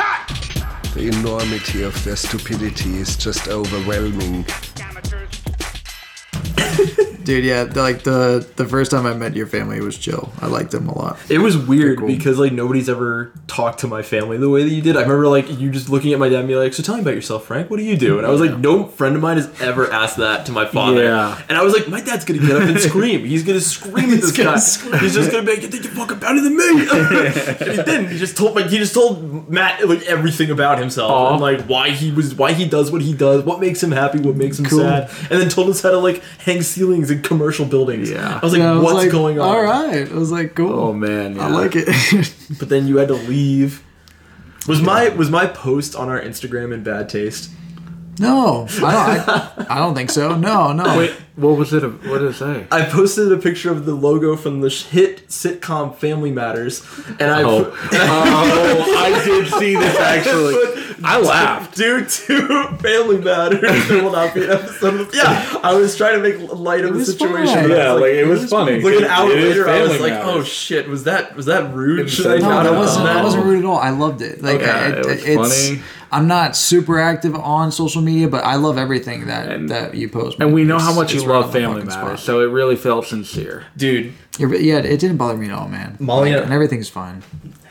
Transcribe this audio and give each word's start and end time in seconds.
Cut! 0.00 0.94
The 0.94 1.08
enormity 1.08 1.82
of 1.82 2.02
their 2.04 2.16
stupidity 2.16 2.96
is 2.96 3.16
just 3.16 3.48
overwhelming. 3.48 4.46
Amateurs. 7.30 7.42
Dude, 7.42 7.44
yeah, 7.44 7.64
the- 7.64 7.80
like 7.82 8.02
the 8.02 8.46
the 8.56 8.66
first 8.66 8.90
time 8.90 9.06
I 9.06 9.14
met 9.14 9.36
your 9.36 9.46
family 9.46 9.76
it 9.78 9.82
was 9.82 9.96
chill. 9.98 10.32
I 10.40 10.46
liked 10.46 10.70
them 10.72 10.88
a 10.88 10.96
lot. 10.98 11.18
It 11.28 11.38
was 11.38 11.56
weird 11.56 11.98
cool. 11.98 12.08
because 12.08 12.38
like 12.38 12.52
nobody's 12.52 12.88
ever 12.88 13.32
talked 13.46 13.80
to 13.80 13.86
my 13.86 14.02
family 14.02 14.36
the 14.38 14.48
way 14.50 14.62
that 14.64 14.70
you 14.70 14.82
did. 14.82 14.96
I 14.96 15.02
remember 15.02 15.28
like 15.28 15.48
you 15.60 15.70
just 15.70 15.88
looking 15.88 16.12
at 16.12 16.18
my 16.18 16.28
dad 16.28 16.40
and 16.40 16.48
be 16.48 16.56
like, 16.56 16.74
"So 16.74 16.82
tell 16.82 16.96
me 16.96 17.02
about 17.02 17.14
yourself, 17.14 17.44
Frank. 17.46 17.70
What 17.70 17.76
do 17.78 17.82
you 17.84 17.96
do?" 17.96 18.18
And 18.18 18.26
I 18.26 18.30
was 18.30 18.40
like, 18.40 18.58
"No 18.58 18.86
friend 18.86 19.16
of 19.16 19.22
mine 19.22 19.36
has 19.36 19.48
ever 19.60 19.90
asked 19.92 20.16
that 20.18 20.46
to 20.46 20.52
my 20.52 20.66
father." 20.66 21.02
Yeah. 21.02 21.40
And 21.48 21.56
I 21.56 21.62
was 21.62 21.72
like, 21.72 21.88
"My 21.88 22.00
dad's 22.00 22.24
gonna 22.24 22.40
get 22.40 22.50
up 22.56 22.62
and 22.62 22.78
scream. 22.90 23.24
He's 23.24 23.44
gonna 23.44 23.60
scream 23.60 24.10
at 24.10 24.20
this 24.20 24.32
guy. 24.36 24.56
scream. 24.56 24.98
He's 25.00 25.14
just 25.14 25.30
gonna 25.30 25.44
be 25.44 25.52
like, 25.52 25.62
you 25.62 25.68
think 25.68 25.84
you're 25.84 25.92
fucking 25.94 26.18
better 26.18 26.40
than 26.40 26.56
me?" 26.56 26.68
and 26.90 27.58
he 27.58 27.76
didn't. 27.82 28.08
He 28.10 28.18
just 28.18 28.36
told 28.36 28.54
like 28.56 28.66
he 28.66 28.78
just 28.78 28.94
told 28.94 29.48
Matt 29.48 29.88
like 29.88 30.02
everything 30.02 30.50
about 30.50 30.78
himself 30.78 31.10
Aw. 31.10 31.32
and 31.32 31.40
like 31.40 31.60
why 31.66 31.90
he 31.90 32.10
was 32.10 32.34
why 32.34 32.52
he 32.52 32.66
does 32.68 32.90
what 32.90 33.02
he 33.02 33.12
does, 33.14 33.44
what 33.44 33.60
makes 33.60 33.82
him 33.82 33.92
happy, 33.92 34.18
what 34.18 34.36
makes 34.36 34.58
him 34.58 34.64
Cool. 34.66 34.80
sad, 34.80 35.10
and 35.30 35.40
then 35.40 35.48
told 35.48 35.68
us 35.68 35.82
how 35.82 35.90
to 35.90 35.98
like 35.98 36.22
hang 36.38 36.62
ceilings 36.62 37.10
in 37.20 37.28
commercial 37.28 37.66
buildings. 37.66 38.10
Yeah. 38.10 38.38
I 38.42 38.44
was 38.44 38.52
like, 38.52 38.60
Yeah, 38.60 38.72
I 38.72 38.74
was 38.74 38.84
"What's 38.84 38.94
like, 38.96 39.10
going 39.10 39.38
on?" 39.38 39.48
All 39.48 39.62
right, 39.62 40.10
I 40.10 40.14
was 40.14 40.32
like, 40.32 40.54
cool. 40.54 40.72
Oh 40.72 40.92
man, 40.92 41.38
I 41.40 41.48
like 41.48 41.72
it. 41.74 41.86
but 42.58 42.68
then 42.68 42.86
you 42.86 42.96
had 42.96 43.08
to 43.08 43.14
leave. 43.14 43.82
Was 44.68 44.82
my 44.82 45.08
was 45.10 45.30
my 45.30 45.46
post 45.46 45.94
on 45.96 46.08
our 46.08 46.20
Instagram 46.20 46.72
in 46.74 46.82
bad 46.82 47.08
taste? 47.08 47.50
No, 48.18 48.66
I 48.84 49.16
don't. 49.24 49.70
I, 49.70 49.74
I 49.76 49.78
don't 49.78 49.94
think 49.94 50.10
so. 50.10 50.36
No, 50.36 50.72
no. 50.72 50.98
Wait, 50.98 51.12
what 51.36 51.56
was 51.56 51.72
it? 51.72 51.82
What 51.82 52.18
did 52.18 52.22
it 52.30 52.34
say? 52.34 52.66
I 52.70 52.82
posted 52.84 53.32
a 53.32 53.38
picture 53.38 53.70
of 53.70 53.86
the 53.86 53.94
logo 53.94 54.36
from 54.36 54.60
the 54.60 54.68
sh- 54.70 54.84
hit 54.86 55.28
sitcom 55.28 55.94
Family 55.96 56.30
Matters, 56.30 56.82
and 57.18 57.30
I 57.30 57.42
Oh. 57.42 57.72
oh, 57.92 58.94
I 58.98 59.24
did 59.24 59.46
see 59.52 59.74
this 59.76 59.96
actually. 59.98 60.54
I 61.02 61.18
laughed. 61.18 61.76
due 61.76 62.04
to 62.04 62.76
Family 62.78 63.18
Matters. 63.18 63.88
There 63.88 64.02
will 64.02 64.12
not 64.12 64.34
be 64.34 64.44
an 64.44 64.50
episode. 64.50 65.00
Of, 65.00 65.14
yeah, 65.14 65.58
I 65.62 65.72
was 65.74 65.96
trying 65.96 66.20
to 66.22 66.28
make 66.28 66.52
light 66.52 66.84
of 66.84 66.94
the 66.94 67.04
situation. 67.04 67.46
fine. 67.54 67.68
but 67.68 67.78
I 67.80 67.84
Yeah, 67.84 67.92
was 67.94 68.00
like 68.02 68.12
it 68.12 68.26
was 68.26 68.50
funny. 68.50 68.80
Like 68.82 68.94
an 68.96 69.04
hour 69.04 69.28
later, 69.28 69.68
I 69.68 69.80
was 69.82 69.92
Family 69.92 70.10
like, 70.10 70.20
"Oh 70.24 70.42
shit, 70.42 70.88
was 70.88 71.04
that 71.04 71.34
was 71.36 71.46
that 71.46 71.72
rude? 71.74 72.00
It's 72.00 72.12
Should 72.12 72.26
I 72.26 72.36
No, 72.38 72.48
not 72.50 72.62
that 72.64 72.74
wasn't. 72.76 73.06
done 73.06 73.16
That 73.16 73.24
wasn't 73.24 73.44
rude 73.46 73.58
at 73.60 73.64
all. 73.64 73.78
I 73.78 73.90
loved 73.90 74.20
it. 74.20 74.42
Like, 74.42 74.60
Yeah, 74.60 74.88
it, 74.88 74.98
it 74.98 75.06
was 75.38 75.52
it's. 75.58 75.68
funny. 75.68 75.82
I'm 76.12 76.26
not 76.26 76.56
super 76.56 76.98
active 76.98 77.34
on 77.36 77.70
social 77.72 78.02
media, 78.02 78.26
but 78.28 78.44
I 78.44 78.56
love 78.56 78.78
everything 78.78 79.26
that 79.26 79.48
And- 79.48 79.68
that 79.68 79.94
you 79.94 80.08
post. 80.08 80.38
And 80.40 80.52
we 80.52 80.64
know 80.64 80.78
how 80.78 80.92
much 80.92 81.14
you 81.14 81.22
love 81.24 81.52
Family 81.52 81.82
Matters, 81.84 82.20
so 82.20 82.40
it 82.40 82.46
really 82.50 82.76
felt 82.76 83.06
sincere. 83.06 83.64
dude? 83.76 84.12
Yeah, 84.38 84.48
yeah, 84.48 84.76
it 84.78 84.98
didn't 85.00 85.16
bother 85.18 85.36
me 85.36 85.46
at 85.48 85.52
all, 85.52 85.68
man. 85.68 85.96
Molly- 86.00 86.32
Like, 86.32 86.44
and 86.44 86.52
everything's 86.52 86.88
fine. 86.88 87.22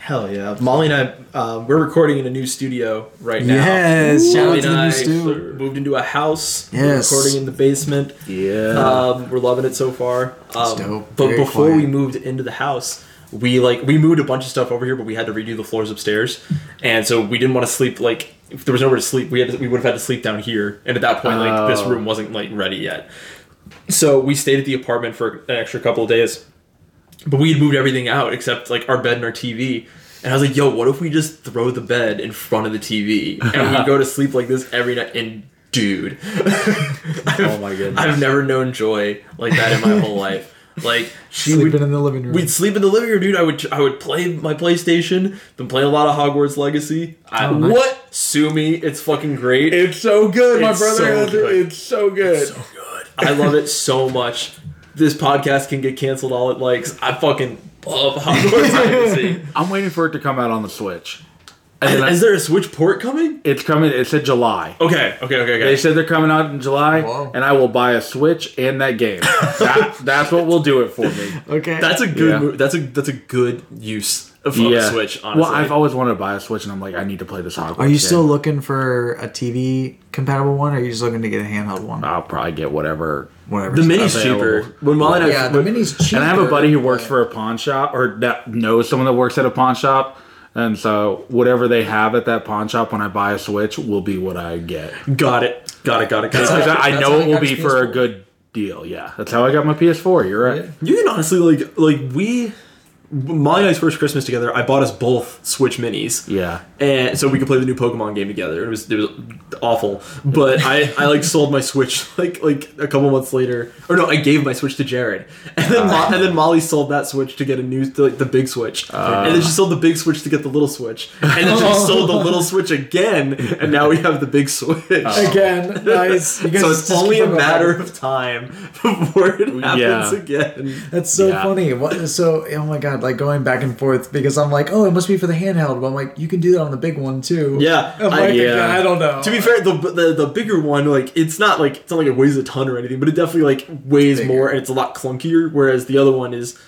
Hell 0.01 0.31
yeah, 0.31 0.55
Molly 0.59 0.87
and 0.91 1.13
I, 1.33 1.37
uh, 1.37 1.59
we're 1.67 1.77
recording 1.83 2.17
in 2.17 2.25
a 2.25 2.29
new 2.31 2.47
studio 2.47 3.07
right 3.21 3.45
now. 3.45 3.53
Yes, 3.55 4.31
shout 4.33 4.45
Molly 4.47 4.57
out 4.59 4.61
to 4.63 4.67
and 4.69 4.77
the 4.77 4.81
I 4.81 4.85
new 4.85 4.91
stew. 4.91 5.55
moved 5.59 5.77
into 5.77 5.95
a 5.95 6.01
house. 6.01 6.67
Yes. 6.71 7.11
We're 7.11 7.17
recording 7.17 7.37
in 7.41 7.45
the 7.45 7.51
basement. 7.51 8.13
Yeah. 8.25 8.69
Um, 8.79 9.29
we're 9.29 9.39
loving 9.39 9.65
it 9.65 9.75
so 9.75 9.91
far. 9.91 10.33
Um, 10.55 10.77
dope. 10.77 11.07
But 11.15 11.25
Very 11.27 11.37
before 11.37 11.65
quiet. 11.67 11.77
we 11.77 11.85
moved 11.85 12.15
into 12.15 12.41
the 12.43 12.53
house, 12.53 13.03
we 13.31 13.59
like 13.59 13.83
we 13.83 13.97
moved 13.97 14.19
a 14.19 14.23
bunch 14.23 14.43
of 14.45 14.49
stuff 14.49 14.71
over 14.71 14.85
here, 14.85 14.95
but 14.95 15.05
we 15.05 15.15
had 15.15 15.25
to 15.27 15.33
redo 15.33 15.55
the 15.55 15.63
floors 15.63 15.91
upstairs, 15.91 16.43
and 16.81 17.05
so 17.05 17.21
we 17.23 17.37
didn't 17.37 17.53
want 17.53 17.65
to 17.67 17.71
sleep 17.71 17.99
like 17.99 18.33
if 18.49 18.65
there 18.65 18.71
was 18.73 18.81
nowhere 18.81 18.95
to 18.95 19.01
sleep. 19.01 19.29
We 19.29 19.39
had 19.39 19.51
to, 19.51 19.57
we 19.57 19.67
would 19.67 19.77
have 19.77 19.85
had 19.85 19.93
to 19.93 19.99
sleep 19.99 20.23
down 20.23 20.39
here, 20.39 20.81
and 20.85 20.97
at 20.97 21.01
that 21.01 21.21
point, 21.21 21.37
like 21.39 21.69
this 21.69 21.79
Oh. 21.81 21.89
room 21.89 22.05
wasn't 22.05 22.31
like 22.31 22.49
ready 22.51 22.77
yet. 22.77 23.09
So 23.87 24.19
we 24.19 24.33
stayed 24.35 24.59
at 24.59 24.65
the 24.65 24.73
apartment 24.73 25.15
for 25.15 25.43
an 25.47 25.55
extra 25.57 25.79
couple 25.79 26.03
of 26.03 26.09
days, 26.09 26.45
but 27.27 27.39
we 27.39 27.51
had 27.51 27.61
moved 27.61 27.75
everything 27.75 28.07
out 28.07 28.33
except 28.33 28.69
like 28.69 28.87
our 28.89 28.97
bed 29.01 29.17
and 29.17 29.25
our 29.25 29.31
TV. 29.31 29.87
And 30.23 30.33
I 30.33 30.35
was 30.35 30.45
like, 30.47 30.55
"Yo, 30.57 30.69
what 30.69 30.87
if 30.87 30.99
we 30.99 31.09
just 31.09 31.43
throw 31.43 31.69
the 31.71 31.81
bed 31.81 32.19
in 32.19 32.31
front 32.31 32.65
of 32.67 32.73
the 32.73 32.79
TV 32.79 33.39
and 33.55 33.77
we 33.77 33.85
go 33.85 33.97
to 33.97 34.05
sleep 34.05 34.33
like 34.33 34.47
this 34.47 34.71
every 34.73 34.95
night?" 34.95 35.15
And 35.15 35.43
dude, 35.71 36.17
oh 36.33 37.57
my 37.61 37.75
goodness. 37.75 37.97
I've 38.03 38.19
never 38.19 38.43
known 38.43 38.73
joy 38.73 39.23
like 39.37 39.53
that 39.55 39.71
in 39.73 39.81
my 39.81 39.99
whole 39.99 40.15
life. 40.15 40.55
Like 40.83 41.11
she 41.29 41.51
Sleeping 41.51 41.71
would, 41.73 41.81
in 41.81 41.91
the 41.91 41.99
living 41.99 42.23
room. 42.23 42.33
we'd 42.33 42.49
sleep 42.49 42.75
in 42.75 42.81
the 42.81 42.87
living 42.87 43.09
room, 43.09 43.19
dude. 43.21 43.35
I 43.35 43.43
would 43.43 43.71
I 43.71 43.79
would 43.81 43.99
play 43.99 44.27
my 44.33 44.53
PlayStation. 44.53 45.39
Been 45.57 45.67
playing 45.67 45.87
a 45.87 45.91
lot 45.91 46.07
of 46.07 46.15
Hogwarts 46.15 46.57
Legacy. 46.57 47.17
Oh, 47.25 47.29
I, 47.31 47.45
Oh, 47.47 47.53
nice. 47.57 47.71
What? 47.71 48.07
Sue 48.11 48.49
me. 48.51 48.75
It's 48.75 49.01
fucking 49.01 49.35
great. 49.35 49.73
it's 49.73 49.97
so 49.99 50.27
good. 50.29 50.61
My 50.61 50.69
brother 50.75 50.95
so 50.97 51.05
has 51.05 51.29
good. 51.31 51.55
it. 51.55 51.65
It's 51.67 51.77
so 51.77 52.09
good. 52.09 52.47
so 52.47 52.55
good. 52.73 53.07
I 53.17 53.31
love 53.33 53.53
it 53.53 53.67
so 53.67 54.09
much. 54.09 54.53
This 54.95 55.13
podcast 55.13 55.69
can 55.69 55.81
get 55.81 55.97
canceled 55.97 56.31
all 56.31 56.51
it 56.51 56.57
likes. 56.59 56.97
I 57.01 57.13
fucking 57.13 57.57
love 57.85 58.15
Hogwarts 58.21 58.73
Legacy. 58.73 59.41
I'm 59.55 59.69
waiting 59.69 59.89
for 59.89 60.05
it 60.07 60.11
to 60.11 60.19
come 60.19 60.39
out 60.39 60.51
on 60.51 60.63
the 60.63 60.69
Switch. 60.69 61.21
And 61.81 61.93
then 61.93 62.03
I- 62.03 62.09
Is 62.11 62.19
there 62.19 62.33
a 62.33 62.39
Switch 62.39 62.71
port 62.73 62.99
coming? 62.99 63.39
it's 63.45 63.63
coming. 63.63 63.91
It 63.91 64.05
said 64.05 64.25
July. 64.25 64.75
Okay, 64.81 65.15
okay, 65.21 65.23
okay, 65.23 65.41
okay. 65.55 65.59
They 65.63 65.77
said 65.77 65.95
they're 65.95 66.03
coming 66.03 66.29
out 66.29 66.49
in 66.51 66.59
July, 66.59 67.01
Whoa. 67.01 67.31
and 67.33 67.43
I 67.45 67.53
will 67.53 67.69
buy 67.69 67.93
a 67.93 68.01
Switch 68.01 68.57
and 68.57 68.81
that 68.81 68.97
game. 68.97 69.19
that, 69.59 69.97
that's 70.03 70.31
what 70.31 70.45
will 70.45 70.59
do 70.61 70.81
it 70.81 70.89
for 70.89 71.03
me. 71.09 71.31
okay. 71.49 71.79
that's 71.79 72.01
a 72.01 72.07
good. 72.07 72.29
Yeah. 72.31 72.39
move. 72.39 72.57
That's 72.57 72.75
a 72.75 72.79
that's 72.79 73.07
a 73.07 73.13
good 73.13 73.63
use 73.77 74.29
of 74.43 74.57
a 74.57 74.61
Yeah. 74.61 74.89
Switch. 74.89 75.23
Honestly, 75.23 75.41
Well, 75.41 75.51
I've 75.53 75.71
always 75.71 75.93
wanted 75.93 76.09
to 76.11 76.15
buy 76.15 76.33
a 76.35 76.39
Switch, 76.41 76.63
and 76.65 76.71
I'm 76.73 76.81
like, 76.81 76.95
I 76.95 77.05
need 77.05 77.19
to 77.19 77.25
play 77.25 77.41
this 77.41 77.55
Hogwarts. 77.55 77.79
Are 77.79 77.85
you 77.85 77.91
game. 77.91 77.99
still 77.99 78.23
looking 78.23 78.59
for 78.59 79.13
a 79.13 79.29
TV 79.29 79.95
compatible 80.11 80.55
one, 80.57 80.73
or 80.73 80.77
are 80.77 80.79
you 80.81 80.89
just 80.91 81.01
looking 81.01 81.21
to 81.21 81.29
get 81.29 81.41
a 81.41 81.45
handheld 81.45 81.81
one? 81.83 82.03
I'll 82.03 82.21
probably 82.21 82.51
get 82.51 82.71
whatever. 82.73 83.29
Whatever. 83.47 83.77
the 83.77 83.83
mini's 83.83 84.15
available. 84.17 84.63
cheaper. 84.63 84.75
When 84.81 84.97
Molly 84.97 85.19
and 85.21 85.27
I, 85.27 85.29
yeah, 85.29 85.47
the 85.47 85.63
mini's 85.63 85.97
cheaper. 85.97 86.17
And 86.17 86.25
I 86.25 86.27
have 86.27 86.39
a 86.39 86.49
buddy 86.49 86.71
who 86.73 86.79
works 86.79 87.05
for 87.05 87.21
a 87.21 87.25
pawn 87.25 87.57
shop, 87.57 87.93
or 87.93 88.17
that 88.19 88.49
knows 88.53 88.89
someone 88.89 89.05
that 89.05 89.13
works 89.13 89.37
at 89.37 89.45
a 89.45 89.51
pawn 89.51 89.75
shop. 89.75 90.17
And 90.59 90.77
so 90.77 91.25
whatever 91.29 91.67
they 91.67 91.83
have 91.83 92.15
at 92.15 92.25
that 92.25 92.43
pawn 92.43 92.67
shop 92.67 92.91
when 92.91 93.01
I 93.01 93.07
buy 93.07 93.33
a 93.33 93.39
Switch 93.39 93.77
will 93.77 94.01
be 94.01 94.17
what 94.17 94.35
I 94.35 94.57
get. 94.57 94.93
got 95.15 95.43
it, 95.43 95.73
got 95.83 96.01
it, 96.01 96.09
got 96.09 96.25
it, 96.25 96.31
got 96.31 96.41
Because 96.41 96.49
it. 96.49 96.67
I, 96.67 96.97
I 96.97 96.99
know 96.99 97.19
it 97.19 97.27
will 97.27 97.39
be 97.39 97.55
for 97.55 97.81
a 97.81 97.87
good 97.87 98.25
deal. 98.51 98.85
Yeah, 98.85 99.13
that's 99.17 99.31
how 99.31 99.45
I 99.45 99.51
got 99.53 99.65
my 99.65 99.73
PS4. 99.73 100.27
You're 100.27 100.43
right. 100.43 100.69
You 100.81 100.95
can 100.97 101.07
honestly 101.07 101.39
like 101.39 101.77
like 101.77 101.99
we. 102.13 102.51
Molly 103.11 103.61
and 103.61 103.69
I's 103.69 103.79
first 103.79 103.97
Christmas 103.97 104.25
together, 104.25 104.55
I 104.55 104.61
bought 104.63 104.83
us 104.83 104.91
both 104.91 105.43
Switch 105.45 105.77
Minis. 105.79 106.27
Yeah. 106.27 106.61
and 106.79 107.17
so 107.17 107.27
we 107.27 107.39
could 107.39 107.47
play 107.47 107.57
the 107.59 107.65
new 107.65 107.73
Pokemon 107.75 108.13
game 108.15 108.27
together. 108.27 108.63
It 108.63 108.67
was 108.69 108.89
it 108.91 108.95
was 108.97 109.09
awful, 109.61 110.01
but 110.23 110.61
I, 110.63 110.93
I 110.97 111.07
like 111.07 111.23
sold 111.23 111.51
my 111.51 111.59
Switch 111.61 112.05
like 112.19 112.41
like 112.43 112.69
a 112.77 112.87
couple 112.87 113.09
months 113.09 113.33
later, 113.33 113.71
or 113.89 113.95
no, 113.97 114.05
I 114.05 114.17
gave 114.17 114.43
my 114.45 114.53
Switch 114.53 114.75
to 114.77 114.83
Jared, 114.83 115.25
and 115.57 115.73
then 115.73 115.83
ah. 115.89 116.07
Mo- 116.09 116.15
and 116.15 116.23
then 116.23 116.35
Molly 116.35 116.59
sold 116.59 116.89
that 116.91 117.07
Switch 117.07 117.35
to 117.37 117.45
get 117.45 117.59
a 117.59 117.63
new 117.63 117.83
like 117.97 118.19
the 118.19 118.25
big 118.25 118.47
Switch, 118.47 118.89
ah. 118.93 119.23
and 119.25 119.33
then 119.33 119.41
she 119.41 119.47
sold 119.49 119.71
the 119.71 119.75
big 119.75 119.97
Switch 119.97 120.21
to 120.23 120.29
get 120.29 120.43
the 120.43 120.49
little 120.49 120.67
Switch, 120.67 121.09
and 121.21 121.47
then 121.47 121.57
she 121.57 121.73
sold 121.87 122.09
the 122.09 122.15
little 122.15 122.43
Switch 122.43 122.69
again, 122.69 123.33
and 123.59 123.71
now 123.71 123.89
we 123.89 123.97
have 123.97 124.19
the 124.19 124.27
big 124.27 124.49
Switch. 124.49 124.85
Ah. 125.05 125.29
Again, 125.31 125.83
nice. 125.83 126.43
You 126.43 126.49
guys 126.51 126.61
So 126.61 126.69
it's 126.69 126.91
only 126.91 127.21
a 127.21 127.27
matter 127.27 127.73
up. 127.73 127.79
of 127.81 127.93
time 127.95 128.47
before 128.83 129.29
it 129.41 129.49
happens 129.63 129.79
Yeah. 129.81 130.13
again. 130.13 130.75
That's 130.91 131.09
so 131.11 131.27
Yeah. 131.29 131.43
funny. 131.43 131.73
What? 131.73 132.07
So, 132.07 132.45
oh 132.47 132.65
my 132.65 132.77
god, 132.77 132.98
like 133.01 133.17
going 133.17 133.43
back 133.43 133.63
and 133.63 133.77
forth 133.77 134.11
because 134.11 134.37
I'm 134.37 134.51
like, 134.51 134.71
oh, 134.71 134.85
it 134.85 134.91
must 134.91 135.07
be 135.07 135.17
for 135.17 135.27
the 135.27 135.33
handheld, 135.33 135.81
but 135.81 135.87
I'm 135.87 135.93
like, 135.93 136.17
you 136.17 136.27
can 136.27 136.39
do 136.39 136.51
that 136.53 136.61
on 136.61 136.71
the 136.71 136.77
big 136.77 136.97
one 136.97 137.21
too. 137.21 137.57
Yeah, 137.59 137.95
I'm 137.99 138.13
I- 138.13 138.19
like, 138.19 138.33
yeah. 138.35 138.67
I 138.77 138.81
don't 138.83 138.99
know. 138.99 139.21
To 139.21 139.31
be 139.31 139.39
fair, 139.41 139.61
the, 139.61 139.73
the 139.73 140.13
the 140.13 140.27
bigger 140.27 140.59
one, 140.61 140.85
like 140.85 141.15
it's 141.15 141.39
not 141.39 141.59
like 141.59 141.77
it's 141.77 141.91
not 141.91 141.97
like 141.97 142.07
it 142.07 142.15
weighs 142.15 142.37
a 142.37 142.43
ton 142.43 142.69
or 142.69 142.77
anything, 142.77 142.99
but 142.99 143.09
it 143.09 143.15
definitely 143.15 143.43
like 143.43 143.67
weighs 143.85 144.23
more 144.25 144.49
and 144.49 144.57
it's 144.57 144.69
a 144.69 144.73
lot 144.73 144.95
clunkier. 144.95 145.51
Whereas 145.51 145.85
the 145.87 145.97
other 145.97 146.11
one 146.11 146.33
is, 146.33 146.59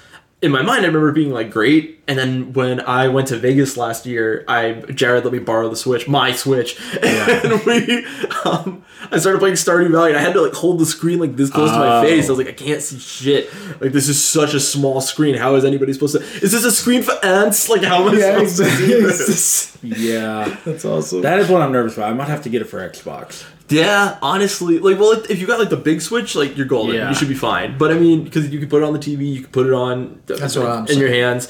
in 0.42 0.52
my 0.52 0.62
mind, 0.64 0.84
I 0.84 0.88
remember 0.88 1.12
being 1.12 1.32
like 1.32 1.52
great. 1.52 2.00
And 2.08 2.18
then 2.18 2.54
when 2.54 2.82
I 2.82 3.08
went 3.10 3.28
to 3.30 3.38
Vegas 3.38 3.78
last 3.78 4.06
year, 4.06 4.44
I 4.48 4.74
Jared 4.74 5.24
let 5.24 5.32
me 5.32 5.40
borrow 5.40 5.70
the 5.70 5.76
Switch, 5.76 6.08
my 6.08 6.32
Switch, 6.34 6.78
and 7.02 7.64
we, 7.64 8.06
um, 8.44 8.84
I 9.12 9.20
started 9.20 9.40
playing 9.40 9.56
Stardew 9.56 9.92
Valley. 9.92 10.10
And 10.10 10.18
I 10.18 10.22
had 10.22 10.34
to 10.34 10.42
like 10.42 10.54
hold 10.54 10.80
the 10.80 10.86
screen 10.86 11.20
like 11.20 11.36
this 11.36 11.50
close 11.52 11.70
to 11.72 11.78
my 11.78 12.00
Oh. 12.00 12.02
face. 12.04 12.28
I 12.28 12.32
was 12.32 12.38
like, 12.40 12.50
I 12.50 12.54
can't 12.54 12.82
see 12.82 12.98
shit. 13.00 13.50
Like 13.82 13.92
this 13.92 14.10
is 14.10 14.22
such 14.24 14.54
a 14.54 14.60
small 14.60 15.00
screen. 15.00 15.36
How 15.36 15.56
is 15.56 15.64
anybody 15.64 15.94
supposed 15.94 16.18
to? 16.18 16.22
Is 16.44 16.52
this 16.52 16.66
a 16.66 16.72
screen 16.72 17.04
for 17.04 17.14
ants? 17.24 17.70
Like 17.70 17.84
how 17.84 18.08
am 18.08 18.16
I 18.16 18.18
yeah, 18.20 18.32
supposed 18.34 18.58
to 18.58 18.64
exactly. 18.64 18.88
see 18.88 19.02
this? 19.02 19.78
Yeah. 19.84 20.58
that's 20.66 20.84
awesome. 20.86 21.22
That 21.22 21.40
is 21.40 21.50
what 21.50 21.62
I'm 21.62 21.72
nervous 21.72 21.96
about. 21.98 22.10
I 22.10 22.14
might 22.14 22.28
have 22.30 22.42
to 22.44 22.50
get 22.50 22.62
it 22.62 22.66
for 22.66 22.80
Xbox. 22.88 23.46
Yeah, 23.72 24.18
honestly, 24.22 24.80
like, 24.80 25.00
well, 25.00 25.12
if 25.30 25.40
you 25.40 25.48
got 25.48 25.60
like 25.60 25.70
the 25.70 25.78
big 25.78 26.02
switch, 26.02 26.36
like 26.36 26.58
you're 26.58 26.66
golden. 26.66 26.96
Yeah. 26.96 27.10
You 27.10 27.16
should 27.16 27.30
be 27.30 27.36
fine. 27.36 27.78
But 27.78 27.92
I 27.92 27.96
mean, 27.96 28.24
because 28.24 28.50
you 28.50 28.60
can 28.60 28.70
put 28.70 28.84
it 28.84 28.86
on 28.86 28.94
the 28.94 29.00
TV, 29.00 29.34
you 29.34 29.42
can 29.42 29.52
put 29.52 29.68
it 29.68 29.74
on 29.74 30.22
That's 30.26 30.56
what 30.56 30.68
I'm 30.68 30.88
in 30.88 31.00
your 31.00 31.10
hands. 31.10 31.48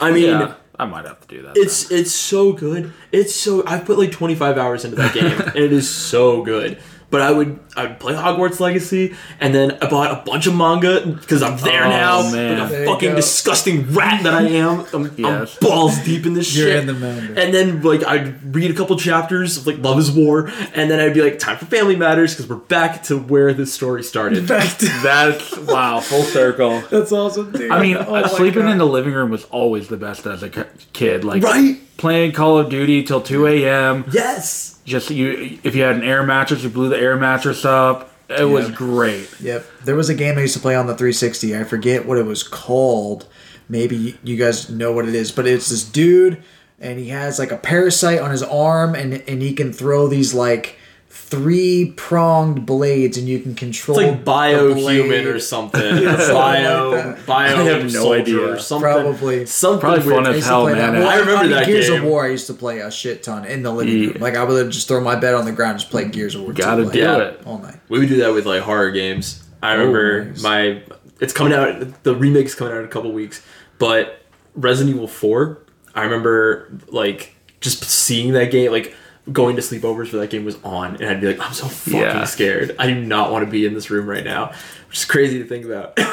I 0.00 0.10
mean, 0.10 0.24
Yeah. 0.24 0.54
I 0.78 0.86
might 0.86 1.04
have 1.04 1.20
to 1.20 1.28
do 1.28 1.42
that. 1.42 1.56
It's 1.56 1.90
it's 1.90 2.10
so 2.12 2.52
good. 2.52 2.92
It's 3.12 3.34
so 3.34 3.62
I've 3.66 3.84
put 3.84 3.98
like 3.98 4.10
25 4.10 4.58
hours 4.58 4.84
into 4.84 4.96
that 4.96 5.14
game 5.14 5.26
and 5.40 5.56
it 5.56 5.72
is 5.72 5.88
so 5.88 6.42
good. 6.42 6.78
But 7.12 7.20
I 7.20 7.30
would 7.30 7.60
I 7.76 7.84
would 7.86 8.00
play 8.00 8.14
Hogwarts 8.14 8.58
Legacy 8.58 9.14
and 9.38 9.54
then 9.54 9.78
I 9.82 9.88
bought 9.88 10.10
a 10.10 10.24
bunch 10.28 10.46
of 10.48 10.56
manga 10.56 11.06
because 11.06 11.42
I'm 11.42 11.58
there 11.58 11.84
Oh, 11.84 11.88
now. 11.90 12.32
man. 12.32 12.58
Like 12.58 12.72
a 12.72 12.80
you 12.80 12.86
fucking 12.86 13.14
disgusting 13.14 13.92
rat 13.92 14.22
that 14.24 14.32
I 14.34 14.42
am. 14.48 14.84
I'm, 14.92 15.12
Yes. 15.16 15.58
I'm 15.62 15.68
balls 15.68 15.98
deep 16.00 16.24
in 16.26 16.32
this 16.34 16.56
You're 16.56 16.68
shit. 16.68 16.80
in 16.80 16.86
the 16.86 16.94
manga. 16.94 17.38
And 17.40 17.52
then 17.54 17.82
like 17.82 18.02
I'd 18.04 18.54
read 18.54 18.70
a 18.70 18.74
couple 18.74 18.96
chapters 18.98 19.58
of 19.58 19.66
like 19.66 19.78
Love 19.78 19.98
is 19.98 20.10
War 20.10 20.50
and 20.74 20.90
then 20.90 20.98
I'd 21.00 21.14
be 21.14 21.22
like 21.22 21.38
time 21.38 21.58
for 21.58 21.66
Family 21.66 21.96
Matters 21.96 22.34
because 22.34 22.48
we're 22.48 22.56
back 22.56 23.02
to 23.04 23.18
where 23.18 23.52
this 23.52 23.72
story 23.74 24.02
started. 24.02 24.48
Back 24.48 24.78
to- 24.78 24.86
That's 25.02 25.56
wow, 25.58 26.00
full 26.00 26.22
circle. 26.24 26.80
That's 26.90 27.12
awesome, 27.12 27.52
dude. 27.52 27.70
I 27.70 27.80
mean, 27.80 27.98
Oh 27.98 28.26
sleeping 28.28 28.62
God. 28.62 28.72
in 28.72 28.78
the 28.78 28.86
living 28.86 29.12
room 29.12 29.30
was 29.30 29.44
always 29.50 29.88
the 29.88 29.98
best 29.98 30.26
as 30.26 30.42
a 30.42 30.48
kid. 30.94 31.24
Like 31.24 31.42
Right? 31.42 31.78
playing 31.98 32.32
Call 32.32 32.58
of 32.58 32.70
Duty 32.70 33.02
till 33.02 33.20
two 33.20 33.46
a.m. 33.46 34.06
yes. 34.10 34.71
Just 34.84 35.10
you, 35.10 35.58
if 35.62 35.74
you 35.74 35.82
had 35.82 35.96
an 35.96 36.02
air 36.02 36.22
mattress, 36.22 36.62
you 36.62 36.68
blew 36.68 36.88
the 36.88 36.98
air 36.98 37.16
mattress 37.16 37.64
up. 37.64 38.10
It 38.28 38.44
was 38.44 38.70
great. 38.70 39.28
Yep. 39.40 39.66
There 39.84 39.94
was 39.94 40.08
a 40.08 40.14
game 40.14 40.38
I 40.38 40.42
used 40.42 40.54
to 40.54 40.60
play 40.60 40.74
on 40.74 40.86
the 40.86 40.94
360. 40.94 41.56
I 41.56 41.64
forget 41.64 42.06
what 42.06 42.18
it 42.18 42.24
was 42.24 42.42
called. 42.42 43.26
Maybe 43.68 44.18
you 44.24 44.36
guys 44.36 44.70
know 44.70 44.92
what 44.92 45.06
it 45.06 45.14
is, 45.14 45.30
but 45.30 45.46
it's 45.46 45.68
this 45.68 45.84
dude 45.84 46.42
and 46.82 46.98
he 46.98 47.08
has 47.08 47.38
like 47.38 47.52
a 47.52 47.56
parasite 47.56 48.20
on 48.20 48.30
his 48.30 48.42
arm 48.42 48.94
and 48.94 49.14
and 49.26 49.40
he 49.40 49.54
can 49.54 49.72
throw 49.72 50.08
these 50.08 50.34
like 50.34 50.76
three 51.14 51.92
pronged 51.96 52.64
blades 52.64 53.18
and 53.18 53.28
you 53.28 53.38
can 53.38 53.54
control 53.54 53.98
It's 53.98 54.08
like 54.08 54.24
the 54.24 54.30
biohuman 54.30 55.26
or 55.26 55.38
something. 55.38 55.80
something 56.06 56.34
bio, 56.34 56.90
like 56.90 57.26
bio. 57.26 57.60
I 57.60 57.62
have 57.64 57.82
no 57.84 57.88
soldier 57.88 58.20
idea. 58.20 58.52
Or 58.52 58.58
something. 58.58 58.82
Probably. 58.90 59.46
something 59.46 59.80
Probably 59.80 60.06
weird. 60.06 60.24
fun 60.24 60.34
as 60.34 60.46
hell, 60.46 60.62
play 60.62 60.74
that. 60.74 60.92
man. 60.92 61.00
Well, 61.02 61.10
I 61.10 61.16
remember 61.18 61.42
mean, 61.42 61.50
that 61.52 61.66
Gears 61.66 61.88
game. 61.90 62.02
of 62.02 62.08
War. 62.08 62.24
I 62.24 62.30
used 62.30 62.46
to 62.46 62.54
play 62.54 62.80
a 62.80 62.90
shit 62.90 63.22
ton 63.22 63.44
in 63.44 63.62
the 63.62 63.70
living 63.70 63.98
Yeah. 63.98 64.08
room. 64.08 64.16
Like 64.20 64.36
I 64.36 64.44
would 64.44 64.70
just 64.70 64.88
throw 64.88 65.00
my 65.02 65.14
bed 65.16 65.34
on 65.34 65.44
the 65.44 65.52
ground, 65.52 65.72
and 65.72 65.80
just 65.80 65.90
play 65.90 66.06
Gears 66.08 66.34
of 66.34 66.42
War. 66.42 66.52
Gotta 66.54 66.82
2, 66.82 66.84
like, 66.88 66.92
do 66.94 67.20
it. 67.20 67.40
all 67.46 67.58
night. 67.58 67.76
We 67.90 67.98
would 67.98 68.08
do 68.08 68.16
that 68.16 68.32
with 68.32 68.46
like 68.46 68.62
horror 68.62 68.90
games. 68.90 69.44
I 69.62 69.74
oh, 69.74 69.78
remember 69.78 70.24
nice. 70.24 70.42
my. 70.42 70.82
It's 71.20 71.32
coming 71.32 71.52
out. 71.52 72.02
The 72.04 72.16
remake's 72.16 72.54
coming 72.54 72.72
out 72.72 72.80
in 72.80 72.84
a 72.86 72.88
couple 72.88 73.12
weeks, 73.12 73.42
but 73.78 74.22
Resident 74.54 74.96
Evil 74.96 75.08
Four. 75.08 75.58
I 75.94 76.04
remember 76.04 76.72
like 76.88 77.34
just 77.60 77.84
seeing 77.84 78.32
that 78.32 78.50
game, 78.50 78.72
like 78.72 78.94
going 79.30 79.54
to 79.56 79.62
sleepovers 79.62 80.08
for 80.08 80.16
that 80.16 80.30
game 80.30 80.44
was 80.44 80.56
on, 80.64 80.96
and 80.96 81.04
I'd 81.04 81.20
be 81.20 81.28
like, 81.28 81.40
I'm 81.40 81.52
so 81.52 81.66
fucking 81.66 82.00
Yeah. 82.00 82.24
scared. 82.24 82.74
I 82.78 82.88
do 82.88 82.94
not 83.00 83.30
want 83.30 83.44
to 83.44 83.50
be 83.50 83.64
in 83.66 83.74
this 83.74 83.88
room 83.90 84.08
right 84.08 84.24
now. 84.24 84.52
Which 84.88 84.98
is 84.98 85.04
crazy 85.06 85.38
to 85.38 85.46
think 85.46 85.64
about. 85.64 85.96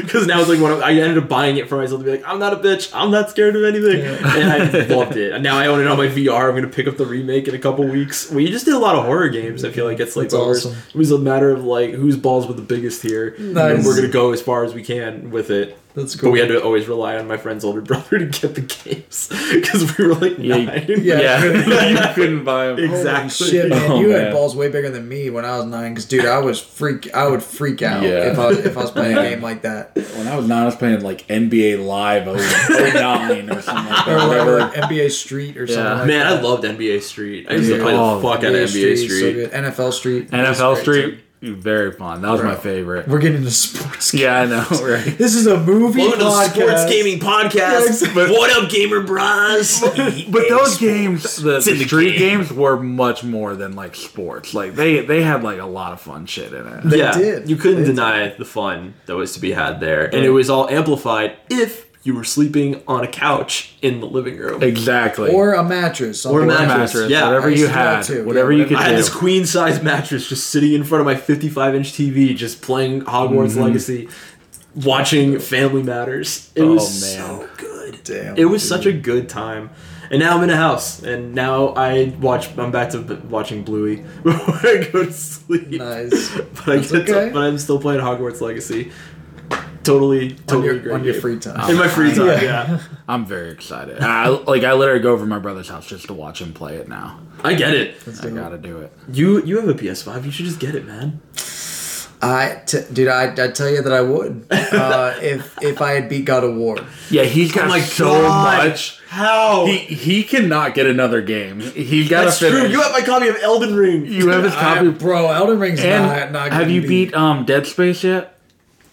Because 0.00 0.26
now 0.26 0.40
it's 0.40 0.48
like 0.48 0.60
one 0.60 0.72
of, 0.72 0.80
I 0.80 0.92
ended 0.92 1.18
up 1.18 1.28
buying 1.28 1.56
it 1.58 1.68
for 1.68 1.76
myself 1.76 2.00
to 2.00 2.04
be 2.04 2.10
like, 2.12 2.26
I'm 2.26 2.38
not 2.38 2.52
a 2.52 2.56
bitch. 2.56 2.90
I'm 2.94 3.10
not 3.10 3.30
scared 3.30 3.54
of 3.56 3.62
anything. 3.64 4.00
And 4.02 4.50
I 4.50 4.86
loved 4.94 5.16
it. 5.16 5.32
And 5.32 5.42
now 5.42 5.56
I 5.58 5.66
own 5.66 5.80
it 5.80 5.86
on 5.86 5.98
my 5.98 6.06
VR. 6.08 6.44
I'm 6.46 6.50
going 6.52 6.62
to 6.62 6.68
pick 6.68 6.86
up 6.88 6.96
the 6.96 7.04
remake 7.06 7.46
in 7.48 7.54
a 7.54 7.58
couple 7.58 7.86
weeks. 7.86 8.30
We 8.30 8.50
just 8.50 8.64
did 8.64 8.74
a 8.74 8.78
lot 8.78 8.96
of 8.96 9.04
horror 9.04 9.28
games. 9.28 9.64
I 9.64 9.70
feel 9.70 9.84
like 9.84 10.00
it's 10.00 10.16
like 10.16 10.32
awesome. 10.32 10.74
It 10.88 10.94
was 10.96 11.10
a 11.10 11.18
matter 11.18 11.50
of 11.50 11.64
like 11.64 11.90
whose 11.92 12.16
balls 12.16 12.46
were 12.46 12.54
the 12.54 12.62
biggest 12.62 13.02
here. 13.02 13.36
Nice. 13.38 13.76
And 13.76 13.84
we're 13.84 13.94
going 13.96 14.06
to 14.06 14.12
go 14.12 14.32
as 14.32 14.40
far 14.40 14.64
as 14.64 14.72
we 14.74 14.82
can 14.82 15.30
with 15.30 15.50
it. 15.50 15.76
That's 15.94 16.14
cool. 16.14 16.20
But 16.20 16.22
cool. 16.22 16.32
we 16.32 16.38
had 16.40 16.48
to 16.48 16.62
always 16.62 16.86
rely 16.88 17.16
on 17.16 17.26
my 17.26 17.36
friend's 17.36 17.64
older 17.64 17.80
brother 17.90 18.18
to 18.18 18.26
get 18.26 18.54
the 18.54 18.60
games 18.60 19.28
because 19.52 19.96
we 19.98 20.06
were 20.06 20.14
like 20.14 20.38
Yeah, 20.38 20.56
nine. 20.64 20.84
Yeah. 20.88 21.44
you 22.08 22.14
couldn't 22.14 22.44
buy 22.44 22.68
them. 22.68 22.78
exactly. 22.78 23.48
Shit, 23.48 23.68
man, 23.70 23.90
Oh, 23.90 24.00
you 24.00 24.10
had 24.10 24.32
balls 24.32 24.54
way 24.54 24.68
bigger 24.68 24.90
than 24.90 25.08
me 25.08 25.30
when 25.30 25.44
I 25.44 25.56
was 25.58 25.66
nine. 25.66 25.94
Cause 25.94 26.04
dude, 26.04 26.24
I 26.26 26.38
was 26.38 26.60
freak. 26.60 27.12
I 27.14 27.26
would 27.26 27.42
freak 27.42 27.82
out 27.82 28.02
Yeah. 28.02 28.30
if 28.32 28.38
I 28.38 28.50
if 28.52 28.76
I 28.78 28.80
was 28.82 28.90
playing 28.90 29.16
a 29.18 29.22
game 29.30 29.42
like 29.42 29.62
that, 29.62 29.94
When 30.16 30.28
I 30.28 30.36
was 30.36 30.46
nine, 30.46 30.62
I 30.62 30.66
was 30.66 30.76
playing 30.76 31.00
like 31.02 31.26
NBA 31.26 31.84
Live 31.84 32.26
09 32.26 33.50
or 33.50 33.60
something 33.62 33.84
like 33.92 34.06
or 34.08 34.14
that. 34.14 34.28
whatever, 34.28 34.52
Whatever. 34.58 34.58
like 34.60 34.90
NBA 34.90 35.10
Street 35.10 35.56
or 35.56 35.66
something. 35.66 35.84
Yeah. 35.84 35.94
like 35.94 36.06
Man, 36.06 36.26
that. 36.26 36.38
I 36.38 36.40
loved 36.40 36.64
NBA 36.64 37.02
Street. 37.02 37.46
I 37.50 37.54
used 37.54 37.68
to 37.70 37.76
Yeah. 37.76 37.82
play 37.82 37.92
the 37.92 37.98
Oh, 38.00 38.20
fuck 38.20 38.38
out 38.44 38.54
of 38.54 38.70
NBA 38.70 38.96
Street. 38.96 39.20
so 39.20 39.32
good. 39.32 39.50
NFL 39.52 39.92
Street, 39.92 40.30
NFL 40.30 40.70
was 40.70 40.82
great, 40.82 41.02
Street, 41.02 41.20
very 41.42 41.92
fun. 41.92 42.20
That 42.22 42.30
was 42.32 42.42
my 42.42 42.54
favorite. 42.54 43.08
We're 43.08 43.18
getting 43.18 43.38
into 43.38 43.50
sports. 43.50 44.12
Yeah, 44.20 44.40
I 44.40 44.46
know, 44.46 44.66
right? 44.82 45.16
This 45.16 45.34
is 45.34 45.46
a 45.46 45.58
movie 45.58 46.00
Welcome 46.00 46.18
to 46.18 46.24
the. 46.24 46.48
Sports 46.48 46.84
Gaming 46.86 47.18
Podcast. 47.20 48.14
But- 48.14 48.30
what 48.30 48.50
up, 48.62 48.68
gamer 48.70 49.02
bros? 49.02 49.80
But 49.80 50.48
those 50.48 50.78
games, 50.78 51.36
the, 51.36 51.56
in 51.58 51.64
the 51.64 51.72
the 51.74 51.84
street 51.84 52.18
game. 52.18 52.38
games, 52.40 52.52
were 52.52 52.78
much 52.78 53.22
more 53.24 53.54
than 53.56 53.74
like 53.76 53.94
sports. 53.94 54.52
Like 54.52 54.74
they 54.74 55.00
they 55.00 55.22
had 55.22 55.42
like 55.42 55.58
a 55.60 55.64
lot 55.66 55.92
of 55.92 56.00
fun 56.00 56.26
shit 56.26 56.52
in 56.52 56.66
it. 56.66 56.84
They 56.84 56.98
yeah, 56.98 57.12
did. 57.16 57.48
you 57.48 57.56
couldn't 57.56 57.80
They 57.80 57.86
did. 57.86 57.94
deny 57.96 58.28
the 58.36 58.44
fun 58.44 58.94
that 59.06 59.16
was 59.16 59.32
to 59.34 59.40
be 59.40 59.52
had 59.52 59.80
there, 59.80 60.04
and 60.14 60.24
it 60.24 60.30
was 60.30 60.50
all 60.50 60.68
amplified 60.68 61.36
if 61.48 61.86
you 62.02 62.14
were 62.14 62.24
sleeping 62.24 62.82
on 62.88 63.04
a 63.04 63.06
couch 63.06 63.74
in 63.82 64.00
the 64.00 64.06
living 64.06 64.38
room. 64.38 64.62
Exactly. 64.62 65.30
or 65.30 65.52
a 65.54 65.62
mattress. 65.62 66.24
Or 66.24 66.38
a 66.38 66.42
something 66.42 66.48
like 66.48 66.68
mattress, 66.68 66.94
mattress, 66.94 67.10
yeah. 67.10 67.26
whatever 67.26 67.50
you 67.50 67.56
to 67.56 67.60
do 67.62 67.66
that 67.68 67.96
had, 67.96 68.04
too, 68.04 68.24
whatever 68.26 68.52
yeah, 68.52 68.58
you 68.58 68.64
could 68.66 68.76
I 68.78 68.84
do. 68.84 68.90
had 68.90 68.98
this 68.98 69.10
queen 69.14 69.44
size 69.44 69.82
mattress 69.90 70.28
just 70.28 70.48
sitting 70.48 70.72
in 70.72 70.84
front 70.84 71.00
of 71.00 71.06
my 71.06 71.14
55 71.16 71.74
inch 71.74 71.92
TV, 71.92 72.34
just 72.34 72.62
playing 72.62 73.02
Hogwarts 73.02 73.50
Mm-hmm. 73.50 73.60
Legacy, 73.62 74.08
watching 74.74 75.38
Family 75.38 75.82
Matters. 75.82 76.50
It 76.54 76.62
Oh, 76.62 76.74
was 76.74 77.02
man. 77.02 77.26
so 77.26 77.48
good. 77.56 78.00
Damn, 78.04 78.36
It 78.36 78.44
was 78.46 78.62
dude. 78.62 78.68
such 78.68 78.86
a 78.86 78.92
good 78.92 79.28
time. 79.28 79.70
And 80.10 80.18
now 80.20 80.36
I'm 80.36 80.42
in 80.42 80.50
a 80.50 80.56
house, 80.56 81.02
and 81.04 81.36
now 81.36 81.68
I 81.68 82.12
watch. 82.20 82.56
I'm 82.58 82.72
back 82.72 82.90
to 82.90 83.00
watching 83.28 83.62
Bluey 83.62 83.96
before 84.24 84.56
I 84.68 84.88
go 84.90 85.04
to 85.04 85.12
sleep. 85.12 85.68
Nice. 85.70 86.30
But 86.54 86.68
I 86.68 86.76
That's 86.78 86.90
get 86.90 87.06
to- 87.06 87.30
but 87.32 87.42
I'm 87.42 87.58
still 87.58 87.78
playing 87.78 88.00
Hogwarts 88.00 88.40
Legacy. 88.40 88.90
Totally, 89.82 90.32
on 90.32 90.36
totally 90.46 90.66
your, 90.66 90.78
great. 90.78 90.94
on 90.94 91.04
your 91.04 91.14
free 91.14 91.38
time. 91.38 91.70
In 91.70 91.76
my 91.76 91.88
free 91.88 92.12
time, 92.14 92.26
Yeah. 92.26 92.42
yeah. 92.42 92.80
I'm 93.08 93.24
very 93.24 93.50
excited. 93.50 94.00
I 94.00 94.28
like 94.28 94.62
I 94.62 94.74
literally 94.74 95.00
go 95.00 95.12
over 95.12 95.24
to 95.24 95.28
my 95.28 95.38
brother's 95.38 95.68
house 95.68 95.86
just 95.86 96.06
to 96.08 96.14
watch 96.14 96.40
him 96.40 96.52
play 96.52 96.76
it 96.76 96.88
now. 96.88 97.18
I 97.42 97.54
get 97.54 97.74
it. 97.74 97.96
I 98.22 98.28
gotta 98.30 98.58
do 98.58 98.78
it. 98.78 98.92
You 99.10 99.42
you 99.44 99.58
have 99.58 99.68
a 99.68 99.74
PS5. 99.74 100.24
You 100.26 100.30
should 100.30 100.44
just 100.46 100.60
get 100.60 100.74
it, 100.74 100.86
man. 100.86 101.20
I, 102.22 102.60
t- 102.66 102.82
dude, 102.92 103.08
I, 103.08 103.32
I 103.32 103.48
tell 103.50 103.70
you 103.70 103.80
that 103.80 103.92
I 103.94 104.02
would 104.02 104.44
uh, 104.50 105.14
if 105.22 105.56
if 105.62 105.80
I 105.80 105.92
had 105.92 106.10
beat 106.10 106.26
God 106.26 106.44
of 106.44 106.54
War. 106.54 106.76
Yeah, 107.08 107.22
he's 107.22 107.50
got 107.50 107.64
Oh 107.64 107.68
my 107.68 107.80
so 107.80 108.04
God. 108.10 108.68
much. 108.68 109.00
How? 109.08 109.64
He 109.64 109.78
he 109.78 110.22
cannot 110.24 110.74
get 110.74 110.84
another 110.86 111.22
game. 111.22 111.60
He's 111.60 112.10
got 112.10 112.20
to 112.20 112.24
That's 112.26 112.38
true. 112.38 112.66
You 112.66 112.82
have 112.82 112.92
my 112.92 113.00
copy 113.00 113.28
of 113.28 113.36
Elden 113.40 113.74
Ring. 113.74 114.04
You 114.04 114.28
have 114.28 114.44
his 114.44 114.52
I, 114.52 114.60
copy. 114.76 114.90
bro, 114.90 115.30
Elden 115.30 115.58
Ring's 115.58 115.80
and 115.80 116.04
not, 116.04 116.30
not 116.32 116.52
have 116.52 116.70
you 116.70 116.82
be- 116.82 117.06
beat 117.06 117.14
um 117.14 117.46
Dead 117.46 117.66
Space 117.66 118.04
yet? 118.04 118.36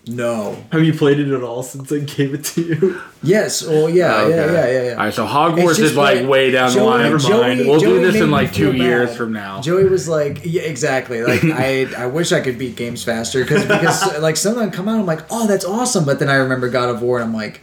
No. 0.08 0.58
Have 0.72 0.84
you 0.84 0.94
played 0.94 1.20
it 1.20 1.32
at 1.34 1.44
all 1.44 1.64
since 1.64 1.92
I 1.92 2.00
gave 2.00 2.34
it 2.34 2.44
to 2.46 2.62
you? 2.62 3.02
Yes. 3.24 3.66
Well, 3.66 3.90
yeah, 3.90 4.16
oh, 4.16 4.26
Okay. 4.28 4.36
yeah, 4.36 4.52
yeah, 4.52 4.66
yeah, 4.72 4.84
yeah. 4.84 4.92
All 4.92 4.98
right, 4.98 5.14
so 5.14 5.26
Hogwarts 5.26 5.80
is 5.80 5.96
like 5.96 6.20
like 6.22 6.30
way 6.30 6.52
down 6.52 6.72
Joey- 6.72 6.80
the 6.80 6.86
line. 6.86 7.02
Never 7.12 7.30
mind. 7.30 7.60
we'll 7.68 7.80
Joey 7.80 8.00
do 8.00 8.12
this 8.12 8.22
in 8.22 8.32
like 8.32 8.54
two 8.54 8.74
years 8.74 9.10
bad. 9.10 9.18
from 9.18 9.34
now. 9.34 9.62
Joey 9.62 9.86
was 9.86 10.08
like, 10.08 10.42
yeah, 10.44 10.62
exactly. 10.64 11.24
Like 11.24 11.44
I, 11.46 11.88
I 11.98 12.06
wish 12.08 12.32
I 12.32 12.40
could 12.42 12.58
beat 12.58 12.76
games 12.76 13.04
faster 13.04 13.44
because 13.44 13.64
because 13.66 14.20
like 14.20 14.38
some 14.38 14.54
of 14.54 14.60
them 14.60 14.72
come 14.72 14.88
out, 14.88 15.00
I'm 15.00 15.06
like, 15.06 15.22
oh, 15.30 15.48
that's 15.48 15.66
awesome. 15.66 16.06
But 16.06 16.20
then 16.20 16.30
I 16.30 16.36
remember 16.36 16.70
God 16.70 16.90
of 16.90 17.02
War, 17.02 17.20
and 17.20 17.28
I'm 17.30 17.34
like, 17.36 17.62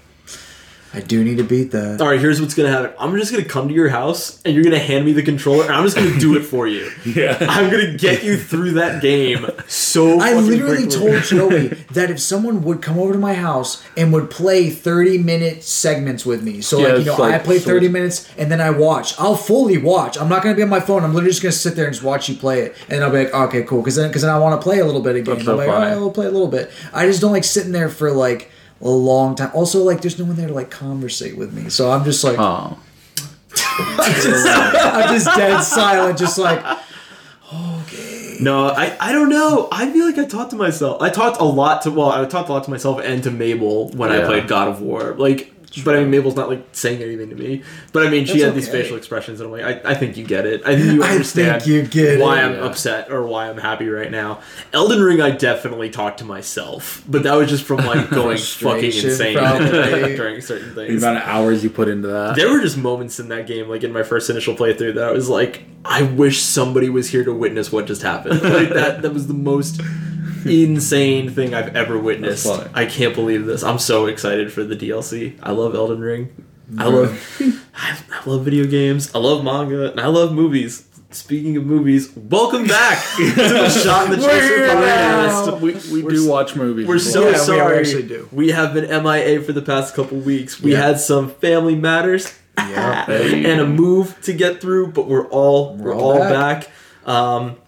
I 0.94 1.00
do 1.00 1.24
need 1.24 1.38
to 1.38 1.44
beat 1.44 1.72
that. 1.72 2.00
All 2.00 2.08
right, 2.08 2.20
here's 2.20 2.40
what's 2.40 2.54
gonna 2.54 2.70
happen. 2.70 2.92
I'm 2.98 3.16
just 3.18 3.32
gonna 3.32 3.44
come 3.44 3.68
to 3.68 3.74
your 3.74 3.88
house 3.88 4.40
and 4.44 4.54
you're 4.54 4.62
gonna 4.64 4.78
hand 4.78 5.04
me 5.04 5.12
the 5.12 5.22
controller, 5.22 5.64
and 5.64 5.74
I'm 5.74 5.84
just 5.84 5.96
gonna 5.96 6.18
do 6.18 6.36
it 6.36 6.42
for 6.42 6.66
you. 6.66 6.90
Yeah. 7.04 7.36
I'm 7.48 7.70
gonna 7.70 7.94
get 7.96 8.24
you 8.24 8.36
through 8.36 8.72
that 8.72 9.02
game 9.02 9.46
so. 9.66 10.20
I 10.20 10.34
literally 10.34 10.86
quickly. 10.86 11.10
told 11.10 11.22
Joey 11.24 11.68
that 11.92 12.10
if 12.10 12.18
someone 12.20 12.62
would 12.62 12.80
come 12.82 12.98
over 12.98 13.12
to 13.12 13.18
my 13.18 13.34
house 13.34 13.82
and 13.96 14.12
would 14.12 14.30
play 14.30 14.70
30 14.70 15.18
minute 15.18 15.62
segments 15.62 16.24
with 16.26 16.42
me, 16.42 16.60
so 16.60 16.78
Yeah, 16.78 16.88
like 16.88 16.98
you 17.00 17.04
know, 17.06 17.16
like 17.16 17.34
I 17.34 17.38
play 17.38 17.58
30 17.58 17.86
short- 17.86 17.92
minutes 17.92 18.28
and 18.38 18.50
then 18.50 18.60
I 18.60 18.70
watch. 18.70 19.18
I'll 19.18 19.36
fully 19.36 19.78
watch. 19.78 20.16
I'm 20.18 20.28
not 20.28 20.42
gonna 20.42 20.54
be 20.54 20.62
on 20.62 20.68
my 20.68 20.80
phone. 20.80 21.04
I'm 21.04 21.12
literally 21.12 21.30
just 21.32 21.42
gonna 21.42 21.52
sit 21.52 21.76
there 21.76 21.86
and 21.86 21.94
just 21.94 22.04
watch 22.04 22.28
you 22.28 22.36
play 22.36 22.60
it, 22.62 22.76
and 22.88 23.02
I'll 23.02 23.10
be 23.10 23.18
like, 23.24 23.34
okay, 23.34 23.62
cool, 23.64 23.80
because 23.80 23.96
then 23.96 24.08
because 24.08 24.22
then 24.22 24.30
I 24.30 24.38
want 24.38 24.60
to 24.60 24.62
play 24.64 24.78
a 24.80 24.84
little 24.84 25.02
bit 25.02 25.16
again. 25.16 25.40
So 25.42 25.52
I'm 25.52 25.58
like, 25.58 25.68
all 25.68 25.74
funny. 25.74 25.86
right, 25.86 25.92
I'll 25.98 26.10
play 26.10 26.26
a 26.26 26.30
little 26.30 26.48
bit. 26.48 26.70
I 26.92 27.06
just 27.06 27.20
don't 27.20 27.32
like 27.32 27.44
sitting 27.44 27.72
there 27.72 27.88
for 27.88 28.10
like 28.12 28.50
a 28.80 28.88
long 28.88 29.34
time. 29.36 29.50
Also, 29.54 29.82
like, 29.82 30.00
there's 30.00 30.18
no 30.18 30.24
one 30.24 30.36
there 30.36 30.48
to 30.48 30.54
like 30.54 30.70
conversate 30.70 31.36
with 31.36 31.52
me, 31.52 31.68
so 31.70 31.90
I'm 31.90 32.04
just 32.04 32.22
like, 32.24 32.36
Oh, 32.38 32.78
I'm 33.78 35.14
just 35.14 35.26
dead 35.36 35.60
silent, 35.62 36.18
just 36.18 36.38
like. 36.38 36.64
Okay. 37.52 38.38
No, 38.40 38.66
I, 38.66 38.96
I 39.00 39.12
don't 39.12 39.28
know. 39.28 39.68
I 39.70 39.90
feel 39.92 40.06
like 40.06 40.18
I 40.18 40.24
talked 40.24 40.50
to 40.50 40.56
myself. 40.56 41.00
I 41.00 41.08
talked 41.08 41.40
a 41.40 41.44
lot 41.44 41.82
to 41.82 41.90
well, 41.90 42.10
I 42.10 42.24
talked 42.26 42.48
a 42.48 42.52
lot 42.52 42.64
to 42.64 42.70
myself 42.70 43.00
and 43.02 43.22
to 43.22 43.30
Mabel 43.30 43.90
when 43.90 44.10
I 44.10 44.24
played 44.26 44.48
God 44.48 44.68
of 44.68 44.80
War. 44.82 45.14
Like, 45.16 45.53
but 45.82 45.96
I 45.96 46.00
mean, 46.00 46.10
Mabel's 46.10 46.36
not 46.36 46.48
like 46.48 46.66
saying 46.72 47.02
anything 47.02 47.30
to 47.30 47.36
me. 47.36 47.62
But 47.92 48.06
I 48.06 48.10
mean, 48.10 48.26
she 48.26 48.34
That's 48.34 48.44
had 48.44 48.54
these 48.54 48.68
facial 48.68 48.96
expressions, 48.96 49.40
and 49.40 49.46
I'm 49.52 49.60
like, 49.60 49.84
I, 49.84 49.90
I 49.92 49.94
think 49.94 50.16
you 50.16 50.24
get 50.24 50.46
it. 50.46 50.62
I 50.66 50.76
think 50.76 50.92
you 50.92 51.02
I 51.02 51.06
think 51.06 51.12
understand 51.12 51.66
you 51.66 51.82
get 51.86 52.20
why 52.20 52.38
it. 52.40 52.44
I'm 52.44 52.52
Yeah. 52.54 52.64
upset 52.66 53.10
or 53.10 53.24
why 53.26 53.48
I'm 53.48 53.58
happy 53.58 53.88
right 53.88 54.10
now. 54.10 54.40
Elden 54.72 55.02
Ring, 55.02 55.20
I 55.20 55.30
definitely 55.30 55.90
talked 55.90 56.18
to 56.18 56.24
myself, 56.24 57.02
but 57.08 57.22
that 57.24 57.34
was 57.34 57.48
just 57.48 57.64
from 57.64 57.78
like 57.78 58.10
going 58.10 58.38
fucking 58.38 58.84
insane 58.92 59.34
during 60.16 60.40
certain 60.40 60.74
things. 60.74 61.00
the 61.00 61.08
amount 61.08 61.24
of 61.24 61.28
hours 61.28 61.64
you 61.64 61.70
put 61.70 61.88
into 61.88 62.08
that. 62.08 62.36
There 62.36 62.50
were 62.50 62.60
just 62.60 62.76
moments 62.76 63.18
in 63.18 63.28
that 63.28 63.46
game, 63.46 63.68
like 63.68 63.82
in 63.82 63.92
my 63.92 64.02
first 64.02 64.28
initial 64.30 64.54
playthrough, 64.54 64.94
that 64.94 65.04
I 65.04 65.12
was 65.12 65.28
like, 65.28 65.64
I 65.84 66.02
wish 66.02 66.40
somebody 66.42 66.88
was 66.88 67.10
here 67.10 67.24
to 67.24 67.32
witness 67.32 67.70
what 67.72 67.86
just 67.86 68.02
happened. 68.02 68.42
Like 68.42 68.70
that, 68.70 69.02
that 69.02 69.12
was 69.12 69.26
the 69.26 69.34
most 69.34 69.80
insane 70.64 71.30
thing 71.30 71.54
I've 71.54 71.74
ever 71.76 71.98
witnessed. 71.98 72.44
That's 72.44 72.58
funny. 72.58 72.70
I 72.74 72.86
can't 72.86 73.14
believe 73.14 73.46
this. 73.46 73.62
I'm 73.62 73.78
so 73.78 74.06
excited 74.06 74.52
for 74.52 74.64
the 74.64 74.76
DLC. 74.76 75.38
I 75.42 75.52
love 75.52 75.74
Elden 75.74 76.00
Ring. 76.00 76.44
I 76.78 76.86
love 76.88 77.40
I, 77.74 77.98
I 78.10 78.28
love 78.28 78.44
video 78.44 78.64
games. 78.66 79.14
I 79.14 79.18
love 79.18 79.44
manga, 79.44 79.90
and 79.90 80.00
I 80.00 80.06
love 80.06 80.32
movies. 80.32 80.88
Speaking 81.10 81.56
of 81.56 81.64
movies, 81.64 82.10
welcome 82.16 82.66
back 82.66 82.98
to 83.16 83.30
the 83.36 83.68
Shot 83.70 84.06
in 84.06 84.18
the 84.18 84.26
Chaser 84.26 84.66
podcast. 84.66 85.60
We, 85.60 86.02
we 86.02 86.08
do 86.10 86.28
watch 86.28 86.56
movies. 86.56 86.88
We're 86.88 86.98
so 86.98 87.20
well. 87.20 87.32
Yeah, 87.32 87.38
we 87.38 87.44
sorry. 87.44 87.78
actually 87.78 88.08
do. 88.08 88.28
We 88.32 88.50
have 88.50 88.74
been 88.74 88.86
MIA 89.04 89.40
for 89.42 89.52
the 89.52 89.62
past 89.62 89.94
couple 89.94 90.18
weeks. 90.18 90.60
We 90.60 90.72
Yeah. 90.72 90.82
had 90.86 90.98
some 90.98 91.30
family 91.30 91.76
matters 91.76 92.36
Yeah. 92.58 93.08
and 93.10 93.60
a 93.60 93.66
move 93.66 94.20
to 94.22 94.32
get 94.32 94.60
through, 94.60 94.88
but 94.88 95.06
we're 95.06 95.28
all 95.28 95.76
we're, 95.76 95.84
We're 95.94 95.94
all, 95.94 96.12
all 96.22 96.28
back. 96.30 96.68
Um, 97.06 97.58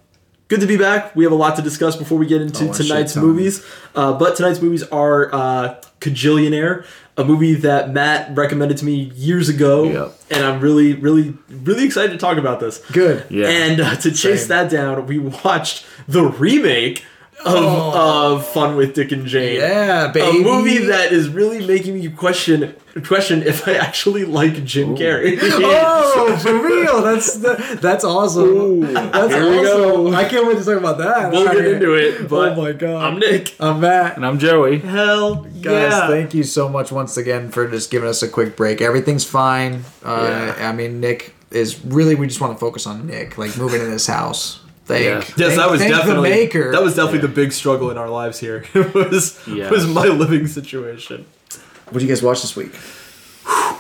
good 0.49 0.61
to 0.61 0.67
be 0.67 0.77
back. 0.77 1.15
We 1.17 1.25
have 1.25 1.33
a 1.33 1.37
lot 1.37 1.57
to 1.57 1.63
discuss 1.63 1.97
before 1.97 2.19
we 2.19 2.27
get 2.27 2.41
into 2.43 2.69
Oh, 2.69 2.73
tonight's 2.73 3.17
movies. 3.17 3.65
Uh, 3.95 4.13
but 4.19 4.37
tonight's 4.37 4.61
movies 4.63 4.83
are 4.85 5.35
uh, 5.35 5.81
Kajillionaire, 6.01 6.85
a 7.17 7.25
movie 7.25 7.55
that 7.55 7.93
Matt 7.93 8.37
recommended 8.37 8.77
to 8.79 8.85
me 8.85 8.95
years 9.15 9.49
ago, 9.49 9.85
Yep. 9.85 10.15
and 10.31 10.45
I'm 10.45 10.61
really, 10.61 10.93
really, 10.95 11.37
really 11.49 11.85
excited 11.85 12.13
to 12.13 12.19
talk 12.19 12.37
about 12.39 12.61
this. 12.61 12.79
Good. 12.93 13.25
Yeah. 13.31 13.49
And 13.49 13.81
uh, 13.81 13.97
to 13.97 14.11
chase 14.11 14.41
Same. 14.47 14.49
that 14.49 14.71
down, 14.71 15.07
we 15.07 15.19
watched 15.19 15.85
the 16.07 16.25
remake 16.25 17.05
of, 17.45 17.95
of 17.95 18.47
Fun 18.49 18.77
with 18.77 18.95
Dick 18.95 19.13
and 19.13 19.27
Jane. 19.27 19.61
Oh. 19.61 19.67
Yeah, 19.67 20.13
A 20.13 20.43
movie 20.43 20.79
that 20.87 21.13
is 21.13 21.29
really 21.29 21.67
making 21.67 21.95
me 21.95 22.09
question 22.09 22.75
question 23.05 23.43
if 23.43 23.69
I 23.69 23.75
actually 23.75 24.25
like 24.25 24.65
Jim 24.65 24.97
Carrey. 24.97 25.39
Oh, 25.69 26.37
for 26.43 26.53
real? 26.55 27.03
That's 27.03 27.35
the, 27.35 27.79
that's 27.81 28.05
awesome. 28.05 28.81
that's 28.81 29.35
Here 29.35 29.51
we 29.51 29.63
go. 29.63 30.13
I 30.15 30.25
can't 30.29 30.47
wait 30.47 30.59
to 30.59 30.65
talk 30.65 30.79
about 30.79 30.99
that. 30.99 31.31
we'll 31.31 31.45
get 31.53 31.65
into 31.65 31.95
it, 31.95 32.29
but 32.29 32.53
oh 32.53 32.63
my 32.63 32.73
god. 32.73 33.05
I'm 33.05 33.19
Nick. 33.19 33.55
I'm 33.61 33.81
Matt. 33.81 34.17
And 34.17 34.25
I'm 34.25 34.39
Joey. 34.39 34.79
Hell 34.79 35.37
Guys, 35.37 35.63
yeah. 35.63 36.07
thank 36.09 36.35
you 36.35 36.43
so 36.45 36.69
much 36.69 36.91
once 36.93 37.17
again 37.17 37.51
for 37.51 37.69
just 37.69 37.91
giving 37.91 38.09
us 38.09 38.23
a 38.23 38.29
quick 38.29 38.57
break. 38.57 38.81
Everything's 38.81 39.25
fine. 39.25 39.85
Uh, 40.05 40.55
I 40.59 40.73
mean, 40.73 41.01
Nick 41.01 41.35
is 41.51 41.85
really. 41.85 42.15
We 42.15 42.27
just 42.27 42.41
want 42.41 42.55
to 42.55 42.59
focus 42.59 42.87
on 42.87 43.07
Nick, 43.07 43.37
like 43.39 43.57
moving 43.57 43.81
in 43.81 43.91
this 43.91 44.07
house. 44.07 44.61
Thank, 44.87 45.05
Yeah. 45.05 45.15
Yes, 45.19 45.27
thank- 45.37 45.57
that 45.57 45.71
was 45.71 45.81
thank 45.81 45.93
definitely 45.93 46.31
the 46.31 46.37
maker. 46.37 46.73
that 46.73 46.83
was 46.83 46.95
definitely 46.95 47.21
the 47.21 47.29
big 47.29 47.53
struggle 47.53 47.91
in 47.91 47.99
our 47.99 48.09
lives 48.09 48.39
here. 48.39 48.65
It 48.75 48.95
was 48.95 49.39
Yes. 49.47 49.71
was 49.71 49.87
my 49.87 50.07
living 50.07 50.47
situation. 50.47 51.27
What 51.87 51.95
did 52.01 52.03
you 52.03 52.09
guys 52.09 52.23
watch 52.23 52.43
this 52.43 52.57
week? 52.57 52.73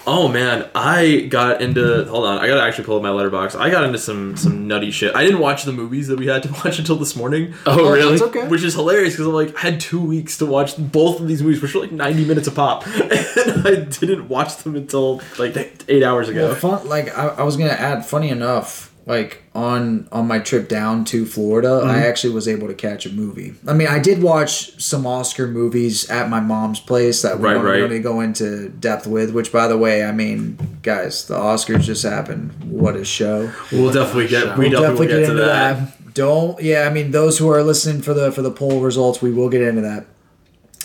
Oh 0.09 0.29
man, 0.29 0.69
I 0.77 1.27
got 1.29 1.61
into 1.61 2.05
hold 2.05 2.25
on, 2.27 2.39
I 2.39 2.47
gotta 2.47 2.63
actually 2.63 2.85
pull 2.85 2.97
up 2.97 3.03
my 3.03 3.09
Letterboxd. 3.09 3.57
I 3.59 3.71
got 3.71 3.83
into 3.83 3.99
some 3.99 4.37
some 4.37 4.69
nutty 4.69 4.93
shit. 4.93 5.17
I 5.17 5.25
didn't 5.25 5.41
watch 5.41 5.65
the 5.65 5.73
movies 5.73 6.07
that 6.07 6.17
we 6.19 6.27
had 6.29 6.45
to 6.45 6.53
watch 6.65 6.79
until 6.79 6.95
this 6.95 7.17
morning. 7.17 7.55
Oh, 7.67 7.91
really? 7.91 8.11
That's 8.17 8.23
okay. 8.23 8.47
Which 8.47 8.63
is 8.63 8.75
hilarious 8.75 9.15
because 9.15 9.27
I'm 9.27 9.33
like 9.33 9.57
I 9.57 9.61
had 9.71 9.81
two 9.81 10.01
weeks 10.01 10.39
to 10.39 10.47
watch 10.47 10.75
both 10.79 11.19
of 11.21 11.27
these 11.27 11.43
movies, 11.43 11.61
which 11.61 11.75
were 11.75 11.81
like 11.81 11.91
90 11.91 12.25
minutes 12.25 12.47
a 12.47 12.53
pop, 12.53 12.87
and 12.87 13.67
I 13.67 13.75
didn't 13.99 14.29
watch 14.29 14.57
them 14.59 14.77
until 14.77 15.21
like 15.39 15.57
eight 15.89 16.05
hours 16.05 16.29
ago. 16.29 16.47
Well, 16.47 16.55
fun, 16.55 16.89
like 16.89 17.17
I, 17.19 17.27
I 17.29 17.43
was 17.43 17.57
gonna 17.57 17.71
add. 17.71 18.07
Funny 18.07 18.29
enough, 18.29 18.93
like 19.07 19.43
on 19.55 20.09
on 20.11 20.27
my 20.27 20.39
trip 20.41 20.69
down 20.69 21.05
to 21.07 21.25
Florida, 21.27 21.69
Mm-hmm. 21.69 21.89
I 21.91 22.07
actually 22.07 22.35
was 22.35 22.49
able 22.49 22.67
to 22.67 22.75
catch 22.75 23.07
a 23.07 23.11
movie. 23.11 23.55
I 23.67 23.73
mean, 23.73 23.87
I 23.89 23.99
did 24.01 24.21
watch 24.23 24.83
some 24.83 25.07
Oscar 25.07 25.47
movies 25.47 26.11
at 26.11 26.29
my 26.29 26.41
mom's 26.41 26.81
place 26.81 27.23
that 27.23 27.39
we 27.39 27.45
Right, 27.45 27.55
don't 27.55 27.65
right. 27.65 27.81
really 27.81 28.01
go 28.01 28.21
into 28.21 28.69
depth 28.69 29.07
with. 29.07 29.31
Which, 29.33 29.53
by 29.53 29.69
the 29.69 29.79
way, 29.79 30.05
I 30.05 30.11
mean, 30.13 30.59
guys, 30.83 31.27
the 31.29 31.35
Oscars 31.37 31.83
just 31.83 32.03
happened. 32.03 32.53
What 32.65 32.97
a 32.97 33.05
show! 33.05 33.53
We'll 33.71 33.93
definitely 33.93 34.27
get 34.29 34.59
we 34.59 34.69
We'll 34.71 34.83
definitely, 34.83 35.07
get, 35.07 35.27
to 35.27 35.35
that. 35.35 36.15
Don't 36.15 36.61
yeah. 36.61 36.89
I 36.89 36.93
mean, 36.93 37.13
those 37.13 37.39
who 37.39 37.49
are 37.49 37.63
listening 37.63 38.03
for 38.03 38.13
the 38.15 38.33
for 38.33 38.43
the 38.43 38.51
poll 38.51 38.81
results, 38.81 39.23
we 39.23 39.31
will 39.33 39.49
get 39.49 39.63
into 39.63 39.83
that. 39.83 40.07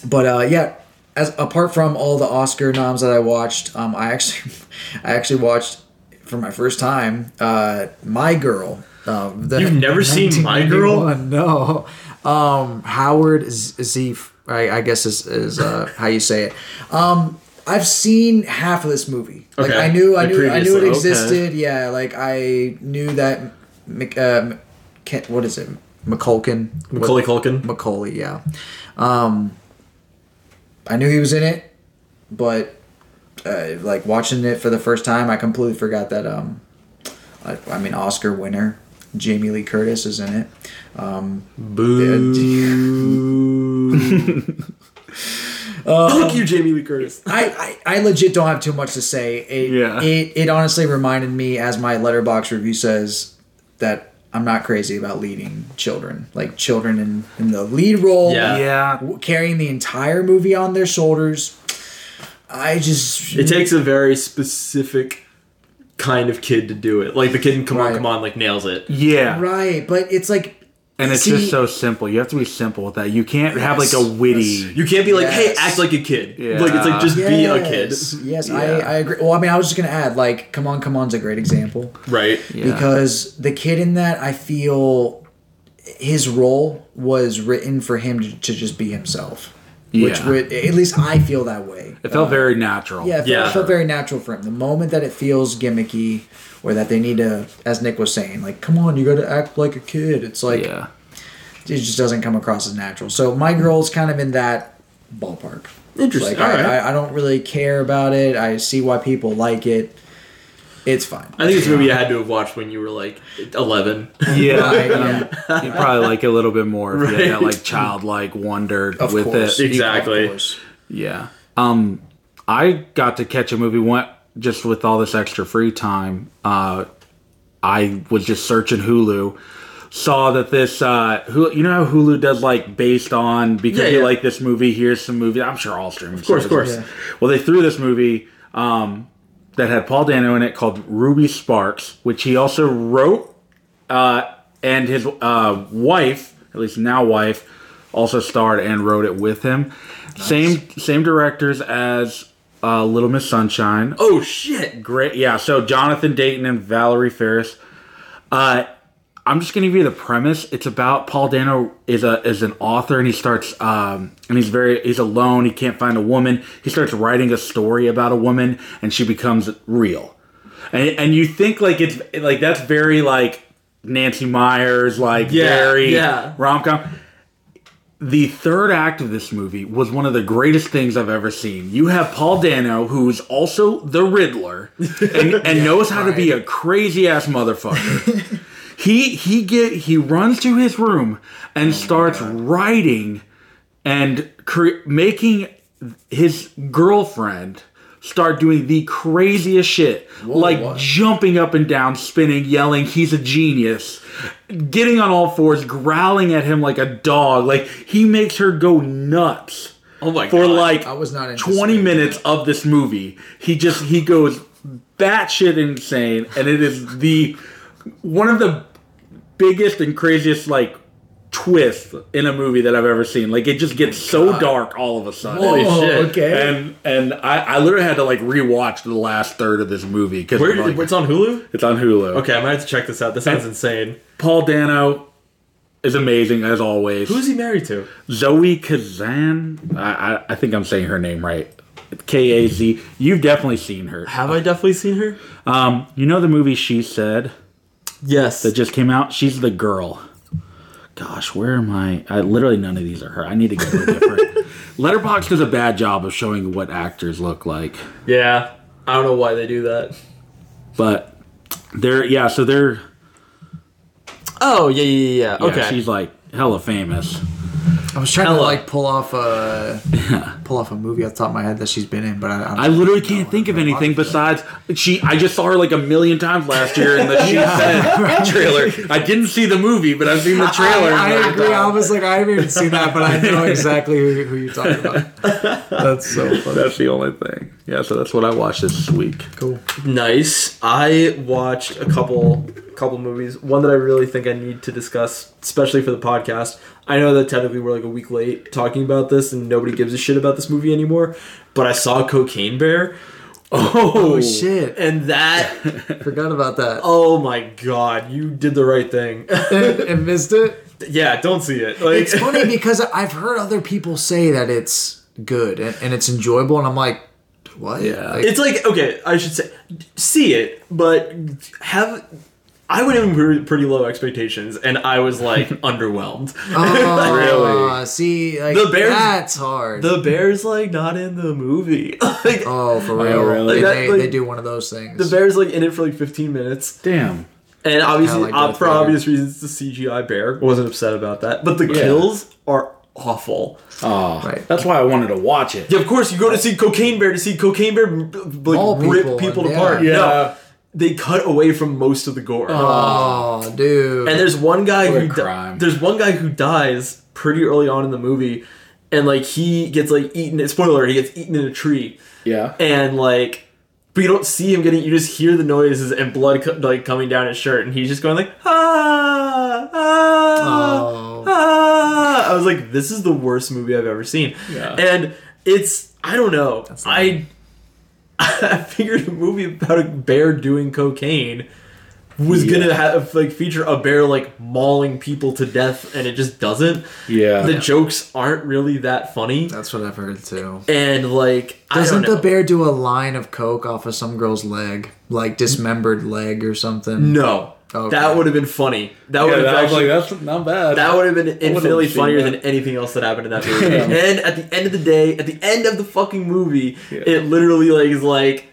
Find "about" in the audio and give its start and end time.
54.97-55.19, 107.81-108.13, 160.65-161.05, 167.87-168.11, 284.79-285.15, 298.83-299.09, 300.17-300.35, 306.31-306.57, 340.93-341.21, 379.45-379.79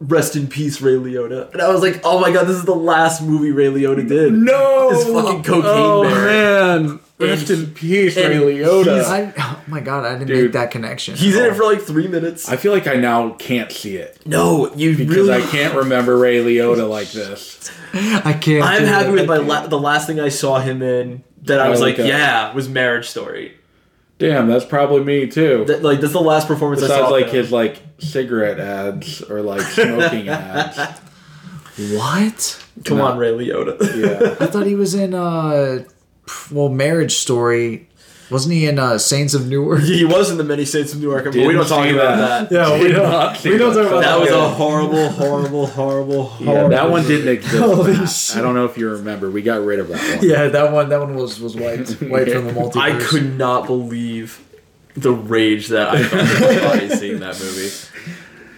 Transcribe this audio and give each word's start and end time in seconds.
"Rest 0.00 0.34
in 0.34 0.48
peace, 0.48 0.80
Ray 0.80 0.94
Liotta." 0.94 1.52
And 1.52 1.62
I 1.62 1.68
was 1.68 1.80
like, 1.80 2.00
"Oh 2.02 2.18
my 2.20 2.32
god, 2.32 2.48
this 2.48 2.56
is 2.56 2.64
the 2.64 2.74
last 2.74 3.22
movie 3.22 3.52
Ray 3.52 3.66
Liotta 3.66 4.08
did." 4.08 4.32
no. 4.32 4.90
This 4.90 5.04
fucking 5.04 5.44
cocaine 5.44 5.62
oh, 5.64 6.02
bear. 6.02 6.80
man. 6.80 7.00
Rest 7.18 7.48
in 7.50 7.72
peace, 7.74 8.16
Ray 8.16 8.24
Liotta. 8.34 9.04
I, 9.04 9.32
oh 9.38 9.62
my 9.68 9.78
god, 9.80 10.04
I 10.04 10.14
didn't 10.18 10.26
Dude, 10.26 10.42
make 10.46 10.52
that 10.52 10.70
connection. 10.72 11.14
He's 11.14 11.36
in 11.36 11.44
it 11.44 11.54
for 11.54 11.62
like 11.64 11.80
three 11.80 12.08
minutes. 12.08 12.48
I 12.48 12.56
feel 12.56 12.72
like 12.72 12.88
I 12.88 12.94
now 12.94 13.30
can't 13.34 13.70
see 13.70 13.96
it 13.96 14.18
No, 14.26 14.74
you 14.74 14.96
because 14.96 15.14
really. 15.16 15.32
I 15.34 15.40
can't 15.46 15.74
remember 15.76 16.16
Ray 16.18 16.38
Liotta 16.42 16.88
like 16.88 17.10
this. 17.12 17.70
I 17.92 18.32
can't. 18.32 18.64
I'm 18.64 18.80
do 18.80 18.86
happy 18.86 19.08
it. 19.10 19.12
with 19.12 19.26
my 19.28 19.36
la- 19.36 19.66
the 19.68 19.78
last 19.78 20.08
thing 20.08 20.18
I 20.18 20.28
saw 20.28 20.58
him 20.58 20.82
in 20.82 21.22
that 21.42 21.60
I 21.60 21.68
Oh, 21.68 21.70
was 21.70 21.80
like, 21.80 21.94
okay. 22.00 22.08
yeah, 22.08 22.52
was 22.52 22.68
Marriage 22.68 23.06
Story. 23.08 23.56
Damn, 24.18 24.48
that's 24.48 24.64
probably 24.64 25.04
me 25.04 25.28
too. 25.28 25.64
That, 25.66 25.82
like 25.84 26.00
that's 26.00 26.12
the 26.14 26.20
last 26.20 26.48
performance 26.48 26.82
I 26.82 26.86
Besides, 26.86 27.04
saw. 27.06 27.10
like 27.10 27.26
him. 27.26 27.34
his 27.36 27.52
like 27.52 27.80
cigarette 27.98 28.58
ads 28.58 29.22
or 29.22 29.40
like 29.40 29.60
smoking 29.62 30.28
ads. 30.30 30.98
What? 31.78 32.64
Come 32.84 32.98
No. 32.98 33.06
on, 33.06 33.18
Ray 33.18 33.30
Liotta. 33.30 33.78
Yeah. 33.96 34.36
I 34.44 34.46
thought 34.46 34.66
he 34.66 34.74
was 34.74 34.94
in 34.94 35.14
uh, 35.14 35.84
well, 36.50 36.68
Marriage 36.68 37.14
Story. 37.14 37.88
Wasn't 38.30 38.54
he 38.54 38.66
in 38.66 38.78
uh, 38.78 38.96
Saints 38.96 39.34
of 39.34 39.46
Newark? 39.48 39.82
he 39.82 40.04
was 40.04 40.30
in 40.30 40.38
the 40.38 40.44
Many 40.44 40.64
Saints 40.64 40.94
of 40.94 41.00
Newark, 41.00 41.24
but 41.24 41.34
we 41.34 41.52
don't 41.52 41.68
talk 41.68 41.86
about 41.86 42.16
that. 42.16 42.48
that. 42.48 42.68
Yeah, 42.68 42.82
we 42.82 42.88
don't. 42.90 43.44
We 43.44 43.58
don't 43.58 43.74
talk 43.74 43.86
about 43.86 44.00
That 44.00 44.16
That 44.16 44.20
was 44.20 44.30
a 44.30 44.48
horrible, 44.48 45.08
horrible, 45.10 45.66
horrible, 45.66 46.32
Yeah, 46.40 46.46
horrible. 46.46 46.68
that 46.70 46.90
one 46.90 47.06
didn't 47.06 47.28
exist. 47.28 47.56
Holy 47.62 47.94
shit. 48.06 48.36
I 48.36 48.40
don't 48.40 48.54
know 48.54 48.64
if 48.64 48.78
you 48.78 48.88
remember. 48.90 49.30
We 49.30 49.42
got 49.42 49.60
rid 49.62 49.78
of 49.78 49.88
that 49.88 50.18
one. 50.20 50.28
Yeah, 50.28 50.48
that 50.48 50.72
one. 50.72 50.88
That 50.88 51.00
one 51.00 51.14
was 51.14 51.38
was 51.38 51.54
wiped 51.54 52.00
wiped 52.02 52.30
from 52.30 52.46
the 52.46 52.52
multiverse. 52.52 52.76
I 52.76 52.98
could 52.98 53.36
not 53.36 53.66
believe 53.66 54.42
the 54.94 55.12
rage 55.12 55.68
that 55.68 55.88
I 55.90 56.02
felt 56.02 56.80
in 56.80 56.88
my 56.88 56.94
seeing 56.96 57.20
that 57.20 57.38
movie. 57.38 57.68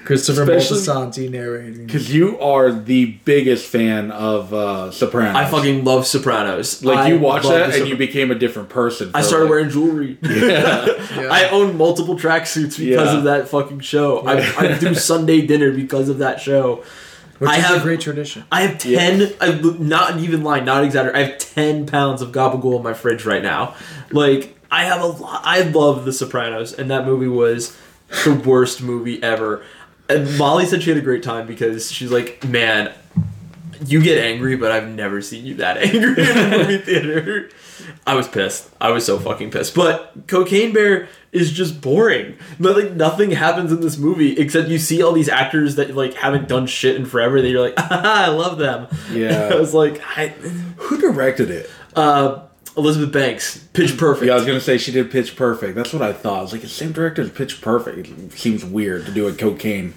Christopher 0.06 0.42
Especially- 0.42 0.78
Moltisanti 0.78 1.30
narrating. 1.30 1.84
Because 1.86 2.14
you 2.14 2.38
are 2.38 2.70
the 2.72 3.06
biggest 3.24 3.66
fan 3.66 4.10
of 4.12 4.54
uh, 4.54 4.90
Sopranos. 4.92 5.36
I 5.36 5.44
fucking 5.46 5.84
love 5.84 6.06
Sopranos. 6.06 6.84
like 6.84 6.98
I 6.98 7.08
you 7.08 7.18
watched 7.18 7.44
love 7.44 7.54
that 7.58 7.72
the 7.72 7.80
and 7.80 7.88
you 7.88 7.96
became 7.96 8.30
a 8.30 8.34
different 8.36 8.68
person. 8.68 9.10
I 9.14 9.22
started 9.22 9.44
like- 9.46 9.50
wearing 9.50 9.68
jewelry. 9.70 10.18
I 10.22 11.48
own 11.50 11.76
multiple 11.76 12.14
tracksuits 12.16 12.78
because 12.78 13.12
Yeah. 13.12 13.18
of 13.18 13.24
that 13.24 13.48
fucking 13.48 13.80
show. 13.80 14.20
I, 14.20 14.38
I 14.56 14.78
do 14.78 14.94
Sunday 15.10 15.44
dinner 15.46 15.72
because 15.72 16.08
of 16.08 16.18
that 16.18 16.40
show. 16.40 16.84
Which 17.38 17.50
I 17.50 17.56
is 17.58 17.64
have 17.64 17.80
a 17.80 17.82
great 17.82 18.00
tradition. 18.00 18.44
I 18.50 18.62
have 18.62 18.78
ten. 18.78 19.34
I 19.42 19.50
not 19.78 20.18
even 20.20 20.42
lying, 20.42 20.64
not 20.64 20.84
exaggerating. 20.84 21.20
I 21.20 21.24
have 21.32 21.38
ten 21.38 21.84
pounds 21.84 22.22
of 22.22 22.32
gabagool 22.32 22.78
in 22.78 22.82
my 22.82 22.94
fridge 22.94 23.26
right 23.26 23.42
now. 23.42 23.74
Like 24.10 24.56
I 24.70 24.84
have 24.84 25.02
a 25.02 25.06
lot. 25.06 25.42
I 25.44 25.60
love 25.62 26.06
The 26.06 26.14
Sopranos, 26.14 26.72
and 26.72 26.90
that 26.90 27.04
movie 27.04 27.28
was 27.28 27.76
the 28.24 28.32
worst 28.32 28.82
movie 28.82 29.22
ever. 29.22 29.62
And 30.08 30.38
Molly 30.38 30.66
said 30.66 30.82
she 30.82 30.90
had 30.90 30.98
a 30.98 31.02
great 31.02 31.22
time 31.22 31.46
because 31.46 31.90
she's 31.90 32.10
like, 32.12 32.44
man, 32.44 32.92
you 33.84 34.02
get 34.02 34.18
angry, 34.24 34.56
but 34.56 34.72
I've 34.72 34.88
never 34.88 35.20
seen 35.20 35.44
you 35.44 35.54
that 35.56 35.76
angry 35.82 36.22
in 36.22 36.38
a 36.38 36.58
movie 36.58 36.78
theater. 36.84 37.50
I 38.06 38.14
was 38.14 38.26
pissed. 38.28 38.70
I 38.80 38.90
was 38.90 39.04
so 39.04 39.18
fucking 39.18 39.50
pissed. 39.50 39.74
But 39.74 40.26
Cocaine 40.26 40.72
Bear 40.72 41.08
is 41.32 41.52
just 41.52 41.80
boring. 41.80 42.36
But, 42.58 42.76
like 42.76 42.92
nothing 42.92 43.30
happens 43.32 43.70
in 43.72 43.80
this 43.80 43.98
movie 43.98 44.38
except 44.38 44.68
you 44.68 44.78
see 44.78 45.02
all 45.02 45.12
these 45.12 45.28
actors 45.28 45.74
that 45.76 45.94
like 45.94 46.14
haven't 46.14 46.48
done 46.48 46.66
shit 46.66 46.96
in 46.96 47.04
forever. 47.04 47.40
That 47.42 47.48
you're 47.48 47.60
like, 47.60 47.74
ah, 47.78 48.26
I 48.26 48.28
love 48.28 48.58
them. 48.58 48.88
Yeah. 49.12 49.50
I 49.52 49.56
was 49.56 49.74
like, 49.74 50.00
I, 50.16 50.28
Who 50.28 50.98
directed 51.00 51.50
it? 51.50 51.70
uh, 51.94 52.45
Elizabeth 52.76 53.12
Banks, 53.12 53.58
Pitch 53.72 53.96
Perfect. 53.96 54.26
Yeah, 54.26 54.32
I 54.32 54.36
was 54.36 54.44
gonna 54.44 54.60
say 54.60 54.76
she 54.78 54.92
did 54.92 55.10
Pitch 55.10 55.34
Perfect. 55.34 55.74
That's 55.74 55.92
what 55.92 56.02
I 56.02 56.12
thought. 56.12 56.38
I 56.38 56.42
was 56.42 56.52
like, 56.52 56.60
the 56.60 56.68
same 56.68 56.92
director 56.92 57.22
as 57.22 57.30
Pitch 57.30 57.60
Perfect. 57.60 58.08
It 58.08 58.32
seems 58.32 58.64
weird 58.64 59.06
to 59.06 59.12
do 59.12 59.26
a 59.28 59.32
cocaine 59.32 59.94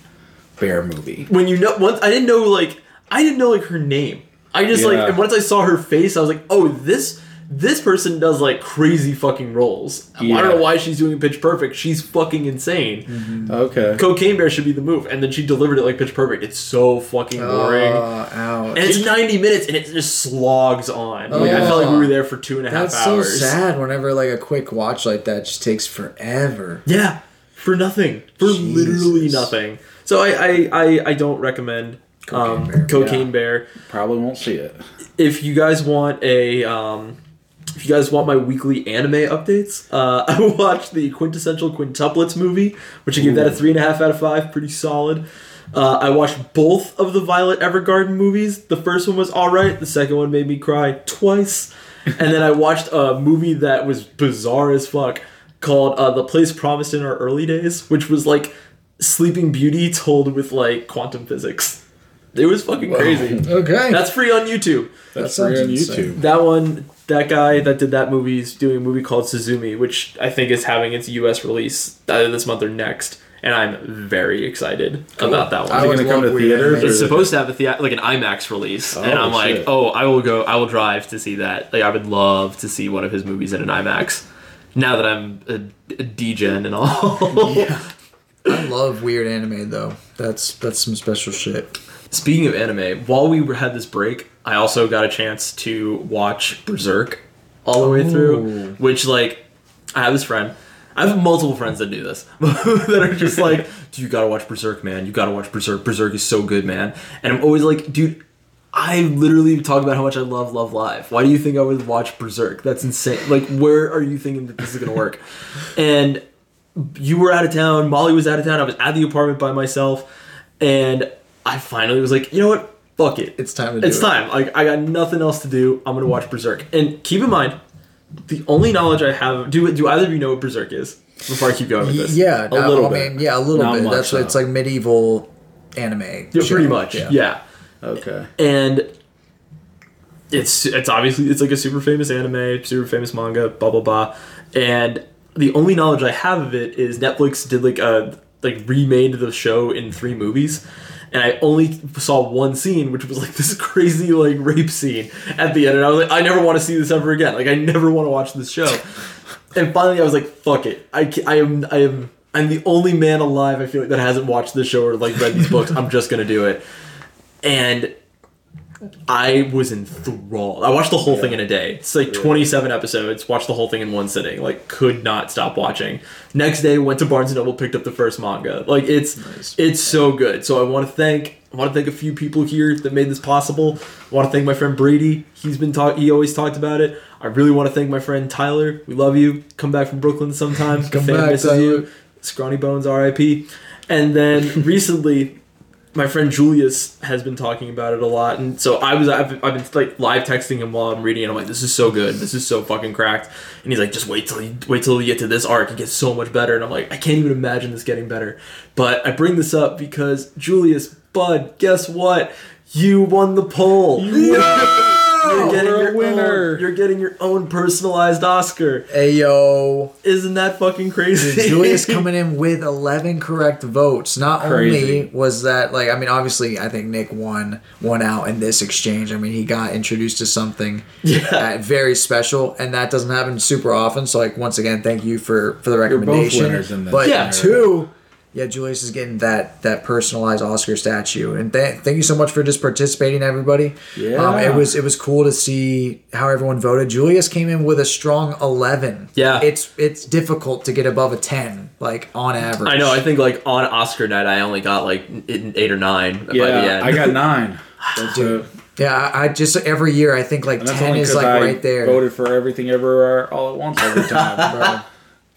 bear 0.59 0.83
movie. 0.83 1.25
when 1.29 1.47
you 1.47 1.57
know 1.57 1.77
once 1.77 1.99
I 2.01 2.09
didn't 2.09 2.27
know 2.27 2.43
like 2.43 2.81
I 3.11 3.23
didn't 3.23 3.37
know 3.37 3.51
like 3.51 3.63
her 3.63 3.79
name. 3.79 4.23
I 4.53 4.65
just 4.65 4.83
like 4.83 4.97
and 4.97 5.17
once 5.17 5.33
I 5.33 5.39
saw 5.39 5.61
her 5.61 5.77
face, 5.77 6.17
I 6.17 6.21
was 6.21 6.29
like, 6.29 6.43
oh, 6.49 6.69
this 6.69 7.21
this 7.51 7.81
person 7.81 8.19
does 8.19 8.39
like 8.39 8.62
crazy 8.62 9.13
fucking 9.13 9.53
roles. 9.53 10.12
I 10.19 10.27
don't 10.27 10.49
know 10.49 10.57
why 10.62 10.77
she's 10.77 10.99
doing 10.99 11.19
Pitch 11.19 11.41
Perfect. 11.41 11.75
She's 11.75 11.99
fucking 12.01 12.45
insane. 12.45 13.47
Okay. 13.49 13.97
Cocaine 13.99 14.38
Bear 14.38 14.51
should 14.51 14.65
be 14.65 14.71
the 14.71 14.81
move, 14.81 15.07
and 15.07 15.23
then 15.23 15.31
she 15.31 15.43
delivered 15.45 15.79
it 15.79 15.83
like 15.83 15.97
Pitch 15.97 16.13
Perfect. 16.13 16.43
It's 16.43 16.59
so 16.59 16.99
fucking 16.99 17.39
boring. 17.39 17.91
Uh, 17.91 18.29
ouch. 18.31 18.77
and 18.77 18.77
it's 18.77 19.03
90 19.03 19.39
minutes 19.39 19.65
and 19.67 19.75
it 19.75 19.88
just 19.88 20.19
slogs 20.19 20.89
on. 20.91 21.31
Like, 21.31 21.51
I 21.51 21.62
felt 21.62 21.81
like 21.81 21.91
we 21.91 21.97
were 21.97 22.07
there 22.07 22.23
for 22.23 22.38
two 22.38 22.59
and 22.59 22.67
a 22.67 22.69
half 22.69 22.91
That's 22.91 23.03
so 23.03 23.15
hours. 23.15 23.39
sad 23.41 23.79
whenever 23.79 24.13
like 24.13 24.29
a 24.29 24.38
quick 24.38 24.71
watch 24.71 25.05
like 25.07 25.25
that 25.25 25.45
just 25.45 25.63
takes 25.63 25.88
forever. 25.88 26.83
Yeah, 26.85 27.21
for 27.55 27.75
nothing. 27.75 28.21
For 28.38 28.45
literally 28.45 29.27
nothing. 29.29 29.79
So 30.05 30.21
I 30.21 30.29
I, 30.29 30.69
I, 30.71 30.99
I 31.07 31.13
don't 31.15 31.39
recommend 31.39 31.97
um, 32.31 32.69
Cocaine 32.69 32.71
Bear. 32.71 32.88
Cocaine 32.88 33.25
Yeah. 33.27 33.31
Bear. 33.31 33.67
Probably 33.89 34.19
won't 34.19 34.38
see 34.38 34.55
it. 34.55 34.75
if 35.17 35.41
you 35.43 35.55
guys 35.55 35.81
want 35.81 36.21
a 36.23 36.63
um, 36.63 37.17
if 37.75 37.86
you 37.88 37.93
guys 37.95 38.12
want 38.12 38.27
my 38.27 38.36
weekly 38.36 38.88
anime 38.88 39.13
updates, 39.13 39.88
uh, 39.91 40.25
I 40.27 40.39
watched 40.58 40.93
the 40.93 41.10
quintessential 41.12 41.71
quintuplets 41.71 42.36
movie, 42.38 42.75
which 43.03 43.17
I 43.17 43.21
gave 43.21 43.36
that 43.36 43.47
a 43.47 43.51
three 43.51 43.71
and 43.71 43.79
a 43.79 43.82
half 43.82 44.01
out 44.01 44.10
of 44.12 44.19
five, 44.19 44.51
pretty 44.51 44.69
solid. 44.69 45.25
Uh, 45.73 45.97
I 46.01 46.10
watched 46.10 46.53
both 46.53 46.99
of 46.99 47.13
the 47.13 47.21
Violet 47.21 47.60
Evergarden 47.60 48.15
movies. 48.15 48.65
The 48.65 48.77
first 48.77 49.08
one 49.08 49.17
was 49.17 49.29
all 49.29 49.51
right. 49.51 49.79
The 49.79 49.86
second 49.86 50.15
one 50.17 50.32
made 50.32 50.47
me 50.47 50.58
cry 50.58 50.93
twice. 51.05 51.73
and 52.05 52.15
then 52.34 52.41
I 52.41 52.51
watched 52.51 52.89
a 52.91 53.19
movie 53.19 53.53
that 53.55 53.86
was 53.86 54.03
bizarre 54.03 54.71
as 54.71 54.88
fuck 54.88 55.21
called 55.62 55.99
uh, 55.99 56.12
"The 56.12 56.23
Place 56.23 56.51
Promised 56.53 56.93
in 56.93 57.03
Our 57.03 57.17
Early 57.17 57.45
Days," 57.45 57.88
which 57.89 58.10
was 58.10 58.25
like 58.25 58.55
Sleeping 58.99 59.51
Beauty 59.51 59.91
told 59.91 60.34
with 60.34 60.51
like 60.51 60.88
quantum 60.88 61.25
physics. 61.27 61.86
It 62.34 62.45
was 62.45 62.63
fucking 62.63 62.93
crazy. 62.93 63.39
Okay. 63.51 63.91
That's 63.91 64.10
free 64.12 64.32
on 64.32 64.47
YouTube. 64.47 64.89
That's 65.13 65.36
sounds 65.36 65.53
free 65.55 65.63
on 65.63 65.69
insane. 65.69 66.05
YouTube. 66.15 66.21
That 66.21 66.41
one, 66.43 66.86
that 67.10 67.30
guy 67.30 67.60
that 67.60 67.78
did 67.78 67.91
that 67.91 68.10
movie 68.10 68.39
is 68.39 68.56
doing 68.56 68.78
a 68.78 68.80
movie 68.80 69.02
called 69.04 69.26
Suzume, 69.26 69.78
which 69.78 70.15
I 70.19 70.30
think 70.30 70.50
is 70.50 70.63
having 70.63 70.93
its 70.93 71.08
U.S. 71.10 71.43
release 71.45 72.00
either 72.08 72.32
this 72.32 72.45
month 72.48 72.63
or 72.63 72.69
next, 72.69 73.22
and 73.43 73.54
I'm 73.54 74.08
very 74.08 74.45
excited 74.45 75.06
about 75.19 75.52
that 75.52 75.69
one. 75.69 75.78
Is 75.78 76.00
it 76.00 76.04
gonna 76.04 76.10
come 76.10 76.22
to 76.24 76.32
weird 76.32 76.60
theaters? 76.60 76.84
It's 76.84 77.00
supposed 77.00 77.32
to 77.32 77.38
have 77.38 77.50
a 77.50 77.54
thea- 77.54 77.78
like 77.80 77.91
an 77.91 78.00
IMAX 78.00 78.50
release, 78.50 78.95
and 78.98 79.12
Oh, 79.19 79.22
I'm 79.24 79.32
like, 79.34 79.63
oh, 79.67 79.89
I 79.89 80.06
will 80.06 80.22
go, 80.22 80.43
I 80.43 80.56
will 80.56 80.67
drive 80.67 81.08
to 81.10 81.19
see 81.19 81.36
that. 81.36 81.72
Like, 81.74 81.84
I 81.84 81.89
would 81.89 82.06
love 82.08 82.58
to 82.60 82.69
see 82.69 82.89
one 82.89 83.04
of 83.04 83.12
his 83.12 83.24
movies 83.26 83.54
in 83.54 83.62
an 83.62 83.67
IMAX. 83.69 84.26
Now 84.76 84.95
that 84.98 85.06
I'm 85.06 85.41
a, 85.48 85.56
a 85.56 86.04
DGen 86.06 86.65
and 86.65 86.74
all. 86.76 87.54
yeah. 87.54 87.82
I 88.45 88.63
love 88.65 89.04
weird 89.04 89.28
anime 89.28 89.69
though. 89.69 89.95
That's 90.17 90.54
that's 90.56 90.80
some 90.80 90.95
special 90.95 91.34
shit. 91.34 91.78
Speaking 92.12 92.48
of 92.48 92.56
anime, 92.56 93.00
while 93.06 93.28
we 93.28 93.41
were- 93.41 93.54
had 93.56 93.74
this 93.74 93.86
break, 93.86 94.30
I 94.45 94.56
also 94.56 94.88
got 94.88 95.06
a 95.06 95.10
chance 95.10 95.52
to 95.58 95.98
watch 96.10 96.63
Berserk 96.65 97.19
all 97.65 97.84
the 97.84 97.89
way 97.89 98.10
through. 98.10 98.76
Which, 98.80 99.06
like, 99.06 99.39
I 99.95 100.04
have 100.04 100.13
this 100.13 100.24
friend. 100.24 100.52
I 100.95 101.06
have 101.08 101.22
multiple 101.22 101.56
friends 101.56 101.80
that 101.80 101.91
do 101.91 102.04
this 102.04 102.26
that 102.41 103.00
are 103.02 103.13
just 103.13 103.38
like, 103.38 103.67
"Dude, 103.91 104.00
you 104.04 104.08
gotta 104.10 104.28
watch 104.28 104.48
Berserk, 104.48 104.84
man. 104.84 105.06
You 105.06 105.12
gotta 105.12 105.32
watch 105.32 105.52
Berserk. 105.52 105.84
Berserk 105.86 106.13
is 106.13 106.24
so 106.24 106.41
good, 106.41 106.65
man." 106.65 106.93
And 107.24 107.32
I'm 107.34 107.43
always 107.43 107.62
like, 107.63 107.93
"Dude, 107.93 108.24
I 108.74 109.02
literally 109.02 109.62
talk 109.62 109.82
about 109.84 109.95
how 109.95 110.04
much 110.04 110.17
I 110.17 110.22
love 110.22 110.52
Love 110.54 110.74
Live. 110.74 111.12
Why 111.12 111.24
do 111.24 111.30
you 111.30 111.38
think 111.38 111.58
I 111.58 111.62
would 111.62 111.88
watch 111.88 112.17
Berserk? 112.19 112.63
That's 112.63 112.84
insane. 112.84 113.19
Like, 113.30 113.48
where 113.48 113.91
are 113.93 114.02
you 114.02 114.17
thinking 114.17 114.48
that 114.48 114.58
this 114.58 114.74
is 114.76 114.82
gonna 114.82 114.98
work?" 114.98 115.19
and 115.78 116.22
you 117.00 117.17
were 117.19 117.32
out 117.32 117.45
of 117.45 117.54
town. 117.54 117.89
Molly 117.89 118.13
was 118.13 118.28
out 118.28 118.39
of 118.39 118.45
town. 118.45 118.60
I 118.60 118.63
was 118.63 118.76
at 118.80 118.93
the 118.95 119.04
apartment 119.04 119.39
by 119.39 119.52
myself, 119.54 120.12
and 120.60 121.10
I 121.45 121.58
finally 121.58 121.99
was 122.02 122.12
like, 122.12 122.32
you 122.34 122.41
know 122.41 122.49
what? 122.49 122.75
Fuck 122.97 123.19
it. 123.19 123.36
It's 123.38 123.54
time 123.54 123.75
to 123.75 123.82
do 123.82 123.88
It's 123.88 123.97
it. 123.97 124.02
time. 124.02 124.30
Like 124.30 124.56
I 124.56 124.65
got 124.65 124.80
nothing 124.80 125.21
else 125.21 125.41
to 125.43 125.47
do. 125.47 125.82
I'm 125.86 125.95
gonna 125.95 126.08
watch 126.08 126.30
Berserk. 126.30 126.65
And 126.73 127.02
keep 127.04 127.21
in 127.23 127.30
mind, 127.30 127.60
the 128.28 128.43
only 128.47 128.71
knowledge 128.73 129.02
I 129.02 129.13
have. 129.13 129.49
Do 129.49 129.71
do 129.71 129.88
either 129.88 130.06
of 130.06 130.12
you 130.12 130.19
know 130.19 130.32
what 130.32 130.41
Berserk 130.41 130.73
is? 130.73 130.95
Before 131.17 131.49
I 131.49 131.54
keep 131.54 131.69
going 131.69 131.86
with 131.88 131.95
Y- 131.97 132.02
this. 132.04 132.15
Yeah, 132.15 132.47
A 132.49 132.67
little 132.67 132.86
I 132.86 132.89
bit. 132.89 133.12
mean, 133.13 133.21
yeah, 133.21 133.38
a 133.38 133.39
little 133.39 133.63
Not 133.63 133.73
bit. 133.75 133.84
much, 133.84 133.93
That's 133.93 134.12
what 134.13 134.19
though. 134.19 134.25
it's 134.25 134.36
like 134.36 134.47
medieval 134.47 135.30
anime. 135.78 136.02
Yeah, 136.34 136.41
show. 136.43 136.56
pretty 136.56 136.67
much. 136.69 136.95
yeah. 136.95 137.41
Okay. 137.84 138.25
and 138.38 138.86
it's 140.32 140.65
it's 140.65 140.89
obviously 140.89 141.30
it's 141.30 141.41
like 141.41 141.52
a 141.52 141.58
super 141.58 141.82
famous 141.82 142.12
anime, 142.12 142.63
super 142.63 142.88
famous 142.88 143.13
manga, 143.13 143.49
blah 143.49 143.71
blah 143.71 143.82
blah. 143.82 144.15
And 144.54 145.04
the 145.36 145.54
only 145.54 145.75
knowledge 145.75 146.04
I 146.04 146.12
have 146.12 146.41
of 146.41 146.54
it 146.56 146.78
is 146.78 146.99
Netflix 146.99 147.47
did 147.49 147.63
like 147.63 147.80
a 147.80 148.19
like 148.43 148.63
remade 148.67 149.13
the 149.19 149.32
show 149.32 149.71
in 149.71 149.91
three 149.91 150.13
movies. 150.13 150.65
And 151.12 151.24
I 151.24 151.39
only 151.41 151.74
saw 151.98 152.30
one 152.30 152.56
scene, 152.56 152.91
which 152.91 153.06
was 153.06 153.19
like 153.19 153.34
this 153.36 153.56
crazy 153.56 154.12
like 154.12 154.38
rape 154.39 154.69
scene 154.69 155.12
at 155.38 155.54
the 155.54 155.67
end, 155.67 155.78
and 155.78 155.86
I 155.86 155.89
was 155.89 156.00
like, 156.02 156.12
I 156.12 156.22
never 156.22 156.41
want 156.41 156.58
to 156.58 156.63
see 156.63 156.76
this 156.76 156.91
ever 156.91 157.12
again. 157.12 157.36
Like 157.36 157.48
I 157.48 157.56
never 157.56 157.91
want 157.91 158.06
to 158.06 158.12
watch 158.12 158.34
this 158.34 158.52
show. 158.52 158.65
and 159.56 159.74
finally, 159.74 160.00
I 160.00 160.04
was 160.04 160.13
like, 160.13 160.28
fuck 160.28 160.65
it. 160.65 160.88
I, 160.93 161.12
I 161.26 161.36
am 161.36 161.65
I 161.72 161.78
am 161.78 162.12
I'm 162.34 162.50
the 162.50 162.63
only 162.65 162.93
man 162.93 163.22
alive. 163.22 163.62
I 163.62 163.65
feel 163.65 163.82
like 163.82 163.89
that 163.89 164.00
hasn't 164.00 164.28
watched 164.28 164.54
this 164.54 164.67
show 164.67 164.86
or 164.86 164.95
like 164.95 165.19
read 165.19 165.34
these 165.34 165.50
books. 165.50 165.72
I'm 165.72 165.89
just 165.89 166.10
gonna 166.10 166.26
do 166.26 166.45
it. 166.45 166.63
And 167.43 167.95
I 169.07 169.49
was 169.53 169.71
enthralled. 169.71 170.63
I 170.63 170.69
watched 170.69 170.91
the 170.91 170.97
whole 170.97 171.17
thing 171.17 171.33
in 171.33 171.39
a 171.39 171.47
day. 171.47 171.75
It's 171.75 171.95
like 171.95 172.13
27 172.13 172.71
episodes. 172.71 173.27
Watched 173.27 173.47
the 173.47 173.53
whole 173.53 173.67
thing 173.67 173.81
in 173.81 173.91
one 173.91 174.07
sitting. 174.07 174.41
Like 174.41 174.67
could 174.67 175.03
not 175.03 175.31
stop 175.31 175.57
watching. 175.57 175.99
Next 176.33 176.61
day 176.61 176.77
went 176.77 176.99
to 176.99 177.05
Barnes 177.05 177.31
and 177.31 177.37
Noble, 177.37 177.53
picked 177.53 177.75
up 177.75 177.83
the 177.83 177.91
first 177.91 178.19
manga. 178.19 178.63
Like 178.67 178.85
it's 178.85 179.57
it's 179.57 179.81
so 179.81 180.11
good. 180.13 180.45
So 180.45 180.65
I 180.65 180.69
want 180.69 180.87
to 180.87 180.91
thank 180.93 181.37
I 181.53 181.57
want 181.57 181.71
to 181.71 181.73
thank 181.73 181.87
a 181.87 181.91
few 181.97 182.13
people 182.13 182.43
here 182.43 182.75
that 182.77 182.93
made 182.93 183.09
this 183.09 183.19
possible. 183.19 183.79
I 184.11 184.15
want 184.15 184.27
to 184.27 184.31
thank 184.31 184.45
my 184.45 184.53
friend 184.53 184.77
Brady. 184.77 185.25
He's 185.33 185.57
been 185.57 185.73
talk. 185.73 185.97
He 185.97 186.11
always 186.11 186.33
talked 186.33 186.55
about 186.55 186.79
it. 186.79 187.01
I 187.19 187.27
really 187.27 187.51
want 187.51 187.67
to 187.67 187.73
thank 187.75 187.89
my 187.89 187.99
friend 187.99 188.29
Tyler. 188.29 188.81
We 188.87 188.93
love 188.95 189.17
you. 189.17 189.43
Come 189.57 189.71
back 189.71 189.87
from 189.87 189.99
Brooklyn 189.99 190.31
sometime. 190.31 190.83
Come 190.89 191.03
Fan 191.05 191.15
back, 191.17 191.31
misses 191.31 191.49
Tyler. 191.49 191.61
you. 191.61 191.89
Scrawny 192.21 192.57
Bones, 192.57 192.85
R.I.P. 192.85 193.47
And 193.89 194.15
then 194.15 194.61
recently 194.63 195.39
my 195.95 196.08
friend 196.08 196.32
Julius 196.32 196.99
has 197.02 197.23
been 197.23 197.36
talking 197.36 197.69
about 197.69 197.93
it 197.93 198.02
a 198.02 198.06
lot, 198.06 198.39
and 198.39 198.62
so 198.62 198.78
I 198.78 198.93
was 198.93 199.10
I've, 199.10 199.43
I've 199.43 199.54
been 199.56 199.65
like 199.73 199.99
live 199.99 200.23
texting 200.23 200.60
him 200.60 200.71
while 200.71 200.91
I'm 200.91 201.02
reading, 201.02 201.23
and 201.23 201.32
I'm 201.32 201.36
like, 201.36 201.47
"This 201.47 201.63
is 201.63 201.73
so 201.73 201.89
good, 201.89 202.15
this 202.15 202.34
is 202.34 202.45
so 202.45 202.62
fucking 202.63 202.93
cracked," 202.93 203.30
and 203.63 203.71
he's 203.71 203.80
like, 203.80 203.91
"Just 203.91 204.08
wait 204.08 204.28
till 204.28 204.41
you 204.41 204.56
wait 204.67 204.84
till 204.84 205.02
you 205.02 205.08
get 205.08 205.19
to 205.19 205.28
this 205.28 205.45
arc, 205.45 205.71
it 205.71 205.78
gets 205.78 205.91
so 205.91 206.13
much 206.13 206.32
better," 206.32 206.56
and 206.56 206.63
I'm 206.63 206.69
like, 206.69 206.91
"I 206.91 206.97
can't 206.97 207.17
even 207.17 207.32
imagine 207.32 207.71
this 207.71 207.84
getting 207.84 208.08
better," 208.08 208.39
but 208.75 209.06
I 209.06 209.12
bring 209.12 209.36
this 209.36 209.54
up 209.54 209.78
because 209.78 210.32
Julius, 210.38 210.88
Bud, 211.12 211.58
guess 211.58 211.89
what? 211.89 212.32
You 212.71 213.02
won 213.02 213.34
the 213.34 213.45
poll. 213.45 214.06
You're 215.27 215.51
getting 215.51 215.71
We're 215.71 215.79
a 215.79 215.84
your 215.84 215.95
winner. 215.95 216.51
Own, 216.53 216.60
you're 216.60 216.71
getting 216.71 216.99
your 216.99 217.15
own 217.19 217.47
personalized 217.47 218.23
Oscar. 218.23 218.86
Hey 218.91 219.12
yo, 219.13 219.93
Isn't 220.03 220.36
that 220.36 220.60
fucking 220.60 220.91
crazy? 220.91 221.49
Julius 221.49 221.86
coming 221.88 222.15
in 222.15 222.38
with 222.38 222.62
11 222.63 223.19
correct 223.19 223.63
votes. 223.63 224.17
Not 224.17 224.41
Crazy. 224.41 224.77
only 225.01 225.05
was 225.13 225.43
that 225.43 225.73
like 225.73 225.89
I 225.89 225.97
mean 225.97 226.10
obviously 226.10 226.60
I 226.60 226.69
think 226.69 226.88
Nick 226.88 227.12
won 227.12 227.62
won 227.82 228.01
out 228.01 228.29
in 228.29 228.39
this 228.39 228.62
exchange. 228.62 229.12
I 229.12 229.17
mean 229.17 229.34
he 229.34 229.43
got 229.45 229.73
introduced 229.73 230.17
to 230.19 230.25
something 230.25 230.84
Yeah. 231.03 231.58
very 231.58 231.95
special 231.95 232.55
and 232.60 232.73
that 232.73 232.89
doesn't 232.91 233.10
happen 233.10 233.39
super 233.39 233.73
often. 233.73 234.08
So 234.08 234.19
like 234.19 234.38
once 234.38 234.58
again 234.58 234.82
thank 234.82 235.03
you 235.03 235.17
for 235.19 235.53
for 235.62 235.69
the 235.69 235.75
both 235.77 235.82
recommendation. 235.91 236.43
winners 236.43 236.71
in 236.71 236.86
this 236.86 236.91
but 236.91 237.08
Yeah. 237.10 237.29
two 237.32 237.89
Yeah, 238.31 238.45
Julius 238.45 238.83
is 238.83 238.91
getting 238.91 239.17
that 239.19 239.63
that 239.63 239.83
personalized 239.83 240.43
Oscar 240.43 240.77
statue, 240.77 241.33
and 241.33 241.51
th- 241.51 241.79
thank 241.79 241.97
you 241.97 242.03
so 242.03 242.13
much 242.15 242.29
for 242.31 242.43
just 242.43 242.61
participating, 242.61 243.23
everybody. 243.23 243.73
Yeah. 243.97 244.17
um, 244.17 244.37
it 244.37 244.53
was 244.53 244.75
it 244.75 244.83
was 244.83 244.95
cool 244.95 245.23
to 245.23 245.31
see 245.31 246.03
how 246.13 246.29
everyone 246.29 246.59
voted. 246.59 246.89
Julius 246.89 247.27
came 247.27 247.49
in 247.49 247.63
with 247.63 247.79
a 247.79 247.85
strong 247.85 248.35
eleven. 248.39 249.09
Yeah. 249.15 249.41
it's 249.41 249.73
it's 249.79 250.05
difficult 250.05 250.65
to 250.65 250.73
get 250.73 250.85
above 250.85 251.11
a 251.11 251.17
ten, 251.17 251.71
like 251.79 252.09
on 252.13 252.35
average. 252.35 252.69
I 252.71 252.77
know. 252.77 252.91
I 252.91 252.99
think 252.99 253.17
like 253.17 253.41
on 253.47 253.65
Oscar 253.65 254.07
night, 254.07 254.27
I 254.27 254.41
only 254.41 254.61
got 254.61 254.83
like 254.83 255.05
eight 255.27 255.71
or 255.71 255.77
nine 255.77 256.19
by 256.27 256.33
the 256.33 256.37
Yeah, 256.37 256.45
end. 256.45 256.85
I 256.85 256.91
got 256.91 257.09
nine. 257.09 257.59
Dude. 258.15 258.45
Yeah, 258.77 258.93
I, 258.95 259.23
I 259.23 259.27
just 259.29 259.57
every 259.57 259.93
year 259.93 260.15
I 260.15 260.21
think 260.23 260.45
like 260.45 260.63
ten 260.63 260.95
is 260.95 261.15
like 261.15 261.25
I 261.25 261.39
right 261.41 261.61
there. 261.63 261.87
Voted 261.87 262.13
for 262.13 262.31
everything 262.31 262.69
everywhere 262.69 263.33
all 263.33 263.51
at 263.51 263.57
once 263.57 263.81
every 263.81 264.03
time, 264.07 264.37
bro. 264.55 264.79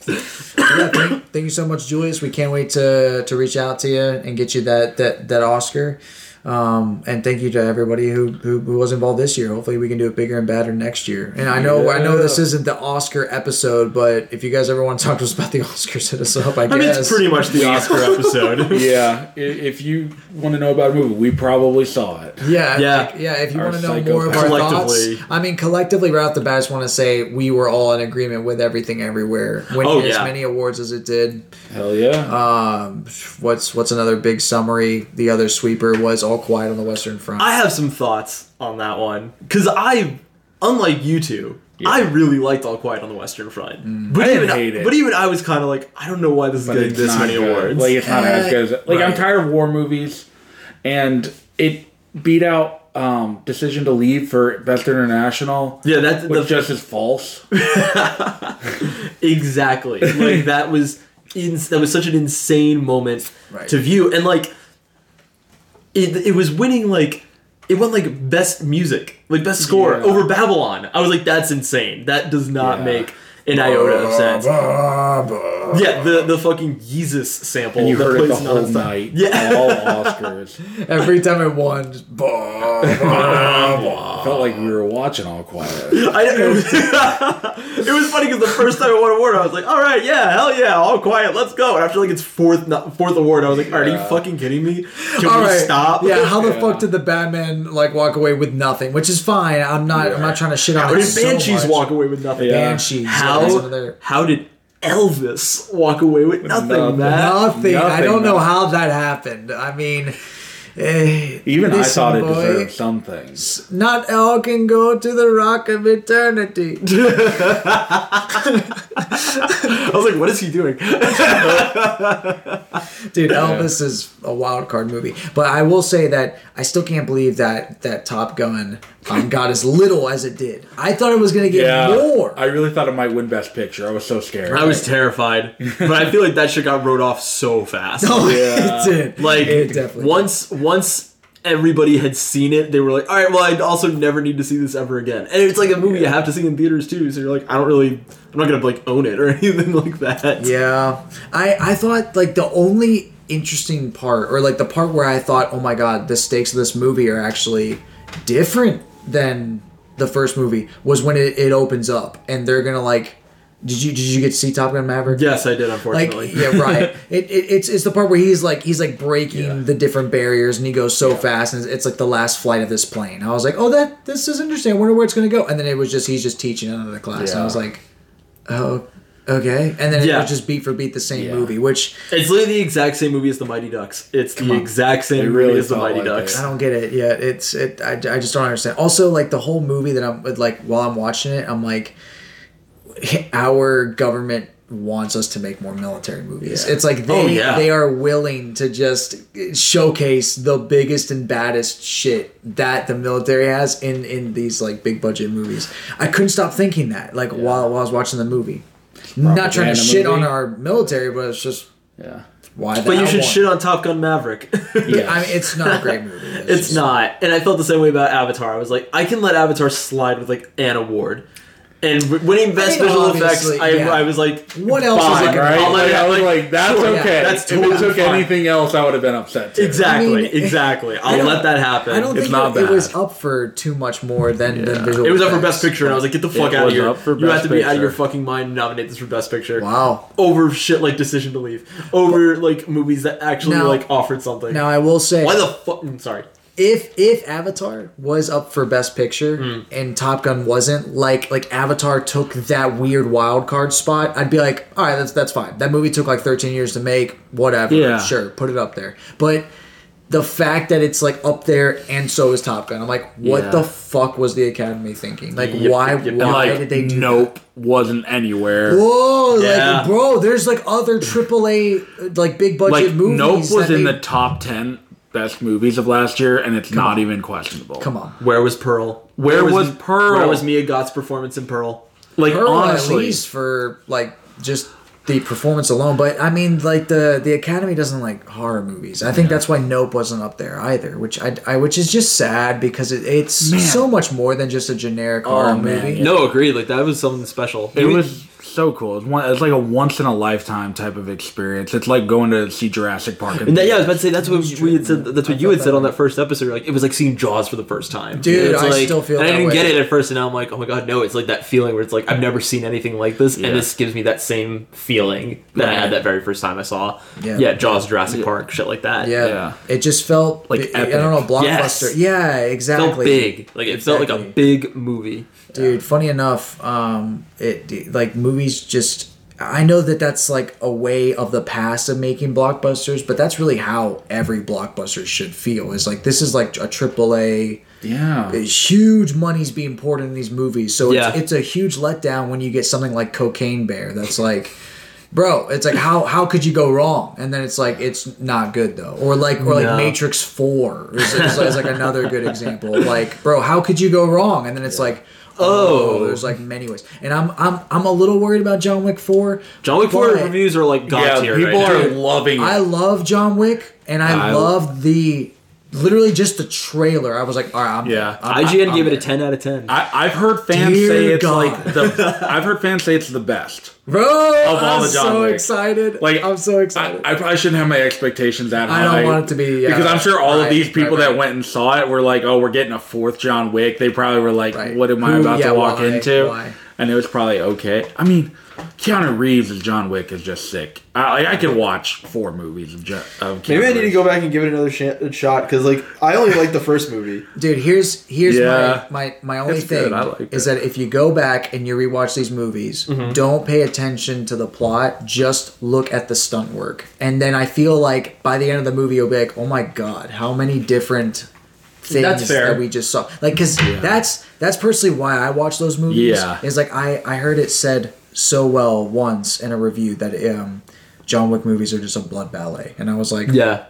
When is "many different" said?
410.34-411.28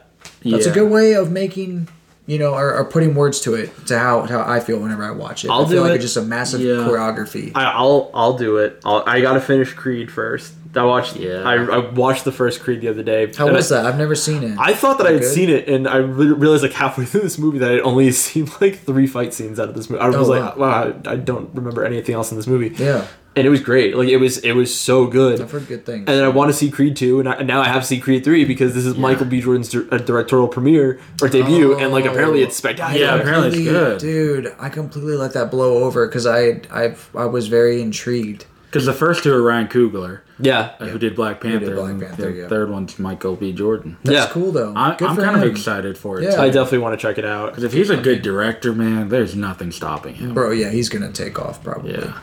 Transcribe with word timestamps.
that's 0.44 0.66
Yeah. 0.66 0.72
a 0.72 0.74
good 0.74 0.90
way 0.90 1.14
of 1.14 1.30
making 1.30 1.88
you 2.24 2.38
know 2.38 2.54
or, 2.54 2.72
or 2.76 2.84
putting 2.84 3.16
words 3.16 3.40
to 3.40 3.54
it 3.54 3.70
to 3.88 3.98
how 3.98 4.22
how 4.22 4.40
I 4.42 4.60
feel 4.60 4.78
whenever 4.78 5.02
I 5.04 5.10
watch 5.10 5.44
it. 5.44 5.50
I'll 5.50 5.62
I 5.66 5.68
feel 5.68 5.82
do 5.82 5.88
like 5.88 5.90
it. 5.92 5.94
it's 5.96 6.04
just 6.04 6.16
a 6.16 6.22
massive 6.22 6.60
Yeah. 6.60 6.74
choreography. 6.74 7.50
I, 7.54 7.64
I'll 7.72 8.10
I'll 8.14 8.34
do 8.38 8.58
it. 8.58 8.80
I'll, 8.84 9.02
I 9.06 9.20
gotta 9.20 9.40
finish 9.40 9.72
Creed 9.72 10.10
first. 10.10 10.54
I 10.74 10.84
watched. 10.84 11.16
Yeah. 11.16 11.42
I, 11.42 11.56
I 11.56 11.78
watched 11.90 12.24
the 12.24 12.32
first 12.32 12.60
Creed 12.62 12.80
the 12.80 12.88
other 12.88 13.02
day. 13.02 13.30
how 13.36 13.50
was 13.52 13.70
I, 13.72 13.82
that? 13.82 13.86
I've 13.92 13.98
never 13.98 14.14
seen 14.14 14.42
it. 14.42 14.56
I 14.58 14.72
thought 14.72 14.96
that 14.98 15.06
I 15.06 15.12
had 15.12 15.20
Good? 15.22 15.34
seen 15.34 15.50
it, 15.50 15.68
and 15.68 15.86
I 15.86 15.96
re- 15.98 16.26
realized 16.32 16.62
like 16.62 16.72
halfway 16.72 17.04
through 17.10 17.20
this 17.22 17.38
movie 17.38 17.58
that 17.58 17.68
I 17.68 17.72
had 17.72 17.80
only 17.82 18.10
seen 18.12 18.48
like 18.60 18.78
three 18.78 19.06
fight 19.08 19.34
scenes 19.34 19.58
out 19.60 19.68
of 19.68 19.74
this 19.74 19.90
movie. 19.90 20.00
I 20.02 20.08
was 20.08 20.28
Oh, 20.28 20.30
like, 20.32 20.56
wow. 20.56 20.84
wow, 20.84 20.94
I, 21.06 21.12
I 21.12 21.16
don't 21.16 21.50
remember 21.54 21.84
anything 21.84 22.14
else 22.14 22.30
in 22.30 22.36
this 22.38 22.46
movie. 22.46 22.72
yeah, 22.82 23.06
and 23.36 23.46
it 23.46 23.50
was 23.50 23.60
great. 23.60 23.96
Like 23.96 24.08
it 24.08 24.18
was, 24.18 24.38
it 24.38 24.52
was 24.52 24.78
so 24.78 25.06
good. 25.06 25.40
I've 25.40 25.50
heard 25.50 25.66
good 25.66 25.84
things. 25.86 26.00
And 26.08 26.08
then 26.18 26.24
I 26.24 26.28
want 26.28 26.50
to 26.50 26.56
see 26.56 26.70
Creed 26.70 26.96
2, 26.96 27.20
and, 27.20 27.28
I, 27.28 27.32
and 27.34 27.46
now 27.46 27.60
I 27.62 27.68
have 27.68 27.82
to 27.82 27.86
see 27.88 27.98
Creed 28.00 28.24
3 28.24 28.44
because 28.44 28.74
this 28.74 28.84
is 28.84 28.96
Michael 28.96 29.26
B. 29.26 29.40
Jordan's 29.40 29.68
dir- 29.68 29.86
uh, 29.90 29.98
directorial 29.98 30.48
premiere 30.48 31.00
or 31.20 31.28
debut, 31.28 31.76
and 31.78 31.92
like 31.92 32.04
apparently 32.04 32.42
it's 32.42 32.56
spectacular. 32.56 33.04
Yeah, 33.06 33.14
apparently 33.16 33.48
it's 33.62 33.68
good. 33.70 33.98
dude. 34.00 34.54
I 34.58 34.68
completely 34.68 35.16
let 35.16 35.32
that 35.34 35.50
blow 35.50 35.84
over 35.84 36.06
because 36.06 36.26
I 36.26 36.60
I 36.70 36.94
I 37.14 37.26
was 37.26 37.48
very 37.48 37.80
intrigued. 37.82 38.46
Because 38.66 38.86
the 38.86 38.94
first 38.94 39.22
two 39.22 39.34
are 39.34 39.42
Ryan 39.42 39.68
Coogler, 39.68 40.20
Yeah. 40.38 40.70
uh, 40.80 40.86
who 40.86 40.98
did 40.98 41.14
Black 41.14 41.42
Panther. 41.42 41.66
did 41.66 41.74
Black 41.74 41.90
and 41.90 42.00
Panther, 42.00 42.32
the 42.32 42.38
yeah. 42.38 42.48
thard 42.48 42.70
one's 42.70 42.98
Michael 42.98 43.36
B. 43.36 43.52
Jordan. 43.52 43.98
That's 44.02 44.16
Yeah. 44.16 44.32
cool 44.32 44.50
though. 44.50 44.72
I, 44.74 44.96
Good 44.96 45.08
I'm 45.08 45.14
for 45.16 45.22
kind 45.22 45.36
him. 45.36 45.42
of 45.42 45.50
excited 45.50 45.98
for 45.98 46.18
it. 46.18 46.24
Yeah. 46.24 46.36
too. 46.36 46.40
I 46.40 46.46
definitely 46.48 46.78
want 46.78 46.98
to 46.98 47.06
check 47.06 47.18
it 47.18 47.26
out. 47.26 47.50
Because 47.50 47.64
if 47.64 47.74
he's 47.74 47.90
a 47.90 47.98
good 47.98 48.22
director, 48.22 48.72
man, 48.72 49.10
there's 49.10 49.36
nothing 49.36 49.72
stopping 49.72 50.14
him. 50.14 50.32
bro. 50.32 50.52
Yeah, 50.52 50.70
he's 50.70 50.88
gonna 50.88 51.12
take 51.12 51.38
off 51.38 51.62
probably. 51.62 51.92
Yeah. 51.92 52.14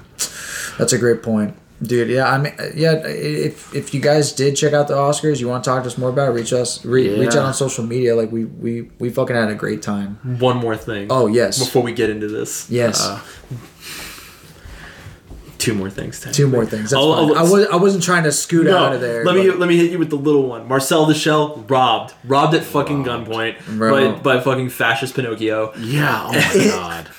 That's 0.79 0.93
a 0.93 0.97
great 0.97 1.21
point. 1.21 1.55
Dude, 1.81 2.09
yeah, 2.09 2.29
I 2.29 2.37
mean, 2.39 2.53
yeah. 2.75 2.93
If 3.05 3.73
if 3.73 3.93
you 3.93 4.01
guys 4.01 4.33
did 4.33 4.55
check 4.57 4.73
out 4.73 4.89
the 4.89 4.95
Oscars, 4.95 5.39
you 5.39 5.47
want 5.47 5.63
to 5.63 5.69
talk 5.69 5.83
to 5.83 5.87
us 5.87 5.97
more 5.97 6.09
about, 6.09 6.29
it, 6.29 6.33
reach 6.33 6.51
us, 6.51 6.83
re- 6.83 7.17
reach 7.17 7.29
out 7.35 7.45
on 7.45 7.53
social 7.53 7.85
media. 7.85 8.15
Like 8.17 8.31
we 8.33 8.43
we 8.45 8.89
we 8.99 9.09
fucking 9.09 9.33
had 9.35 9.49
a 9.49 9.55
great 9.55 9.81
time. 9.81 10.19
One 10.39 10.57
more 10.57 10.75
thing. 10.75 11.07
Oh 11.09 11.27
yes, 11.27 11.57
Before 11.59 11.81
we 11.83 11.93
get 11.93 12.09
into 12.09 12.27
this. 12.27 12.69
yes. 12.69 12.99
Uh, 13.01 13.21
two 15.57 15.73
more 15.73 15.89
things. 15.89 16.19
Two 16.33 16.47
more 16.47 16.65
things. 16.65 16.89
That's 16.91 16.95
I'll- 17.01 17.35
I 17.35 17.43
was 17.43 17.67
I 17.67 17.75
wasn't 17.77 18.03
trying 18.03 18.23
to 18.23 18.31
scoot 18.31 18.65
No, 18.65 18.77
out 18.77 18.93
of 18.95 19.01
there. 19.01 19.23
let 19.25 19.35
me 19.35 19.47
but- 19.49 19.59
let 19.59 19.69
me 19.69 19.77
hit 19.77 19.91
you 19.91 19.99
with 19.99 20.09
the 20.09 20.15
little 20.17 20.47
one. 20.47 20.67
Marcel 20.67 21.05
the 21.05 21.13
Shell 21.13 21.63
robbed, 21.69 22.13
robbed 22.25 22.55
at 22.55 22.63
fucking 22.63 23.03
gunpoint 23.05 23.55
Bro. 23.77 24.13
by, 24.15 24.19
by 24.37 24.39
fucking 24.41 24.69
fascist 24.69 25.15
Pinocchio. 25.15 25.73
Yeah, 25.77 26.23
oh 26.27 26.31
my 26.33 26.65
god. 26.71 27.09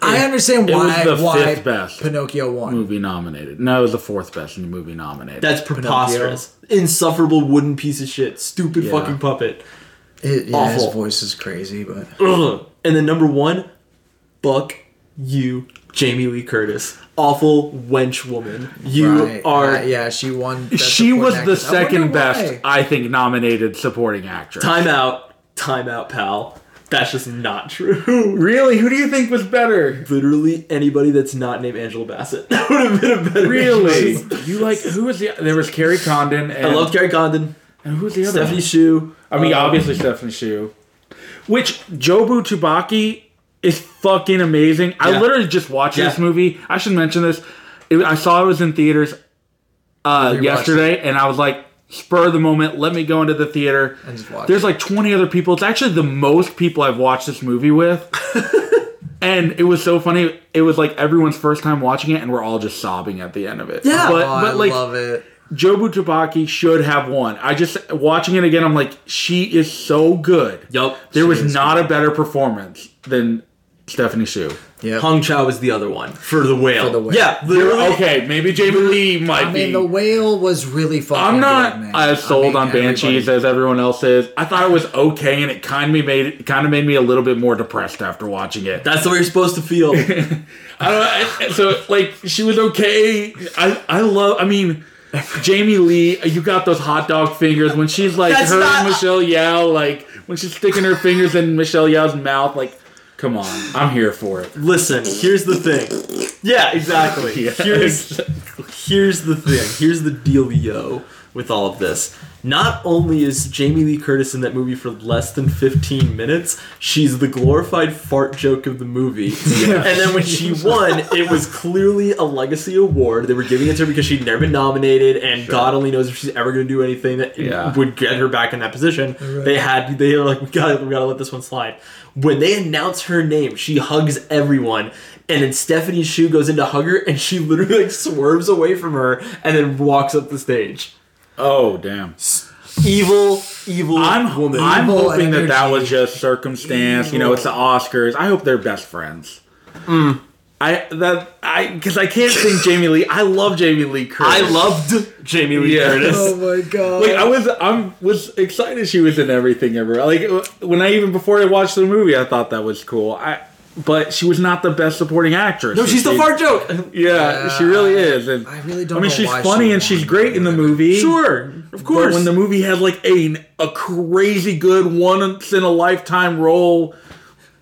I 0.00 0.18
understand 0.24 0.70
It 0.70 0.74
was 0.76 0.86
why 0.86 1.04
the 1.04 1.16
why 1.16 1.44
fifth 1.44 1.64
best. 1.64 2.00
Pinocchio 2.00 2.50
won. 2.52 2.74
movie 2.74 2.98
nominated. 2.98 3.58
No, 3.60 3.78
it 3.78 3.82
was 3.82 3.92
the 3.92 3.98
fourth 3.98 4.32
best 4.34 4.56
movie 4.58 4.94
nominated. 4.94 5.42
That's 5.42 5.60
preposterous. 5.62 6.54
Insufferable 6.70 7.42
wooden 7.46 7.76
piece 7.76 8.00
of 8.00 8.08
shit. 8.08 8.38
Stupid 8.40 8.84
Yeah. 8.84 8.90
fucking 8.92 9.18
puppet. 9.18 9.64
It, 10.22 10.46
yeah, 10.46 10.70
his 10.72 10.82
Awful. 10.84 11.02
voice 11.02 11.22
is 11.22 11.34
crazy, 11.34 11.84
but 11.84 12.06
Ugh. 12.20 12.66
And 12.84 12.94
then 12.96 13.04
number 13.04 13.26
one, 13.26 13.64
fuck 14.42 14.74
you, 15.18 15.66
Jamie 15.92 16.26
Lee 16.26 16.42
Curtis. 16.42 16.96
Awful 17.16 17.72
wench 17.72 18.24
woman. 18.28 18.70
You 18.84 19.24
Right. 19.24 19.42
are 19.44 19.76
Uh, 19.76 19.82
yeah, 19.82 20.08
she 20.08 20.30
won. 20.30 20.66
Best 20.68 20.82
she 20.84 21.12
was 21.12 21.34
Supporting 21.34 21.46
the 21.46 21.52
Actress. 21.52 21.64
I 21.68 21.72
wonder 21.74 21.88
second 21.90 22.12
best, 22.12 22.52
why. 22.54 22.60
I 22.64 22.82
think, 22.82 23.10
nominated 23.10 23.76
supporting 23.76 24.26
actress. 24.26 24.64
time 24.64 24.86
out. 24.88 25.32
Time 25.56 25.88
out, 25.88 26.08
pal. 26.08 26.58
That's 26.94 27.12
just 27.12 27.26
not 27.28 27.70
true. 27.70 28.02
Really? 28.38 28.78
Who 28.78 28.88
do 28.88 28.96
you 28.96 29.08
think 29.08 29.30
was 29.30 29.42
better? 29.44 30.04
Literally 30.08 30.66
anybody 30.70 31.10
that's 31.10 31.34
not 31.34 31.60
named 31.62 31.76
Angela 31.76 32.04
Bassett 32.06 32.48
that 32.50 32.68
would 32.70 32.90
have 32.90 33.00
been 33.00 33.18
a 33.18 33.30
better 33.30 33.48
Really? 33.48 34.14
choice. 34.16 34.46
you 34.48 34.58
like 34.60 34.78
who 34.80 35.04
was 35.04 35.18
the? 35.18 35.32
There 35.40 35.56
was 35.56 35.70
Kerry 35.70 35.98
Condon. 35.98 36.50
And, 36.50 36.66
I 36.66 36.74
love 36.74 36.92
Kerry 36.92 37.08
Condon, 37.08 37.54
And 37.84 37.96
who 37.96 38.04
was 38.04 38.14
the 38.14 38.22
other? 38.22 38.30
Stephanie 38.46 38.56
one? 38.56 38.62
Hsu. 38.62 39.16
I 39.30 39.38
mean, 39.38 39.52
uh, 39.52 39.58
obviously 39.58 39.94
Stephanie 39.94 40.32
Hsu. 40.32 40.72
Which 41.46 41.80
Jobu 41.88 42.42
Tupaki 42.42 43.22
is 43.62 43.78
fucking 43.80 44.40
amazing. 44.40 44.94
I 45.00 45.18
literally 45.18 45.46
just 45.48 45.70
watched 45.70 45.98
Yeah. 45.98 46.06
this 46.10 46.18
movie. 46.18 46.58
I 46.68 46.78
should 46.78 46.92
mention 46.92 47.22
this. 47.22 47.40
It, 47.90 47.98
I 48.02 48.14
saw 48.14 48.42
it 48.42 48.46
was 48.46 48.60
in 48.60 48.72
theaters 48.72 49.14
uh, 50.04 50.36
yesterday, 50.40 51.00
and 51.00 51.16
I 51.18 51.26
was 51.28 51.38
like, 51.38 51.64
spur 51.88 52.26
of 52.26 52.32
the 52.32 52.40
moment. 52.40 52.78
Let 52.78 52.94
me 52.94 53.04
go 53.04 53.22
into 53.22 53.34
the 53.34 53.46
theater. 53.46 53.98
And 54.06 54.16
just 54.16 54.30
watch 54.30 54.48
There's 54.48 54.64
like 54.64 54.78
20 54.78 55.12
other 55.14 55.26
people. 55.26 55.54
It's 55.54 55.62
actually 55.62 55.92
the 55.92 56.02
most 56.02 56.56
people 56.56 56.82
I've 56.82 56.98
watched 56.98 57.26
this 57.26 57.42
movie 57.42 57.70
with. 57.70 58.08
and 59.20 59.52
it 59.52 59.64
was 59.64 59.82
so 59.82 60.00
funny. 60.00 60.40
It 60.52 60.62
was 60.62 60.78
like 60.78 60.92
everyone's 60.96 61.36
first 61.36 61.62
time 61.62 61.80
watching 61.80 62.14
it, 62.14 62.22
and 62.22 62.32
we're 62.32 62.42
all 62.42 62.58
just 62.58 62.80
sobbing 62.80 63.20
at 63.20 63.32
the 63.32 63.46
end 63.46 63.60
of 63.60 63.70
it. 63.70 63.84
Yeah. 63.84 64.10
but, 64.10 64.22
oh, 64.22 64.40
but 64.40 64.50
I 64.50 64.52
like 64.52 64.72
love 64.72 64.94
it. 64.94 65.24
Jobu 65.52 65.92
Tupaki 65.92 66.48
should 66.48 66.84
have 66.84 67.08
won. 67.08 67.36
I 67.36 67.54
just 67.54 67.92
watching 67.92 68.34
it 68.34 68.44
again. 68.44 68.64
I'm 68.64 68.74
like, 68.74 68.96
she 69.06 69.44
is 69.44 69.72
so 69.72 70.16
good. 70.16 70.66
Yep. 70.70 71.12
There 71.12 71.26
was 71.26 71.52
not 71.54 71.78
a 71.78 71.84
better 71.84 72.10
performance 72.10 72.88
than 73.02 73.42
Stephanie 73.86 74.24
Hsu. 74.24 74.50
Yeah. 74.84 75.00
Hong 75.00 75.22
Chau 75.22 75.48
is 75.48 75.58
the 75.60 75.70
other 75.70 75.88
one 75.88 76.12
for 76.12 76.46
the 76.46 76.54
whale. 76.54 76.84
For 76.86 76.90
the 76.92 77.00
whale. 77.00 77.16
Yeah, 77.16 77.38
literally. 77.46 77.86
Okay, 77.94 78.26
maybe 78.28 78.52
Jamie 78.52 78.78
Lee 78.80 79.18
might 79.18 79.46
I 79.46 79.52
be. 79.52 79.64
mean, 79.64 79.72
the 79.72 79.84
whale 79.84 80.38
was 80.38 80.66
really 80.66 81.00
fucking. 81.00 81.24
I'm 81.24 81.40
not 81.40 81.80
good, 81.80 81.94
as 81.96 82.22
sold 82.22 82.44
I 82.44 82.48
mean, 82.48 82.56
on 82.56 82.70
Banshees 82.72 83.02
everybody- 83.28 83.36
as 83.36 83.44
everyone 83.44 83.80
else 83.80 84.02
is. 84.04 84.28
I 84.36 84.44
thought 84.44 84.62
it 84.62 84.70
was 84.70 84.84
okay, 84.94 85.42
and 85.42 85.50
it 85.50 85.62
kind 85.62 85.96
of 85.96 86.04
made 86.04 86.26
it 86.26 86.44
kind 86.46 86.66
of 86.66 86.70
made 86.70 86.86
me 86.86 86.94
a 86.96 87.00
little 87.00 87.24
bit 87.24 87.38
more 87.38 87.54
depressed 87.54 88.02
after 88.02 88.26
watching 88.26 88.66
it. 88.66 88.84
That's 88.84 89.02
the 89.04 89.08
way 89.08 89.16
you're 89.16 89.24
supposed 89.24 89.54
to 89.54 89.62
feel. 89.62 89.92
I 90.80 90.90
don't. 90.90 91.40
I, 91.40 91.48
so 91.52 91.82
like 91.88 92.12
she 92.26 92.42
was 92.42 92.58
okay. 92.58 93.32
I 93.56 93.80
I 93.88 94.00
love. 94.02 94.36
I 94.38 94.44
mean. 94.44 94.84
Jamie 95.42 95.78
Lee, 95.78 96.20
you 96.24 96.42
got 96.42 96.64
those 96.64 96.80
hot 96.80 97.06
dog 97.06 97.36
fingers 97.36 97.76
when 97.76 97.86
she's 97.86 98.18
like 98.18 98.32
That's 98.32 98.50
her 98.50 98.58
not- 98.58 98.80
and 98.80 98.88
Michelle 98.88 99.20
Yeoh, 99.20 99.72
like 99.72 100.08
when 100.26 100.36
she's 100.36 100.56
sticking 100.56 100.82
her 100.82 100.96
fingers 100.96 101.36
in 101.36 101.54
Michelle 101.54 101.86
Yeoh's 101.86 102.16
mouth. 102.16 102.56
Like, 102.56 102.76
come 103.16 103.36
on, 103.36 103.46
I'm 103.74 103.90
here 103.92 104.12
for 104.12 104.40
it. 104.42 104.56
Listen, 104.56 105.04
here's 105.04 105.44
the 105.44 105.56
thing. 105.56 106.30
Yeah, 106.42 106.72
exactly. 106.72 107.32
Yeah, 107.44 107.50
Here's 107.52 108.20
here's 108.86 109.22
the 109.22 109.36
thing. 109.36 109.66
Here's 109.78 110.02
the 110.02 110.10
dealio 110.10 111.02
with 111.32 111.50
all 111.50 111.66
of 111.66 111.78
this. 111.78 112.16
Not 112.44 112.82
only 112.84 113.24
is 113.24 113.48
Jamie 113.48 113.84
Lee 113.84 113.96
Curtis 113.96 114.34
in 114.34 114.42
that 114.42 114.54
movie 114.54 114.74
for 114.74 114.90
less 114.90 115.32
than 115.32 115.48
15 115.48 116.14
minutes, 116.14 116.60
she's 116.78 117.18
the 117.18 117.26
glorified 117.26 117.94
fart 117.94 118.36
joke 118.36 118.66
of 118.66 118.78
the 118.78 118.84
movie. 118.84 119.32
And 119.64 119.82
then 119.98 120.12
when 120.14 120.22
she 120.24 120.52
won, 120.52 120.98
it 121.12 121.30
was 121.30 121.46
clearly 121.46 122.12
a 122.12 122.22
legacy 122.22 122.76
award. 122.76 123.28
They 123.28 123.34
were 123.34 123.44
giving 123.44 123.68
it 123.68 123.76
to 123.78 123.84
her 123.84 123.86
because 123.86 124.04
she'd 124.04 124.26
never 124.26 124.40
been 124.40 124.52
nominated, 124.52 125.16
and 125.24 125.48
God 125.48 125.72
only 125.74 125.90
knows 125.90 126.08
if 126.10 126.16
she's 126.18 126.36
ever 126.36 126.52
going 126.52 126.68
to 126.68 126.72
do 126.72 126.82
anything 126.82 127.16
that 127.18 127.38
Yeah. 127.38 127.72
would 127.74 127.96
get 127.96 128.16
her 128.18 128.28
back 128.28 128.52
in 128.52 128.60
that 128.60 128.72
position. 128.72 129.16
They 129.18 129.56
had 129.58 129.98
they 129.98 130.14
were 130.14 130.24
like, 130.24 130.42
we 130.42 130.48
gotta 130.48 130.84
we 130.84 130.90
gotta 130.90 131.06
let 131.06 131.16
this 131.16 131.32
one 131.32 131.40
slide. 131.42 131.76
When 132.14 132.40
they 132.40 132.62
announce 132.62 133.04
her 133.04 133.24
name, 133.24 133.56
she 133.56 133.78
hugs 133.78 134.24
everyone. 134.28 134.90
And 135.30 135.42
then 135.42 135.54
Stephanie 135.54 136.02
Hsu 136.04 136.28
goes 136.28 136.50
in 136.50 136.56
to 136.56 136.66
hug 136.66 136.84
her, 136.84 136.98
and 136.98 137.18
she 137.18 137.38
literally 137.38 137.84
like 137.84 137.90
swerves 137.90 138.50
away 138.50 138.74
from 138.74 138.92
her, 138.92 139.22
and 139.42 139.56
then 139.56 139.78
walks 139.78 140.14
up 140.14 140.28
the 140.28 140.38
stage. 140.38 140.94
Oh 141.38 141.76
damn! 141.76 142.14
Evil, 142.84 143.42
evil 143.66 143.98
I'm 143.98 144.36
woman. 144.36 144.60
I'm 144.60 144.84
Evil 144.88 145.10
hoping 145.10 145.30
that 145.32 145.48
that 145.48 145.64
energy. 145.66 145.72
was 145.80 145.88
just 145.88 146.20
circumstance. 146.20 147.12
You 147.12 147.18
know, 147.18 147.32
it's 147.32 147.44
the 147.44 147.50
Oscars. 147.50 148.14
I 148.14 148.26
hope 148.26 148.42
they're 148.42 148.58
best 148.58 148.86
friends. 148.86 149.40
Mm. 149.86 150.20
I 150.60 150.86
that 150.92 151.32
I 151.42 151.66
because 151.68 151.98
I 151.98 152.06
can't 152.06 152.32
sing 152.32 152.58
Jamie 152.64 152.88
Lee. 152.88 153.06
I 153.06 153.22
love 153.22 153.56
Jamie 153.56 153.84
Lee 153.84 154.06
Curtis. 154.06 154.32
I 154.32 154.48
loved 154.48 155.24
Jamie 155.24 155.58
Lee 155.58 155.76
Yeah. 155.76 155.88
Curtis. 155.88 156.16
Oh 156.16 156.36
my 156.36 156.62
god! 156.62 157.02
Like 157.02 157.16
I 157.16 157.24
was, 157.24 157.48
I'm 157.60 157.94
was 158.00 158.30
excited 158.38 158.88
she 158.88 159.00
was 159.00 159.18
in 159.18 159.30
everything 159.30 159.76
ever. 159.76 159.96
Like 160.04 160.22
when 160.60 160.80
I 160.80 160.92
even 160.92 161.10
before 161.12 161.40
I 161.42 161.46
watched 161.46 161.74
the 161.74 161.84
movie, 161.86 162.16
I 162.16 162.24
thought 162.24 162.50
that 162.50 162.62
was 162.62 162.84
cool. 162.84 163.12
I, 163.12 163.40
but 163.76 164.12
she 164.12 164.24
was 164.26 164.38
not 164.38 164.62
the 164.62 164.70
best 164.70 164.98
supporting 164.98 165.34
actress. 165.34 165.76
No, 165.76 165.84
she's 165.86 166.04
the 166.04 166.12
She- 166.12 166.16
fart 166.18 166.38
joke. 166.38 166.70
Yeah, 166.94 167.48
she 167.58 167.64
really 167.64 167.94
is. 167.94 168.28
And 168.28 168.46
I 168.46 168.60
really 168.62 168.84
don't 168.84 168.98
I 168.98 169.00
mean, 169.00 169.08
know 169.10 169.14
she's 169.16 169.26
why 169.26 169.42
she 169.42 169.48
funny 169.48 169.66
would 169.66 169.74
and 169.74 169.82
she's 169.82 170.04
great 170.04 170.36
in 170.36 170.44
the 170.44 170.52
movie. 170.52 170.98
Sure, 171.00 171.52
of 171.72 171.82
course. 171.82 171.82
But 171.82 171.84
course. 171.84 172.14
when 172.14 172.24
the 172.24 172.32
movie 172.32 172.62
has 172.62 172.80
like 172.80 173.04
a 173.04 173.36
a 173.58 173.68
crazy 173.70 174.56
good 174.58 174.86
once 174.92 175.52
in 175.52 175.62
a 175.64 175.68
lifetime 175.68 176.38
role, 176.38 176.94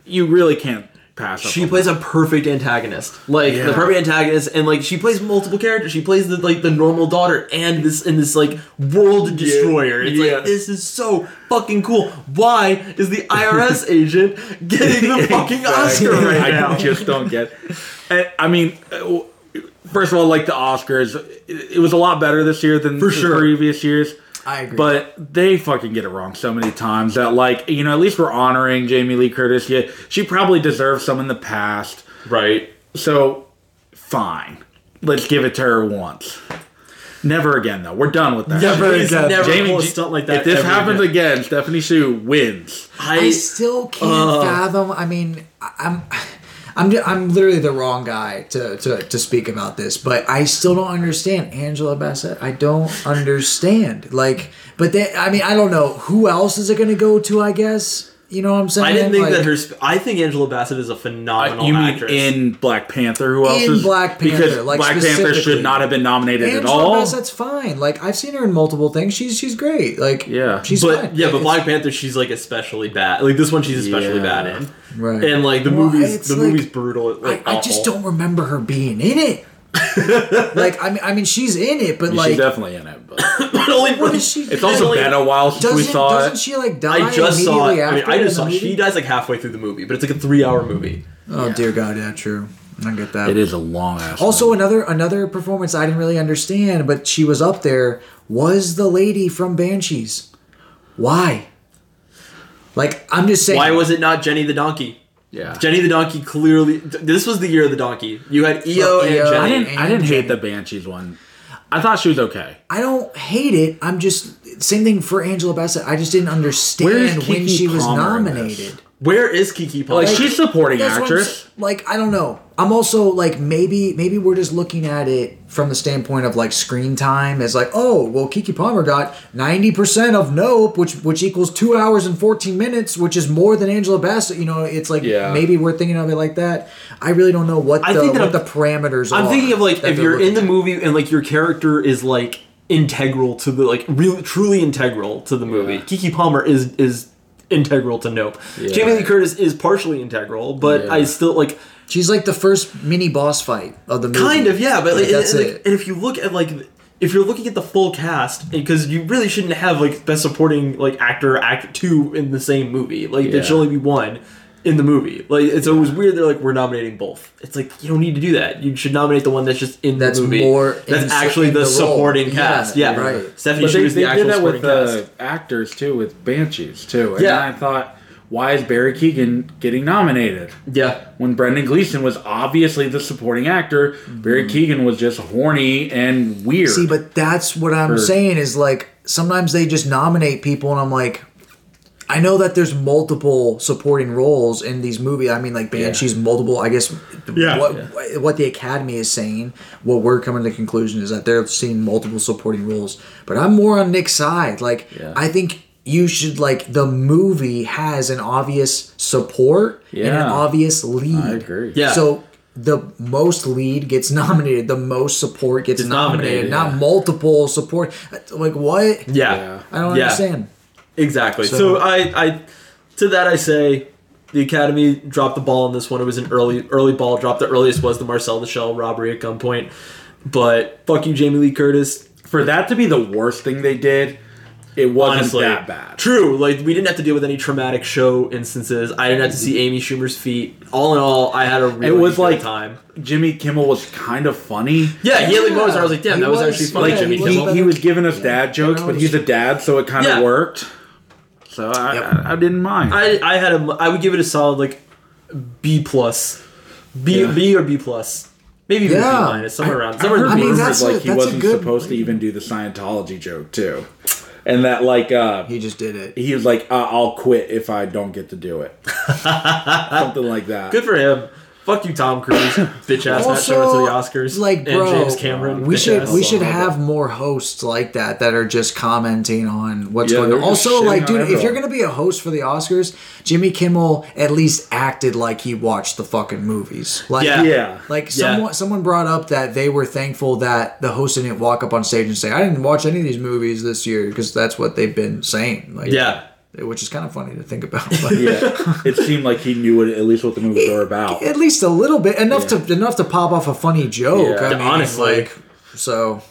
you 0.05 0.27
really 0.27 0.57
can't 0.57 0.87
pass. 1.23 1.41
She 1.41 1.67
plays 1.67 1.87
a 1.87 1.95
perfect 1.95 2.47
antagonist, 2.47 3.15
like 3.29 3.55
the 3.55 3.73
perfect 3.73 3.99
antagonist, 3.99 4.49
and 4.55 4.67
like 4.67 4.83
she 4.83 4.97
plays 4.99 5.21
multiple 5.21 5.59
characters. 5.59 5.93
She 5.93 6.03
plays 6.03 6.29
the 6.29 6.37
like 6.37 6.63
the 6.63 6.71
normal 6.71 7.07
daughter 7.07 7.49
and 7.53 7.83
this 7.85 8.05
and 8.07 8.19
this 8.19 8.35
like 8.37 8.59
world 8.79 9.37
destroyer. 9.37 10.03
It's 10.03 10.19
Yeah. 10.19 10.35
like 10.37 10.45
this 10.45 10.69
is 10.69 10.87
so 10.87 11.27
fucking 11.49 11.83
cool. 11.83 12.09
Why 12.35 12.95
is 12.97 13.09
the 13.11 13.23
IRS 13.31 13.89
agent 14.01 14.37
getting 14.67 15.09
the 15.09 15.27
fucking 15.29 15.65
Oscar 15.67 16.09
Exactly. 16.11 16.25
right 16.27 16.43
I 16.43 16.51
now? 16.51 16.77
just 16.77 17.07
don't 17.07 17.29
get. 17.29 17.53
And, 18.11 18.31
I 18.39 18.49
mean, 18.49 18.77
uh, 18.91 19.21
first 19.87 20.13
of 20.13 20.19
all, 20.19 20.27
like 20.27 20.47
the 20.47 20.53
Oscars, 20.53 21.15
it, 21.49 21.79
was 21.79 21.93
a 21.93 21.97
lot 21.97 22.21
better 22.21 22.45
this 22.45 22.63
year 22.63 22.79
than 22.79 22.99
For 22.99 23.07
the 23.07 23.13
sure. 23.13 23.39
previous 23.39 23.83
years. 23.85 24.13
I 24.45 24.63
agree. 24.63 24.77
But 24.77 25.15
they 25.33 25.57
fucking 25.57 25.93
get 25.93 26.05
it 26.05 26.09
wrong 26.09 26.35
so 26.35 26.53
many 26.53 26.73
times 26.73 27.15
that, 27.15 27.33
like, 27.33 27.69
you 27.69 27.85
know, 27.85 27.93
at 27.93 28.01
least 28.01 28.19
we're 28.19 28.33
honoring 28.33 28.89
Jamie 28.89 29.15
Lee 29.17 29.31
Curtis. 29.31 29.69
Yeah, 29.71 29.83
she 30.09 30.25
probably 30.25 30.61
deserves 30.61 31.05
some 31.05 31.21
in 31.21 31.29
the 31.29 31.35
past. 31.35 32.05
Right. 32.29 32.71
So, 32.95 33.47
fine. 33.93 34.65
Let's 35.03 35.27
give 35.29 35.45
it 35.45 35.55
to 35.57 35.63
her 35.63 35.85
once. 35.85 36.41
Never 37.25 37.57
again, 37.57 37.85
though. 37.85 37.95
We're 37.95 38.11
done 38.11 38.35
with 38.35 38.47
that. 38.47 38.61
Never 38.61 38.91
Please 38.91 39.13
again. 39.13 39.29
Never 39.29 39.45
Jamie, 39.51 39.69
pull 39.71 39.79
a 39.79 39.83
G- 39.83 39.89
stunt 39.89 40.11
like 40.11 40.27
that. 40.27 40.39
if 40.39 40.45
this 40.45 40.59
ever 40.59 40.69
happens 40.69 41.01
again. 41.01 41.33
again, 41.35 41.45
Stephanie 41.45 41.81
Hsu 41.81 42.15
wins. 42.25 42.89
I 42.99 43.31
still 43.31 43.87
can't 43.87 44.11
uh, 44.11 44.43
fathom. 44.43 44.91
I 44.91 45.07
mean, 45.07 45.47
I'm. 45.61 46.03
I'm, 46.77 46.91
ju- 46.91 47.03
I'm 47.05 47.29
literally 47.29 47.59
the 47.59 47.73
wrong 47.73 48.05
guy 48.05 48.43
to, 48.51 48.77
to, 48.79 49.03
to 49.03 49.19
speak 49.19 49.49
about 49.49 49.77
this, 49.77 49.97
but 49.99 50.29
I 50.29 50.45
still 50.45 50.75
don't 50.75 50.89
understand 50.89 51.53
Angela 51.53 51.97
Bassett. 51.97 52.43
I 52.43 52.53
don't 52.53 52.91
understand. 53.07 54.13
Like, 54.13 54.51
but 54.77 54.95
I 54.97 55.31
mean, 55.31 55.43
I 55.43 55.55
don't 55.55 55.71
know 55.71 55.95
who 55.95 56.29
else 56.29 56.59
is 56.59 56.71
it 56.71 56.77
going 56.79 56.89
to 56.89 56.95
go 56.95 57.19
to. 57.21 57.41
I 57.43 57.53
guess 57.53 58.12
you 58.33 58.41
know 58.43 58.55
what 58.55 58.61
I'm 58.61 58.69
saying. 58.69 58.87
I 58.87 58.93
didn't 58.93 59.13
think 59.13 59.25
Like, 59.25 59.33
that 59.35 59.45
her. 59.45 59.57
Sp- 59.61 59.77
I 59.83 59.99
think 59.99 60.19
Angela 60.21 60.47
Bassett 60.49 60.79
is 60.79 60.89
a 60.89 60.97
phenomenal 60.97 61.67
you 61.67 61.75
mean 61.75 61.83
actress. 61.95 62.11
in 62.13 62.53
Black 62.53 62.89
Panther? 62.89 63.35
Who 63.35 63.47
else 63.47 63.63
In 63.63 63.73
is 63.75 63.83
Black 63.83 64.19
Panther, 64.19 64.37
Because 64.39 64.65
like, 64.65 64.79
Black 64.79 64.95
Panther 65.01 65.35
should 65.35 65.63
not 65.63 65.81
have 65.83 65.91
been 65.91 66.03
nominated 66.03 66.49
at 66.49 66.65
all. 66.65 66.95
Angela. 66.97 67.01
Bassett's 67.01 67.31
fine. 67.31 67.79
Like 67.79 68.03
I've 68.03 68.17
seen 68.17 68.35
her 68.35 68.45
in 68.45 68.53
multiple 68.53 68.89
things. 68.89 69.13
She's 69.15 69.39
she's 69.39 69.55
great. 69.55 69.99
Like 69.99 70.27
Yeah. 70.27 70.63
she's 70.63 70.83
but 70.83 70.99
fine. 70.99 71.11
yeah, 71.15 71.27
but 71.27 71.37
It's- 71.37 71.43
Black 71.43 71.65
Panther, 71.65 71.91
she's 71.93 72.17
like 72.17 72.31
especially 72.31 72.89
bad. 72.89 73.23
Like 73.23 73.37
this 73.37 73.53
one, 73.53 73.63
she's 73.63 73.85
especially 73.87 74.17
Yeah. 74.17 74.23
bad 74.43 74.47
in. 74.57 74.69
Right. 74.97 75.23
And 75.25 75.45
like 75.45 75.65
the 75.65 75.71
Well, 75.71 75.91
movie's 75.91 76.27
the 76.27 76.37
like- 76.37 76.47
movie's 76.53 76.67
brutal. 76.67 77.15
Like, 77.17 77.47
I, 77.47 77.59
I 77.59 77.61
just 77.61 77.85
don't 77.85 78.03
remember 78.03 78.45
her 78.47 78.59
being 78.59 79.01
in 79.01 79.19
it. 79.19 79.45
like 80.55 80.83
I 80.83 80.91
mean, 80.91 81.01
I 81.03 81.15
mean, 81.15 81.25
she's 81.25 81.57
in 81.57 81.81
it, 81.81 81.99
but 81.99 82.13
like, 82.13 82.29
She's 82.31 82.37
definitely 82.39 82.77
in 82.77 82.87
it. 82.87 83.01
But 83.07 83.21
Only 83.73 83.93
what 83.97 84.11
for- 84.11 84.17
is 84.17 84.29
she? 84.29 84.43
it's 84.45 84.63
also 84.63 84.87
Only- 84.87 84.99
been 84.99 85.13
a 85.13 85.23
while 85.25 85.51
since 85.51 85.65
we 85.65 85.71
doesn't 85.83 85.93
saw 85.93 86.11
doesn't 86.11 86.33
it. 86.35 86.39
she 86.39 86.57
like 86.57 86.81
die? 86.81 87.07
I 87.07 87.11
just 87.11 87.45
saw 87.45 87.69
it. 87.69 87.73
immediately 87.73 87.83
I 87.83 87.95
mean, 87.95 88.21
I 88.21 88.23
just 88.23 88.37
saw. 88.37 88.45
movie? 88.45 88.59
She 88.59 88.77
dies 88.77 88.95
like 88.95 89.05
halfway 89.05 89.39
through 89.39 89.51
the 89.53 89.59
movie, 89.59 89.85
but 89.85 89.95
it's 89.95 90.03
like 90.05 90.17
a 90.17 90.19
three-hour 90.21 90.65
movie. 90.65 91.05
Oh 91.31 91.53
dear 91.53 91.73
God, 91.73 91.97
yeah, 91.97 92.13
true. 92.13 92.49
I 92.85 92.93
get 92.95 93.13
that. 93.13 93.29
It 93.31 93.37
is 93.37 93.53
a 93.53 93.59
long 93.59 94.01
ass. 94.01 94.21
Also, 94.21 94.53
another 94.53 94.83
another 94.83 95.27
performance 95.29 95.75
I 95.75 95.85
didn't 95.87 95.99
really 95.99 96.19
understand, 96.19 96.87
but 96.87 97.07
she 97.07 97.25
was 97.25 97.41
up 97.41 97.63
there. 97.63 98.01
Was 98.29 98.75
the 98.77 98.89
lady 98.89 99.29
from 99.29 99.55
Banshees? 99.57 100.31
Why? 100.97 101.47
Like 102.75 103.07
I'm 103.13 103.27
just 103.27 103.45
saying. 103.47 103.59
Why 103.59 103.71
was 103.71 103.91
it 103.91 104.01
not 104.01 104.23
Jenny 104.23 104.43
the 104.43 104.55
donkey? 104.55 104.99
yeah. 105.31 105.57
Jenny 105.59 105.81
the 105.81 105.89
donkey 105.89 106.21
clearly. 106.23 106.79
This 106.79 107.27
was 107.27 107.39
the 107.41 107.49
year 107.49 107.65
of 107.67 107.71
the 107.71 107.77
donkey. 107.77 108.21
You 108.31 108.45
had 108.45 108.67
EO 108.67 108.85
Well, 108.85 109.01
and 109.03 109.15
EO 109.15 109.31
Jenny. 109.31 109.37
I 109.39 109.49
didn't. 109.49 109.79
I 109.79 109.89
didn't 109.89 110.05
hate 110.05 110.29
the 110.29 110.37
Banshees 110.37 110.87
one. 110.89 111.19
I 111.73 111.81
thought 111.81 111.99
she 111.99 112.11
was 112.11 112.19
okay. 112.19 112.59
I 112.69 112.81
don't 112.81 113.17
hate 113.17 113.55
it. 113.55 113.79
I'm 113.81 113.99
just 113.99 114.63
same 114.63 114.85
thing 114.85 115.01
for 115.01 115.23
Angela 115.23 115.55
Bassett. 115.55 115.87
I 115.87 115.97
just 115.97 116.13
didn't 116.13 116.29
understand 116.29 117.27
when 117.27 117.49
she 117.49 117.67
was 117.67 117.83
Palmer 117.83 118.19
in 118.19 118.25
this? 118.25 118.35
nominated. 118.35 118.81
Where 119.03 119.29
is 119.29 119.53
Keke 119.53 119.87
Palmer? 119.87 120.03
Like, 120.05 120.17
she's 120.17 120.37
supporting 120.37 120.79
That's 120.79 120.93
what 120.93 121.11
I'm 121.11 121.19
actress. 121.19 121.45
s- 121.47 121.51
Like 121.59 121.89
I 121.89 121.97
don't 121.97 122.13
know. 122.13 122.39
I'm 122.59 122.71
also 122.73 123.11
like 123.11 123.41
maybe 123.41 123.95
maybe 123.95 124.19
we're 124.19 124.37
just 124.37 124.53
looking 124.53 124.87
at 124.87 125.09
it 125.09 125.39
from 125.49 125.69
the 125.71 125.75
standpoint 125.75 126.25
of 126.27 126.37
like 126.37 126.53
screen 126.53 126.95
time 126.95 127.41
as 127.43 127.55
like 127.55 127.71
oh 127.75 128.09
well 128.09 128.29
Keke 128.29 128.55
Palmer 128.55 128.83
got 128.83 129.15
90% 129.35 130.15
of 130.15 130.33
Nope 130.33 130.77
which 130.79 130.95
which 131.03 131.23
equals 131.23 131.51
two 131.53 131.77
hours 131.77 132.07
and 132.07 132.17
14 132.17 132.57
minutes 132.57 132.97
which 132.97 133.17
is 133.17 133.29
more 133.29 133.57
than 133.57 133.69
Angela 133.71 133.99
Bassett. 133.99 134.37
You 134.39 134.45
know 134.45 134.63
it's 134.65 134.91
like 134.91 135.03
Yeah. 135.03 135.33
maybe 135.33 135.57
we're 135.57 135.77
thinking 135.77 135.97
of 135.97 136.09
it 136.11 136.17
like 136.17 136.37
that. 136.37 136.69
I 137.01 137.11
really 137.11 137.33
don't 137.33 137.47
know 137.47 137.59
what 137.59 137.85
I 137.85 137.93
the 137.95 138.01
think 138.01 138.13
that 138.15 138.21
what 138.21 138.35
I'm- 138.35 138.45
the 138.45 138.51
parameters 138.51 139.11
are. 139.13 139.23
I'm 139.23 139.29
thinking 139.29 139.53
of 139.53 139.61
like 139.61 139.81
that 139.81 139.91
if 139.93 139.97
they're 139.97 140.05
you're 140.13 140.21
in 140.21 140.21
looking 140.21 140.35
the 140.35 140.41
at. 140.43 140.47
movie 140.47 140.73
and 140.75 140.95
like 140.95 141.11
your 141.11 141.23
character 141.23 141.81
is 141.81 142.05
like 142.05 142.41
integral 142.69 143.35
to 143.37 143.51
the 143.51 143.65
like 143.65 143.85
really 143.89 144.23
truly 144.23 144.61
integral 144.63 145.21
to 145.23 145.37
the 145.37 145.47
movie. 145.47 145.79
Keke 145.79 146.13
Palmer 146.13 146.45
is 146.45 146.75
is 146.77 147.09
integral 147.53 147.99
to 148.01 148.11
Nope. 148.11 148.41
Jamie 148.57 148.93
Lee 148.95 149.03
Curtis 149.03 149.35
is 149.35 149.55
partially 149.55 150.01
integral, 150.03 150.55
but 150.55 150.85
Yeah. 150.87 150.93
I 150.95 151.05
still 151.05 151.35
like 151.35 151.59
She's 151.89 152.09
like 152.09 152.25
the 152.25 152.33
first 152.33 152.83
mini 152.83 153.09
boss 153.11 153.43
fight 153.43 153.77
of 153.87 154.01
the 154.01 154.09
movie. 154.09 154.21
kind 154.21 154.47
of 154.47 154.59
yeah. 154.59 154.81
But 154.81 154.95
like, 154.95 155.05
and, 155.07 155.15
that's 155.15 155.35
and, 155.35 155.43
it. 155.43 155.53
like, 155.53 155.63
and 155.67 155.75
if 155.75 155.87
you 155.87 155.95
look 155.95 156.17
at 156.19 156.33
like 156.33 156.49
if 157.01 157.13
you're 157.13 157.25
looking 157.25 157.49
at 157.49 157.55
the 157.55 157.63
full 157.63 157.93
cast, 157.93 158.49
because 158.51 158.87
you 158.87 159.03
really 159.03 159.29
shouldn't 159.29 159.55
have 159.55 159.81
like 159.81 160.07
best 160.07 160.23
supporting 160.23 160.79
like 160.79 161.01
actor 161.01 161.37
act 161.37 161.75
two 161.75 162.15
in 162.15 162.31
the 162.31 162.39
same 162.41 162.71
movie. 162.71 163.09
Like 163.09 163.31
there 163.31 163.43
should 163.43 163.57
only 163.57 163.69
be 163.69 163.77
one. 163.77 164.21
In 164.65 164.77
the 164.77 164.83
movie. 164.83 165.27
Like 165.29 165.45
it's 165.47 165.67
always 165.67 165.91
weird. 165.91 166.17
They're 166.17 166.25
like, 166.27 166.39
we're 166.39 166.53
nominating 166.53 166.97
both. 166.97 167.33
It's 167.41 167.57
like 167.57 167.71
you 167.83 167.89
don't 167.89 168.01
need 168.01 168.15
to 168.15 168.21
do 168.21 168.33
that. 168.35 168.63
You 168.63 168.77
should 168.77 168.93
nominate 168.93 169.25
the 169.25 169.31
one 169.31 169.45
that's 169.45 169.59
just 169.59 169.79
in 169.85 169.99
That's 169.99 170.19
the 170.19 170.25
movie. 170.25 170.41
more 170.43 170.73
That's 170.87 171.05
in- 171.05 171.11
actually 171.11 171.51
the, 171.51 171.61
the 171.61 171.67
supporting 171.67 172.29
Yeah, 172.29 172.35
cast. 172.35 172.77
Yeah, 172.77 172.95
right. 172.97 173.39
Stephanie 173.41 173.65
But 173.67 173.71
Hsu 173.73 173.79
they, 173.81 173.85
is 173.87 173.95
the 173.95 174.05
actual 174.05 174.25
did 174.25 174.31
that 174.31 174.37
supporting 174.37 174.63
with 174.63 175.07
cast. 175.09 175.21
uh, 175.21 175.23
actors 175.23 175.71
too, 175.75 175.97
with 175.97 176.25
Banshees 176.25 176.87
too. 176.87 177.15
And 177.17 177.25
Yeah. 177.25 177.31
then 177.41 177.43
I 177.43 177.53
thought, 177.53 177.97
why 178.29 178.53
is 178.53 178.63
Barry 178.63 178.95
Keoghan 178.95 179.51
getting 179.61 179.85
nominated? 179.85 180.51
Yeah, 180.73 181.07
When 181.19 181.35
Brendan 181.35 181.67
Gleeson 181.67 182.03
was 182.03 182.17
obviously 182.19 182.89
the 182.89 183.01
supporting 183.01 183.47
actor, 183.49 183.97
Barry 184.09 184.45
Keoghan 184.49 184.85
was 184.85 184.97
just 184.97 185.19
horny 185.19 185.91
and 185.91 186.45
weird. 186.47 186.71
See, 186.71 186.87
but 186.87 187.15
that's 187.15 187.55
what 187.57 187.75
I'm 187.75 187.93
Or- 187.93 187.99
saying 187.99 188.39
is 188.39 188.57
like 188.57 188.89
sometimes 189.05 189.53
they 189.53 189.67
just 189.67 189.87
nominate 189.87 190.43
people, 190.43 190.71
and 190.71 190.81
I'm 190.81 190.91
like, 190.93 191.23
I 192.17 192.21
know 192.21 192.37
that 192.39 192.55
there's 192.55 192.75
multiple 192.75 193.59
supporting 193.59 194.11
roles 194.13 194.63
in 194.63 194.83
these 194.83 194.99
movies. 195.01 195.31
I 195.31 195.41
mean, 195.41 195.55
like 195.55 195.71
Banshee's 195.71 196.15
multiple. 196.15 196.59
I 196.59 196.69
guess 196.69 196.93
Yeah. 197.35 197.59
what 197.59 197.75
Yeah. 197.77 198.19
what 198.19 198.37
the 198.37 198.45
Academy 198.45 198.97
is 198.97 199.11
saying, 199.11 199.53
what 199.83 200.03
we're 200.03 200.21
coming 200.21 200.43
to 200.45 200.51
the 200.51 200.55
conclusion 200.55 201.03
is 201.03 201.11
that 201.11 201.25
they're 201.25 201.47
seeing 201.47 201.81
multiple 201.83 202.19
supporting 202.19 202.67
roles. 202.69 202.99
But 203.27 203.37
I'm 203.39 203.55
more 203.55 203.79
on 203.81 203.91
Nick's 203.93 204.15
side. 204.15 204.61
Like, 204.61 204.89
Yeah. 204.99 205.13
I 205.17 205.29
think 205.29 205.63
you 205.85 206.07
should 206.07 206.39
like 206.39 206.73
the 206.73 206.87
movie 206.87 207.65
has 207.65 208.11
an 208.11 208.21
obvious 208.21 208.93
support 208.99 209.83
and 209.93 210.09
an 210.09 210.29
obvious 210.45 210.85
lead. 210.85 211.17
I 211.25 211.31
agree. 211.35 211.73
Yeah. 211.75 211.93
So 211.93 212.23
the 212.55 212.79
most 212.99 213.47
lead 213.47 213.89
gets 213.89 214.11
nominated, 214.11 214.69
the 214.69 214.77
most 214.77 215.19
support 215.19 215.65
gets 215.65 215.81
Gets 215.81 215.89
nominated, 215.91 216.51
nominated, 216.51 216.51
not 216.51 216.75
multiple 216.79 217.49
support. 217.49 217.91
Like 218.31 218.55
what? 218.55 219.09
yeah, 219.09 219.35
Yeah. 219.35 219.59
I 219.73 219.79
don't 219.81 219.97
Yeah. 219.97 220.03
understand. 220.05 220.47
Exactly. 220.97 221.47
So, 221.47 221.57
So- 221.59 221.77
I, 221.79 222.13
I, 222.25 222.41
to 222.97 223.09
that 223.09 223.27
I 223.27 223.37
say, 223.37 223.89
the 224.33 224.41
Academy 224.41 224.95
dropped 224.97 225.35
the 225.35 225.41
ball 225.41 225.67
on 225.67 225.73
this 225.75 225.91
one. 225.91 226.01
It 226.01 226.05
was 226.05 226.19
an 226.19 226.31
early, 226.33 226.67
early 226.71 226.93
ball 226.95 227.19
drop. 227.19 227.39
The 227.39 227.49
earliest 227.49 227.83
was 227.83 227.99
the 227.99 228.05
Marcel 228.05 228.41
the 228.41 228.75
robbery 228.75 229.11
at 229.15 229.21
gunpoint. 229.21 229.71
But 230.25 230.83
fuck 230.87 231.07
you, 231.07 231.13
Jamie 231.15 231.39
Lee 231.39 231.53
Curtis. 231.53 232.09
for 232.25 232.45
that 232.45 232.69
to 232.69 232.77
be 232.77 232.87
the 232.87 233.03
worst 233.03 233.43
thing 233.45 233.61
they 233.63 233.77
did, 233.77 234.19
it 234.75 234.87
wasn't 234.87 235.19
Honestly, 235.21 235.45
that 235.45 235.67
bad. 235.67 235.99
True. 235.99 236.39
Like 236.39 236.59
we 236.61 236.73
didn't 236.73 236.87
have 236.87 236.97
to 236.97 237.03
deal 237.03 237.13
with 237.13 237.25
any 237.25 237.37
traumatic 237.37 237.85
show 237.85 238.31
instances. 238.33 238.91
I 238.97 239.09
didn't 239.09 239.23
have 239.23 239.33
to 239.33 239.37
see 239.37 239.59
Amy 239.59 239.81
Schumer's 239.81 240.17
feet. 240.17 240.57
All 240.73 240.95
in 240.95 240.99
all, 241.01 241.31
I 241.35 241.45
had 241.45 241.61
a 241.61 241.69
really 241.69 241.89
It 241.89 241.99
was 241.99 242.17
good 242.17 242.23
like 242.23 242.41
time. 242.41 242.79
Jimmy 243.03 243.35
Kimmel 243.35 243.67
was 243.67 243.85
kind 243.91 244.25
of 244.27 244.35
funny. 244.37 244.89
Yeah, 245.03 245.19
yeah. 245.19 245.19
like 245.19 245.33
Yeah, 245.33 245.41
moments 245.57 245.59
where 245.75 245.79
I 245.79 245.83
was 245.83 245.91
like, 245.93 246.03
damn, 246.03 246.15
he 246.17 246.21
that 246.23 246.31
was, 246.31 246.41
was- 246.41 246.49
actually 246.49 246.67
funny. 246.69 246.93
yeah, 246.95 246.99
Jimmy 247.01 247.17
he 247.19 247.23
he, 247.27 247.35
Kimmel. 247.37 247.55
he 247.55 247.63
was 247.63 247.79
giving 247.81 248.07
us 248.07 248.19
dad 248.21 248.55
jokes, 248.55 248.81
but 248.81 248.95
he's 248.97 249.13
a 249.13 249.23
dad, 249.23 249.61
so 249.61 249.77
it 249.79 249.87
kind 249.87 250.07
of 250.07 250.13
Yeah. 250.19 250.23
worked. 250.23 250.65
So 251.53 251.71
I, 251.71 251.95
Yep. 251.95 252.05
I, 252.27 252.33
I 252.33 252.37
didn't 252.37 252.63
mind. 252.63 252.95
I 252.95 253.19
I 253.23 253.37
had 253.37 253.53
a 253.53 253.77
I 253.79 253.89
would 253.89 254.01
give 254.01 254.15
it 254.15 254.21
a 254.21 254.25
solid 254.25 254.59
like 254.59 254.81
B 255.61 255.83
plus, 255.83 256.43
B 257.05 257.21
Yeah. 257.21 257.31
B 257.33 257.55
or 257.57 257.63
B 257.63 257.77
plus, 257.79 258.31
maybe 258.69 258.87
even 258.87 258.99
Yeah. 258.99 259.19
B 259.19 259.25
minus, 259.33 259.55
somewhere 259.55 259.79
around 259.81 259.97
I 259.97 259.99
somewhere 259.99 260.25
in 260.25 260.31
heard 260.31 260.39
the 260.39 260.43
I 260.45 260.47
mean, 260.47 260.57
that's 260.57 260.83
like 260.83 260.97
a- 260.97 260.99
he 261.01 261.09
that's 261.09 261.13
a 261.23 261.27
wasn't 261.27 261.43
good- 261.43 261.59
supposed 261.61 261.89
to 261.91 261.95
even 261.97 262.19
do 262.19 262.33
the 262.33 262.41
Scientology 262.41 263.21
joke 263.21 263.53
too, 263.53 263.87
and 264.47 264.65
that 264.65 264.83
like 264.83 265.13
uh, 265.13 265.45
He 265.45 265.59
just 265.59 265.79
did 265.79 265.95
it. 265.97 266.17
he 266.17 266.35
was 266.35 266.45
like, 266.45 266.67
uh, 266.71 266.87
"I'll 266.91 267.13
quit 267.17 267.51
if 267.51 267.69
I 267.71 267.85
don't 267.87 268.13
get 268.13 268.31
to 268.31 268.37
do 268.37 268.63
it," 268.63 268.75
something 269.23 270.25
like 270.25 270.47
that. 270.47 270.73
Good 270.73 270.85
for 270.85 270.97
him. 270.97 271.29
Fuck 271.65 271.85
you, 271.85 271.95
Tom 271.95 272.21
Cruise, 272.23 272.39
bitch 272.89 273.07
ass, 273.07 273.25
not 273.25 273.41
showing 273.41 273.69
up 273.69 273.73
to 273.73 274.13
the 274.13 274.19
Oscars. 274.21 274.37
like, 274.37 274.65
bro, 274.65 274.81
and 274.83 274.91
James 275.05 275.15
Cameron. 275.17 275.63
we 275.65 275.77
should 275.77 276.09
we 276.09 276.23
should 276.25 276.43
have 276.43 276.77
more 276.81 277.07
hosts 277.07 277.63
like 277.63 277.93
that 277.93 278.19
that 278.19 278.35
are 278.35 278.45
just 278.45 278.75
commenting 278.75 279.47
on 279.47 279.93
what's 279.93 280.13
Yeah, 280.13 280.19
going 280.21 280.33
on. 280.33 280.43
Also, 280.43 280.83
like, 280.83 281.07
dude, 281.07 281.31
if 281.31 281.41
you're 281.43 281.53
gonna 281.55 281.69
be 281.69 281.83
a 281.83 281.89
host 281.89 282.21
for 282.21 282.31
the 282.31 282.41
Oscars, 282.41 282.97
Jimmy 283.23 283.53
Kimmel 283.53 284.05
at 284.17 284.33
least 284.33 284.67
acted 284.73 285.15
like 285.15 285.43
he 285.43 285.55
watched 285.55 285.97
the 285.99 286.05
fucking 286.05 286.43
movies. 286.45 287.05
Like, 287.09 287.27
Yeah. 287.27 287.43
Yeah. 287.45 287.79
Like 287.89 288.07
Yeah. 288.07 288.35
someone 288.35 288.55
someone 288.55 288.83
brought 288.83 289.07
up 289.07 289.29
that 289.29 289.55
they 289.55 289.69
were 289.69 289.87
thankful 289.87 290.37
that 290.37 290.81
the 290.83 290.89
host 290.93 291.15
didn't 291.15 291.39
walk 291.39 291.63
up 291.63 291.73
on 291.73 291.85
stage 291.85 292.09
and 292.09 292.19
say, 292.19 292.33
"I 292.33 292.43
didn't 292.43 292.65
watch 292.65 292.87
any 292.87 292.99
of 292.99 293.05
these 293.05 293.19
movies 293.19 293.63
this 293.63 293.87
year," 293.87 294.09
because 294.09 294.35
that's 294.35 294.59
what 294.59 294.75
they've 294.75 294.95
been 294.95 295.23
saying. 295.23 295.73
Like, 295.77 295.93
Yeah. 295.93 296.23
Which 296.59 296.83
is 296.83 296.89
kind 296.89 297.05
of 297.05 297.13
funny 297.13 297.35
to 297.35 297.43
think 297.43 297.65
about. 297.65 297.89
But 298.03 298.13
yeah, 298.19 298.83
it 298.85 298.97
seemed 298.97 299.25
like 299.25 299.39
he 299.39 299.55
knew 299.55 299.77
what, 299.79 299.89
at 299.89 300.05
least 300.05 300.23
what 300.25 300.35
the 300.35 300.41
movies 300.41 300.69
were 300.69 300.83
about. 300.83 301.23
at 301.23 301.37
least 301.37 301.63
a 301.63 301.69
little 301.69 301.99
bit 301.99 302.19
enough 302.19 302.47
to 302.49 302.73
enough 302.73 302.97
to 302.97 303.05
pop 303.05 303.33
off 303.33 303.49
a 303.49 303.55
funny 303.55 303.89
joke. 303.89 304.39
Yeah. 304.41 304.47
I 304.49 304.51
mean, 304.55 304.61
Honestly. 304.61 305.17
like, 305.23 305.39
so 305.75 306.23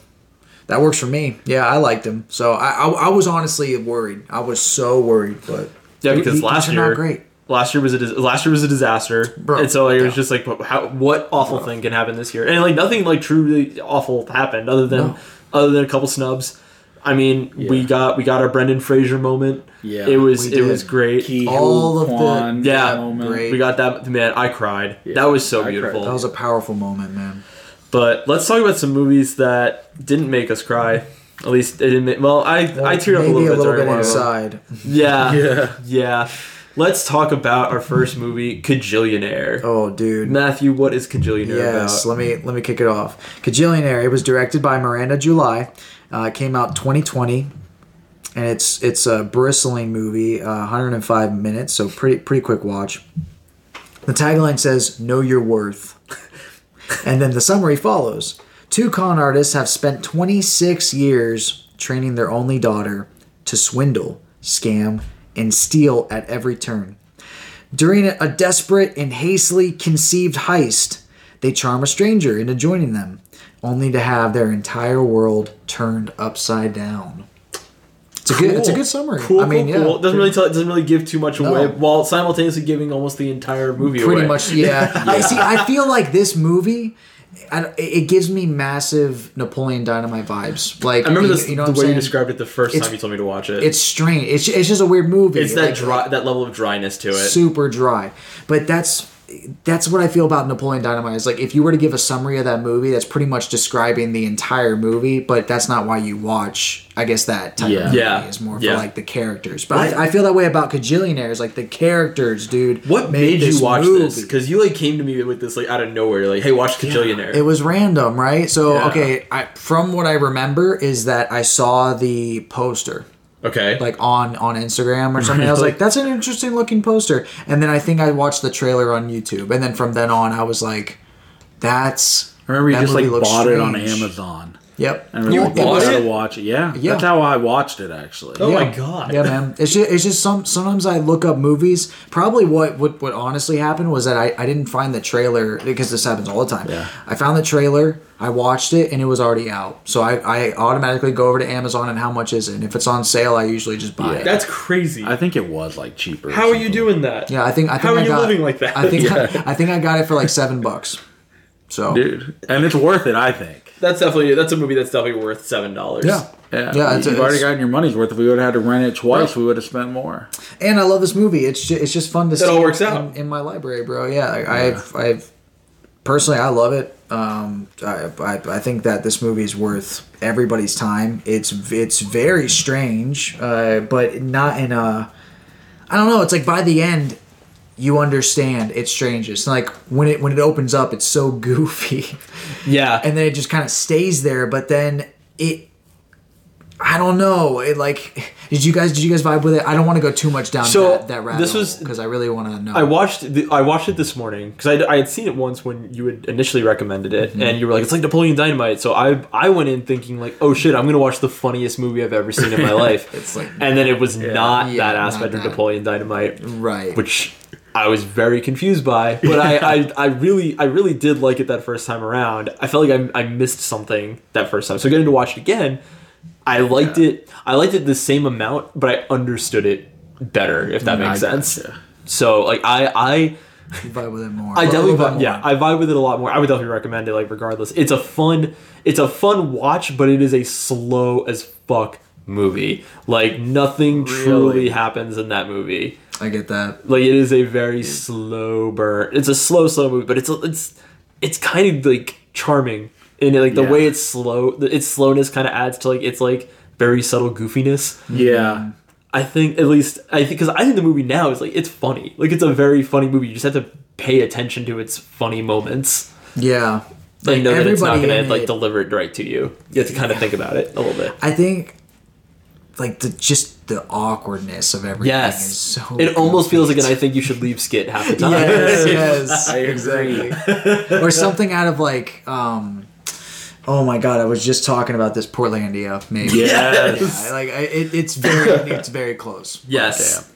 that 0.67 0.79
works 0.81 0.99
for 0.99 1.07
me. 1.07 1.39
Yeah, 1.45 1.65
I 1.65 1.77
liked 1.77 2.05
him. 2.05 2.25
So 2.29 2.53
I, 2.53 2.69
I, 2.71 2.87
I 2.89 3.09
was 3.09 3.25
honestly 3.27 3.75
worried. 3.77 4.23
I 4.29 4.39
was 4.41 4.61
so 4.61 4.99
worried, 5.01 5.37
but 5.47 5.69
Yeah, 6.01 6.15
because 6.15 6.35
he 6.35 6.41
last 6.45 6.65
turned 6.67 6.77
year, 6.77 6.91
out 6.91 6.95
great. 6.95 7.21
last 7.47 7.73
year 7.73 7.81
was 7.81 7.93
a 7.95 7.97
last 8.19 8.45
year 8.45 8.51
was 8.51 8.63
a 8.63 8.67
disaster, 8.67 9.25
Bro, 9.37 9.61
and 9.61 9.71
so 9.71 9.85
like, 9.85 9.99
it 9.99 10.03
was 10.03 10.13
just 10.15 10.29
like, 10.31 10.45
what- 10.45 10.61
how, 10.61 10.87
what 10.89 11.27
awful 11.31 11.59
thing 11.59 11.81
can 11.81 11.93
happen 11.93 12.15
this 12.15 12.33
year? 12.35 12.47
And 12.47 12.61
like 12.61 12.75
nothing 12.75 13.03
like 13.05 13.21
truly 13.21 13.81
awful 13.81 14.27
happened, 14.27 14.69
other 14.69 14.85
than 14.85 14.99
No. 14.99 15.17
other 15.51 15.71
than 15.71 15.83
a 15.83 15.87
couple 15.87 16.07
snubs. 16.07 16.60
I 17.03 17.13
mean, 17.13 17.51
we 17.55 17.83
got 17.83 18.17
we 18.17 18.23
got 18.23 18.41
our 18.41 18.49
Brendan 18.49 18.79
Fraser 18.79 19.17
moment. 19.17 19.63
Yeah, 19.83 20.07
it 20.07 20.17
was 20.17 20.45
it 20.45 20.61
was 20.61 20.83
great. 20.83 21.25
Ki 21.25 21.47
All 21.47 21.99
of 21.99 22.07
the- 22.09 22.69
Yeah, 22.69 22.95
moment. 22.97 23.29
great. 23.29 23.51
We 23.51 23.57
got 23.57 23.77
that 23.77 24.05
man. 24.07 24.33
I 24.35 24.49
cried. 24.49 24.97
that 25.05 25.25
was 25.25 25.47
so 25.47 25.61
I 25.61 25.63
cried. 25.63 25.71
beautiful. 25.71 26.05
That 26.05 26.13
was 26.13 26.23
a 26.23 26.29
powerful 26.29 26.75
moment, 26.75 27.15
man. 27.15 27.43
But 27.89 28.27
let's 28.27 28.47
talk 28.47 28.61
about 28.61 28.77
some 28.77 28.91
movies 28.91 29.35
that 29.37 29.89
didn't 30.05 30.29
make 30.29 30.49
us 30.51 30.61
cry. 30.61 31.03
At 31.39 31.47
least 31.47 31.81
it 31.81 31.89
didn't. 31.89 32.05
Make, 32.05 32.21
well, 32.21 32.41
I 32.43 32.59
I 32.59 32.95
teared 32.97 33.15
up 33.15 33.23
a 33.23 33.27
Maybe 33.27 33.33
little 33.49 33.55
bit 33.57 33.63
during 33.63 33.87
one 33.87 33.99
of 33.99 34.05
inside. 34.05 34.59
Yeah, 34.85 35.33
Yeah. 35.43 35.71
yeah. 35.85 36.29
Let's 36.77 37.05
talk 37.05 37.33
about 37.33 37.71
our 37.71 37.81
first 37.81 38.15
movie, 38.15 38.61
Kajillionaire. 38.61 39.59
Oh, 39.61 39.89
dude. 39.89 40.29
Matthew, 40.31 40.71
what 40.71 40.93
is 40.93 41.05
Kajillionaire 41.05 41.57
Yes, 41.57 42.05
about? 42.05 42.09
let 42.11 42.17
me 42.19 42.35
let 42.45 42.55
me 42.55 42.61
kick 42.61 42.79
it 42.79 42.87
off. 42.87 43.41
Kajillionaire. 43.41 44.01
It 44.03 44.07
was 44.09 44.23
directed 44.23 44.61
by 44.61 44.79
Miranda 44.79 45.17
July. 45.17 45.71
Uh, 46.11 46.23
it 46.23 46.33
came 46.33 46.55
out 46.55 46.75
2020, 46.75 47.47
and 48.35 48.45
it's 48.45 48.81
it's 48.83 49.05
a 49.05 49.23
bristling 49.23 49.91
movie, 49.91 50.41
uh, 50.41 50.59
105 50.59 51.33
minutes, 51.33 51.73
so 51.73 51.89
pretty 51.89 52.17
pretty 52.17 52.41
quick 52.41 52.63
watch. 52.63 53.03
The 54.05 54.13
tagline 54.13 54.59
says 54.59 54.99
"Know 54.99 55.21
Your 55.21 55.41
Worth," 55.41 55.97
and 57.05 57.21
then 57.21 57.31
the 57.31 57.41
summary 57.41 57.75
follows. 57.75 58.39
Two 58.69 58.89
con 58.89 59.19
artists 59.19 59.53
have 59.53 59.67
spent 59.67 60.03
26 60.03 60.93
years 60.93 61.67
training 61.77 62.15
their 62.15 62.31
only 62.31 62.57
daughter 62.57 63.07
to 63.45 63.57
swindle, 63.57 64.21
scam, 64.41 65.03
and 65.35 65.53
steal 65.53 66.07
at 66.09 66.25
every 66.29 66.55
turn. 66.55 66.95
During 67.73 68.05
a 68.07 68.27
desperate 68.27 68.97
and 68.97 69.13
hastily 69.13 69.71
conceived 69.71 70.35
heist, 70.35 71.01
they 71.41 71.51
charm 71.51 71.83
a 71.83 71.87
stranger 71.87 72.37
into 72.37 72.55
joining 72.55 72.93
them, 72.93 73.19
only 73.63 73.91
to 73.91 73.99
have 73.99 74.33
their 74.33 74.51
entire 74.51 75.03
world 75.03 75.53
turned 75.67 76.11
upside 76.17 76.73
down. 76.73 77.27
It's 78.13 78.29
a 78.31 78.33
good. 78.35 78.55
It's 78.55 78.69
a 78.69 78.73
good 78.73 78.85
summary. 78.85 79.19
Cool, 79.21 79.41
I 79.41 79.45
mean, 79.47 79.65
cool, 79.67 79.75
yeah, 79.75 79.83
cool. 79.83 79.99
Doesn't 79.99 80.17
really 80.17 80.31
tell. 80.31 80.47
Doesn't 80.47 80.67
really 80.67 80.83
give 80.83 81.05
too 81.05 81.17
much 81.19 81.39
No. 81.39 81.53
away, 81.55 81.67
while 81.67 82.03
simultaneously 82.05 82.61
giving 82.63 82.91
almost 82.91 83.17
the 83.17 83.31
entire 83.31 83.73
movie 83.73 83.99
away. 83.99 84.05
pretty 84.05 84.21
away. 84.21 84.27
much. 84.27 84.51
Yeah. 84.51 84.91
I 85.07 85.21
see. 85.21 85.37
I 85.37 85.65
feel 85.65 85.87
like 85.87 86.11
this 86.11 86.35
movie. 86.35 86.95
I, 87.49 87.73
it 87.77 88.09
gives 88.09 88.29
me 88.29 88.45
massive 88.45 89.35
Napoleon 89.37 89.85
Dynamite 89.85 90.25
vibes. 90.25 90.83
Like 90.83 91.05
I 91.05 91.07
remember 91.07 91.29
you, 91.29 91.33
this, 91.35 91.49
you 91.49 91.55
know 91.55 91.65
the 91.65 91.71
way 91.79 91.85
I'm 91.85 91.89
you 91.89 91.95
described 91.95 92.29
it 92.29 92.37
the 92.37 92.45
first 92.45 92.75
It's- 92.75 92.85
time 92.87 92.93
you 92.93 92.99
told 92.99 93.11
me 93.11 93.17
to 93.17 93.23
watch 93.25 93.49
it. 93.49 93.63
It's 93.63 93.79
strange. 93.79 94.27
It's, 94.27 94.49
it's 94.49 94.67
just 94.67 94.81
a 94.81 94.85
weird 94.85 95.07
movie. 95.09 95.39
it's 95.39 95.55
that 95.55 95.67
Like, 95.67 95.75
dry, 95.75 96.07
that 96.09 96.25
level 96.25 96.43
of 96.43 96.53
dryness 96.53 96.97
to 96.99 97.09
it. 97.09 97.13
super 97.13 97.69
dry. 97.69 98.11
But 98.47 98.67
that's 98.67 99.09
that's 99.63 99.87
what 99.87 100.01
I 100.01 100.07
feel 100.07 100.25
about 100.25 100.47
Napoleon 100.47 100.83
Dynamite. 100.83 101.15
Is 101.15 101.25
like 101.25 101.39
if 101.39 101.53
you 101.55 101.63
were 101.63 101.71
to 101.71 101.77
give 101.77 101.93
a 101.93 101.97
summary 101.97 102.37
of 102.37 102.45
that 102.45 102.61
movie, 102.61 102.91
that's 102.91 103.05
pretty 103.05 103.25
much 103.25 103.49
describing 103.49 104.13
the 104.13 104.25
entire 104.25 104.75
movie. 104.75 105.19
But 105.19 105.47
that's 105.47 105.67
not 105.69 105.85
why 105.85 105.97
you 105.97 106.17
watch. 106.17 106.87
I 106.97 107.05
guess 107.05 107.25
that 107.25 107.57
type 107.57 107.69
Yeah. 107.71 107.77
of 107.79 107.85
movie 107.85 107.97
Yeah. 107.97 108.25
is 108.27 108.41
more 108.41 108.57
Yeah. 108.59 108.71
for 108.73 108.77
like 108.77 108.95
the 108.95 109.01
characters. 109.01 109.63
But 109.65 109.77
I, 109.95 110.03
I 110.05 110.09
feel 110.09 110.23
that 110.23 110.33
way 110.35 110.45
about 110.45 110.71
Kajillionaires. 110.71 111.39
Like 111.39 111.55
the 111.55 111.63
characters, 111.63 112.47
dude. 112.47 112.87
What 112.89 113.11
made 113.11 113.39
you 113.39 113.47
this 113.47 113.61
watch 113.61 113.83
movie. 113.85 114.03
this? 114.05 114.21
Because 114.21 114.49
you 114.49 114.61
like 114.61 114.75
came 114.75 114.97
to 114.97 115.03
me 115.03 115.21
with 115.23 115.39
this 115.41 115.55
like 115.55 115.67
out 115.69 115.81
of 115.81 115.93
nowhere. 115.93 116.27
Like, 116.27 116.43
hey, 116.43 116.51
watch 116.51 116.77
Kajillionaire. 116.79 117.33
It 117.33 117.43
was 117.43 117.61
random, 117.61 118.19
right? 118.19 118.49
So 118.49 118.73
Yeah. 118.73 118.87
okay, 118.89 119.25
I, 119.31 119.47
from 119.55 119.93
what 119.93 120.05
I 120.05 120.13
remember 120.13 120.75
is 120.75 121.05
that 121.05 121.31
I 121.31 121.41
saw 121.43 121.93
the 121.93 122.41
poster 122.49 123.05
okay. 123.43 123.77
like 123.79 123.95
on 123.99 124.35
on 124.37 124.55
Instagram 124.55 125.15
or 125.15 125.21
something. 125.21 125.47
I 125.47 125.51
was 125.51 125.61
like, 125.61 125.77
that's 125.77 125.95
an 125.95 126.07
interesting 126.07 126.55
looking 126.55 126.81
poster. 126.81 127.27
And 127.47 127.61
then 127.61 127.69
I 127.69 127.79
think 127.79 127.99
I 127.99 128.11
watched 128.11 128.41
the 128.41 128.51
trailer 128.51 128.93
on 128.93 129.09
YouTube, 129.09 129.51
and 129.51 129.63
then 129.63 129.73
from 129.73 129.93
then 129.93 130.09
on, 130.09 130.31
I 130.31 130.43
was 130.43 130.61
like, 130.61 130.97
that's. 131.59 132.35
I 132.47 132.53
remember 132.53 132.69
you 132.69 132.75
that 132.75 132.81
just 132.81 132.93
like 132.93 133.09
bought 133.09 133.47
it 133.47 133.59
on. 133.59 133.75
Amazon. 133.75 134.50
Yep. 134.81 135.09
And 135.13 135.33
You 135.33 135.41
we're 135.41 135.45
like, 135.47 135.55
we 135.55 135.61
bought 135.63 135.81
gotta 135.83 135.97
it? 135.97 136.05
watch 136.09 136.37
it. 136.37 136.41
Yeah, 136.43 136.73
Yeah. 136.75 136.91
that's 136.93 137.03
how 137.03 137.21
I 137.21 137.37
watched 137.37 137.79
it 137.79 137.91
actually. 137.91 138.37
Oh 138.39 138.49
yeah. 138.49 138.55
my 138.65 138.75
god. 138.75 139.13
Yeah, 139.13 139.23
man. 139.23 139.55
It's 139.59 139.73
just 139.73 139.91
it's 139.91 140.03
just 140.03 140.21
some 140.23 140.43
sometimes 140.45 140.85
I 140.85 140.97
look 140.97 141.23
up 141.23 141.37
movies. 141.37 141.93
Probably 142.09 142.45
what 142.45 142.77
what, 142.79 143.01
what 143.01 143.13
honestly 143.13 143.57
happened 143.57 143.91
was 143.91 144.05
that 144.05 144.17
I, 144.17 144.33
I 144.37 144.45
didn't 144.45 144.65
find 144.67 144.93
the 144.93 145.01
trailer 145.01 145.57
because 145.59 145.91
this 145.91 146.03
happens 146.03 146.27
all 146.27 146.43
the 146.43 146.55
time. 146.55 146.67
Yeah. 146.69 146.87
I 147.05 147.15
found 147.15 147.37
the 147.37 147.43
trailer, 147.43 147.99
I 148.19 148.29
watched 148.29 148.73
it, 148.73 148.91
and 148.91 149.01
it 149.01 149.05
was 149.05 149.19
already 149.19 149.49
out. 149.49 149.81
So 149.87 150.01
I, 150.01 150.15
I 150.17 150.53
automatically 150.55 151.11
go 151.11 151.27
over 151.29 151.39
to 151.39 151.47
Amazon 151.47 151.89
and 151.89 151.99
how 151.99 152.11
much 152.11 152.33
is 152.33 152.49
it? 152.49 152.55
And 152.55 152.63
if 152.63 152.75
it's 152.75 152.87
on 152.87 153.03
sale, 153.03 153.35
I 153.35 153.43
usually 153.45 153.77
just 153.77 153.95
buy 153.95 154.15
it. 154.17 154.23
That's 154.23 154.45
crazy. 154.45 155.03
I 155.05 155.15
think 155.15 155.35
it 155.35 155.47
was 155.47 155.77
like 155.77 155.95
cheaper. 155.95 156.31
How 156.31 156.49
are 156.49 156.55
you 156.55 156.69
doing 156.69 157.01
that? 157.01 157.29
Yeah, 157.29 157.43
I 157.45 157.51
think 157.51 157.69
I 157.69 157.73
think 157.73 157.83
How 157.83 157.93
are 157.95 157.99
I 157.99 158.01
you 158.03 158.07
got, 158.07 158.21
living 158.27 158.41
like 158.41 158.57
that? 158.59 158.75
I 158.77 158.89
think 158.89 159.03
Yeah. 159.09 159.43
I, 159.45 159.53
think 159.53 159.69
I 159.69 159.79
got 159.79 159.99
it 159.99 160.05
for 160.07 160.15
like 160.15 160.29
seven 160.29 160.61
bucks. 160.61 160.97
So 161.69 161.93
dude? 161.93 162.35
And 162.49 162.65
it's 162.65 162.75
worth 162.75 163.05
it, 163.07 163.15
I 163.15 163.31
think. 163.31 163.70
That's 163.81 163.99
definitely 163.99 164.33
that's 164.35 164.53
a 164.53 164.57
movie 164.57 164.75
that's 164.75 164.91
definitely 164.91 165.21
worth 165.21 165.45
seven 165.45 165.73
dollars. 165.73 166.05
yeah. 166.05 166.27
Yeah, 166.53 166.71
Yeah, 166.75 166.87
it's- 166.97 167.05
you've 167.05 167.19
already 167.19 167.39
gotten 167.39 167.59
your 167.59 167.67
money's 167.69 167.95
worth. 167.95 168.11
If 168.11 168.17
we 168.17 168.27
would 168.27 168.37
have 168.37 168.53
had 168.53 168.61
to 168.61 168.67
rent 168.67 168.85
it 168.85 168.95
twice, 168.95 169.35
we 169.37 169.43
would 169.45 169.55
have 169.57 169.63
spent 169.65 169.89
more. 169.89 170.27
And 170.59 170.79
I 170.79 170.83
love 170.83 170.99
this 171.01 171.15
movie. 171.15 171.45
It's 171.45 171.65
just, 171.65 171.81
it's 171.81 171.93
just 171.93 172.11
fun 172.11 172.29
to 172.29 172.35
That 172.35 172.45
see 172.45 172.49
all 172.51 172.61
works 172.61 172.81
in, 172.81 172.87
out. 172.87 173.15
in 173.15 173.27
my 173.29 173.39
library, 173.39 173.83
bro. 173.85 174.05
Yeah, 174.07 174.27
I, 174.27 174.67
I've 174.67 174.95
I've 174.95 175.31
personally 176.03 176.39
I 176.39 176.49
love 176.49 176.73
it. 176.73 176.95
Um, 177.09 177.67
I, 177.85 178.09
I 178.19 178.41
I 178.55 178.59
think 178.59 178.83
that 178.83 179.03
this 179.03 179.21
movie 179.21 179.43
is 179.43 179.55
worth 179.55 180.07
everybody's 180.21 180.75
time. 180.75 181.21
It's 181.25 181.51
it's 181.71 181.99
very 182.01 182.49
strange, 182.49 183.37
uh, 183.39 183.79
but 183.81 184.21
not 184.21 184.59
in 184.59 184.71
a. 184.73 185.11
I 185.89 185.97
don't 185.97 186.07
know. 186.09 186.21
It's 186.21 186.31
like 186.33 186.45
by 186.45 186.61
the 186.63 186.81
end, 186.81 187.17
you 187.81 187.97
understand 187.97 188.71
it's 188.75 188.91
strange. 188.91 189.29
It's 189.29 189.47
like 189.47 189.69
when 189.89 190.07
it 190.07 190.21
when 190.21 190.31
it 190.31 190.39
opens 190.39 190.73
up, 190.73 190.93
it's 190.93 191.05
so 191.05 191.31
goofy. 191.47 192.15
Yeah. 192.69 193.01
and 193.03 193.17
then 193.17 193.25
it 193.25 193.33
just 193.35 193.49
kind 193.49 193.63
of 193.63 193.71
stays 193.71 194.21
there. 194.23 194.45
But 194.47 194.67
then 194.67 195.07
it, 195.37 195.69
I 196.83 196.97
don't 196.97 197.17
know. 197.19 197.59
It 197.59 197.77
like, 197.77 198.33
did 198.49 198.63
you 198.65 198.73
guys 198.73 198.91
did 198.91 199.03
you 199.03 199.09
guys 199.11 199.21
vibe 199.21 199.43
with 199.43 199.53
it? 199.55 199.63
I 199.67 199.75
don't 199.75 199.85
want 199.85 199.97
to 199.97 200.01
go 200.01 200.11
too 200.11 200.29
much 200.31 200.49
down 200.51 200.65
So, 200.65 200.89
that, 200.89 201.07
that 201.09 201.23
rabbit 201.23 201.39
this 201.39 201.53
was- 201.53 201.77
because 201.77 201.99
I 201.99 202.05
really 202.05 202.27
want 202.29 202.47
to 202.55 202.59
know. 202.61 202.73
I 202.75 202.83
watched 202.83 203.21
the, 203.21 203.47
I 203.51 203.61
watched 203.61 203.87
it 203.89 203.97
this 203.97 204.15
morning 204.15 204.49
because 204.51 204.67
I, 204.81 204.85
I 204.93 204.97
had 204.97 205.07
seen 205.09 205.27
it 205.27 205.35
once 205.35 205.63
when 205.63 205.93
you 205.93 206.07
had 206.07 206.25
initially 206.25 206.63
recommended 206.63 207.13
it 207.13 207.31
Mm-hmm. 207.31 207.41
and 207.43 207.59
you 207.59 207.67
were 207.67 207.73
like 207.73 207.83
it's 207.83 207.91
like 207.91 208.01
Napoleon 208.01 208.35
Dynamite 208.35 208.79
so 208.81 208.93
I 208.93 209.23
I 209.31 209.49
went 209.49 209.69
in 209.69 209.83
thinking 209.83 210.19
like 210.19 210.35
oh 210.41 210.53
shit 210.55 210.73
I'm 210.75 210.85
gonna 210.85 210.97
watch 210.99 211.19
the 211.19 211.29
funniest 211.29 211.77
movie 211.79 212.03
I've 212.03 212.13
ever 212.13 212.31
seen 212.31 212.51
in 212.51 212.61
my 212.61 212.73
life 212.87 213.13
It's 213.13 213.35
like- 213.35 213.49
and 213.59 213.77
then 213.77 213.87
it 213.87 213.99
was 213.99 214.17
not 214.17 214.71
Yeah, 214.71 214.77
that 214.91 214.97
not 214.97 215.13
aspect 215.13 215.33
of. 215.35 215.43
Napoleon 215.43 215.83
Dynamite 215.83 216.39
right. 216.43 216.95
which 216.97 217.35
I 217.73 217.87
was 217.87 218.03
very 218.03 218.41
confused 218.41 218.83
by 218.83 219.15
but 219.21 219.39
I, 219.39 219.57
I 219.57 219.91
I 219.97 220.05
really 220.07 220.57
I 220.59 220.65
really 220.65 220.93
did 220.93 221.19
like 221.21 221.39
it 221.39 221.47
that 221.47 221.63
first 221.63 221.87
time 221.87 222.03
around 222.03 222.49
I 222.59 222.67
felt 222.67 222.87
like 222.89 223.11
I, 223.15 223.19
I 223.19 223.23
missed 223.23 223.59
something 223.61 224.19
that 224.33 224.49
first 224.49 224.67
time 224.67 224.77
so 224.79 224.89
getting 224.89 225.05
to 225.05 225.11
watch 225.11 225.37
it 225.37 225.41
again 225.41 225.79
I 226.45 226.59
liked 226.59 226.97
it 226.97 227.29
I 227.45 227.55
liked 227.55 227.73
it 227.73 227.85
the 227.85 227.95
same 227.95 228.25
amount 228.25 228.77
but 228.77 228.89
I 228.89 229.05
understood 229.13 229.65
it 229.65 229.87
better 230.33 230.69
if 230.69 230.83
that 230.83 230.97
Mm, 230.99 231.07
makes 231.09 231.23
I 231.23 231.31
sense 231.31 231.57
gotcha. 231.59 231.79
so 232.05 232.43
like 232.43 232.61
I 232.63 232.91
I 232.95 233.15
You 233.83 233.89
vibe 233.89 234.11
with 234.11 234.23
it 234.23 234.29
more. 234.31 234.53
I 234.57 234.63
A 234.63 234.65
definitely, 234.65 234.91
little 234.91 234.97
bit 235.11 235.17
vibe, 235.19 235.21
yeah. 235.21 235.41
I 235.43 235.53
vibe 235.55 235.79
with 235.79 235.89
it 235.89 235.95
a 235.95 235.99
lot 235.99 236.19
more. 236.19 236.29
I 236.29 236.39
would 236.39 236.47
definitely 236.47 236.73
recommend 236.73 237.07
it. 237.07 237.13
Like, 237.13 237.29
regardless, 237.31 237.71
it's 237.71 237.89
a 237.91 237.97
fun, 237.97 238.53
it's 238.83 238.99
a 238.99 239.07
fun 239.07 239.53
watch, 239.53 239.95
but 239.95 240.09
it 240.09 240.21
is 240.21 240.33
a 240.33 240.43
slow 240.43 241.23
as 241.23 241.43
fuck 241.43 241.97
movie. 242.25 242.85
Like, 243.07 243.39
nothing 243.39 244.05
truly 244.05 244.69
happens 244.69 245.17
in 245.17 245.29
that 245.29 245.47
movie. 245.47 245.99
I 246.19 246.29
get 246.29 246.47
that. 246.49 246.89
Like, 246.89 247.01
it 247.03 247.15
is 247.15 247.33
a 247.33 247.43
very 247.43 247.83
slow 247.83 248.71
burn. 248.71 249.09
It's 249.15 249.27
a 249.27 249.35
slow, 249.35 249.67
slow 249.67 249.89
movie, 249.89 250.05
but 250.05 250.17
it's 250.17 250.29
it's 250.29 250.79
it's 251.21 251.37
kind 251.37 251.77
of 251.77 251.85
like 251.85 252.19
charming 252.33 252.89
in 253.19 253.35
it. 253.35 253.39
Like 253.39 253.55
the 253.55 253.63
Yeah. 253.63 253.71
way 253.71 253.85
it's 253.87 254.01
slow, 254.01 254.49
its 254.61 254.87
slowness 254.87 255.29
kind 255.29 255.47
of 255.47 255.53
adds 255.53 255.77
to 255.79 255.87
like 255.89 256.01
it's 256.01 256.21
like 256.21 256.51
very 256.77 257.01
subtle 257.01 257.31
goofiness. 257.33 257.99
Yeah, 258.09 258.71
I 259.13 259.23
think 259.23 259.57
at 259.59 259.65
least 259.65 259.99
I 260.11 260.19
think 260.25 260.39
because 260.39 260.49
I 260.49 260.63
think 260.63 260.75
the 260.75 260.81
movie 260.83 261.03
now 261.03 261.31
is 261.31 261.41
like 261.41 261.55
it's 261.55 261.69
funny. 261.69 262.13
Like 262.17 262.31
it's 262.31 262.43
a 262.43 262.53
very 262.53 262.83
funny 262.83 263.07
movie. 263.07 263.27
You 263.27 263.33
just 263.33 263.43
have 263.43 263.53
to 263.53 263.65
pay 263.97 264.21
attention 264.21 264.65
to 264.65 264.79
its 264.79 264.97
funny 264.97 265.41
moments 265.41 266.11
Yeah. 266.35 266.81
and 267.27 267.43
know 267.43 267.53
that 267.53 267.67
it's 267.67 267.81
not 267.81 267.95
gonna 268.01 268.13
in 268.15 268.29
like 268.29 268.45
deliver 268.47 268.81
it 268.81 268.91
right 268.91 269.13
to 269.15 269.23
you. 269.27 269.55
You 269.71 269.81
have 269.81 269.89
to 269.91 269.95
kind 269.97 270.11
of 270.11 270.17
think 270.19 270.33
about 270.33 270.55
it 270.57 270.75
a 270.75 270.79
little 270.81 270.93
bit. 270.97 271.13
I 271.21 271.31
think, 271.31 271.75
like 272.77 272.99
the 272.99 273.09
just 273.09 273.67
the 273.67 273.85
awkwardness 273.89 274.73
of 274.73 274.85
everything 274.85 275.03
is 275.03 275.07
Yes, 275.07 275.57
so. 275.57 275.97
it 275.99 276.15
almost 276.17 276.49
feels 276.49 276.67
like 276.69 276.77
an 276.77 276.85
I 276.85 276.95
think 276.95 277.15
you 277.15 277.21
should 277.21 277.41
leave 277.41 277.59
skit 277.61 277.89
half 277.89 278.07
the 278.07 278.15
time. 278.17 278.31
Yes, 278.31 278.87
yes, 278.87 279.49
I 279.49 279.57
agree. 279.57 279.71
exactly. 280.31 280.97
or 280.97 281.11
something 281.11 281.51
out 281.53 281.67
of 281.67 281.79
like, 281.79 282.23
um, 282.27 282.85
oh 283.67 283.85
my 283.85 283.97
god, 283.97 284.19
I 284.19 284.25
was 284.25 284.43
just 284.43 284.65
talking 284.65 284.95
about 284.95 285.13
this 285.13 285.27
Portlandia, 285.27 286.09
maybe. 286.11 286.39
Yes. 286.39 287.25
Yeah, 287.27 287.31
like 287.31 287.49
I, 287.49 287.61
it, 287.61 287.93
it's 287.93 288.15
very, 288.15 288.49
it's 288.71 288.89
very 288.89 289.15
close. 289.15 289.63
yes. 289.67 290.29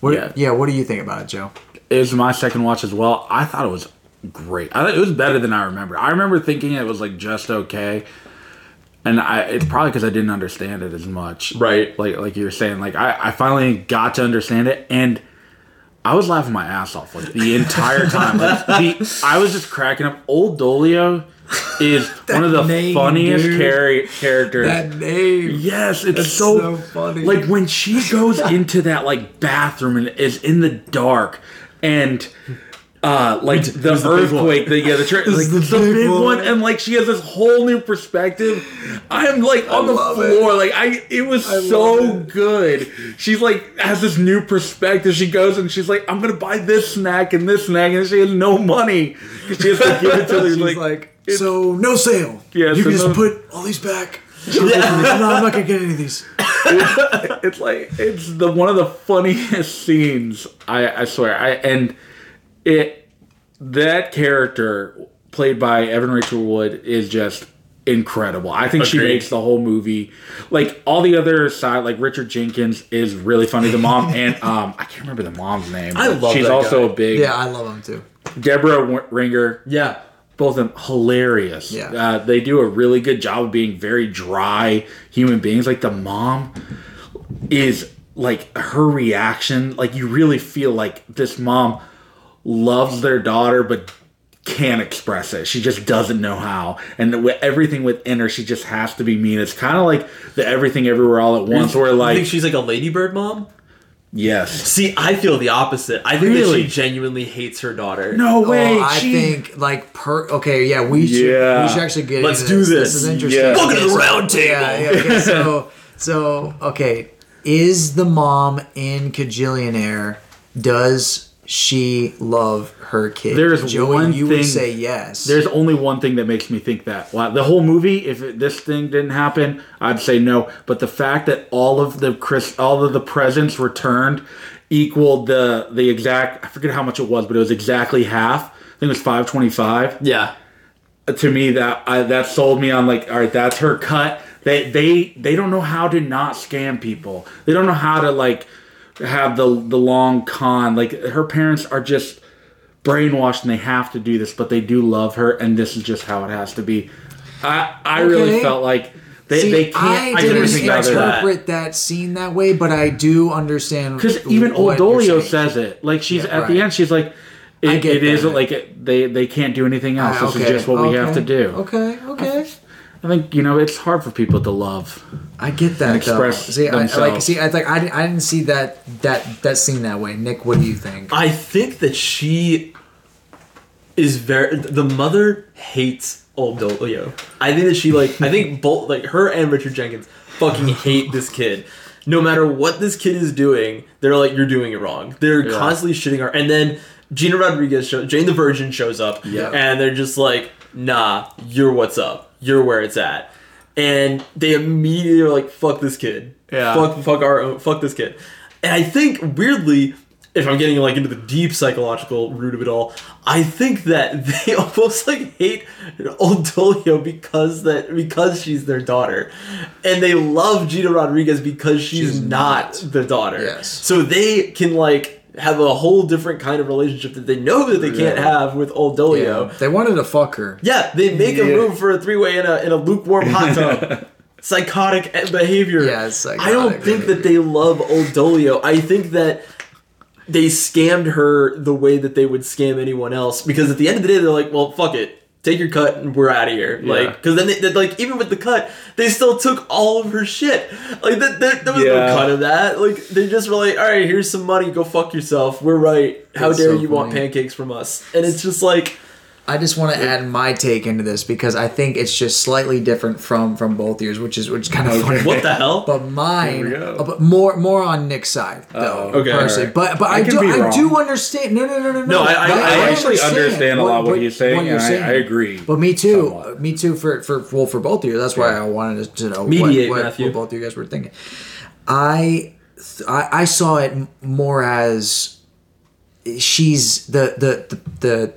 What, 0.00 0.14
Yeah. 0.14 0.32
yeah. 0.36 0.50
What 0.52 0.66
do 0.68 0.72
you 0.72 0.84
think 0.84 1.02
about 1.02 1.22
it, 1.22 1.28
Joe? 1.28 1.50
it 1.90 1.98
was 1.98 2.12
my 2.12 2.32
second 2.32 2.64
watch 2.64 2.84
as 2.84 2.92
well. 2.92 3.26
I 3.30 3.44
thought 3.46 3.64
it 3.64 3.70
was 3.70 3.90
great. 4.32 4.70
I 4.76 4.84
thought 4.84 4.94
it 4.94 5.00
was 5.00 5.12
better 5.12 5.38
than 5.38 5.52
I 5.54 5.64
remember. 5.64 5.98
I 5.98 6.10
remember 6.10 6.38
thinking 6.38 6.72
it 6.74 6.84
was 6.84 7.00
like 7.00 7.16
just 7.16 7.50
okay, 7.50 8.04
and 9.04 9.20
I 9.20 9.42
it's 9.42 9.64
probably 9.64 9.90
because 9.90 10.04
I 10.04 10.10
didn't 10.10 10.30
understand 10.30 10.82
it 10.82 10.92
as 10.92 11.06
much. 11.06 11.54
Right. 11.54 11.98
Like 11.98 12.16
like 12.16 12.36
you 12.36 12.44
were 12.44 12.50
saying, 12.50 12.80
like 12.80 12.94
I, 12.94 13.16
I 13.20 13.30
finally 13.30 13.76
got 13.78 14.14
to 14.14 14.24
understand 14.24 14.68
it, 14.68 14.86
and 14.90 15.20
I 16.04 16.14
was 16.14 16.28
laughing 16.28 16.52
my 16.52 16.66
ass 16.66 16.94
off 16.96 17.14
like 17.14 17.32
the 17.32 17.54
entire 17.54 18.06
time. 18.06 18.38
Like 18.38 18.66
the 18.66 19.20
I 19.24 19.38
was 19.38 19.52
just 19.52 19.70
cracking 19.70 20.06
up. 20.06 20.18
Old 20.26 20.58
Dolio 20.58 21.24
is 21.80 22.08
one 22.28 22.44
of 22.44 22.52
the 22.52 22.64
name, 22.64 22.94
funniest 22.94 23.44
dude. 23.44 23.60
char- 23.60 24.18
characters. 24.20 24.94
name. 24.96 25.50
Yes, 25.58 26.04
it's 26.04 26.30
so, 26.30 26.58
so 26.58 26.76
funny. 26.76 27.24
Like 27.24 27.46
when 27.46 27.66
she 27.66 28.00
goes 28.10 28.38
into 28.50 28.82
that 28.82 29.04
like 29.04 29.40
bathroom 29.40 29.96
and 29.96 30.08
is 30.08 30.42
in 30.42 30.60
the 30.60 30.70
dark 30.70 31.40
and 31.82 32.26
uh 33.02 33.38
like 33.42 33.62
the, 33.62 33.70
the 33.94 34.08
earthquake, 34.10 34.66
the 34.68 34.80
yeah, 34.80 34.96
the, 34.96 35.04
tra- 35.04 35.18
like, 35.30 35.48
the 35.50 35.60
the, 35.60 35.78
big 35.78 35.94
big 35.94 36.10
one. 36.10 36.22
one. 36.22 36.40
and 36.40 36.60
like 36.60 36.80
she 36.80 36.94
has 36.94 37.06
this 37.06 37.20
whole 37.20 37.64
new 37.64 37.80
perspective. 37.80 38.66
I'm 39.10 39.40
like 39.40 39.70
on 39.70 39.86
the 39.86 39.92
love 39.92 40.16
floor, 40.16 40.54
like 40.54 40.72
I 40.74 41.02
it 41.08 41.22
was 41.22 41.44
so 41.68 42.16
it. 42.16 42.28
good. 42.28 42.90
She's 43.16 43.40
like 43.40 43.78
has 43.78 44.00
this 44.00 44.18
new 44.18 44.40
perspective. 44.40 45.14
She 45.14 45.30
goes 45.30 45.58
and 45.58 45.70
she's 45.70 45.88
like, 45.88 46.04
I'm 46.08 46.20
gonna 46.20 46.34
buy 46.34 46.58
this 46.58 46.94
snack 46.94 47.32
and 47.32 47.48
this 47.48 47.66
snack, 47.66 47.92
and 47.92 48.06
she 48.06 48.18
has 48.20 48.32
no 48.32 48.58
money. 48.58 49.14
She 49.46 49.68
has 49.68 49.78
to 49.78 49.98
give 50.02 50.14
it 50.14 50.28
to 50.28 50.40
her. 50.40 50.48
She's 50.48 50.56
like, 50.56 50.76
like, 50.76 51.14
so 51.36 51.74
no 51.74 51.94
sale. 51.94 52.42
Yeah, 52.52 52.68
you 52.68 52.76
so 52.76 52.82
can 52.82 52.92
just 52.92 53.06
no- 53.08 53.14
put 53.14 53.44
all 53.52 53.62
these 53.62 53.78
back. 53.78 54.20
no, 54.56 54.62
I'm 54.64 55.42
not 55.42 55.52
gonna 55.52 55.62
get 55.64 55.82
any 55.82 55.92
of 55.92 55.98
these. 55.98 56.26
it's 57.44 57.60
like 57.60 57.90
it's 57.98 58.32
the 58.32 58.50
one 58.50 58.68
of 58.68 58.76
the 58.76 58.86
funniest 58.86 59.82
scenes 59.82 60.46
I, 60.66 61.02
I 61.02 61.04
swear 61.04 61.36
I 61.36 61.50
and 61.50 61.94
it 62.64 63.08
that 63.60 64.12
character 64.12 65.06
played 65.30 65.58
by 65.58 65.86
Evan 65.86 66.10
Rachel 66.10 66.44
Wood 66.44 66.84
is 66.84 67.08
just 67.08 67.46
incredible. 67.86 68.50
I 68.52 68.68
think 68.68 68.84
she 68.84 68.98
makes 68.98 69.30
the 69.30 69.40
whole 69.40 69.58
movie 69.60 70.12
like 70.50 70.82
all 70.84 71.00
the 71.00 71.16
other 71.16 71.48
side 71.48 71.84
like 71.84 71.98
Richard 71.98 72.28
Jenkins 72.28 72.84
is 72.90 73.14
really 73.14 73.46
funny 73.46 73.70
the 73.70 73.78
mom 73.78 74.12
and 74.12 74.34
um 74.42 74.74
I 74.78 74.84
can't 74.84 75.00
remember 75.02 75.22
the 75.22 75.30
mom's 75.32 75.70
name. 75.72 75.96
I 75.96 76.08
but 76.08 76.20
love 76.20 76.34
she's 76.34 76.44
that 76.44 76.52
also 76.52 76.86
guy. 76.86 76.92
a 76.92 76.96
big 76.96 77.18
Yeah, 77.20 77.34
I 77.34 77.46
love 77.48 77.66
them 77.66 77.82
too. 77.82 78.04
Debra 78.40 79.06
Winger 79.10 79.62
Yeah. 79.66 80.00
both 80.36 80.58
of 80.58 80.68
them 80.68 80.72
hilarious. 80.84 81.72
Yeah. 81.72 81.90
Uh, 81.92 82.18
they 82.18 82.40
do 82.40 82.58
a 82.60 82.66
really 82.66 83.00
good 83.00 83.22
job 83.22 83.46
of 83.46 83.50
being 83.52 83.78
very 83.78 84.06
dry 84.06 84.86
human 85.10 85.38
beings. 85.40 85.66
Like 85.66 85.80
the 85.80 85.90
mom 85.90 86.52
is 87.50 87.90
like 88.14 88.54
her 88.56 88.86
reaction, 88.86 89.76
like 89.76 89.94
you 89.94 90.06
really 90.08 90.38
feel 90.38 90.72
like 90.72 91.06
this 91.06 91.38
mom 91.38 91.80
loves 92.48 93.00
their 93.02 93.18
daughter 93.18 93.62
but 93.62 93.92
can't 94.46 94.80
express 94.80 95.34
it. 95.34 95.46
She 95.46 95.60
just 95.60 95.84
doesn't 95.84 96.20
know 96.20 96.36
how. 96.36 96.78
And 96.96 97.22
with 97.22 97.36
everything 97.42 97.84
within 97.84 98.18
her, 98.20 98.30
she 98.30 98.44
just 98.44 98.64
has 98.64 98.94
to 98.94 99.04
be 99.04 99.16
mean. 99.16 99.38
It's 99.38 99.52
kind 99.52 99.76
of 99.76 99.84
like 99.84 100.08
the 100.34 100.46
everything 100.46 100.88
everywhere 100.88 101.20
all 101.20 101.36
at 101.36 101.44
once 101.44 101.74
where 101.74 101.88
I 101.88 101.90
like 101.90 102.16
think 102.16 102.26
she's 102.26 102.44
like 102.44 102.54
a 102.54 102.60
ladybird 102.60 103.12
mom. 103.12 103.48
yes. 104.10 104.50
See, 104.50 104.94
I 104.96 105.16
feel 105.16 105.36
the 105.36 105.50
opposite. 105.50 106.00
I 106.06 106.18
think 106.18 106.32
that 106.34 106.54
she 106.54 106.66
genuinely 106.66 107.26
hates 107.26 107.60
her 107.60 107.74
daughter. 107.74 108.16
No 108.16 108.42
oh, 108.42 108.48
way. 108.48 108.78
oh, 108.78 108.82
I 108.82 108.98
she- 108.98 109.12
think 109.12 109.58
like 109.58 109.92
per. 109.92 110.28
Okay, 110.30 110.64
yeah, 110.64 110.88
we 110.88 111.06
should. 111.06 111.30
Yeah. 111.30 111.64
We 111.64 111.68
should 111.68 111.82
actually 111.82 112.06
get. 112.06 112.24
Let's 112.24 112.40
into 112.40 112.54
do 112.54 112.58
this. 112.60 112.68
this. 112.68 112.92
This 112.94 113.02
is 113.02 113.08
interesting. 113.08 113.42
Yeah. 113.42 113.52
Welcome 113.52 113.76
to 113.76 113.80
the 113.80 113.86
Okay, 113.86 113.92
so- 113.92 113.98
round 113.98 114.30
table. 114.30 114.50
Yeah, 114.50 114.80
yeah. 114.80 115.00
Okay, 115.00 115.20
so, 115.32 115.70
so 115.98 116.54
okay, 116.62 117.10
is 117.44 117.96
the 117.96 118.06
mom 118.06 118.62
in 118.74 119.12
Kajillionaire? 119.12 120.16
Does 120.58 121.27
she 121.50 122.12
love 122.20 122.74
her 122.78 123.08
kid? 123.08 123.34
There's 123.34 123.72
Joey. 123.72 123.94
one 123.94 124.12
you 124.12 124.28
thing- 124.28 124.38
would 124.38 124.44
say 124.46 124.70
yes. 124.70 125.24
There's 125.24 125.46
only 125.46 125.72
one 125.72 125.98
thing 125.98 126.16
that 126.16 126.26
makes 126.26 126.50
me 126.50 126.58
think 126.58 126.84
that. 126.84 127.10
Well, 127.12 127.30
the 127.32 127.44
whole 127.44 127.62
movie, 127.62 128.06
if 128.06 128.20
it, 128.22 128.38
this 128.38 128.60
thing 128.60 128.88
didn't 128.90 129.10
happen, 129.10 129.62
I'd 129.80 129.98
say 129.98 130.18
no. 130.18 130.50
But 130.66 130.78
the 130.80 130.86
fact 130.86 131.24
that 131.24 131.48
all 131.50 131.80
of 131.80 132.00
the 132.00 132.12
Chris, 132.12 132.58
all 132.58 132.84
of 132.84 132.92
the 132.92 133.00
presents 133.00 133.58
returned 133.58 134.22
equaled 134.68 135.26
the 135.26 135.68
the 135.72 135.88
exact. 135.88 136.44
I 136.44 136.48
forget 136.48 136.70
how 136.72 136.82
much 136.82 137.00
it 137.00 137.08
was, 137.08 137.26
but 137.26 137.34
it 137.34 137.38
was 137.38 137.50
exactly 137.50 138.04
half. 138.04 138.50
I 138.52 138.80
think 138.80 138.82
it 138.82 138.88
was 138.88 139.00
five 139.02 139.26
twenty 139.26 139.48
five. 139.50 139.96
Yeah. 140.02 140.34
Uh, 141.08 141.14
to 141.14 141.30
me 141.30 141.52
that 141.52 141.82
I, 141.86 142.02
that 142.02 142.26
sold 142.26 142.60
me 142.60 142.70
on 142.70 142.86
like 142.86 143.10
all 143.10 143.20
right 143.20 143.32
that's 143.32 143.56
her 143.60 143.78
cut 143.78 144.20
they 144.44 144.70
they 144.70 145.14
they 145.16 145.34
don't 145.34 145.50
know 145.50 145.62
how 145.62 145.88
to 145.88 146.00
not 146.02 146.34
scam 146.34 146.78
people 146.78 147.26
they 147.46 147.54
don't 147.54 147.64
know 147.64 147.72
how 147.72 148.02
to 148.02 148.10
like 148.12 148.46
have 148.98 149.36
the 149.36 149.46
the 149.46 149.78
long 149.78 150.24
con. 150.24 150.74
Like 150.76 150.92
her 150.92 151.24
parents 151.24 151.66
are 151.66 151.80
just 151.80 152.20
brainwashed 152.84 153.42
and 153.42 153.50
they 153.50 153.56
have 153.56 153.92
to 153.92 153.98
do 154.00 154.16
this 154.18 154.32
but 154.32 154.48
they 154.48 154.60
do 154.60 154.80
love 154.80 155.16
her 155.16 155.32
and 155.32 155.56
this 155.58 155.76
is 155.76 155.82
just 155.82 156.04
how 156.04 156.24
it 156.24 156.30
has 156.30 156.54
to 156.54 156.62
be. 156.62 156.90
I 157.42 157.76
i 157.84 158.00
really 158.00 158.40
felt 158.40 158.62
like 158.62 158.92
they, 159.28 159.42
See, 159.42 159.50
they 159.52 159.70
can't 159.70 160.16
I 160.16 160.20
didn't 160.22 160.50
than 160.50 160.66
that. 160.66 160.86
interpret 160.86 161.46
that 161.48 161.74
scene 161.74 162.14
that 162.14 162.34
way, 162.34 162.54
but 162.54 162.72
I 162.72 162.88
do 162.88 163.30
understand 163.30 163.96
because 163.96 164.26
even 164.26 164.54
what 164.54 164.80
old 164.80 165.04
you're 165.04 165.18
Dolio 165.20 165.20
saying. 165.20 165.50
says 165.50 165.56
it. 165.58 165.84
Like 165.84 166.02
she's 166.02 166.24
Yeah, 166.24 166.40
at 166.40 166.48
the 166.48 166.60
end 166.62 166.72
she's 166.72 166.90
like 166.90 167.12
it, 167.60 167.84
it 167.84 168.02
is 168.04 168.22
that. 168.22 168.30
like 168.30 168.52
it, 168.52 168.84
they 168.84 169.06
they 169.06 169.26
can't 169.26 169.54
do 169.54 169.66
anything 169.66 169.98
else. 169.98 170.16
Ah, 170.20 170.26
this 170.26 170.36
is 170.36 170.48
just 170.48 170.68
what 170.68 170.80
we 170.88 170.94
have 170.96 171.14
to 171.14 171.20
do. 171.20 171.48
Okay, 171.56 171.98
okay. 172.06 172.48
I 173.02 173.06
think 173.08 173.34
you 173.34 173.42
know 173.42 173.58
it's 173.58 173.76
hard 173.76 174.02
for 174.02 174.10
people 174.10 174.40
to 174.40 174.50
love. 174.50 175.04
I 175.38 175.50
get 175.52 175.78
that. 175.78 175.94
express 175.96 176.46
though. 176.46 176.52
See, 176.52 176.68
I, 176.68 176.72
like 176.72 176.88
themselves. 176.90 177.24
see, 177.24 177.38
I 177.38 177.46
like 177.48 177.66
I, 177.66 177.78
didn't- 177.78 177.94
I 177.94 178.06
didn't 178.06 178.22
see 178.22 178.42
that 178.44 178.84
that 179.02 179.42
that 179.42 179.56
scene 179.58 179.82
that 179.82 180.00
way. 180.00 180.14
Nick, 180.16 180.44
what 180.44 180.58
do 180.58 180.64
you 180.66 180.74
think? 180.74 181.12
I 181.12 181.28
think 181.28 181.78
that 181.78 181.94
she 181.94 182.74
is 183.96 184.16
very. 184.16 184.56
The 184.56 184.84
mother 184.84 185.48
hates 185.54 186.24
old 186.36 186.58
Dolio. 186.60 187.12
Oh, 187.16 187.24
I 187.40 187.52
think 187.52 187.66
that 187.66 187.74
she 187.76 187.92
like. 187.92 188.20
I 188.20 188.30
think 188.30 188.60
both 188.62 188.88
like 188.88 189.06
her 189.06 189.28
and 189.30 189.50
Richard 189.50 189.74
Jenkins 189.74 190.08
fucking 190.38 190.68
hate 190.68 191.12
this 191.12 191.28
kid. 191.28 191.66
No 192.06 192.22
matter 192.22 192.46
what 192.46 192.80
this 192.80 192.96
kid 192.96 193.16
is 193.16 193.32
doing, 193.32 193.84
they're 194.00 194.16
like, 194.16 194.32
"You're 194.32 194.46
doing 194.46 194.72
it 194.72 194.80
wrong." 194.80 195.14
They're 195.20 195.46
Yeah. 195.48 195.58
constantly 195.58 195.94
shitting 195.94 196.18
her. 196.20 196.28
And 196.28 196.48
then 196.48 196.80
Gina 197.12 197.36
Rodriguez, 197.36 197.86
show, 197.88 198.04
Jane 198.06 198.26
the 198.26 198.32
Virgin 198.32 198.70
shows 198.70 199.00
up, 199.00 199.24
Yeah. 199.24 199.50
and 199.50 199.78
they're 199.80 199.94
just 199.94 200.16
like, 200.16 200.50
"Nah, 200.72 201.30
you're 201.48 201.72
what's 201.72 201.98
up. 201.98 202.27
You're 202.40 202.62
where 202.62 202.80
it's 202.80 202.96
at." 202.96 203.32
And 203.76 204.24
they 204.36 204.54
immediately 204.54 205.20
are 205.20 205.28
like, 205.30 205.50
"Fuck 205.50 205.80
this 205.80 205.96
kid. 205.96 206.34
Yeah. 206.52 206.74
Fuck, 206.74 207.02
fuck 207.04 207.22
our, 207.22 207.40
own, 207.40 207.58
fuck 207.58 207.80
this 207.80 207.94
kid." 207.94 208.16
And 208.62 208.72
I 208.72 208.82
think 208.82 209.36
weirdly, 209.38 209.94
if 210.34 210.46
I'm 210.46 210.58
getting 210.58 210.78
like 210.78 210.96
into 210.96 211.08
the 211.08 211.16
deep 211.16 211.52
psychological 211.52 212.32
root 212.32 212.54
of 212.54 212.62
it 212.62 212.68
all, 212.68 212.92
I 213.24 213.42
think 213.42 213.84
that 213.84 214.24
they 214.46 214.54
almost 214.54 215.06
like 215.06 215.36
hate 215.38 215.64
old 216.18 216.44
Dolio 216.46 217.02
because 217.02 217.62
that 217.64 217.94
because 217.94 218.42
she's 218.42 218.66
their 218.66 218.80
daughter, 218.80 219.30
and 219.84 220.02
they 220.02 220.14
love 220.14 220.68
Gina 220.68 220.90
Rodriguez 220.90 221.40
because 221.40 221.80
she's, 221.80 222.12
She's 222.12 222.20
not, 222.20 222.82
not. 222.82 222.92
the 222.92 223.04
daughter. 223.04 223.42
Yes. 223.42 223.68
So 223.68 224.02
they 224.02 224.50
can 224.50 224.74
like 224.74 225.17
have 225.38 225.60
a 225.60 225.74
whole 225.74 226.02
different 226.04 226.40
kind 226.40 226.60
of 226.60 226.68
relationship 226.68 227.14
that 227.14 227.26
they 227.26 227.36
know 227.36 227.70
that 227.70 227.78
they 227.78 227.90
can't 227.90 228.16
Yeah. 228.18 228.22
have 228.40 228.54
with 228.54 228.70
old 228.74 228.98
Dolio. 228.98 229.48
Yeah, 229.50 229.58
they 229.58 229.68
wanted 229.68 229.94
to 229.96 230.04
fuck 230.04 230.36
her. 230.36 230.58
Yeah, 230.62 230.90
they 230.94 231.16
make 231.16 231.38
a 231.38 231.44
move 231.44 231.78
for 231.78 231.90
a 231.90 232.00
three 232.00 232.16
way 232.16 232.38
in 232.38 232.46
a 232.46 232.56
in 232.62 232.72
a 232.72 232.76
lukewarm 232.76 233.26
hot 233.28 233.54
tub. 233.54 234.06
Psychotic 234.40 235.12
behavior. 235.32 235.82
Yeah, 235.84 236.06
it's 236.06 236.24
I 236.24 236.36
don't 236.50 236.70
psychotic 236.72 236.82
think 236.82 237.06
that 237.06 237.22
they 237.22 237.38
love 237.38 237.80
old 237.80 238.06
Dolio. 238.08 238.60
I 238.62 238.80
think 238.80 239.10
that 239.10 239.44
they 240.28 240.44
scammed 240.46 241.12
her 241.12 241.56
the 241.58 241.74
way 241.74 241.98
that 241.98 242.14
they 242.14 242.26
would 242.26 242.42
scam 242.42 242.78
anyone 242.80 243.12
else 243.12 243.42
because 243.42 243.70
at 243.70 243.78
the 243.78 243.88
end 243.88 243.96
of 243.96 244.02
the 244.02 244.08
day 244.08 244.18
they're 244.18 244.30
like, 244.30 244.52
well, 244.52 244.70
fuck 244.72 244.94
it. 244.94 245.17
Take 245.48 245.58
your 245.60 245.70
cut 245.70 245.96
and 245.96 246.14
we're 246.14 246.28
out 246.28 246.48
of 246.48 246.52
here. 246.54 246.78
Yeah. 246.82 246.92
Like, 246.92 247.16
because 247.16 247.34
then, 247.36 247.46
they, 247.46 247.58
they- 247.58 247.72
like, 247.72 247.98
even 247.98 248.18
with 248.18 248.28
the 248.28 248.36
cut, 248.36 248.70
they 248.96 249.08
still 249.08 249.38
took 249.38 249.64
all 249.70 250.02
of 250.02 250.12
her 250.12 250.26
shit. 250.26 250.70
Like, 251.02 251.18
that, 251.20 251.40
that, 251.40 251.64
there 251.64 251.72
was 251.72 251.84
Yeah. 251.84 252.06
no 252.06 252.16
cut 252.16 252.30
of 252.30 252.40
that. 252.40 252.78
Like, 252.78 252.96
they 253.08 253.28
just 253.30 253.48
were 253.48 253.56
like, 253.56 253.78
all 253.78 253.84
right, 253.88 254.04
here's 254.04 254.30
some 254.30 254.42
money, 254.44 254.70
go 254.70 254.84
fuck 254.84 255.14
yourself. 255.14 255.62
We're 255.62 255.76
right. 255.78 256.26
How 256.36 256.48
dare 256.52 256.74
so 256.76 256.80
you 256.82 256.90
want 256.90 257.12
pancakes 257.12 257.54
from 257.54 257.72
us? 257.72 258.04
And 258.14 258.26
it's 258.26 258.42
just 258.42 258.62
like, 258.62 258.98
I 259.48 259.56
just 259.56 259.78
want 259.78 259.94
to 259.96 260.00
add 260.02 260.28
my 260.28 260.52
take 260.52 260.86
into 260.86 261.02
this 261.02 261.24
because 261.24 261.56
I 261.56 261.68
think 261.68 261.96
it's 261.96 262.14
just 262.16 262.42
slightly 262.42 262.80
different 262.80 263.18
from 263.18 263.56
from 263.56 263.76
both 263.78 264.02
yours, 264.02 264.18
which 264.18 264.36
is 264.36 264.50
which 264.50 264.62
is 264.62 264.68
kind 264.68 264.86
of 264.88 265.00
funny. 265.02 265.22
what 265.22 265.42
the 265.42 265.54
hell? 265.54 265.84
But 265.86 266.04
mine, 266.10 266.56
Here 266.56 266.64
we 266.66 266.70
go. 266.72 266.96
uh, 266.96 267.02
but 267.04 267.20
more 267.22 267.56
more 267.56 267.82
on 267.82 268.08
Nick's 268.08 268.28
side 268.28 268.66
though. 268.70 268.78
Uh-oh. 268.78 269.18
Okay, 269.20 269.32
personally. 269.32 269.68
alright. 269.70 269.74
But 269.74 269.98
but 269.98 270.10
I 270.10 270.16
I, 270.16 270.22
do 270.22 270.38
I 270.40 270.58
wrong. 270.58 270.70
do 270.72 270.96
understand. 270.96 271.54
No 271.54 271.64
no 271.66 271.78
no 271.78 271.92
no 271.92 272.00
no. 272.00 272.04
No, 272.04 272.22
I- 272.24 272.32
I- 272.34 272.48
I 272.50 272.90
actually 272.90 273.18
understand 273.20 273.80
a 273.80 273.84
lot 273.84 274.04
what 274.04 274.18
he's 274.18 274.36
saying, 274.36 274.66
you're 274.66 274.76
and 274.78 275.04
I- 275.04 275.08
I 275.08 275.12
agree 275.14 275.58
But 275.60 275.78
me 275.78 275.94
too. 275.94 276.26
somewhat. 276.28 276.60
Me 276.60 276.74
too. 276.74 276.94
For 276.94 277.22
for 277.22 277.38
well 277.50 277.66
for 277.66 277.80
both 277.80 278.04
of 278.04 278.10
you. 278.10 278.18
That's 278.18 278.36
why 278.36 278.52
I 278.54 278.60
wanted 278.62 279.16
to 279.16 279.30
know 279.30 279.46
Mediate, 279.46 279.88
what, 279.88 280.04
what, 280.04 280.18
what 280.18 280.32
both 280.34 280.48
of 280.48 280.58
you 280.58 280.62
guys 280.62 280.76
were 280.76 280.84
thinking. 280.86 281.12
I 281.88 282.52
th- 282.76 283.08
I, 283.08 283.28
I 283.32 283.44
saw 283.46 283.76
it 283.78 283.96
more 284.20 284.62
as 284.62 285.38
she's 286.38 287.06
the 287.06 287.34
the 287.38 287.76
the. 287.76 288.06
the 288.06 288.32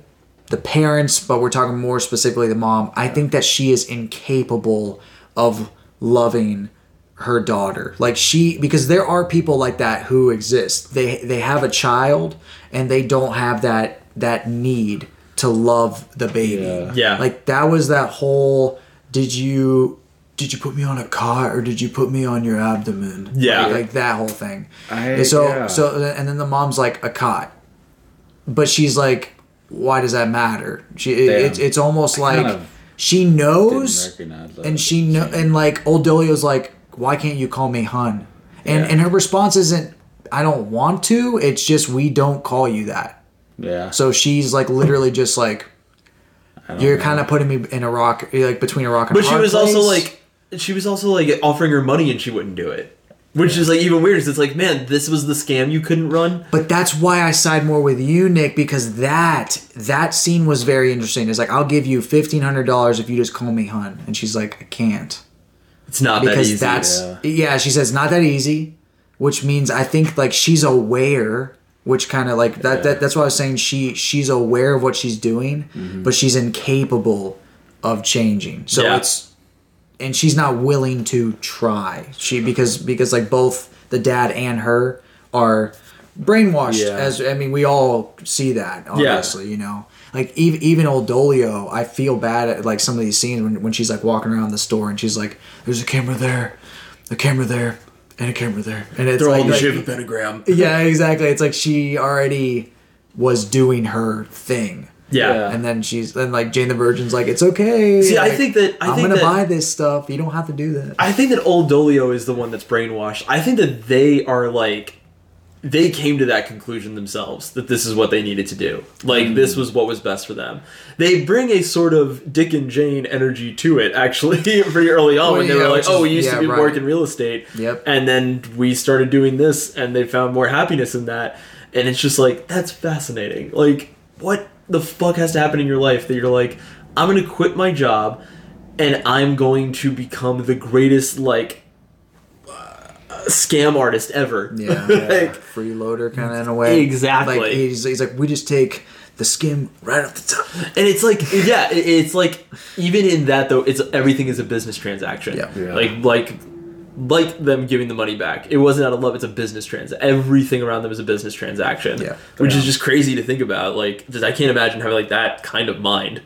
the 0.52 0.56
parents, 0.58 1.18
but 1.18 1.40
we're 1.40 1.50
talking 1.50 1.78
more 1.78 1.98
specifically 1.98 2.46
the 2.46 2.54
mom. 2.54 2.92
I 2.94 3.08
think 3.08 3.32
that 3.32 3.42
she 3.44 3.72
is 3.72 3.84
incapable 3.84 5.00
of 5.36 5.70
loving 5.98 6.68
her 7.14 7.40
daughter. 7.40 7.94
Like 7.98 8.16
she 8.16 8.58
because 8.58 8.86
there 8.88 9.04
are 9.06 9.24
people 9.24 9.56
like 9.56 9.78
that 9.78 10.04
who 10.06 10.30
exist. 10.30 10.94
They 10.94 11.24
they 11.24 11.40
have 11.40 11.62
a 11.64 11.68
child 11.68 12.36
and 12.72 12.90
they 12.90 13.02
don't 13.04 13.34
have 13.34 13.62
that 13.62 14.02
that 14.16 14.48
need 14.48 15.08
to 15.36 15.48
love 15.48 16.06
the 16.18 16.28
baby. 16.28 16.62
Yeah. 16.62 16.92
Yeah. 16.94 17.18
Like 17.18 17.46
that 17.46 17.64
was 17.64 17.88
that 17.88 18.10
whole 18.10 18.78
did 19.10 19.34
you 19.34 19.98
did 20.36 20.52
you 20.52 20.58
put 20.58 20.74
me 20.74 20.82
on 20.82 20.98
a 20.98 21.06
cot 21.06 21.52
or 21.54 21.62
did 21.62 21.80
you 21.80 21.88
put 21.88 22.10
me 22.10 22.24
on 22.24 22.42
your 22.44 22.60
abdomen? 22.60 23.30
Yeah. 23.34 23.66
Like, 23.66 23.72
like 23.74 23.90
that 23.92 24.16
whole 24.16 24.28
thing. 24.28 24.68
I- 24.90 25.10
And 25.12 25.26
so 25.26 25.46
yeah. 25.48 25.66
so 25.68 26.02
and 26.02 26.28
then 26.28 26.38
the 26.38 26.46
mom's 26.46 26.78
like 26.78 27.02
a 27.04 27.10
cot. 27.10 27.52
But 28.46 28.68
she's 28.68 28.96
like 28.96 29.31
why 29.72 30.00
does 30.00 30.12
that 30.12 30.28
matter? 30.28 30.84
She 30.96 31.12
it, 31.12 31.28
it's 31.30 31.58
it's 31.58 31.78
almost 31.78 32.18
I 32.18 32.22
like 32.22 32.36
kind 32.36 32.48
of 32.48 32.68
she 32.96 33.24
knows 33.24 34.18
and 34.64 34.78
she 34.78 35.02
know 35.06 35.24
and 35.32 35.52
like 35.52 35.84
old 35.86 36.04
Dolio's 36.06 36.44
like 36.44 36.72
why 36.94 37.16
can't 37.16 37.36
you 37.36 37.48
call 37.48 37.68
me 37.70 37.82
hun? 37.84 38.26
And 38.64 38.84
Yeah. 38.84 38.90
and 38.92 39.00
her 39.00 39.08
response 39.08 39.56
isn't 39.56 39.94
I 40.30 40.42
don't 40.42 40.70
want 40.70 41.02
to, 41.04 41.38
it's 41.42 41.64
just 41.66 41.88
we 41.88 42.08
don't 42.10 42.42
call 42.44 42.66
you 42.68 42.86
that. 42.86 43.22
yeah. 43.58 43.90
So 43.90 44.12
she's 44.12 44.54
like 44.54 44.68
literally 44.70 45.10
just 45.10 45.36
like 45.36 45.66
you're 46.78 46.96
kind 46.98 47.20
of 47.20 47.26
putting 47.26 47.48
me 47.48 47.66
in 47.70 47.82
a 47.82 47.90
rock, 47.90 48.28
like 48.32 48.60
between 48.60 48.86
a 48.86 48.90
rock 48.90 49.10
and 49.10 49.14
But 49.14 49.20
a 49.20 49.22
she 49.24 49.30
hard 49.30 49.42
was 49.42 49.54
also 49.54 49.80
like, 49.80 50.22
she 50.56 50.72
was 50.72 50.86
also 50.86 51.10
like 51.10 51.38
offering 51.42 51.70
her 51.70 51.82
money 51.82 52.10
and 52.10 52.20
she 52.20 52.30
wouldn't 52.30 52.54
do 52.56 52.70
it, 52.70 52.96
which 53.34 53.56
is 53.56 53.68
like 53.68 53.80
even 53.80 54.02
weird. 54.02 54.18
'cause 54.18 54.28
It's 54.28 54.38
like, 54.38 54.54
man, 54.56 54.86
this 54.86 55.08
was 55.08 55.26
the 55.26 55.32
scam 55.34 55.70
you 55.70 55.80
couldn't 55.80 56.10
run. 56.10 56.44
But 56.50 56.68
that's 56.68 56.94
why 56.94 57.22
I 57.22 57.30
side 57.30 57.64
more 57.64 57.80
with 57.82 58.00
you, 58.00 58.28
Nick, 58.28 58.54
because 58.56 58.96
that 58.96 59.60
that 59.74 60.14
scene 60.14 60.44
was 60.46 60.62
very 60.64 60.92
interesting. 60.92 61.28
It's 61.28 61.38
like 61.38 61.50
I'll 61.50 61.64
give 61.64 61.86
you 61.86 62.02
fifteen 62.02 62.42
hundred 62.42 62.64
dollars 62.66 62.98
if 63.00 63.08
you 63.08 63.16
just 63.16 63.32
call 63.34 63.52
me 63.52 63.66
hun, 63.66 64.00
and 64.06 64.16
she's 64.16 64.36
like, 64.36 64.58
I 64.60 64.64
can't 64.64 65.20
It's 65.88 66.00
not 66.02 66.22
that 66.24 66.30
because 66.30 66.48
easy. 66.50 66.56
that's 66.58 67.00
yeah. 67.00 67.18
yeah. 67.22 67.58
She 67.58 67.70
says 67.70 67.92
not 67.92 68.10
that 68.10 68.22
easy, 68.22 68.74
which 69.18 69.42
means 69.44 69.70
I 69.70 69.82
think 69.84 70.16
like 70.18 70.32
she's 70.32 70.62
aware, 70.64 71.54
which 71.84 72.08
kind 72.08 72.28
of 72.30 72.36
like 72.38 72.62
that, 72.62 72.82
that. 72.82 73.00
That's 73.00 73.16
why 73.16 73.22
I 73.22 73.24
was 73.26 73.34
saying 73.36 73.56
she 73.56 73.94
she's 73.94 74.28
aware 74.28 74.74
of 74.74 74.82
what 74.82 74.94
she's 74.96 75.16
doing, 75.18 75.68
Mm-hmm. 75.74 76.02
but 76.02 76.12
she's 76.14 76.36
incapable 76.36 77.38
of 77.82 78.02
changing. 78.04 78.64
So 78.66 78.82
Yeah. 78.82 78.96
it's 78.98 79.31
and 80.02 80.14
she's 80.14 80.36
not 80.36 80.58
willing 80.58 81.04
to 81.04 81.32
try. 81.34 82.06
She 82.16 82.40
because 82.42 82.76
because 82.78 83.12
like 83.12 83.30
both 83.30 83.74
the 83.90 83.98
dad 83.98 84.32
and 84.32 84.60
her 84.60 85.00
are 85.32 85.72
brainwashed. 86.20 86.84
Yeah. 86.84 86.96
As 86.96 87.20
I 87.20 87.34
mean, 87.34 87.52
we 87.52 87.64
all 87.64 88.14
see 88.24 88.52
that 88.52 88.88
obviously. 88.88 89.50
You 89.50 89.56
know, 89.56 89.86
like 90.12 90.36
even 90.36 90.62
even 90.62 90.86
old 90.86 91.08
Dolio, 91.08 91.72
I 91.72 91.84
feel 91.84 92.16
bad 92.16 92.48
at 92.48 92.64
like 92.64 92.80
some 92.80 92.94
of 92.98 93.00
these 93.00 93.16
scenes 93.16 93.42
when 93.42 93.62
when 93.62 93.72
she's 93.72 93.90
like 93.90 94.04
walking 94.04 94.32
around 94.32 94.50
the 94.50 94.58
store 94.58 94.90
and 94.90 94.98
she's 95.00 95.16
like, 95.16 95.38
"There's 95.64 95.80
a 95.82 95.86
camera 95.86 96.14
there, 96.16 96.58
a 97.10 97.16
camera 97.16 97.44
there." 97.46 97.78
And 98.18 98.28
a 98.30 98.34
camera 98.34 98.62
there, 98.62 98.86
and 98.98 99.08
it's 99.08 99.20
They're 99.22 99.32
all 99.32 99.38
like, 99.38 99.46
in 99.46 99.50
the 99.50 99.56
shape 99.56 99.74
of 99.74 99.80
a 99.80 99.82
pentagram. 99.84 100.44
yeah, 100.46 100.78
exactly. 100.80 101.26
It's 101.28 101.40
like 101.40 101.54
she 101.54 101.96
already 101.98 102.70
was 103.16 103.44
doing 103.44 103.86
her 103.86 104.26
thing, 104.26 104.88
Yeah. 105.12 105.32
Yeah. 105.34 105.50
and 105.52 105.64
then 105.64 105.82
she's 105.82 106.12
then 106.12 106.32
like 106.32 106.52
Jane 106.52 106.68
the 106.68 106.74
Virgin's 106.74 107.12
like, 107.12 107.26
it's 107.28 107.42
okay. 107.42 108.02
See, 108.02 108.18
I 108.18 108.30
think 108.30 108.54
that- 108.54 108.76
I 108.80 108.88
am 108.88 108.94
think 108.96 109.08
gonna 109.08 109.20
that- 109.20 109.22
buy 109.22 109.44
this 109.44 109.70
stuff. 109.70 110.08
You 110.10 110.16
don't 110.18 110.32
have 110.32 110.46
to 110.48 110.52
do 110.52 110.72
that. 110.74 110.94
I 110.98 111.12
think 111.12 111.30
that 111.30 111.42
old 111.44 111.70
Dolio 111.70 112.14
is 112.14 112.26
the 112.26 112.34
one 112.34 112.50
that's 112.50 112.64
brainwashed. 112.64 113.24
I 113.28 113.40
think 113.40 113.58
that 113.58 113.86
they 113.88 114.24
are 114.24 114.48
like 114.50 114.96
they 115.64 115.90
came 115.90 116.18
to 116.18 116.24
that 116.24 116.48
conclusion 116.48 116.96
themselves 116.96 117.52
that 117.52 117.68
this 117.68 117.86
is 117.86 117.94
what 117.94 118.10
they 118.10 118.20
needed 118.20 118.48
to 118.48 118.56
do. 118.56 118.82
Like 119.04 119.28
Mm. 119.28 119.34
this 119.36 119.54
was 119.54 119.70
what 119.70 119.86
was 119.86 120.00
best 120.00 120.26
for 120.26 120.34
them. 120.34 120.60
They 120.98 121.24
bring 121.24 121.50
a 121.50 121.62
sort 121.62 121.94
of 121.94 122.32
Dick 122.32 122.52
and 122.52 122.68
Jane 122.68 123.06
energy 123.06 123.54
to 123.54 123.78
it 123.78 123.92
actually 123.94 124.38
pretty 124.42 124.90
early 124.90 125.18
on 125.18 125.30
Well, 125.30 125.38
when 125.38 125.46
they 125.46 125.54
yeah, 125.56 125.62
were 125.62 125.68
like, 125.68 125.84
"Oh, 125.86 126.02
we 126.02 126.08
used 126.10 126.26
yeah, 126.26 126.34
to 126.34 126.40
be 126.40 126.46
right. 126.48 126.58
work 126.58 126.76
in 126.76 126.84
real 126.84 127.04
estate." 127.04 127.46
Yep. 127.56 127.84
And 127.86 128.08
then 128.08 128.42
we 128.56 128.74
started 128.74 129.10
doing 129.10 129.36
this 129.36 129.72
and 129.76 129.94
they 129.94 130.02
found 130.02 130.34
more 130.34 130.48
happiness 130.48 130.96
in 130.96 131.04
that. 131.06 131.38
And 131.72 131.86
it's 131.86 132.00
just 132.00 132.18
like 132.18 132.48
that's 132.48 132.72
fascinating. 132.72 133.52
Like 133.52 133.94
what 134.18 134.48
the 134.72 134.80
fuck 134.80 135.16
has 135.16 135.32
to 135.32 135.38
happen 135.40 135.60
in 135.60 135.66
your 135.66 135.78
life 135.78 136.08
that 136.08 136.14
you're 136.14 136.28
like, 136.30 136.58
"I'm 136.96 137.08
going 137.08 137.22
to 137.22 137.28
quit 137.28 137.56
my 137.56 137.72
job 137.72 138.22
and 138.78 139.02
I'm 139.06 139.36
going 139.36 139.72
to 139.74 139.92
become 139.92 140.44
the 140.46 140.54
greatest 140.54 141.18
like 141.18 141.62
uh, 142.48 142.88
scam 143.26 143.78
artist 143.78 144.10
ever. 144.12 144.52
Yeah, 144.56 144.72
like, 144.86 145.34
freeloader 145.36 146.12
kind 146.12 146.32
of 146.34 146.40
in 146.40 146.48
a 146.48 146.54
way. 146.54 146.80
Exactly. 146.80 147.38
Like 147.38 147.52
he's, 147.52 147.84
he's 147.84 148.00
like, 148.00 148.18
we 148.18 148.26
just 148.26 148.48
take 148.48 148.84
the 149.18 149.24
skim 149.26 149.70
right 149.82 150.04
off 150.04 150.14
the 150.14 150.34
top. 150.36 150.66
and 150.76 150.86
it's 150.88 151.02
like 151.02 151.20
yeah 151.44 151.68
it's 151.70 152.14
like 152.14 152.46
even 152.78 153.04
in 153.04 153.26
that 153.26 153.50
though 153.50 153.60
it's 153.62 153.78
everything 153.92 154.26
is 154.28 154.38
a 154.38 154.42
business 154.42 154.74
transaction 154.78 155.36
Yeah. 155.36 155.50
Yeah. 155.54 155.74
like 155.74 156.02
like 156.02 156.34
like 156.96 157.38
them 157.38 157.66
giving 157.66 157.88
the 157.88 157.94
money 157.94 158.16
back 158.16 158.46
it 158.50 158.58
wasn't 158.58 158.86
out 158.86 158.92
of 158.92 159.00
love 159.00 159.14
it's 159.14 159.24
a 159.24 159.28
business 159.28 159.64
transaction 159.64 160.06
everything 160.06 160.62
around 160.62 160.82
them 160.82 160.92
is 160.92 160.98
a 160.98 161.04
business 161.04 161.32
transaction 161.34 162.00
Yeah. 162.00 162.16
which 162.36 162.52
Yeah. 162.52 162.58
is 162.58 162.64
just 162.66 162.80
crazy 162.80 163.14
to 163.14 163.22
think 163.22 163.40
about 163.40 163.76
like 163.76 164.08
just, 164.10 164.22
i 164.24 164.30
can't 164.32 164.50
imagine 164.50 164.80
having 164.80 164.94
like 164.94 165.08
that 165.08 165.42
kind 165.42 165.68
of 165.68 165.80
mind 165.80 166.20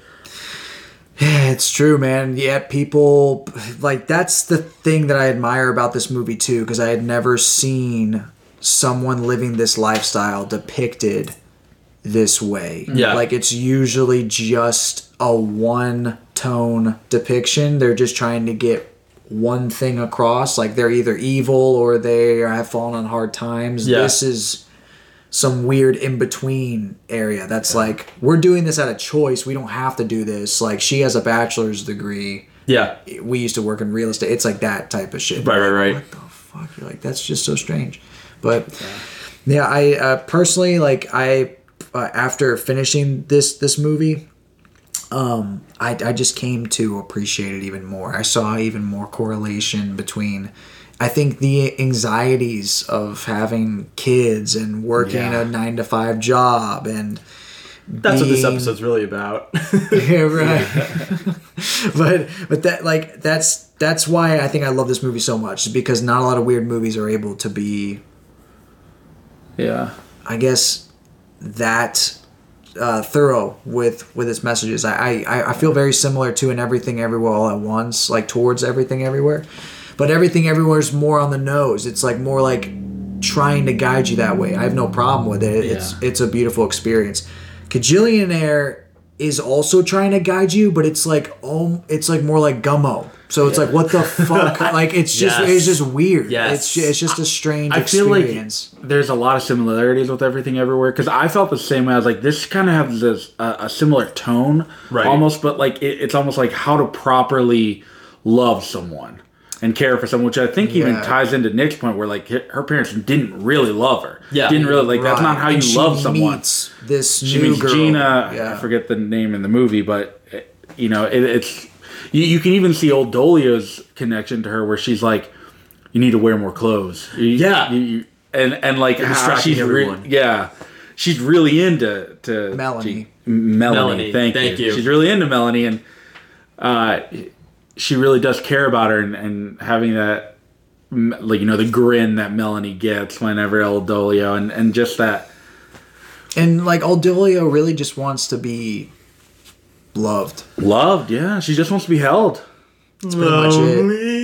Yeah, 1.18 1.50
it's 1.50 1.70
true, 1.70 1.96
man. 1.96 2.36
Yeah, 2.36 2.58
people 2.58 3.48
like 3.80 4.06
that's 4.06 4.44
the 4.44 4.58
thing 4.58 5.06
that 5.06 5.16
I 5.16 5.30
admire 5.30 5.70
about 5.70 5.94
this 5.94 6.10
movie 6.10 6.36
too, 6.36 6.60
because 6.60 6.78
I 6.78 6.88
had 6.90 7.02
never 7.02 7.38
seen 7.38 8.24
someone 8.60 9.24
living 9.26 9.56
this 9.56 9.78
lifestyle 9.78 10.44
depicted 10.44 11.34
this 12.02 12.42
way. 12.42 12.86
Yeah. 12.92 13.14
Like 13.14 13.32
it's 13.32 13.50
usually 13.50 14.28
just 14.28 15.10
a 15.18 15.34
one 15.34 16.18
tone 16.34 16.98
depiction. 17.08 17.78
They're 17.78 17.94
just 17.94 18.14
trying 18.14 18.44
to 18.46 18.52
get 18.52 18.92
one 19.28 19.70
thing 19.70 19.98
across. 19.98 20.58
Like 20.58 20.74
they're 20.74 20.90
either 20.90 21.16
evil 21.16 21.54
or 21.54 21.98
they 21.98 22.38
have 22.38 22.68
fallen 22.68 22.94
on 22.94 23.06
hard 23.06 23.32
times. 23.32 23.88
Yeah. 23.88 24.02
This 24.02 24.22
is 24.22 24.64
some 25.30 25.64
weird 25.64 25.96
in 25.96 26.18
between 26.18 26.96
area 27.08 27.46
that's 27.46 27.74
like 27.74 28.12
we're 28.20 28.36
doing 28.38 28.64
this 28.64 28.78
out 28.78 28.88
of 28.88 28.98
choice. 28.98 29.44
We 29.44 29.54
don't 29.54 29.68
have 29.68 29.96
to 29.96 30.04
do 30.04 30.24
this. 30.24 30.60
Like 30.60 30.80
she 30.80 31.00
has 31.00 31.16
a 31.16 31.20
bachelor's 31.20 31.84
degree. 31.84 32.48
Yeah. 32.66 32.96
We 33.22 33.38
used 33.38 33.54
to 33.56 33.62
work 33.62 33.80
in 33.80 33.92
real 33.92 34.08
estate. 34.08 34.32
It's 34.32 34.44
like 34.44 34.60
that 34.60 34.90
type 34.90 35.14
of 35.14 35.22
shit. 35.22 35.46
Right 35.46 35.58
right 35.58 35.68
right. 35.70 35.94
What 35.94 36.10
the 36.10 36.16
fuck? 36.16 36.76
You're 36.78 36.88
like 36.88 37.00
that's 37.00 37.24
just 37.24 37.44
so 37.44 37.54
strange. 37.54 38.00
But 38.40 38.72
yeah 39.46 39.66
i 39.66 39.94
uh, 39.94 40.16
personally 40.24 40.78
like 40.78 41.06
i 41.14 41.56
uh, 41.94 42.08
after 42.12 42.56
finishing 42.56 43.24
this 43.26 43.56
this 43.58 43.78
movie 43.78 44.28
um 45.10 45.64
I, 45.78 45.90
I 46.04 46.12
just 46.12 46.36
came 46.36 46.66
to 46.68 46.98
appreciate 46.98 47.54
it 47.54 47.62
even 47.62 47.84
more 47.84 48.16
i 48.16 48.22
saw 48.22 48.56
even 48.56 48.82
more 48.84 49.06
correlation 49.06 49.94
between 49.96 50.50
i 51.00 51.08
think 51.08 51.38
the 51.38 51.78
anxieties 51.80 52.82
of 52.84 53.24
having 53.24 53.90
kids 53.96 54.56
and 54.56 54.82
working 54.84 55.16
Yeah. 55.16 55.40
a 55.40 55.44
nine 55.44 55.76
to 55.76 55.84
five 55.84 56.18
job 56.18 56.86
and 56.86 57.20
that's 57.88 58.20
what 58.20 58.28
this 58.28 58.44
episode's 58.44 58.82
really 58.82 59.04
about 59.04 59.48
yeah, 59.92 60.22
right. 60.22 60.66
but 61.96 62.28
but 62.48 62.62
that 62.64 62.80
like 62.84 63.20
that's 63.20 63.58
that's 63.78 64.08
why 64.08 64.40
I 64.40 64.48
think 64.48 64.64
I 64.64 64.70
love 64.70 64.88
this 64.88 65.02
movie 65.04 65.20
so 65.20 65.38
much 65.38 65.72
because 65.72 66.02
not 66.02 66.20
a 66.22 66.24
lot 66.24 66.36
of 66.38 66.44
weird 66.44 66.66
movies 66.66 66.96
are 66.96 67.08
able 67.08 67.36
to 67.36 67.48
be 67.50 68.00
Yeah. 69.56 69.90
I 70.26 70.36
guess 70.36 70.90
that 71.40 72.18
uh, 72.80 73.02
thorough 73.02 73.56
with 73.64 74.14
with 74.16 74.28
its 74.28 74.42
messages. 74.42 74.84
I, 74.84 75.22
I 75.26 75.50
I 75.50 75.52
feel 75.52 75.72
very 75.72 75.92
similar 75.92 76.32
to 76.32 76.50
in 76.50 76.58
Everything 76.58 77.00
Everywhere 77.00 77.32
All 77.32 77.50
at 77.50 77.58
Once, 77.60 78.08
like 78.10 78.28
towards 78.28 78.62
Everything 78.64 79.04
Everywhere, 79.04 79.44
but 79.96 80.10
Everything 80.10 80.48
Everywhere 80.48 80.78
is 80.78 80.92
more 80.92 81.18
on 81.20 81.30
the 81.30 81.38
nose. 81.38 81.86
It's 81.86 82.02
like 82.02 82.18
more 82.18 82.40
like 82.42 82.70
trying 83.20 83.66
to 83.66 83.72
guide 83.72 84.08
you 84.08 84.16
that 84.16 84.36
way. 84.36 84.54
I 84.54 84.62
have 84.62 84.74
no 84.74 84.88
problem 84.88 85.28
with 85.28 85.42
it. 85.42 85.64
It's 85.64 85.92
Yeah. 85.92 86.08
it's 86.08 86.20
a 86.20 86.26
beautiful 86.26 86.64
experience. 86.66 87.26
Kajillionaire 87.70 88.82
is 89.18 89.40
also 89.40 89.82
trying 89.82 90.10
to 90.10 90.20
guide 90.20 90.52
you, 90.52 90.70
but 90.70 90.84
it's 90.84 91.06
like 91.06 91.36
oh, 91.42 91.82
it's 91.88 92.08
like 92.08 92.22
more 92.22 92.38
like 92.38 92.62
Gummo. 92.62 93.08
So 93.28 93.48
it's 93.48 93.58
like 93.58 93.72
what 93.72 93.90
the 93.90 94.02
fuck? 94.02 94.60
like 94.60 94.94
it's 94.94 95.14
just 95.14 95.38
Yes. 95.40 95.48
it's 95.50 95.64
just 95.66 95.80
weird. 95.80 96.30
Yes. 96.30 96.54
It's 96.60 96.74
ju- 96.74 96.82
it's 96.82 96.98
just 96.98 97.18
a 97.18 97.24
strange 97.24 97.74
I 97.74 97.82
feel 97.82 98.12
experience. 98.14 98.72
like 98.78 98.88
there's 98.88 99.08
a 99.08 99.14
lot 99.14 99.36
of 99.36 99.42
similarities 99.42 100.08
with 100.10 100.22
everything 100.22 100.58
everywhere 100.58 100.92
because 100.92 101.08
I 101.08 101.26
felt 101.28 101.50
the 101.50 101.58
same 101.58 101.86
way. 101.86 101.94
I 101.94 101.96
was 101.96 102.06
like, 102.06 102.22
this 102.22 102.46
kind 102.46 102.68
of 102.70 102.74
has 102.90 103.00
this 103.00 103.32
uh, 103.38 103.56
a 103.58 103.68
similar 103.68 104.06
tone, 104.10 104.66
Right. 104.90 105.06
Almost, 105.06 105.42
but 105.42 105.58
like 105.58 105.82
it, 105.82 106.00
it's 106.00 106.14
almost 106.14 106.38
like 106.38 106.52
how 106.52 106.76
to 106.76 106.86
properly 106.86 107.82
love 108.24 108.62
someone 108.64 109.20
and 109.62 109.74
care 109.74 109.96
for 109.96 110.06
someone, 110.06 110.26
which 110.26 110.38
I 110.38 110.46
think 110.46 110.70
even 110.72 110.94
Yeah. 110.94 111.02
ties 111.02 111.32
into 111.32 111.50
Nick's 111.50 111.76
point, 111.76 111.96
where 111.96 112.06
like 112.06 112.28
her 112.28 112.62
parents 112.62 112.92
didn't 112.92 113.42
really 113.42 113.72
love 113.72 114.02
her. 114.04 114.20
Yeah. 114.30 114.48
didn't 114.48 114.66
really 114.66 114.84
like. 114.98 115.02
That's 115.02 115.20
not 115.22 115.38
how 115.38 115.48
And 115.48 115.56
you 115.56 115.62
she 115.62 115.76
love 115.78 115.98
someone. 115.98 116.34
meets 116.36 116.70
this 116.84 117.18
she 117.20 117.38
new 117.40 117.50
meets 117.50 117.62
girl. 117.62 117.72
Gina. 117.74 118.30
Yeah. 118.34 118.54
I 118.54 118.56
forget 118.58 118.86
the 118.86 118.96
name 118.96 119.34
in 119.34 119.42
the 119.42 119.48
movie, 119.48 119.82
but 119.82 120.20
uh, 120.32 120.38
you 120.76 120.88
know, 120.88 121.04
it, 121.06 121.22
it's 121.24 121.66
you, 122.12 122.22
you 122.24 122.40
can 122.40 122.52
even 122.52 122.74
see 122.74 122.90
old 122.92 123.12
Dolio's 123.14 123.82
connection 123.94 124.42
to 124.44 124.48
her, 124.48 124.64
where 124.66 124.76
she's 124.76 125.02
like, 125.02 125.32
"You 125.92 126.00
need 126.00 126.12
to 126.12 126.18
wear 126.18 126.36
more 126.38 126.52
clothes." 126.52 127.08
You- 127.16 127.24
Yeah. 127.28 127.72
you- 127.72 127.80
you- 127.80 128.04
and 128.34 128.54
and 128.62 128.78
like 128.78 128.98
how 128.98 129.36
she's 129.36 129.60
re- 129.62 129.96
yeah, 130.04 130.50
she's 130.94 131.18
really 131.20 131.62
into 131.62 132.16
to 132.22 132.54
Melanie. 132.54 132.92
G- 132.94 133.06
Melanie, 133.24 133.76
Melanie, 133.76 134.12
thank, 134.12 134.34
thank 134.34 134.58
you. 134.58 134.66
you. 134.66 134.72
She's 134.72 134.86
really 134.86 135.08
into 135.08 135.26
Melanie, 135.26 135.64
and 135.64 135.80
uh, 136.58 137.00
she 137.76 137.96
really 137.96 138.20
does 138.20 138.40
care 138.40 138.66
about 138.66 138.90
her, 138.90 138.98
and, 139.00 139.14
and 139.14 139.60
having 139.60 139.94
that 139.94 140.36
like 140.90 141.40
you 141.40 141.46
know 141.46 141.56
the 141.56 141.68
grin 141.68 142.14
that 142.16 142.32
Melanie 142.32 142.74
gets 142.74 143.20
whenever 143.20 143.62
old 143.62 143.88
Dolio, 143.88 144.36
and 144.36 144.50
and 144.52 144.74
just 144.74 144.98
that. 144.98 145.30
And 146.36 146.66
like 146.66 146.82
Old 146.82 147.02
Dolio 147.02 147.50
really 147.50 147.72
just 147.72 147.96
wants 147.96 148.28
to 148.28 148.36
be 148.38 148.92
loved. 149.96 150.44
Loved, 150.56 151.10
yeah. 151.10 151.40
She 151.40 151.54
just 151.54 151.70
wants 151.70 151.86
to 151.86 151.90
be 151.90 151.98
held. 151.98 152.44
That's 153.02 153.14
pretty 153.14 153.30
much 153.30 153.54
it. 153.56 154.16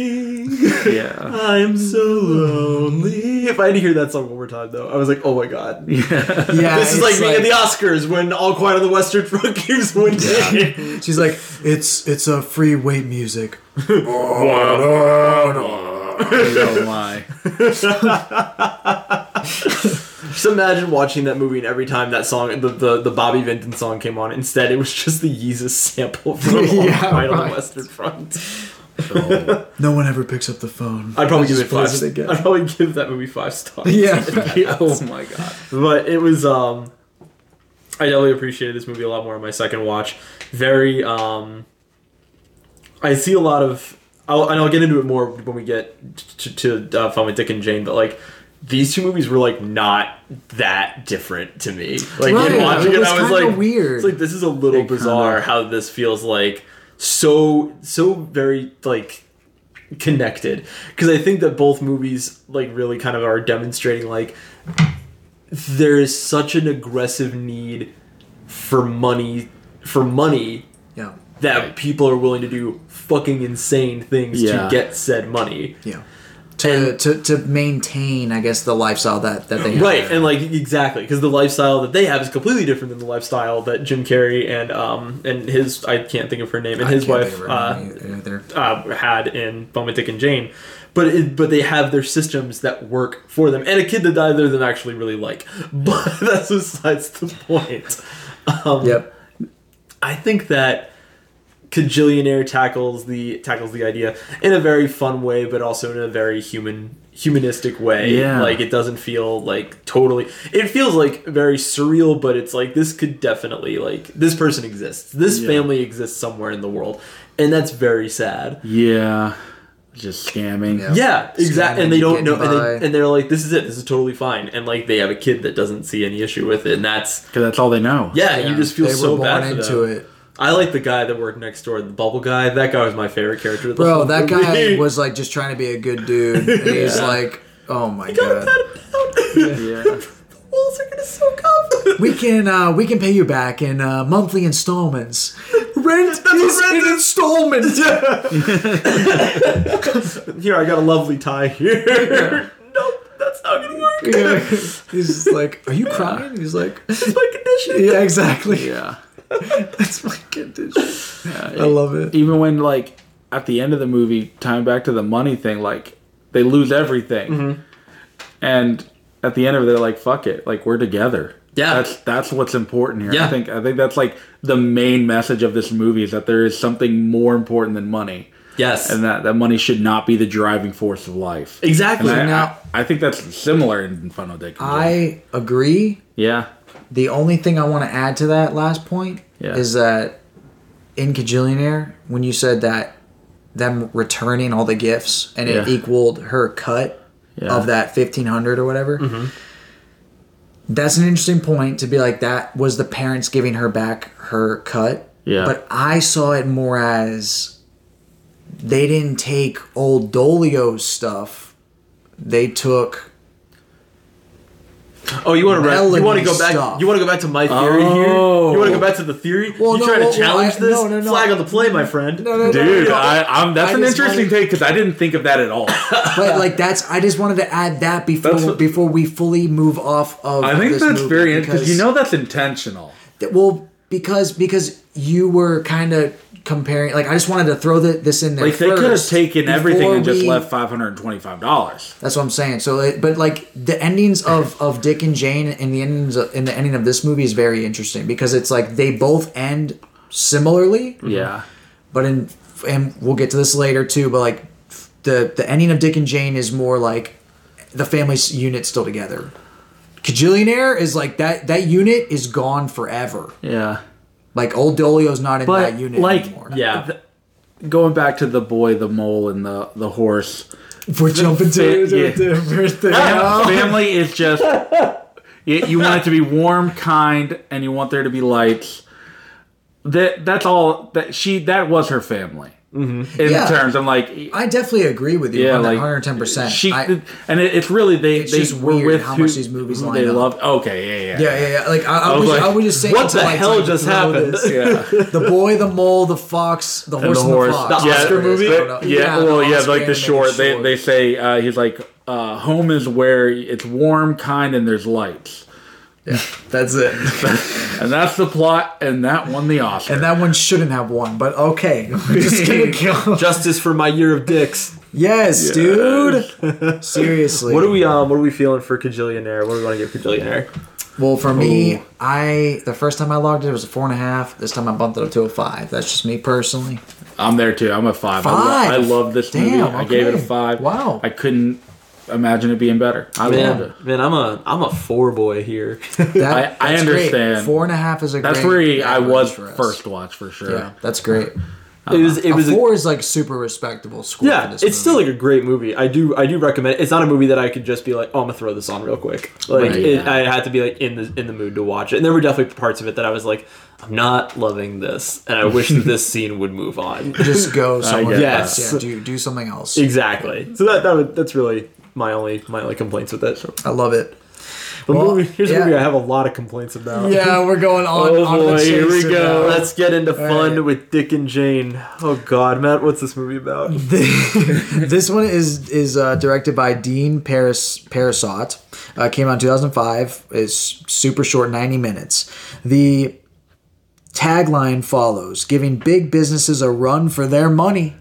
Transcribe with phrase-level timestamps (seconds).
[0.87, 1.15] Yeah.
[1.43, 3.47] I am so lonely.
[3.47, 5.35] If I had to hear that song one more time, though, I was like, "Oh
[5.35, 6.01] my god!" Yeah,
[6.53, 9.27] yeah this is like it's being at the Oscars when All Quiet on the Western
[9.27, 10.19] Front keeps winning.
[11.01, 13.59] She's like, it's it's a free weight music.
[13.89, 14.45] oh
[16.87, 17.25] my.
[20.33, 23.73] Just imagine watching that movie and every time that song, the, the, the Bobby Vinton
[23.73, 27.39] song came on, instead it was just the Yeezus sample from All Yeah, Quiet on
[27.39, 27.49] right.
[27.49, 28.39] the Western Front.
[29.79, 31.15] No one ever picks up the phone.
[31.17, 31.87] I'd probably give it five.
[31.89, 32.31] plays it again.
[32.31, 33.91] I'd probably give that movie five stars.
[33.95, 34.25] Yeah.
[34.81, 35.53] oh my god.
[35.71, 36.93] but it was um
[37.99, 40.17] I definitely appreciated this movie a lot more on my second watch.
[40.51, 41.65] Very um
[43.03, 46.17] I see a lot of I'll, and I'll get into it more when we get
[46.39, 46.55] to,
[46.89, 48.21] to uh, Fun with Dick and Jane, but like
[48.63, 50.19] these two movies were like not
[50.51, 51.99] that different to me.
[52.19, 53.97] Like Right, in watching it it, was I was like weird.
[53.97, 56.65] It's like this is a little They kinda- bizarre how this feels like
[56.97, 59.25] so so very like
[59.99, 64.35] connected because I think that both movies like really kind of are demonstrating like
[65.51, 67.93] there is such an aggressive need
[68.47, 69.49] for money
[69.85, 74.65] for money Yeah, that people are willing to do fucking insane things Yeah.
[74.65, 75.77] to get said money.
[75.85, 76.03] yeah.
[76.63, 79.83] To, to, to maintain, I guess, the lifestyle that, that they have.
[79.83, 83.07] Right, and like exactly because the lifestyle that they have is completely different than the
[83.07, 86.89] lifestyle that Jim Carrey and um and his I can't think of her name and
[86.89, 90.53] I his wife think of her uh, uh, had in Dick and Jane,
[90.95, 94.17] but it, but they have their systems that work for them, and a kid that
[94.17, 95.47] either of them actually really like.
[95.73, 98.01] But that's besides the point.
[98.65, 99.15] Um, Yep.
[100.03, 100.92] I think that
[101.73, 106.07] Kajillionaire tackles the tackles the idea in a very fun way, but also in a
[106.09, 108.11] very human humanistic way.
[108.17, 108.41] Yeah.
[108.43, 110.27] Like it doesn't feel like totally.
[110.53, 115.11] It feels like very surreal, but it's like this could definitely like this person exists.
[115.13, 115.49] This Yeah.
[115.49, 117.01] family exists somewhere in the world,
[117.39, 118.61] and that's very sad.
[118.63, 119.35] Yeah.
[119.95, 120.97] just scamming.
[120.97, 121.85] Yeah, exactly.
[121.85, 122.51] And they don't know, and,
[122.81, 123.65] they, and they're like, "This is it.
[123.67, 126.47] This is totally fine." And like, they have a kid that doesn't see any issue
[126.49, 128.11] with it, and that's Because that's all they know.
[128.15, 128.39] yeah.
[128.39, 129.91] You just feel they so were born bad for into them.
[129.99, 130.09] it.
[130.39, 132.49] I like the guy that worked next door, the bubble guy.
[132.49, 133.71] That guy was my favorite character.
[133.71, 134.43] of the Bro, that movie.
[134.43, 136.49] guy was like just trying to be a good dude.
[136.49, 137.07] And he's Yeah.
[137.07, 138.49] like, oh my Gotta god.
[138.49, 138.67] pat
[139.37, 139.49] him.
[139.69, 139.83] Yeah.
[139.83, 142.01] the walls are gonna soak up.
[142.01, 145.37] We can uh, we can pay you back in uh, monthly installments.
[145.77, 147.65] Rent what is rent an installment.
[150.43, 152.51] Here, I got a lovely tie here.
[152.75, 154.03] nope, that's not gonna work.
[154.05, 154.39] Yeah.
[154.91, 156.37] He's just like, are you crying?
[156.37, 157.85] He's like, It's my condition.
[157.95, 158.67] yeah, exactly.
[158.69, 158.97] Yeah.
[159.41, 160.83] That's my condition.
[161.35, 162.15] I love it.
[162.15, 162.99] Even when like
[163.31, 165.99] at the end of the movie, tying back to the money thing, like
[166.33, 167.61] they lose everything, Mm-hmm.
[168.41, 168.85] and
[169.23, 171.75] at the end of it, they're like, "Fuck it, like we're together." Yeah.
[171.75, 173.13] that's that's what's important here.
[173.13, 173.27] Yeah.
[173.27, 176.45] I think I think that's like the main message of this movie is that there
[176.45, 180.27] is something more important than money, Yes, and that that money should not be the
[180.27, 181.63] driving force of life.
[181.63, 182.11] exactly.
[182.11, 184.57] And I, Now- I, I think that's similar in Funnel Dick.
[184.61, 186.01] I agree.
[186.17, 186.47] yeah,
[186.93, 189.55] The only thing I want to add to that last point Yeah.
[189.57, 190.21] is that
[190.97, 192.97] in Kajillionaire, when you said that
[193.55, 195.75] them returning all the gifts and it Yeah.
[195.75, 197.55] equaled her cut Yeah.
[197.57, 198.99] of that fifteen hundred or whatever.
[198.99, 199.25] Mm-hmm.
[200.69, 204.59] That's an interesting point to be like that was the parents giving her back her
[204.59, 205.09] cut.
[205.25, 205.45] Yeah.
[205.45, 207.59] But I saw it more as
[208.63, 211.55] they didn't take old Dolio's stuff.
[212.19, 213.12] They took
[215.25, 216.53] Oh, you want to you want to go back?
[216.53, 216.81] stuff.
[216.81, 218.07] You want to go back to my theory here?
[218.09, 218.53] Oh.
[218.53, 219.53] You want to go back to the theory?
[219.59, 220.77] Well, you no, trying well, to challenge well, I- this?
[220.83, 221.11] no, no, no.
[221.11, 222.23] Flag on the play, my friend.
[222.23, 222.97] no, no, no, dude, no, no.
[222.97, 225.51] I, I'm that's I an interesting wanted- take because I didn't think of that at
[225.51, 225.67] all.
[226.17, 229.79] but like that's I just wanted to add that before what- before we fully move
[229.79, 230.45] off of.
[230.45, 232.93] I think this that's movie very because you know that's intentional.
[233.19, 236.15] that- well because because you were kind of
[236.45, 238.47] comparing like I just wanted to throw the, this in there.
[238.47, 241.41] Like they could have taken everything before and just we- left five hundred and twenty-five
[241.41, 241.95] dollars.
[242.01, 242.61] That's what I'm saying.
[242.61, 246.35] So, it, but like the endings of of Dick and Jane and the endings of,
[246.35, 249.79] in the ending of this movie is very interesting because it's like they both end
[250.11, 251.43] similarly, Yeah,
[251.93, 252.29] but in
[252.69, 254.11] and we'll get to this later too.
[254.11, 254.45] But like
[255.05, 257.17] the the ending of Dick and Jane is more like
[257.73, 259.31] the family unit still together.
[260.03, 263.33] Kajillionaire is like that that unit is gone forever.
[263.41, 263.81] yeah.
[264.35, 266.51] Like old Dolio's not in But that unit like, anymore.
[266.55, 266.83] Yeah.
[266.85, 267.01] th-
[267.69, 270.55] going back to the boy, the mole, and the the horse.
[271.01, 272.13] We're jumping to, to, Yeah.
[272.13, 272.93] to birthday.
[272.93, 274.43] Family is just
[275.45, 278.83] you, you want it to be warm, kind, and you want there to be lights.
[279.85, 282.53] That that's all that she that was her family.
[282.75, 283.21] Mm-hmm.
[283.21, 283.47] In Yeah.
[283.47, 285.45] terms, I'm like, I definitely agree with you.
[285.45, 286.19] yeah, Yeah, like 110.
[286.19, 289.15] percent She I, and it, it's really they It's they just were weird with how
[289.15, 290.17] who, much these movies who line they up.
[290.17, 290.41] loved.
[290.41, 291.69] Okay, yeah, yeah, Yeah, yeah, yeah.
[291.69, 292.95] Like I, I, I was was, like, I was just saying.
[292.95, 294.33] what the like, hell just happened?
[294.33, 295.03] this- yeah.
[295.11, 297.83] The boy, the mole, the fox, the horse, the and the, fox.
[297.83, 298.47] The yeah, Oscar Whatever movie?
[298.49, 298.83] I don't.
[298.89, 300.37] Yeah, well, yeah, Oscar like the short.
[300.39, 304.87] They they say uh, he's like uh, home is where it's warm, kind, and there's
[304.87, 305.47] lights,
[306.05, 306.93] Yeah, that's it.
[307.81, 309.93] and that's the plot, and that won the Oscar.
[309.95, 311.89] and that one shouldn't have won, but okay.
[312.09, 312.71] We're just gonna
[313.07, 313.17] go.
[313.17, 314.77] Justice for my year of dicks.
[314.93, 316.25] Yes, dude.
[316.85, 317.55] Seriously.
[317.55, 318.09] What are we um?
[318.09, 319.47] What are we feeling for Kajillionaire?
[319.47, 320.99] What do we want to give Kajillionaire?
[320.99, 323.95] Well, for me, I the first time I logged it, it was a four and
[323.95, 324.37] a half.
[324.39, 325.71] This time I bumped it up to a five.
[325.71, 326.81] That's just me personally.
[327.19, 327.71] I'm there too.
[327.73, 328.27] I'm a five.
[328.27, 328.69] I, Five?
[328.71, 329.51] lo- I love this movie.
[329.51, 330.61] Damn, I gave it a five.
[330.61, 331.01] Wow.
[331.03, 331.63] I couldn't
[332.09, 333.09] imagine it being better.
[333.19, 333.85] I loved Man, it.
[333.85, 335.81] man, I'm a I'm a four boy here.
[335.97, 336.17] That,
[336.61, 337.01] I- I that's great.
[337.15, 337.47] understand.
[337.47, 340.53] Four and a half is a That's great where I was first watch for sure.
[340.59, 341.31] Yeah, that's great.
[341.91, 344.29] it was it was a, four is like super respectable score.
[344.29, 344.47] for yeah.
[344.47, 345.75] this It's still like a great movie.
[345.75, 346.77] I do I do recommend.
[346.77, 346.81] it.
[346.81, 348.69] It's not a movie that I could just be like, oh, I'm gonna throw this
[348.69, 349.33] on real quick.
[349.49, 350.13] Like Right, it, yeah.
[350.13, 351.97] I had to be like in the in the mood to watch it.
[351.97, 353.49] And there were definitely parts of it that I was like,
[353.83, 357.15] I'm not loving this, and I wish that this scene would move on.
[357.15, 358.73] just go somewhere get else.
[358.75, 359.77] Yeah, do do something else.
[359.77, 360.55] exactly.
[360.55, 363.39] So that that would, that's really my only my only complaints with it.
[363.39, 364.17] So I love it.
[364.87, 365.59] the Well, movie here's yeah.
[365.59, 367.13] a movie I have a lot of complaints about.
[367.13, 367.93] Yeah, we're going on.
[368.17, 369.43] Oh on the boy, here we go.
[369.43, 369.49] now.
[369.49, 370.61] Let's get into fun right.
[370.61, 371.81] with Dick and Jane.
[372.01, 373.71] Oh God, Matt, what's this movie about?
[373.73, 378.59] this one is is uh, directed by Dean Paris Parisot.
[378.97, 380.27] Uh, came out in 2005.
[380.33, 380.57] It's
[380.93, 382.31] super short, 90 minutes.
[382.65, 383.15] The
[384.13, 387.95] tagline follows: "Giving big businesses a run for their money."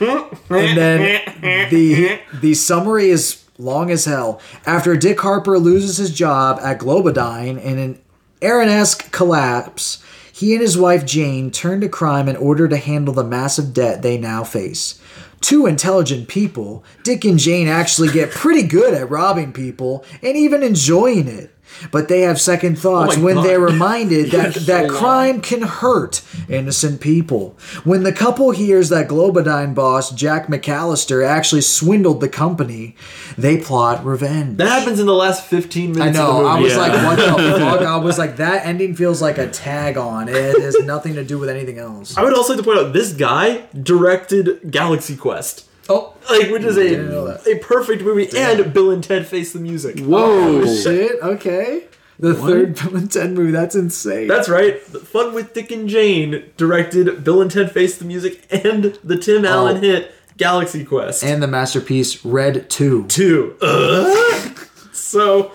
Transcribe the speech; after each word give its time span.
And 0.00 0.76
then 0.76 1.68
the 1.70 2.20
the 2.40 2.54
summary 2.54 3.10
is 3.10 3.44
long 3.58 3.90
as 3.90 4.04
hell. 4.04 4.40
After 4.66 4.96
Dick 4.96 5.20
Harper 5.20 5.58
loses 5.58 5.96
his 5.96 6.12
job 6.12 6.58
at 6.60 6.78
Globodyne 6.78 7.58
in 7.58 7.78
an 7.78 8.00
Enron-esque 8.40 9.10
collapse, 9.12 10.02
he 10.32 10.52
and 10.52 10.60
his 10.60 10.76
wife 10.76 11.06
Jane 11.06 11.50
turn 11.50 11.80
to 11.80 11.88
crime 11.88 12.28
in 12.28 12.36
order 12.36 12.66
to 12.66 12.76
handle 12.76 13.14
the 13.14 13.22
massive 13.22 13.72
debt 13.72 14.02
they 14.02 14.18
now 14.18 14.42
face. 14.42 15.00
Two 15.40 15.66
intelligent 15.66 16.26
people, 16.26 16.82
Dick 17.04 17.24
and 17.24 17.38
Jane 17.38 17.68
actually 17.68 18.10
get 18.10 18.30
pretty 18.30 18.62
good 18.62 18.94
at 18.94 19.10
robbing 19.10 19.52
people 19.52 20.04
and 20.22 20.36
even 20.36 20.62
enjoying 20.62 21.28
it. 21.28 21.53
But 21.90 22.08
they 22.08 22.20
have 22.22 22.40
second 22.40 22.76
oh 22.78 22.80
thoughts 22.80 23.16
Oh 23.18 23.22
when 23.22 23.36
God. 23.36 23.46
they're 23.46 23.60
reminded 23.74 24.30
that, 24.30 24.54
that 24.54 24.90
so 24.90 24.96
crime 24.98 25.40
can 25.40 25.62
hurt 25.62 26.22
innocent 26.48 27.00
people. 27.00 27.56
When 27.84 28.02
the 28.02 28.12
couple 28.12 28.50
hears 28.52 28.88
that 28.90 29.08
Globodyne 29.08 29.74
boss, 29.74 30.10
Jack 30.10 30.46
McCallister, 30.46 31.26
actually 31.26 31.60
swindled 31.62 32.20
the 32.20 32.28
company, 32.28 32.94
they 33.36 33.58
plot 33.58 34.04
revenge. 34.04 34.58
That 34.58 34.68
happens 34.80 35.00
in 35.00 35.06
the 35.06 35.14
last 35.14 35.44
15 35.46 35.90
I 35.90 35.92
minutes 35.92 36.18
of 36.18 36.26
the 36.26 36.32
know. 36.42 36.46
I 36.46 36.60
was 36.60 36.72
Yeah. 36.72 36.78
like, 36.78 36.92
what 37.06 37.16
the 37.16 37.58
fuck? 37.58 37.80
I 37.82 37.96
was 37.96 38.18
like, 38.18 38.36
that 38.36 38.64
ending 38.66 38.94
feels 38.94 39.20
like 39.20 39.38
a 39.38 39.48
tag 39.48 39.96
on. 39.96 40.28
It 40.28 40.60
has 40.60 40.76
nothing 40.84 41.14
to 41.14 41.24
do 41.24 41.38
with 41.38 41.48
anything 41.48 41.78
else. 41.78 42.16
I 42.16 42.22
would 42.22 42.34
also 42.34 42.54
like 42.54 42.62
to 42.62 42.64
point 42.64 42.78
out 42.78 42.92
this 42.92 43.12
guy 43.12 43.64
directed 43.82 44.70
Galaxy 44.70 45.16
Quest. 45.16 45.64
Oh, 45.88 46.14
Like, 46.30 46.50
which 46.50 46.62
is 46.62 46.76
a, 46.78 47.40
a 47.50 47.58
perfect 47.58 48.02
movie, 48.02 48.28
and 48.36 48.72
Bill 48.72 48.90
and 48.90 49.04
Ted 49.04 49.26
Face 49.26 49.52
the 49.52 49.58
Music. 49.60 49.98
Whoa. 50.00 50.62
Oh, 50.62 50.82
shit. 50.82 51.20
Okay. 51.22 51.84
The 52.18 52.32
third 52.34 52.74
Bill 52.80 52.96
and 52.96 53.10
Ted 53.10 53.32
movie. 53.32 53.50
That's 53.50 53.74
insane. 53.74 54.28
That's 54.28 54.48
right. 54.48 54.80
Fun 54.80 55.34
with 55.34 55.52
Dick 55.52 55.70
and 55.72 55.88
Jane 55.88 56.44
directed 56.56 57.24
Bill 57.24 57.42
and 57.42 57.50
Ted 57.50 57.72
Face 57.72 57.98
the 57.98 58.04
Music 58.04 58.46
and 58.50 58.98
the 59.04 59.16
Tim 59.18 59.44
oh. 59.44 59.48
Allen 59.48 59.76
Oh. 59.78 59.80
hit 59.80 60.12
Galaxy 60.36 60.84
Quest. 60.84 61.22
and 61.24 61.42
the 61.42 61.46
masterpiece 61.46 62.24
Red 62.24 62.68
2. 62.70 63.06
two. 63.06 63.56
Ugh. 63.60 64.58
so, 64.92 65.52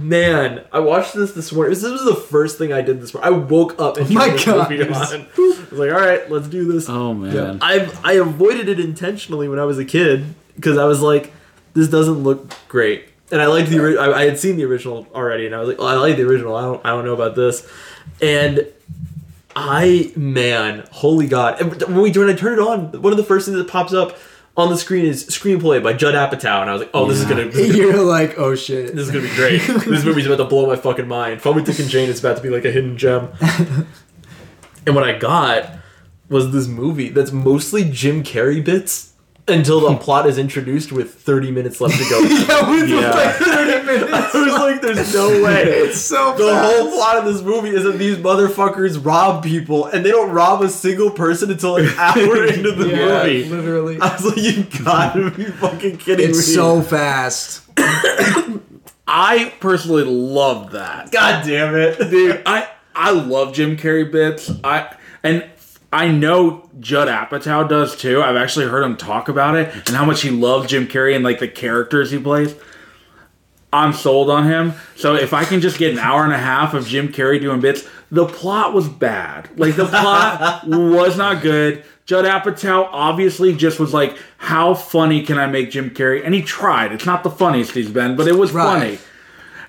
man, 0.00 0.64
I 0.72 0.80
watched 0.80 1.14
this 1.14 1.32
this 1.32 1.52
morning. 1.52 1.74
This 1.74 1.82
was 1.82 2.04
the 2.04 2.14
first 2.14 2.58
thing 2.58 2.72
I 2.72 2.80
did 2.80 3.00
this 3.00 3.12
morning. 3.14 3.32
I 3.32 3.36
woke 3.36 3.78
up 3.80 3.96
and 3.98 4.06
Oh 4.10 4.12
my 4.14 4.42
God. 4.44 4.70
movie 4.70 4.82
on. 4.82 4.92
I 4.94 5.26
was 5.70 5.72
like, 5.72 5.92
all 5.92 6.00
right, 6.00 6.30
let's 6.30 6.48
do 6.48 6.70
this. 6.72 6.88
Oh 6.88 7.14
man. 7.14 7.58
I 7.62 7.88
I 8.02 8.12
avoided 8.14 8.68
it 8.68 8.80
intentionally 8.80 9.48
when 9.48 9.58
I 9.58 9.64
was 9.64 9.78
a 9.78 9.84
kid 9.84 10.24
because 10.56 10.78
I 10.78 10.84
was 10.84 11.00
like, 11.02 11.32
this 11.74 11.88
doesn't 11.88 12.22
look 12.22 12.52
great, 12.68 13.08
and 13.30 13.40
I 13.40 13.46
liked 13.46 13.68
the 13.70 13.78
ori- 13.80 13.98
I, 13.98 14.10
I 14.10 14.24
had 14.24 14.38
seen 14.38 14.56
the 14.56 14.64
original 14.64 15.06
already, 15.14 15.46
and 15.46 15.54
I 15.54 15.58
was 15.60 15.68
like, 15.68 15.78
well, 15.78 15.86
I 15.88 15.94
like 15.94 16.16
the 16.16 16.24
original. 16.24 16.56
I 16.56 16.62
don't 16.62 16.84
I 16.84 16.88
don't 16.90 17.04
know 17.04 17.14
about 17.14 17.36
this, 17.36 17.68
and 18.20 18.66
I 19.54 20.12
man, 20.16 20.86
holy 20.92 21.26
god! 21.28 21.60
When 21.88 22.00
we 22.02 22.10
when 22.12 22.28
I 22.30 22.34
turn 22.34 22.58
it 22.58 22.62
on, 22.62 23.00
one 23.02 23.12
of 23.12 23.16
the 23.16 23.24
first 23.24 23.46
things 23.46 23.58
that 23.58 23.68
pops 23.68 23.92
up 23.92 24.16
on 24.56 24.68
the 24.68 24.76
screen 24.76 25.06
is 25.06 25.26
screenplay 25.26 25.82
by 25.82 25.92
Judd 25.92 26.14
Apatow, 26.14 26.60
and 26.60 26.70
I 26.70 26.72
was 26.72 26.82
like, 26.82 26.90
oh, 26.92 27.06
this 27.06 27.18
is 27.18 27.24
gonna. 27.24 27.46
This 27.46 27.56
is 27.56 27.76
gonna 27.76 27.88
You're 27.88 28.02
like, 28.02 28.38
oh 28.38 28.54
shit. 28.54 28.94
this 28.94 29.06
is 29.06 29.10
gonna 29.10 29.28
be 29.28 29.34
great. 29.34 29.60
this 29.60 30.04
movie's 30.04 30.26
about 30.26 30.36
to 30.36 30.44
blow 30.44 30.66
my 30.66 30.76
fucking 30.76 31.08
mind. 31.08 31.40
Dick 31.40 31.78
and 31.78 31.88
Jane 31.88 32.08
is 32.08 32.20
about 32.20 32.36
to 32.36 32.42
be 32.42 32.50
like 32.50 32.64
a 32.64 32.70
hidden 32.70 32.96
gem. 32.96 33.28
and 34.86 34.94
what 34.94 35.04
I 35.04 35.18
got 35.18 35.70
was 36.28 36.52
this 36.52 36.66
movie 36.66 37.08
that's 37.08 37.32
mostly 37.32 37.90
Jim 37.90 38.22
Carrey 38.22 38.64
bits 38.64 39.09
until 39.48 39.80
the 39.80 39.96
plot 39.96 40.26
is 40.26 40.38
introduced 40.38 40.92
with 40.92 41.12
30 41.14 41.50
minutes 41.50 41.80
left 41.80 41.96
to 41.98 42.08
go. 42.08 42.20
Yeah. 42.50 42.70
with 42.70 42.90
like 42.90 43.34
30 43.36 43.86
minutes. 43.86 44.12
I 44.34 44.44
was 44.44 44.52
like, 44.54 44.80
there's 44.82 45.14
no 45.14 45.42
way. 45.42 45.62
It's 45.64 45.98
so 46.00 46.32
The 46.36 46.44
fast. 46.52 46.76
whole 46.76 46.92
plot 46.92 47.16
of 47.18 47.24
this 47.24 47.42
movie 47.42 47.70
is 47.70 47.84
that 47.84 47.98
these 47.98 48.16
motherfuckers 48.18 49.04
rob 49.04 49.42
people, 49.44 49.86
and 49.86 50.04
they 50.04 50.10
don't 50.10 50.30
rob 50.30 50.62
a 50.62 50.68
single 50.68 51.10
person 51.10 51.50
until 51.50 51.76
an 51.76 51.88
hour 51.98 52.44
into 52.46 52.72
the 52.72 52.88
Yeah, 52.88 53.22
movie. 53.24 53.44
literally. 53.44 53.98
I 54.00 54.14
was 54.14 54.24
like, 54.24 54.36
you 54.38 54.64
gotta 54.84 55.30
be 55.30 55.44
fucking 55.44 55.96
kidding 55.98 56.26
me. 56.26 56.30
It's 56.30 56.52
so 56.54 56.80
fast. 56.82 57.62
I 59.06 59.52
personally 59.60 60.04
love 60.04 60.72
that. 60.72 61.10
God 61.10 61.44
damn 61.44 61.74
it. 61.74 61.98
Dude, 61.98 62.42
I 62.46 62.68
I 62.94 63.10
love 63.10 63.52
Jim 63.54 63.76
Carrey 63.76 64.10
bits. 64.10 64.50
I 64.62 64.94
and 65.22 65.44
I 65.92 66.08
know 66.08 66.68
Judd 66.78 67.08
Apatow 67.08 67.68
does 67.68 67.96
too. 67.96 68.22
I've 68.22 68.36
actually 68.36 68.66
heard 68.66 68.84
him 68.84 68.96
talk 68.96 69.28
about 69.28 69.56
it 69.56 69.74
and 69.74 69.96
how 69.96 70.04
much 70.04 70.22
he 70.22 70.30
loves 70.30 70.68
Jim 70.70 70.86
Carrey 70.86 71.14
and 71.16 71.24
like 71.24 71.40
the 71.40 71.48
characters 71.48 72.10
he 72.12 72.18
plays. 72.18 72.54
I'm 73.72 73.92
sold 73.92 74.30
on 74.30 74.44
him. 74.46 74.74
So 74.96 75.14
if 75.14 75.32
I 75.32 75.44
can 75.44 75.60
just 75.60 75.78
get 75.78 75.92
an 75.92 75.98
hour 75.98 76.24
and 76.24 76.32
a 76.32 76.38
half 76.38 76.74
of 76.74 76.86
Jim 76.86 77.08
Carrey 77.08 77.40
doing 77.40 77.60
bits, 77.60 77.88
the 78.10 78.26
plot 78.26 78.72
was 78.72 78.88
bad. 78.88 79.48
Like 79.58 79.76
the 79.76 79.86
plot 79.86 80.66
was 80.66 81.16
not 81.16 81.42
good. 81.42 81.84
Judd 82.06 82.24
Apatow 82.24 82.88
obviously 82.90 83.54
just 83.54 83.78
was 83.78 83.94
like, 83.94 84.16
"How 84.38 84.74
funny 84.74 85.22
can 85.22 85.38
I 85.38 85.46
make 85.46 85.70
Jim 85.70 85.90
Carrey?" 85.90 86.22
And 86.24 86.34
he 86.34 86.42
tried. 86.42 86.90
It's 86.92 87.06
not 87.06 87.22
the 87.22 87.30
funniest 87.30 87.70
he's 87.72 87.88
been, 87.90 88.16
but 88.16 88.26
it 88.26 88.36
was 88.36 88.50
Right. 88.52 88.64
funny. 88.80 88.98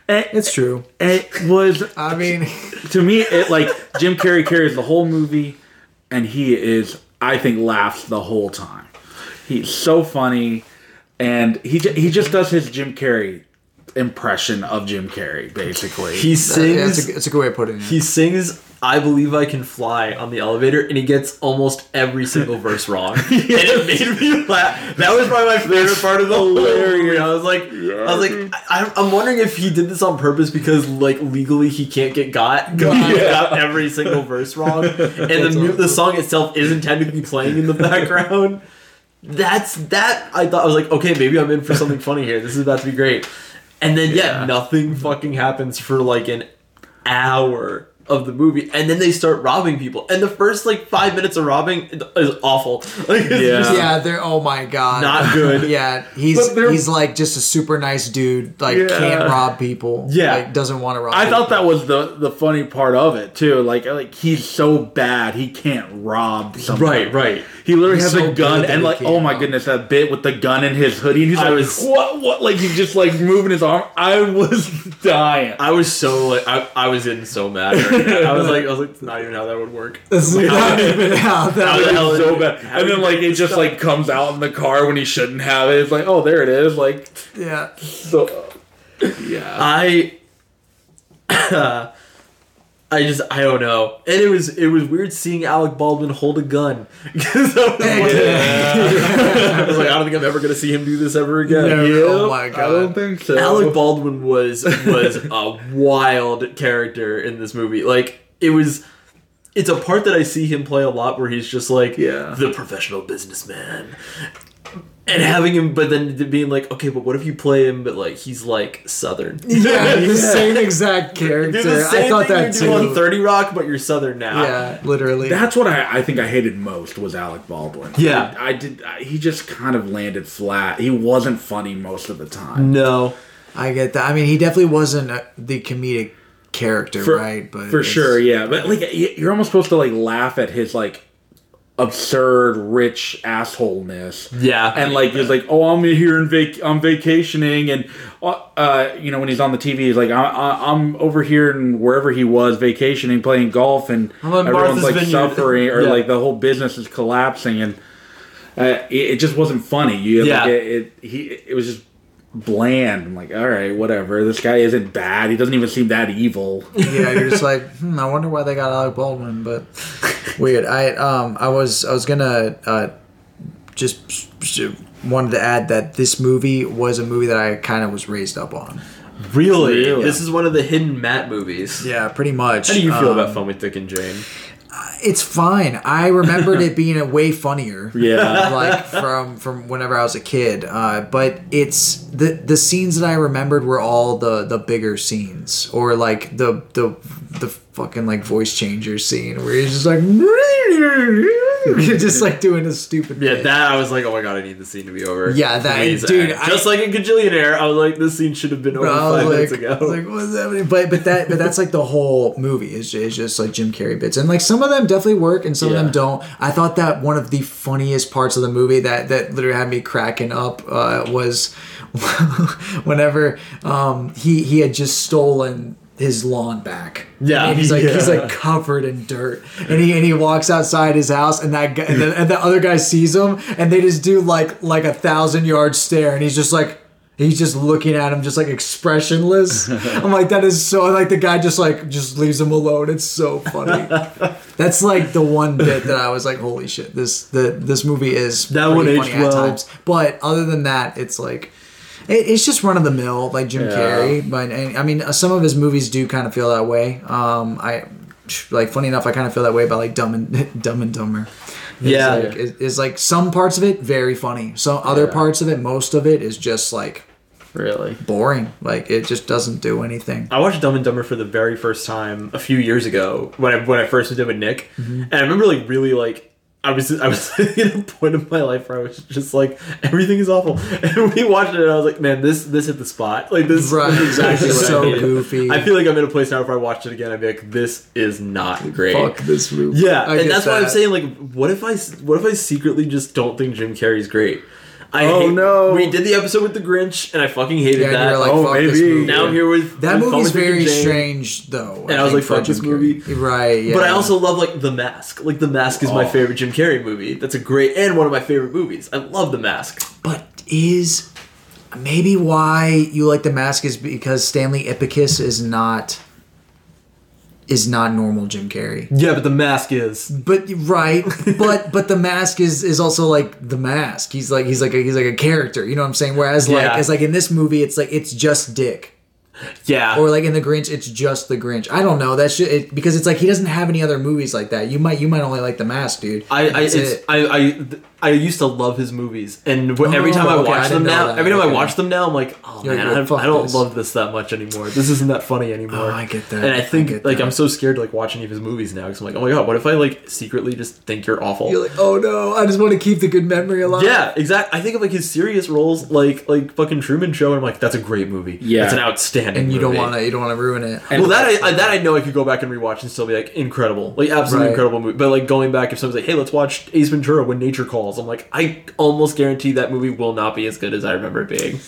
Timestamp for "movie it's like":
327.29-327.89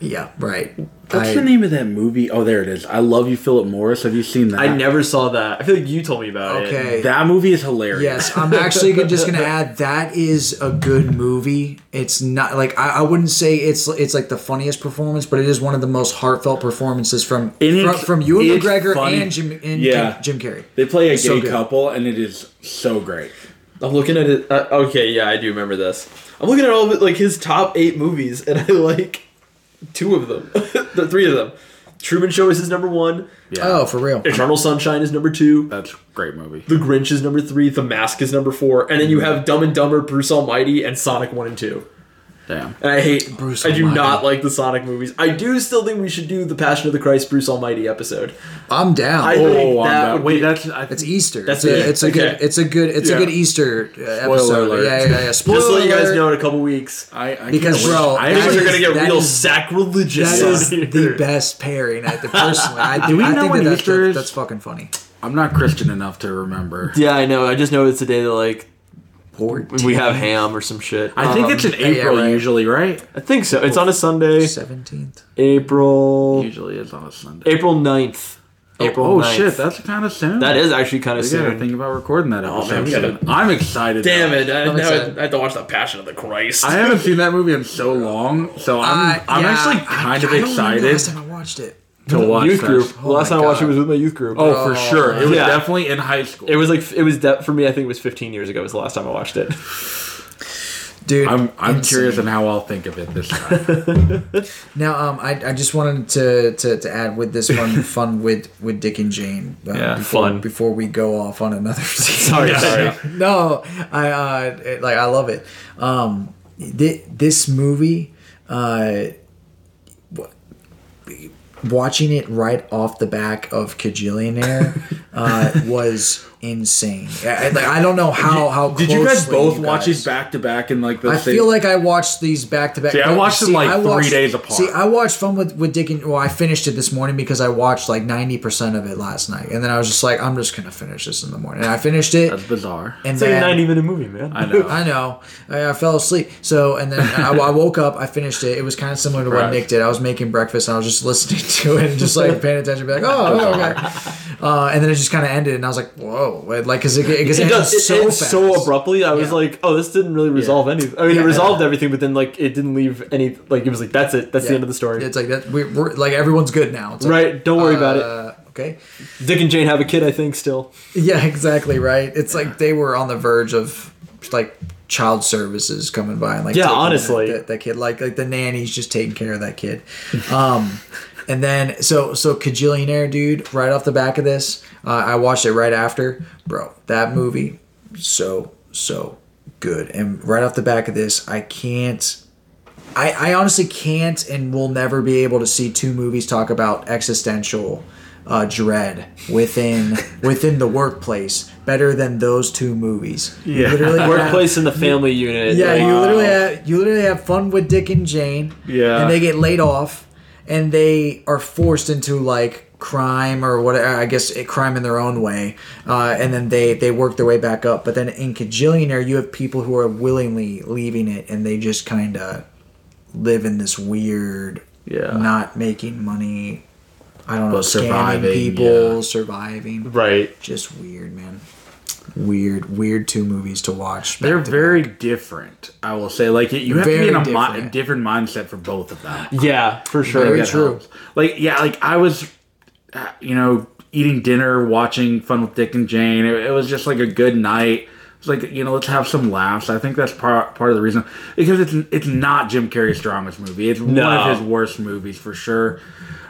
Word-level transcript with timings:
Yeah, 0.00 0.30
right. 0.40 0.74
What's 1.12 1.28
I- 1.28 1.34
the 1.34 1.42
name 1.42 1.62
of 1.62 1.70
that 1.70 1.86
movie? 1.86 2.28
Oh, 2.28 2.42
there 2.42 2.60
it 2.60 2.68
is. 2.68 2.84
I 2.86 2.98
love 2.98 3.28
you, 3.28 3.36
Phillip 3.36 3.68
Morris. 3.68 4.02
Have 4.02 4.16
you 4.16 4.24
seen 4.24 4.48
that? 4.48 4.58
I 4.58 4.74
never 4.76 5.04
saw 5.04 5.28
that. 5.28 5.60
I 5.60 5.64
feel 5.64 5.76
like 5.76 5.86
you 5.86 6.02
told 6.02 6.22
me 6.22 6.28
about 6.28 6.64
it. 6.64 6.74
Okay. 6.74 7.02
That 7.02 7.28
movie 7.28 7.52
is 7.52 7.62
hilarious. 7.62 8.02
Yes, 8.02 8.36
I'm 8.36 8.52
actually 8.52 8.94
just 9.06 9.26
gonna 9.26 9.38
add 9.44 9.76
that 9.76 10.16
is 10.16 10.60
a 10.60 10.72
good 10.72 11.14
movie. 11.14 11.78
It's 11.92 12.20
not 12.20 12.56
like 12.56 12.76
I, 12.76 12.88
I 12.98 13.02
wouldn't 13.02 13.30
say 13.30 13.54
it's 13.58 13.86
it's 13.86 14.12
like 14.12 14.28
the 14.28 14.38
funniest 14.38 14.80
performance, 14.80 15.24
but 15.24 15.38
it 15.38 15.46
is 15.46 15.60
one 15.60 15.76
of 15.76 15.80
the 15.80 15.86
most 15.86 16.16
heartfelt 16.16 16.60
performances 16.60 17.22
from 17.24 17.42
And 17.42 17.54
from, 17.60 17.68
it's- 17.90 18.04
from 18.04 18.22
Ewan 18.22 18.46
McGregor 18.46 18.94
funny. 18.94 19.22
and 19.22 19.30
Jim 19.30 19.52
and 19.62 19.80
Yeah. 19.80 20.20
Jim 20.20 20.40
Carrey. 20.40 20.64
They 20.74 20.84
play 20.86 21.10
a 21.10 21.12
It's 21.12 21.28
gay 21.28 21.40
good. 21.42 21.50
couple, 21.52 21.90
and 21.90 22.08
it 22.08 22.18
is 22.18 22.50
so 22.60 22.98
great. 22.98 23.30
I'm 23.82 23.92
looking 23.92 24.16
at 24.16 24.28
it. 24.28 24.50
Uh, 24.50 24.66
okay, 24.70 25.10
yeah, 25.10 25.28
I 25.28 25.36
do 25.36 25.48
remember 25.48 25.76
this. 25.76 26.08
I'm 26.40 26.48
looking 26.48 26.64
at 26.64 26.70
all 26.70 26.86
of 26.86 26.92
it, 26.92 27.02
like 27.02 27.16
his 27.16 27.38
top 27.38 27.76
eight 27.76 27.96
movies, 27.96 28.46
and 28.46 28.58
I 28.58 28.64
like 28.72 29.22
two 29.92 30.14
of 30.14 30.28
them, 30.28 30.50
the 30.94 31.08
three 31.10 31.26
of 31.26 31.34
them. 31.34 31.52
Truman 31.98 32.30
Show 32.30 32.50
is 32.50 32.58
his 32.58 32.68
number 32.68 32.88
one. 32.88 33.28
Yeah. 33.50 33.62
Oh, 33.62 33.86
for 33.86 33.98
real. 33.98 34.22
Eternal 34.24 34.56
Sunshine 34.56 35.02
is 35.02 35.12
number 35.12 35.30
two. 35.30 35.68
That's 35.68 35.94
a 35.94 35.96
great 36.14 36.34
movie. 36.34 36.64
The 36.66 36.74
Grinch 36.74 37.12
is 37.12 37.22
number 37.22 37.40
three. 37.40 37.68
The 37.68 37.82
Mask 37.82 38.20
is 38.20 38.32
number 38.32 38.50
four. 38.50 38.90
And 38.90 39.00
then 39.00 39.08
you 39.08 39.20
have 39.20 39.44
Dumb 39.44 39.62
and 39.62 39.72
Dumber, 39.72 40.00
Bruce 40.00 40.32
Almighty, 40.32 40.82
and 40.82 40.98
Sonic 40.98 41.32
1 41.32 41.46
and 41.46 41.56
2. 41.56 41.86
Damn. 42.48 42.74
And 42.80 42.90
I 42.90 43.00
hate 43.00 43.36
Bruce 43.38 43.64
I 43.64 43.70
do 43.70 43.88
not 43.88 44.24
like 44.24 44.42
the 44.42 44.50
Sonic 44.50 44.84
movies. 44.84 45.14
I 45.16 45.28
do 45.28 45.60
still 45.60 45.84
think 45.84 46.00
we 46.00 46.08
should 46.08 46.26
do 46.26 46.44
the 46.44 46.56
Passion 46.56 46.88
of 46.88 46.92
the 46.92 46.98
Christ 46.98 47.30
Bruce 47.30 47.48
Almighty 47.48 47.86
episode. 47.86 48.34
I'm 48.68 48.94
down. 48.94 49.24
I- 49.24 49.36
Oh, 49.36 49.52
think 49.52 49.78
I'm 49.80 49.84
that 49.86 50.02
down. 50.02 50.12
would 50.14 50.22
wait, 50.24 50.34
be- 50.34 50.40
that's 50.40 50.68
I, 50.68 50.82
it's 50.84 51.04
Easter. 51.04 51.42
That's 51.44 51.64
it's 51.64 51.72
a, 51.72 51.78
it. 51.80 51.88
it's 51.90 52.02
a 52.02 52.06
Okay. 52.08 52.18
good. 52.18 52.38
It's 52.40 52.58
a 52.58 52.64
good. 52.64 52.90
It's 52.90 53.08
Yeah. 53.10 53.16
a 53.16 53.18
good 53.20 53.30
Easter 53.30 53.90
uh, 53.96 54.02
episode. 54.02 54.68
alert. 54.68 54.84
Yeah, 54.84 55.02
yeah, 55.04 55.24
yeah. 55.26 55.32
Spoiler 55.32 55.58
Just 55.58 55.68
to 55.68 55.74
let 55.74 55.84
you 55.84 55.90
guys 55.90 56.14
know 56.16 56.28
in 56.32 56.34
a 56.38 56.40
couple 56.40 56.60
weeks. 56.60 57.08
I, 57.12 57.36
I 57.36 57.50
Because, 57.52 57.84
bro, 57.86 58.16
I 58.16 58.30
that 58.30 58.34
Things 58.34 58.44
actually- 58.46 58.58
are 58.58 58.64
going 58.64 58.82
to 58.94 58.94
get 59.00 59.06
real 59.08 59.18
is- 59.18 59.30
sacrilegious. 59.30 60.40
That 60.40 60.46
on 60.46 60.52
is 60.54 60.68
here. 60.70 60.86
the 60.86 61.14
best 61.16 61.60
pairing. 61.60 62.04
I 62.04 62.10
think 62.10 62.32
personally. 62.32 62.80
I, 62.80 63.06
Do 63.06 63.16
we 63.16 63.24
I 63.24 63.32
know 63.34 63.40
think 63.42 63.52
when 63.52 63.64
that 63.64 63.70
that- 63.70 63.78
Easter 63.78 64.00
that- 64.02 64.08
is? 64.10 64.14
That's 64.16 64.30
fucking 64.30 64.60
funny. 64.60 64.90
I'm 65.22 65.36
not 65.36 65.54
Christian 65.54 65.88
enough 65.90 66.18
to 66.20 66.32
remember. 66.32 66.92
Yeah, 66.96 67.14
I 67.14 67.26
know. 67.26 67.46
I 67.46 67.54
just 67.54 67.70
know 67.70 67.86
it's 67.86 68.00
the 68.00 68.06
day 68.06 68.22
that, 68.24 68.32
like, 68.32 68.66
Poor 69.48 69.66
we 69.84 69.94
have 69.94 70.14
ham 70.14 70.54
or 70.56 70.60
some 70.60 70.78
shit. 70.80 71.12
I 71.16 71.32
think 71.34 71.50
it's 71.50 71.64
in 71.64 71.74
Um, 71.74 71.80
yeah, 71.80 71.86
April 71.86 72.16
right. 72.16 72.28
usually, 72.30 72.66
right? 72.66 73.02
I 73.14 73.20
think 73.20 73.44
so. 73.44 73.60
It's 73.62 73.76
on 73.76 73.88
a 73.88 73.92
Sunday. 73.92 74.46
seventeenth. 74.46 75.22
April. 75.36 76.42
Usually 76.44 76.78
it's 76.78 76.92
on 76.92 77.04
a 77.04 77.12
Sunday. 77.12 77.50
April 77.50 77.74
9th. 77.74 78.36
April 78.80 79.06
Oh 79.06 79.20
9th. 79.20 79.36
shit, 79.36 79.56
that's 79.56 79.78
kind 79.80 80.04
of 80.04 80.12
soon. 80.12 80.40
That 80.40 80.56
is 80.56 80.72
actually 80.72 81.00
kind 81.00 81.18
of 81.18 81.24
We 81.24 81.30
gotta 81.30 81.50
soon. 81.50 81.58
think 81.58 81.72
about 81.72 81.94
recording 81.94 82.30
that 82.32 82.44
Oh, 82.44 82.58
episode. 82.58 82.72
man, 82.74 82.84
we 82.84 82.90
gotta- 82.90 83.18
soon. 83.20 83.28
I'm 83.28 83.50
excited. 83.50 84.02
Damn 84.02 84.30
though. 84.32 84.36
it! 84.38 84.50
I, 84.50 84.62
I'm 84.62 84.66
now 84.76 84.82
excited. 84.82 85.18
I 85.18 85.22
have 85.22 85.30
to 85.30 85.38
watch 85.38 85.54
the 85.54 85.62
Passion 85.64 86.00
of 86.00 86.06
the 86.06 86.14
Christ. 86.14 86.64
I 86.64 86.72
haven't 86.72 86.98
seen 87.00 87.18
that 87.18 87.32
movie 87.32 87.52
in 87.52 87.62
so 87.64 87.92
long, 87.92 88.50
so 88.58 88.80
I'm 88.80 89.20
Uh, 89.20 89.22
I'm 89.28 89.42
yeah, 89.44 89.50
actually 89.50 89.76
I- 89.76 89.84
kind 89.84 90.24
of 90.24 90.30
I 90.30 90.32
don't 90.32 90.32
remember 90.32 90.46
the 90.46 90.50
excited 90.52 90.92
Last 90.92 91.06
time 91.10 91.18
I 91.18 91.26
watched 91.32 91.60
it. 91.60 91.76
To 92.20 92.26
watch 92.26 92.46
youth 92.46 92.60
that. 92.60 92.66
group. 92.66 93.04
Oh 93.04 93.10
last 93.10 93.30
my 93.30 93.36
time 93.36 93.44
I 93.44 93.48
watched 93.48 93.62
it 93.62 93.66
was 93.66 93.78
with 93.78 93.88
my 93.88 93.94
youth 93.94 94.14
group. 94.14 94.36
Oh, 94.38 94.68
for 94.68 94.76
sure. 94.76 95.14
It 95.14 95.28
was 95.28 95.36
Yeah. 95.36 95.46
definitely 95.48 95.88
in 95.88 95.98
high 95.98 96.22
school. 96.24 96.48
It 96.48 96.56
was 96.56 96.68
like 96.70 96.92
it 96.92 97.02
was 97.02 97.18
de- 97.18 97.42
for 97.42 97.52
me. 97.52 97.66
I 97.66 97.72
think 97.72 97.84
it 97.84 97.88
was 97.88 97.98
15 98.00 98.32
years 98.32 98.48
ago. 98.48 98.62
Was 98.62 98.72
the 98.72 98.78
last 98.78 98.94
time 98.94 99.06
I 99.06 99.10
watched 99.10 99.36
it. 99.36 99.52
Dude, 101.04 101.26
I'm 101.26 101.50
I'm 101.58 101.78
insane. 101.78 101.98
curious 101.98 102.18
on 102.18 102.28
how 102.28 102.46
I'll 102.46 102.60
think 102.60 102.86
of 102.86 102.96
it 102.96 103.12
this 103.12 103.26
time. 103.28 104.24
Now, 104.76 104.96
um, 105.10 105.18
I, 105.20 105.32
I 105.48 105.52
just 105.52 105.74
wanted 105.74 106.08
to, 106.10 106.52
to, 106.56 106.78
to 106.78 106.90
add 106.94 107.16
with 107.16 107.32
this 107.32 107.50
one 107.50 107.82
fun 107.96 108.22
with 108.22 108.48
with 108.62 108.80
Dick 108.80 109.00
and 109.00 109.10
Jane. 109.10 109.56
Um, 109.68 109.76
Yeah, 109.76 109.96
before, 109.96 110.22
fun. 110.28 110.40
Before 110.40 110.72
we 110.72 110.86
go 110.86 111.20
off 111.20 111.42
on 111.42 111.52
another. 111.54 111.82
Sorry, 111.82 112.54
sorry. 112.54 112.92
no, 113.10 113.64
I 113.90 114.10
uh, 114.10 114.60
it- 114.64 114.80
like 114.82 114.96
I 114.96 115.06
love 115.06 115.28
it. 115.28 115.44
Um, 115.76 116.32
thi- 116.60 117.02
this 117.10 117.48
movie, 117.48 118.14
uh, 118.48 119.06
w- 120.14 120.30
watching 121.70 122.12
it 122.12 122.28
right 122.28 122.70
off 122.72 122.98
the 122.98 123.06
back 123.06 123.50
of 123.52 123.78
Kajillionaire 123.78 124.80
uh, 125.12 125.52
was 125.66 126.26
insane. 126.42 127.08
I, 127.24 127.50
like, 127.50 127.64
I 127.64 127.80
don't 127.80 127.94
know 127.94 128.10
how 128.10 128.48
how 128.48 128.70
Did 128.70 128.90
you 128.90 129.04
guys 129.06 129.26
both 129.26 129.56
you 129.56 129.62
watch 129.62 129.80
guys- 129.80 129.86
these 129.86 130.04
back 130.04 130.32
to 130.32 130.38
back 130.40 130.70
in 130.72 130.80
like 130.82 131.00
the 131.00 131.10
I 131.10 131.16
same? 131.16 131.36
feel 131.36 131.46
like 131.46 131.64
I 131.64 131.76
watched 131.76 132.20
these 132.20 132.44
back 132.44 132.74
to 132.74 132.80
back. 132.80 132.92
See, 132.92 133.00
I 133.00 133.14
watched 133.16 133.40
them, 133.40 133.52
like, 133.52 133.80
three 133.82 134.10
days 134.10 134.34
apart. 134.34 134.52
See, 134.52 134.68
I 134.68 134.84
watched 134.86 135.16
Fun 135.18 135.36
with 135.36 135.56
with 135.56 135.72
Dick 135.72 135.88
and 135.90 136.04
well, 136.04 136.16
I 136.16 136.28
finished 136.28 136.66
it 136.66 136.72
this 136.72 136.92
morning 136.92 137.16
because 137.16 137.40
I 137.40 137.48
watched 137.48 137.88
like 137.88 138.02
ninety 138.02 138.38
percent 138.38 138.74
of 138.76 138.86
it 138.86 138.98
last 138.98 139.30
night, 139.30 139.50
and 139.50 139.62
then 139.62 139.70
I 139.70 139.78
was 139.78 139.86
just 139.86 140.02
like, 140.02 140.20
I'm 140.20 140.34
just 140.36 140.56
gonna 140.56 140.70
finish 140.72 141.06
this 141.06 141.22
in 141.22 141.30
the 141.30 141.38
morning. 141.38 141.62
And 141.62 141.72
I 141.72 141.78
finished 141.78 142.14
it, 142.14 142.30
that's 142.30 142.42
bizarre. 142.42 142.96
and 143.04 143.12
It's 143.14 143.22
like 143.22 143.30
a 143.30 143.40
90 143.40 143.66
minute 143.68 143.82
movie, 143.84 144.08
man. 144.08 144.32
I 144.34 144.44
know. 144.46 144.62
I 144.68 144.84
know. 144.84 145.20
I, 145.48 145.68
I 145.70 145.72
fell 145.72 145.94
asleep. 145.96 146.28
So, 146.42 146.76
and 146.76 146.90
then 146.90 147.00
I, 147.00 147.30
I 147.30 147.50
woke 147.50 147.78
up. 147.78 147.94
I 147.96 148.06
finished 148.06 148.42
it. 148.42 148.58
It 148.58 148.62
was 148.62 148.74
kind 148.74 148.90
of 148.90 148.98
similar 148.98 149.22
to 149.24 149.30
what 149.30 149.50
Nick 149.50 149.68
did. 149.68 149.80
I 149.80 149.88
was 149.88 150.00
making 150.00 150.30
breakfast 150.32 150.66
and 150.68 150.74
I 150.74 150.78
was 150.78 150.86
just 150.86 151.04
listening 151.04 151.40
to 151.62 151.76
it 151.84 151.90
and 151.92 151.98
just 152.00 152.16
like 152.16 152.42
paying 152.42 152.58
attention, 152.58 152.86
be 152.86 152.94
like, 152.94 153.02
oh, 153.04 153.38
oh, 153.40 153.60
okay. 153.70 153.88
Uh, 154.42 154.72
and 154.74 154.82
then 154.82 154.90
it 154.90 154.96
just 154.96 155.12
kind 155.12 155.24
of 155.24 155.30
ended, 155.30 155.54
and 155.54 155.64
I 155.64 155.68
was 155.68 155.76
like, 155.76 155.92
whoa, 155.92 156.31
Wait, 156.40 156.66
like, 156.66 156.80
because 156.80 156.96
it, 156.98 157.04
cause 157.04 157.38
it, 157.38 157.46
It 157.46 157.48
does. 157.50 157.72
ends 157.72 157.74
It 157.74 157.80
so 157.80 158.02
ends 158.02 158.18
so 158.18 158.62
abruptly. 158.62 159.04
I 159.04 159.12
was 159.12 159.28
Yeah. 159.28 159.34
like, 159.34 159.58
"Oh, 159.62 159.74
this 159.76 159.92
didn't 159.92 160.14
really 160.14 160.30
resolve 160.30 160.68
anything." 160.68 160.98
I 160.98 161.06
mean, 161.06 161.16
Yeah. 161.16 161.22
it 161.22 161.24
resolved 161.26 161.62
everything, 161.62 161.90
but 161.90 162.00
then 162.00 162.14
like 162.14 162.38
it 162.40 162.54
didn't 162.54 162.74
leave 162.74 163.02
any. 163.12 163.36
Like 163.48 163.66
it 163.66 163.70
was 163.70 163.80
like, 163.80 163.92
"That's 163.92 164.14
it. 164.14 164.32
That's 164.32 164.48
the 164.48 164.54
end 164.54 164.62
of 164.64 164.68
the 164.68 164.74
story." 164.74 165.04
It's 165.04 165.16
like 165.16 165.28
that. 165.28 165.50
We, 165.50 165.64
we're 165.64 165.92
like 165.94 166.12
everyone's 166.12 166.50
good 166.50 166.72
now. 166.72 166.94
It's 166.94 167.04
like, 167.04 167.12
right. 167.12 167.44
Don't 167.44 167.60
worry 167.60 167.76
about 167.76 167.96
it. 167.96 168.02
uh, 168.02 168.32
Okay. 168.50 168.76
Dick 169.24 169.40
and 169.40 169.50
Jane 169.50 169.66
have 169.66 169.80
a 169.80 169.84
kid, 169.84 170.02
I 170.02 170.10
think, 170.12 170.34
still. 170.34 170.72
Yeah, 170.94 171.24
exactly. 171.24 171.78
Right. 171.78 172.12
It's 172.14 172.34
like 172.34 172.58
they 172.58 172.74
were 172.74 172.94
on 172.94 173.08
the 173.08 173.16
verge 173.16 173.54
of 173.54 173.90
like 174.30 174.54
child 174.88 175.24
services 175.24 175.88
coming 175.88 176.16
by 176.18 176.36
and 176.36 176.44
like 176.44 176.54
Yeah, 176.54 176.64
taking 176.64 176.76
that- 176.76 176.80
honestly. 176.82 177.32
that, 177.32 177.46
that 177.46 177.58
kid 177.60 177.76
like 177.76 178.02
like 178.02 178.16
the 178.16 178.26
nanny's 178.26 178.70
just 178.74 178.92
taking 178.92 179.14
care 179.14 179.32
of 179.32 179.40
that 179.40 179.56
kid. 179.56 179.80
Um, 180.30 180.78
and 181.28 181.42
then 181.42 181.80
so 181.82 182.14
so 182.14 182.34
Kajillionaire 182.34 183.10
dude, 183.10 183.52
right 183.54 183.70
off 183.72 183.84
the 183.84 183.92
back 183.92 184.18
of 184.18 184.24
this, 184.24 184.62
uh, 184.86 184.90
I 184.90 185.16
watched 185.16 185.44
it 185.46 185.52
right 185.52 185.72
after, 185.72 186.24
bro. 186.46 186.72
That 186.86 187.14
movie, 187.14 187.58
so 187.96 188.52
so 188.72 189.18
good. 189.60 189.90
And 189.90 190.22
right 190.26 190.42
off 190.42 190.54
the 190.54 190.62
back 190.62 190.88
of 190.88 190.94
this, 190.94 191.26
I 191.28 191.40
can't. 191.40 192.18
I, 192.94 193.12
I 193.30 193.34
honestly 193.34 193.64
can't 193.64 194.28
and 194.28 194.52
will 194.52 194.68
never 194.68 195.00
be 195.00 195.24
able 195.24 195.38
to 195.40 195.46
see 195.46 195.72
two 195.72 195.94
movies 195.94 196.26
talk 196.26 196.50
about 196.50 196.90
existential 196.90 197.82
uh, 198.26 198.44
dread 198.44 199.06
within 199.32 199.96
within 200.22 200.58
the 200.58 200.68
workplace 200.68 201.50
better 201.64 201.94
than 201.94 202.18
those 202.18 202.52
two 202.52 202.74
movies. 202.74 203.34
Yeah. 203.46 203.70
literally 203.70 203.98
have- 204.00 204.08
Workplace 204.10 204.58
in 204.58 204.64
the 204.64 204.72
family 204.72 205.12
unit. 205.12 205.56
yeah, 205.56 205.68
like- 205.72 205.80
you 205.80 205.86
literally 206.00 206.24
have 206.26 206.68
you 206.68 206.78
literally 206.78 207.02
have 207.02 207.24
fun 207.24 207.50
with 207.50 207.68
Dick 207.68 207.88
and 207.88 208.06
Jane. 208.06 208.54
Yeah. 208.66 209.00
and 209.00 209.10
they 209.10 209.20
get 209.20 209.36
laid 209.36 209.60
off, 209.60 210.06
and 210.48 210.72
they 210.72 211.22
are 211.26 211.38
forced 211.38 211.88
into 211.90 212.16
like 212.18 212.68
crime 212.78 213.44
or 213.44 213.60
whatever. 213.60 213.86
I 213.86 214.06
guess 214.06 214.30
it, 214.30 214.48
crime 214.48 214.76
in 214.76 214.82
their 214.82 214.98
own 214.98 215.22
way, 215.22 215.56
uh, 215.86 216.16
and 216.18 216.32
then 216.34 216.48
they 216.48 216.74
they 216.74 216.90
work 216.90 217.16
their 217.16 217.26
way 217.26 217.38
back 217.38 217.64
up. 217.64 217.84
But 217.84 217.94
then 217.94 218.08
in 218.08 218.34
Kajillionaire, 218.34 219.06
you 219.06 219.16
have 219.16 219.30
people 219.32 219.62
who 219.62 219.76
are 219.76 219.88
willingly 219.88 220.62
leaving 220.62 221.08
it, 221.08 221.28
and 221.30 221.44
they 221.46 221.58
just 221.58 221.86
kind 221.86 222.16
of 222.16 222.44
live 223.14 223.44
in 223.44 223.58
this 223.58 223.78
weird, 223.78 224.62
Yeah. 224.86 225.16
not 225.16 225.56
making 225.56 226.02
money. 226.04 226.64
I 227.28 227.38
don't 227.38 227.50
know, 227.50 227.56
But 227.58 227.64
scamming 227.64 227.82
surviving, 227.86 228.32
people, 228.32 228.94
yeah. 228.96 229.00
surviving. 229.02 229.92
Right. 229.92 230.40
Just 230.40 230.76
weird, 230.78 231.14
man. 231.14 231.40
Weird, 232.14 232.76
weird 232.76 233.08
two 233.08 233.24
movies 233.24 233.62
to 233.62 233.72
watch. 233.72 234.18
They're 234.18 234.36
to 234.36 234.42
back. 234.42 234.50
very 234.50 234.82
different. 234.82 235.70
I 235.82 235.94
will 235.94 236.10
say, 236.10 236.28
like 236.28 236.52
you 236.52 236.76
have 236.76 236.84
to 236.86 236.98
be 236.98 237.08
in 237.08 237.14
a 237.16 237.20
mi- 237.20 237.24
different. 237.24 237.72
different 237.72 238.02
mindset 238.02 238.46
for 238.46 238.56
both 238.56 238.92
of 238.92 239.00
them. 239.02 239.28
Yeah, 239.32 239.80
for 239.84 240.04
sure. 240.04 240.24
Very 240.24 240.44
true. 240.46 240.64
helps. 240.72 240.88
Like 241.14 241.38
yeah, 241.38 241.58
like 241.58 241.82
I 241.82 241.96
was, 241.96 242.30
uh, 242.92 243.12
you 243.20 243.34
know, 243.34 243.66
eating 243.92 244.22
dinner, 244.22 244.66
watching 244.66 245.20
Fun 245.20 245.40
with 245.42 245.54
Dick 245.54 245.74
and 245.74 245.88
Jane. 245.88 246.24
It, 246.26 246.34
it 246.46 246.50
was 246.50 246.68
just 246.68 246.86
like 246.86 246.98
a 246.98 247.06
good 247.06 247.36
night. 247.36 247.88
It's 248.18 248.28
like 248.28 248.42
you 248.52 248.62
know, 248.62 248.72
let's 248.72 248.86
have 248.86 249.08
some 249.08 249.30
laughs. 249.32 249.68
I 249.70 249.78
think 249.78 249.96
that's 249.96 250.12
part 250.12 250.54
part 250.54 250.70
of 250.70 250.76
the 250.76 250.82
reason 250.82 251.04
because 251.34 251.58
it's 251.58 251.72
it's 251.90 252.06
not 252.06 252.50
Jim 252.50 252.70
Carrey's 252.70 252.98
strongest 252.98 253.40
movie. 253.40 253.68
It's 253.68 253.80
one 253.80 253.98
of 253.98 254.38
his 254.38 254.46
worst 254.46 254.78
movies 254.78 255.18
for 255.18 255.34
sure. 255.34 255.80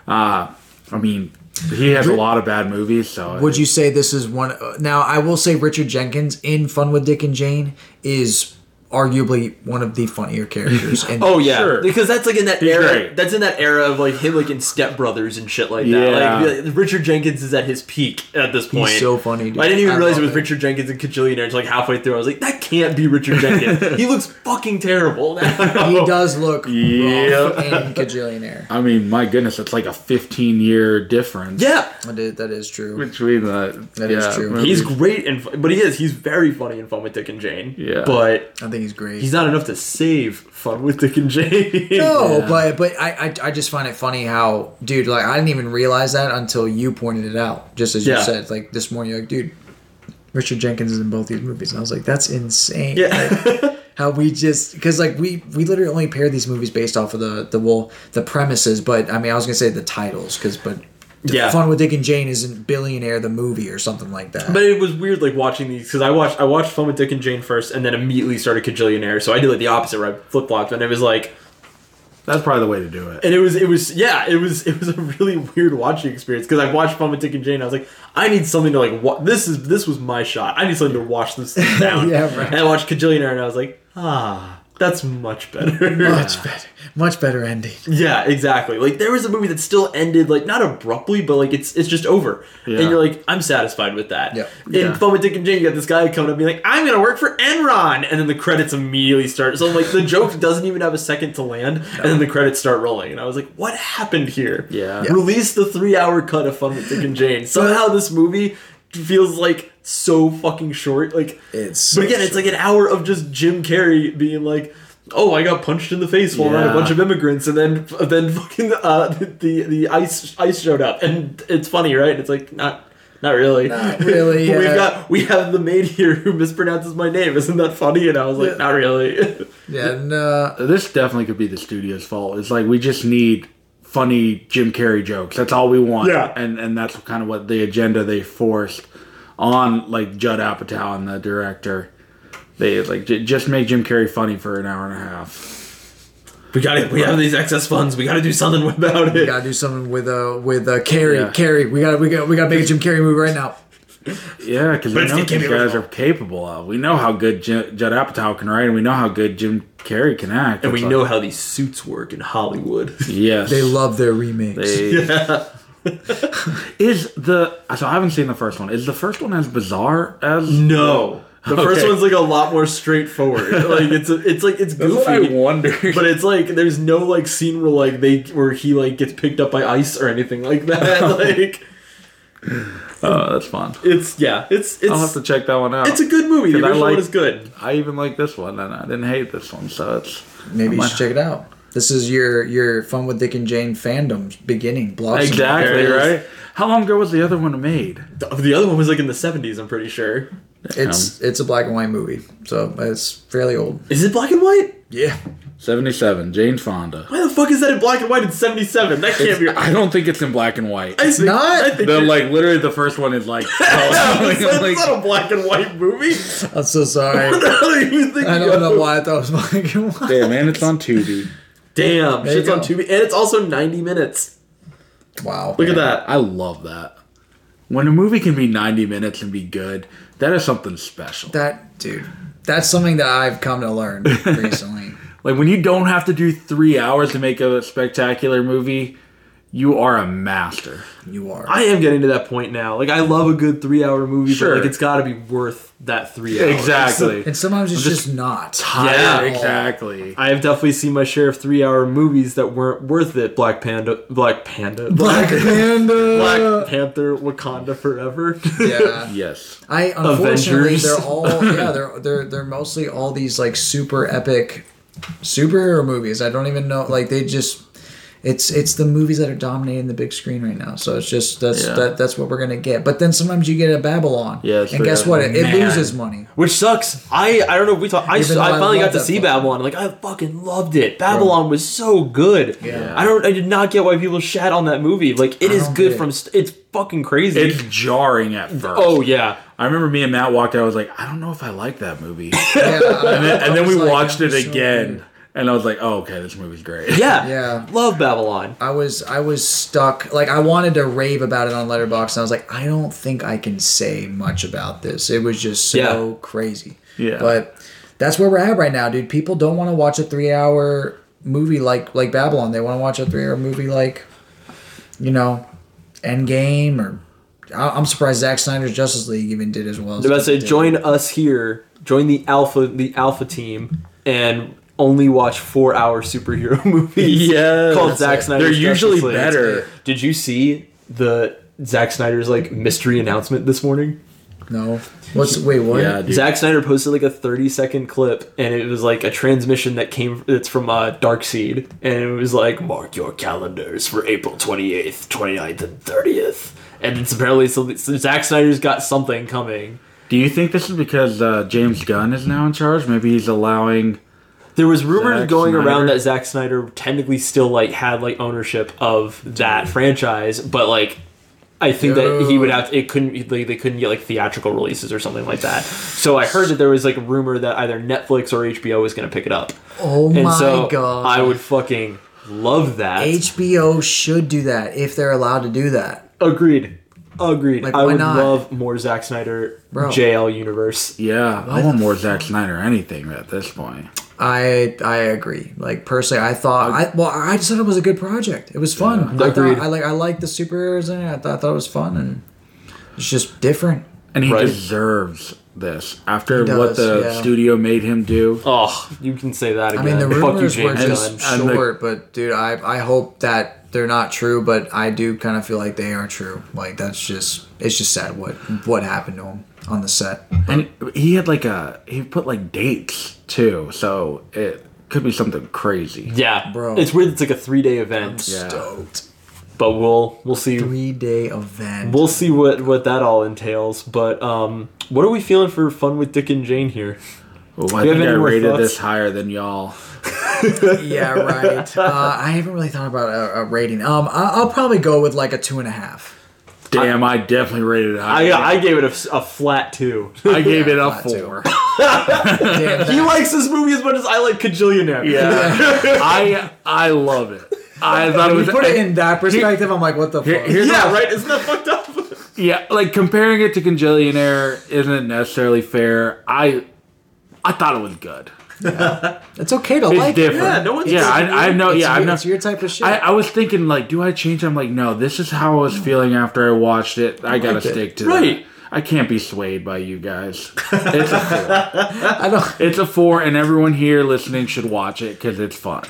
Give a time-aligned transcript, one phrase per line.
[0.07, 0.55] Uh,
[0.91, 1.33] I mean,
[1.71, 3.09] he has a lot of bad movies.
[3.09, 4.53] So Would you say this is one?
[4.53, 8.57] uh, Now, I will say Richard Jenkins in Fun with Dick and Jane is
[8.91, 11.03] arguably one of the funnier characters.
[11.09, 11.83] And Oh yeah, Sure.
[11.83, 12.89] because that's like in that He's era.
[12.89, 13.17] great.
[13.17, 16.43] That's in that era of like him, like in Step Brothers and shit like that.
[16.45, 16.63] Yeah.
[16.65, 18.91] Like Richard Jenkins is at his peak at this point.
[18.91, 19.59] so funny, dude.
[19.61, 20.35] I didn't even I realize it was it.
[20.35, 21.47] Richard Jenkins and Kajillionaire.
[21.47, 23.97] It's like halfway through, I was like, that can't be Richard Jenkins.
[24.01, 25.35] he looks fucking terrible.
[25.37, 25.89] Now.
[25.91, 27.55] he does look Yep.
[27.57, 28.67] rough in Kajillionaire.
[28.71, 31.61] I mean, my goodness, it's like a 15 year difference.
[31.63, 32.97] Yeah, That is, that is true.
[32.99, 34.51] between the That yeah, is true.
[34.51, 34.65] movies.
[34.65, 35.99] he's great and but he is.
[35.99, 37.75] He's very funny and fun with Dick and Jane.
[37.77, 38.05] Yeah.
[38.07, 39.21] but I think he's great.
[39.21, 41.89] he's not enough to save fun with Dick and Jane.
[41.91, 42.49] no, Yeah.
[42.49, 45.71] but but I, I I just find it funny how dude like I didn't even
[45.71, 47.75] realize that until you pointed it out.
[47.77, 48.19] Just as Yeah.
[48.19, 49.51] you said, like this morning, you're like, dude,
[50.33, 52.97] Richard Jenkins is in both these movies, and I was like, that's insane.
[52.97, 53.77] yeah.
[53.97, 57.21] how we just because like we we literally only pair these movies based off of
[57.21, 60.57] the the well the premises but i mean i was gonna say the titles because
[60.57, 60.79] but
[61.25, 61.51] Yeah.
[61.51, 64.81] fun with dick and jane isn't billionaire the movie or something like that But it
[64.81, 67.43] was weird, like watching these because I watched I watched Fun with Dick and Jane
[67.43, 69.23] first, and then immediately started Kajillionaire.
[69.23, 71.35] So I did like the opposite, where I flip flopped, and it was like,
[72.25, 73.25] That's probably the way to do it.
[73.25, 76.47] and it was it was yeah, it was it was a really weird watching experience
[76.47, 77.63] because I watched with Dick and Jane.
[77.63, 80.55] I was like, I need something to like what this is this was my shot.
[80.57, 82.09] I need something to wash this thing down.
[82.09, 82.47] Yeah, right.
[82.47, 85.91] And I watched Kajillionaire, and I was like, ah, that's much better.
[85.97, 88.77] much better much better ending Yeah, exactly.
[88.79, 91.89] Like there was a movie that still ended like not abruptly, but like it's it's
[91.89, 92.81] just over, Yeah.
[92.81, 94.37] and you're like, I'm satisfied with that.
[94.37, 94.47] Yeah.
[94.67, 94.95] In Yeah.
[94.95, 97.01] Fun with Dick and Jane, you got this guy coming up being like, I'm gonna
[97.01, 99.57] work for Enron, and then the credits immediately start.
[99.59, 102.61] So like the joke doesn't even have a second to land, and then the credits
[102.61, 104.67] start rolling, and I was like, what happened here?
[104.69, 105.03] Yeah.
[105.05, 105.13] Yeah.
[105.13, 107.47] Release the three hour cut of Fun with Dick and Jane.
[107.47, 108.57] Somehow this movie
[108.91, 111.15] feels like so fucking short.
[111.15, 114.75] Like It's but so again, it's like an hour of just Jim Carrey being like,
[115.13, 117.87] oh, I got punched in the face while around a bunch of immigrants, and then
[118.01, 122.19] then fucking uh, the the ice ice showed up, and it's funny, right?
[122.19, 122.89] It's like not.
[123.23, 123.69] Not really.
[123.69, 124.75] Not really, We've yeah.
[124.75, 127.37] got we have the maid here who mispronounces my name.
[127.37, 128.09] Isn't that funny?
[128.09, 128.57] And I was like, Yeah.
[128.57, 129.47] not really.
[129.69, 132.37] Yeah, and uh, This definitely could be the studio's fault.
[132.39, 133.49] It's like we just need
[133.85, 135.37] funny Jim Carrey jokes.
[135.37, 136.09] That's all we want.
[136.09, 136.33] Yeah.
[136.35, 138.89] And and that's kind of what the agenda they forced
[139.43, 141.91] on like Judd Apatow and the director.
[142.59, 146.13] They like j- just make Jim Carrey funny for an hour and a half.
[146.55, 146.93] we got it.
[146.93, 147.97] We have these excess funds.
[147.97, 149.15] We got to do something about it.
[149.15, 151.17] we gotta do something with uh with uh Carrey.
[151.17, 151.31] Yeah.
[151.33, 153.35] Carrey, we got to we got we got to make a Jim Carrey movie right
[153.35, 153.57] now.
[154.45, 156.67] Yeah, because we know what these guys are capable of.
[156.67, 159.69] We know how good J- Judd Apatow can write, and we know how good Jim
[159.79, 160.65] Carrey can act.
[160.65, 162.97] And we It's know how these suits work in Hollywood.
[163.09, 164.59] Yes, They love their remakes.
[164.59, 165.47] They-
[166.79, 168.71] is the so I haven't seen the first one.
[168.71, 171.25] Is the first one as bizarre as No.
[171.45, 173.53] The first one's like a lot more straightforward.
[173.53, 175.35] like it's a, it's like it's That's what I goofy.
[175.35, 175.71] wonder.
[175.95, 179.41] But it's like there's no like scene where like they where he like gets picked
[179.41, 181.03] up by ice or anything like that.
[181.19, 181.67] like
[183.03, 183.75] oh, that's fun.
[183.83, 185.89] it's yeah, it's it's I'll have to check that one out.
[185.89, 186.53] it's a good movie.
[186.53, 187.51] The 'Cause I like- one is good.
[187.61, 190.23] I even like this one, and I didn't hate this one, so it's
[190.53, 191.47] Maybe you might- should check it out.
[191.73, 194.95] This is your your fun with Dick and Jane fandom's beginning.
[194.95, 195.27] Blossom.
[195.29, 196.27] exactly There right.
[196.55, 198.03] How long ago was the other one made?
[198.19, 200.29] The, the other one was like in the 70s, I'm pretty sure.
[200.65, 203.81] It's um, it's a black and white movie, so it's fairly old.
[203.91, 204.75] Is it black and white?
[204.91, 205.17] Yeah.
[205.59, 206.33] Seventy-seven.
[206.33, 207.07] Jane Fonda.
[207.09, 209.01] Why the fuck is that in black and white in 77?
[209.01, 211.01] That can't be I don't think it's in black and white.
[211.01, 211.65] It's think, not?
[211.65, 215.01] I think The it- like literally the first one is like, it's, like- not a
[215.01, 216.15] black and white movie.
[216.55, 217.31] I'm so sorry.
[217.31, 219.75] What the hell are you thinking I don't know why I thought it was black
[219.75, 220.09] and white.
[220.11, 221.29] Damn man, it's on Tubi.
[221.75, 222.65] Damn, There shit's on go.
[222.65, 224.39] Tubi, and it's also 90 minutes.
[225.25, 225.57] Wow.
[225.59, 226.09] Look at that.
[226.09, 226.99] I love that.
[227.69, 229.87] When a movie can be ninety minutes and be good,
[230.19, 231.31] that is something special.
[231.31, 232.05] That dude.
[232.45, 234.93] That's something that I've come to learn recently.
[235.25, 238.99] Like when you don't have to do three hours to make a spectacular movie,
[239.55, 240.83] you are a master.
[241.07, 241.45] You are.
[241.47, 242.79] I am getting to that point now.
[242.79, 244.55] Like I love a good three hour movie, Sure.
[244.55, 246.55] but like it's got to be worth that three hours.
[246.61, 247.25] Exactly.
[247.27, 248.63] and sometimes it's just, just not.
[248.75, 249.21] Yeah.
[249.23, 250.15] exactly.
[250.17, 253.37] I have definitely seen my share of three hour movies that weren't worth it.
[253.37, 256.17] Black Panda, Black Panda, Black Panda.
[256.19, 258.41] Black Panther, Wakanda Forever.
[258.59, 259.01] Yeah.
[259.13, 259.61] Yes.
[259.69, 260.83] I unfortunately Avengers.
[260.85, 264.65] they're all yeah they're they're they're mostly all these like super epic
[265.23, 266.23] superhero movies.
[266.23, 267.72] I don't even know like they just
[268.23, 270.77] it's it's the movies that are dominating the big screen right now.
[270.77, 271.75] So it's just that's Yeah.
[271.75, 272.85] that that's what we're gonna get.
[272.85, 274.41] But then sometimes you get a Babylon.
[274.43, 274.85] Yeah, and true.
[274.85, 275.21] guess what?
[275.23, 276.27] It, it loses money.
[276.37, 277.05] Which sucks.
[277.11, 278.09] I I don't know if we talked.
[278.09, 278.23] I, I I
[278.59, 279.63] finally got to see fucking- Babylon.
[279.63, 280.99] Like I fucking loved it.
[280.99, 282.59] Babylon was so good.
[282.63, 282.95] Yeah.
[282.97, 283.27] I don't.
[283.27, 285.15] I did not get why people shat on that movie.
[285.15, 286.13] Like it I is good get from.
[286.13, 287.41] St- it's fucking crazy.
[287.41, 288.65] It's jarring at first.
[288.67, 289.37] oh yeah.
[289.59, 290.63] I remember me and Matt walked out.
[290.63, 292.33] I was like, I don't know if I like that movie.
[292.57, 294.51] Yeah, and then, and then we watched it again.
[294.51, 296.99] again, and I was like, oh, okay, this movie's great.
[296.99, 297.27] Yeah.
[297.33, 297.67] Yeah.
[297.73, 298.57] Love Babylon.
[298.61, 300.13] I was I was stuck.
[300.13, 302.93] Like I wanted to rave about it on Letterboxd, and I was like, I don't
[302.93, 305.09] think I can say much about this.
[305.11, 305.79] It was just so
[306.11, 306.15] Yeah.
[306.23, 306.77] crazy.
[306.99, 307.19] Yeah.
[307.19, 307.57] But
[307.99, 309.09] that's where we're at right now, dude.
[309.09, 312.53] People don't want to watch a three-hour movie like like Babylon.
[312.53, 314.05] They want to watch a three-hour movie like,
[315.01, 315.47] you know,
[316.03, 317.01] Endgame or.
[317.55, 319.99] I- I'm surprised Zack Snyder's Justice League even did as well.
[319.99, 321.65] As I was about to say, join us here.
[321.85, 327.29] Join the alpha, the alpha team, and only watch four hour superhero movies.
[327.29, 328.23] Yeah, called That's Zack it.
[328.23, 329.15] Snyder's They're usually Justice League.
[329.17, 329.69] better.
[329.85, 334.01] Did you see the Zack Snyder's like mystery announcement this morning?
[334.51, 334.79] No.
[335.15, 335.61] What's wait?
[335.61, 335.83] What?
[335.83, 336.15] Yeah, dude.
[336.15, 339.91] Zack Snyder posted like a 30 second clip, and it was like a transmission that
[339.91, 340.25] came.
[340.27, 345.63] It's from uh, Darkseid, and it was like, "Mark your calendars for April 28th, 29th,
[345.63, 349.79] and 30th." And it's apparently so, so Zack Snyder's got something coming.
[350.09, 352.87] Do you think this is because uh, James Gunn is now in charge?
[352.89, 354.01] Maybe he's allowing.
[354.55, 358.73] There was rumors Zack going around that Zack Snyder technically still like had like ownership
[358.79, 360.99] of that franchise, but like
[361.61, 364.93] I think that he would have it couldn't like they couldn't get like theatrical releases
[364.93, 365.63] or something like that.
[365.63, 368.95] So I heard that there was like a rumor that either Netflix or HBO was
[368.95, 369.53] going to pick it up.
[369.79, 371.07] Oh and my so god!
[371.07, 373.07] I would fucking love that.
[373.07, 376.11] HBO should do that if they're allowed to do that.
[376.21, 376.79] Agreed.
[377.21, 377.63] Agreed.
[377.63, 378.17] Like, I why would not?
[378.17, 379.91] love more Zack Snyder Bro.
[379.91, 380.99] JL universe.
[380.99, 382.59] Yeah, I want more Zack Snyder.
[382.59, 383.87] Anything at this point.
[384.23, 385.53] I I agree.
[385.57, 388.53] Like personally, I thought I well, I just thought it was a good project.
[388.55, 389.21] It was fun.
[389.21, 389.57] I Agreed.
[389.59, 391.09] thought I like I like the superheroes in it.
[391.13, 392.23] I thought, I thought it was fun and
[392.97, 393.85] it's just different.
[394.15, 394.47] And he Right.
[394.47, 397.21] deserves this after He what the yeah.
[397.21, 398.41] studio made him do.
[398.47, 399.85] Oh, you can say that I again.
[399.85, 401.41] mean, the Fuck you, rumors were James just Gunn.
[401.41, 405.17] And the- short, but dude, I I hope that they're not true, but I do
[405.19, 406.43] kind of feel like they are true.
[406.55, 408.35] Like that's just it's just sad what
[408.67, 410.27] what happened to him on the set.
[410.49, 415.47] And he had like a he put like dates too, so it could be something
[415.49, 416.11] crazy.
[416.15, 416.77] Yeah, Bro.
[416.79, 417.13] It's weird.
[417.13, 418.49] It's like a three day event, Yeah.
[418.49, 419.09] Stoked.
[419.59, 420.59] but we'll we'll see.
[420.59, 421.95] Three day event.
[421.95, 423.83] We'll see what what that all entails.
[423.83, 426.99] But um, what are we feeling for fun with Dick and Jane here?
[427.57, 428.63] Well, I you have think I any more rated thoughts?
[428.63, 429.75] this higher than y'all.
[430.83, 431.77] yeah, right.
[431.77, 433.83] Uh, I haven't really thought about a, a rating.
[433.83, 436.19] Um, I, I'll probably go with like a two and a half.
[436.73, 438.33] Damn, I, definitely rated it I.
[438.33, 440.13] I gave it a flat two.
[440.25, 441.25] I gave it a flat two.
[441.25, 441.43] four.
[441.79, 445.09] Damn, he that- likes this movie as much as I like Kajillionaire.
[445.09, 445.31] Yeah,
[446.03, 447.43] I I love it.
[447.81, 450.47] I thought it was you put it in that perspective, I'm like, what the fuck?
[450.47, 451.11] here's yeah, right.
[451.13, 451.89] Isn't that fucked up?
[452.35, 456.25] Yeah, like comparing it to Congillionaire isn't necessarily fair.
[456.27, 456.65] I
[457.45, 458.31] I thought it was good.
[458.65, 460.43] It's okay to It's like different.
[460.43, 460.45] it.
[460.49, 461.49] Yeah, no one's Yeah, I.
[461.49, 461.71] I know.
[461.71, 462.15] It's Yeah, I know.
[462.15, 462.87] it's your type of shit.
[462.87, 464.43] I, I was thinking like, do I change?
[464.45, 464.95] I'm like, no.
[464.95, 467.25] This is how I was feeling after I watched it.
[467.25, 467.71] I gotta like it.
[467.73, 468.37] stick to Right.
[468.39, 468.47] that.
[468.75, 470.51] I can't be swayed by you guys.
[470.73, 471.47] It's a four.
[471.51, 472.55] I don't.
[472.61, 475.85] It's a four, and everyone here listening should watch it because it's fun.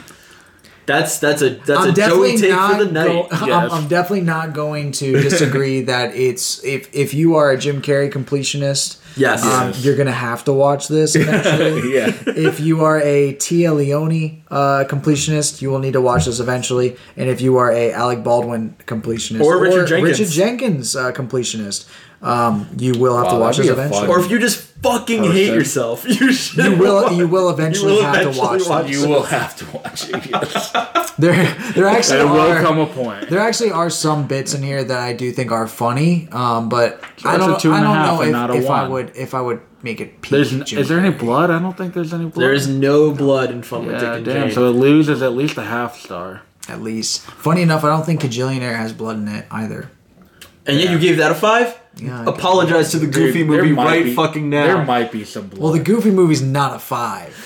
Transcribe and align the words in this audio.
That's 0.84 1.20
that's 1.20 1.42
a 1.42 1.50
that's 1.50 1.70
I'm 1.80 1.90
a 1.90 1.92
definitely 1.92 2.36
Joey 2.38 2.40
take 2.50 2.58
for 2.78 2.84
the 2.84 2.90
night. 2.90 3.06
go- 3.06 3.28
I'm. 3.30 3.70
I'm 3.70 3.88
definitely 3.88 4.22
not 4.22 4.52
going 4.52 4.90
to 4.92 5.12
disagree 5.12 5.82
that 5.82 6.16
it's 6.16 6.64
if 6.64 6.92
if 6.92 7.14
you 7.14 7.36
are 7.36 7.52
a 7.52 7.56
Jim 7.56 7.82
Carrey 7.82 8.10
completionist. 8.12 8.98
Yes. 9.16 9.42
um, 9.44 9.68
Yes. 9.68 9.84
you're 9.84 9.96
gonna 9.96 10.10
have 10.12 10.44
to 10.44 10.52
watch 10.52 10.88
this. 10.88 11.14
Eventually. 11.16 11.94
Yeah. 11.94 12.12
if 12.26 12.60
you 12.60 12.84
are 12.84 13.00
a 13.00 13.34
Téa 13.34 13.74
Leoni 13.74 14.42
uh, 14.50 14.84
completionist, 14.88 15.60
you 15.62 15.70
will 15.70 15.78
need 15.80 15.92
to 15.92 16.00
watch 16.00 16.26
this 16.26 16.40
eventually. 16.40 16.96
And 17.16 17.28
if 17.28 17.40
you 17.40 17.56
are 17.58 17.70
a 17.72 17.92
Alec 17.92 18.22
Baldwin 18.24 18.74
completionist 18.86 19.42
Or 19.44 19.58
Richard 19.60 19.86
Jenkins. 19.88 20.18
Richard 20.20 20.32
Jenkins 20.32 20.96
uh, 20.96 21.12
completionist, 21.12 21.88
um, 22.22 22.68
you 22.78 22.94
will 22.98 23.16
have 23.18 23.28
to 23.30 23.36
watch 23.38 23.56
this 23.56 23.66
that'd 23.66 23.76
be 23.76 23.80
a 23.82 23.86
eventually. 23.86 24.08
Or 24.08 24.20
if 24.24 24.30
you 24.30 24.38
just 24.38 24.58
fucking 24.82 25.22
was 25.22 25.32
hate 25.32 25.52
yourself, 25.54 26.04
you 26.08 26.32
should. 26.32 26.64
you 26.64 26.76
will 26.76 27.02
watch- 27.02 27.12
you 27.12 27.26
will 27.28 27.50
eventually 27.50 27.94
will 27.94 28.02
have 28.02 28.14
eventually 28.16 28.34
to 28.34 28.40
watch. 28.68 28.68
watch. 28.68 28.90
You 28.90 29.08
will 29.08 29.22
have 29.24 29.56
to 29.56 29.76
watch 29.76 30.08
it. 30.08 30.30
Yes. 30.30 30.72
There 31.18 31.34
there 31.74 31.86
actually 31.86 32.18
There 32.18 32.26
will 32.26 32.40
are 32.40 32.62
come 32.62 32.78
a 32.78 32.86
point. 32.86 33.28
there 33.28 33.38
actually 33.38 33.70
are 33.70 33.90
some 33.90 34.26
bits 34.26 34.54
in 34.54 34.62
here 34.62 34.82
that 34.82 34.98
I 34.98 35.12
do 35.12 35.30
think 35.30 35.52
are 35.52 35.68
funny. 35.68 36.26
Um, 36.32 36.70
but 36.70 37.04
I 37.22 37.36
don't 37.36 37.52
a 37.54 37.58
two 37.58 37.70
I 37.70 37.76
and 37.76 37.84
a 37.84 37.88
don't 37.88 37.96
half 38.32 38.48
know 38.48 38.54
if, 38.56 38.64
if 38.64 38.70
I 38.70 38.88
would 38.88 39.12
if 39.14 39.34
I 39.34 39.40
would 39.42 39.60
make 39.82 40.00
it. 40.00 40.22
Peak 40.22 40.30
There's 40.30 40.52
n- 40.54 40.62
is 40.80 40.88
there 40.88 40.98
any 40.98 41.10
blood? 41.10 41.50
I 41.50 41.58
don't 41.58 41.76
think 41.76 41.92
there's 41.92 42.14
any 42.14 42.24
blood. 42.24 42.42
There 42.42 42.54
is 42.54 42.66
no 42.66 43.12
blood 43.12 43.50
in 43.50 43.62
Fun 43.62 43.84
with 43.86 44.00
Dick 44.00 44.08
and 44.08 44.24
damn. 44.24 44.46
Jane. 44.46 44.54
So 44.54 44.64
it 44.70 44.72
loses 44.72 45.20
at 45.20 45.34
least 45.34 45.58
a 45.58 45.62
half 45.64 45.98
star. 46.00 46.40
At 46.68 46.80
least, 46.80 47.20
funny 47.22 47.60
enough, 47.60 47.84
I 47.84 47.88
don't 47.88 48.06
think 48.06 48.22
Kajillionaire 48.22 48.76
has 48.76 48.94
blood 48.94 49.16
in 49.18 49.28
it 49.28 49.44
either. 49.50 49.90
And 50.66 50.78
yet 50.78 50.90
you 50.90 50.98
gave 50.98 51.16
that 51.18 51.30
a 51.32 51.34
five. 51.34 51.78
Yeah, 51.96 52.24
Apologize 52.26 52.90
to 52.92 52.98
the 52.98 53.06
Goofy 53.06 53.42
There- 53.42 53.52
there 53.56 53.62
movie 53.64 53.72
right 53.74 54.04
be- 54.04 54.14
fucking 54.14 54.48
now. 54.48 54.64
There 54.64 54.84
might 54.84 55.12
be 55.12 55.24
some 55.24 55.48
blood. 55.48 55.60
Well, 55.62 55.72
the 55.72 55.78
Goofy 55.80 56.10
movie's 56.10 56.40
not 56.42 56.74
a 56.76 56.78
five. 56.78 57.36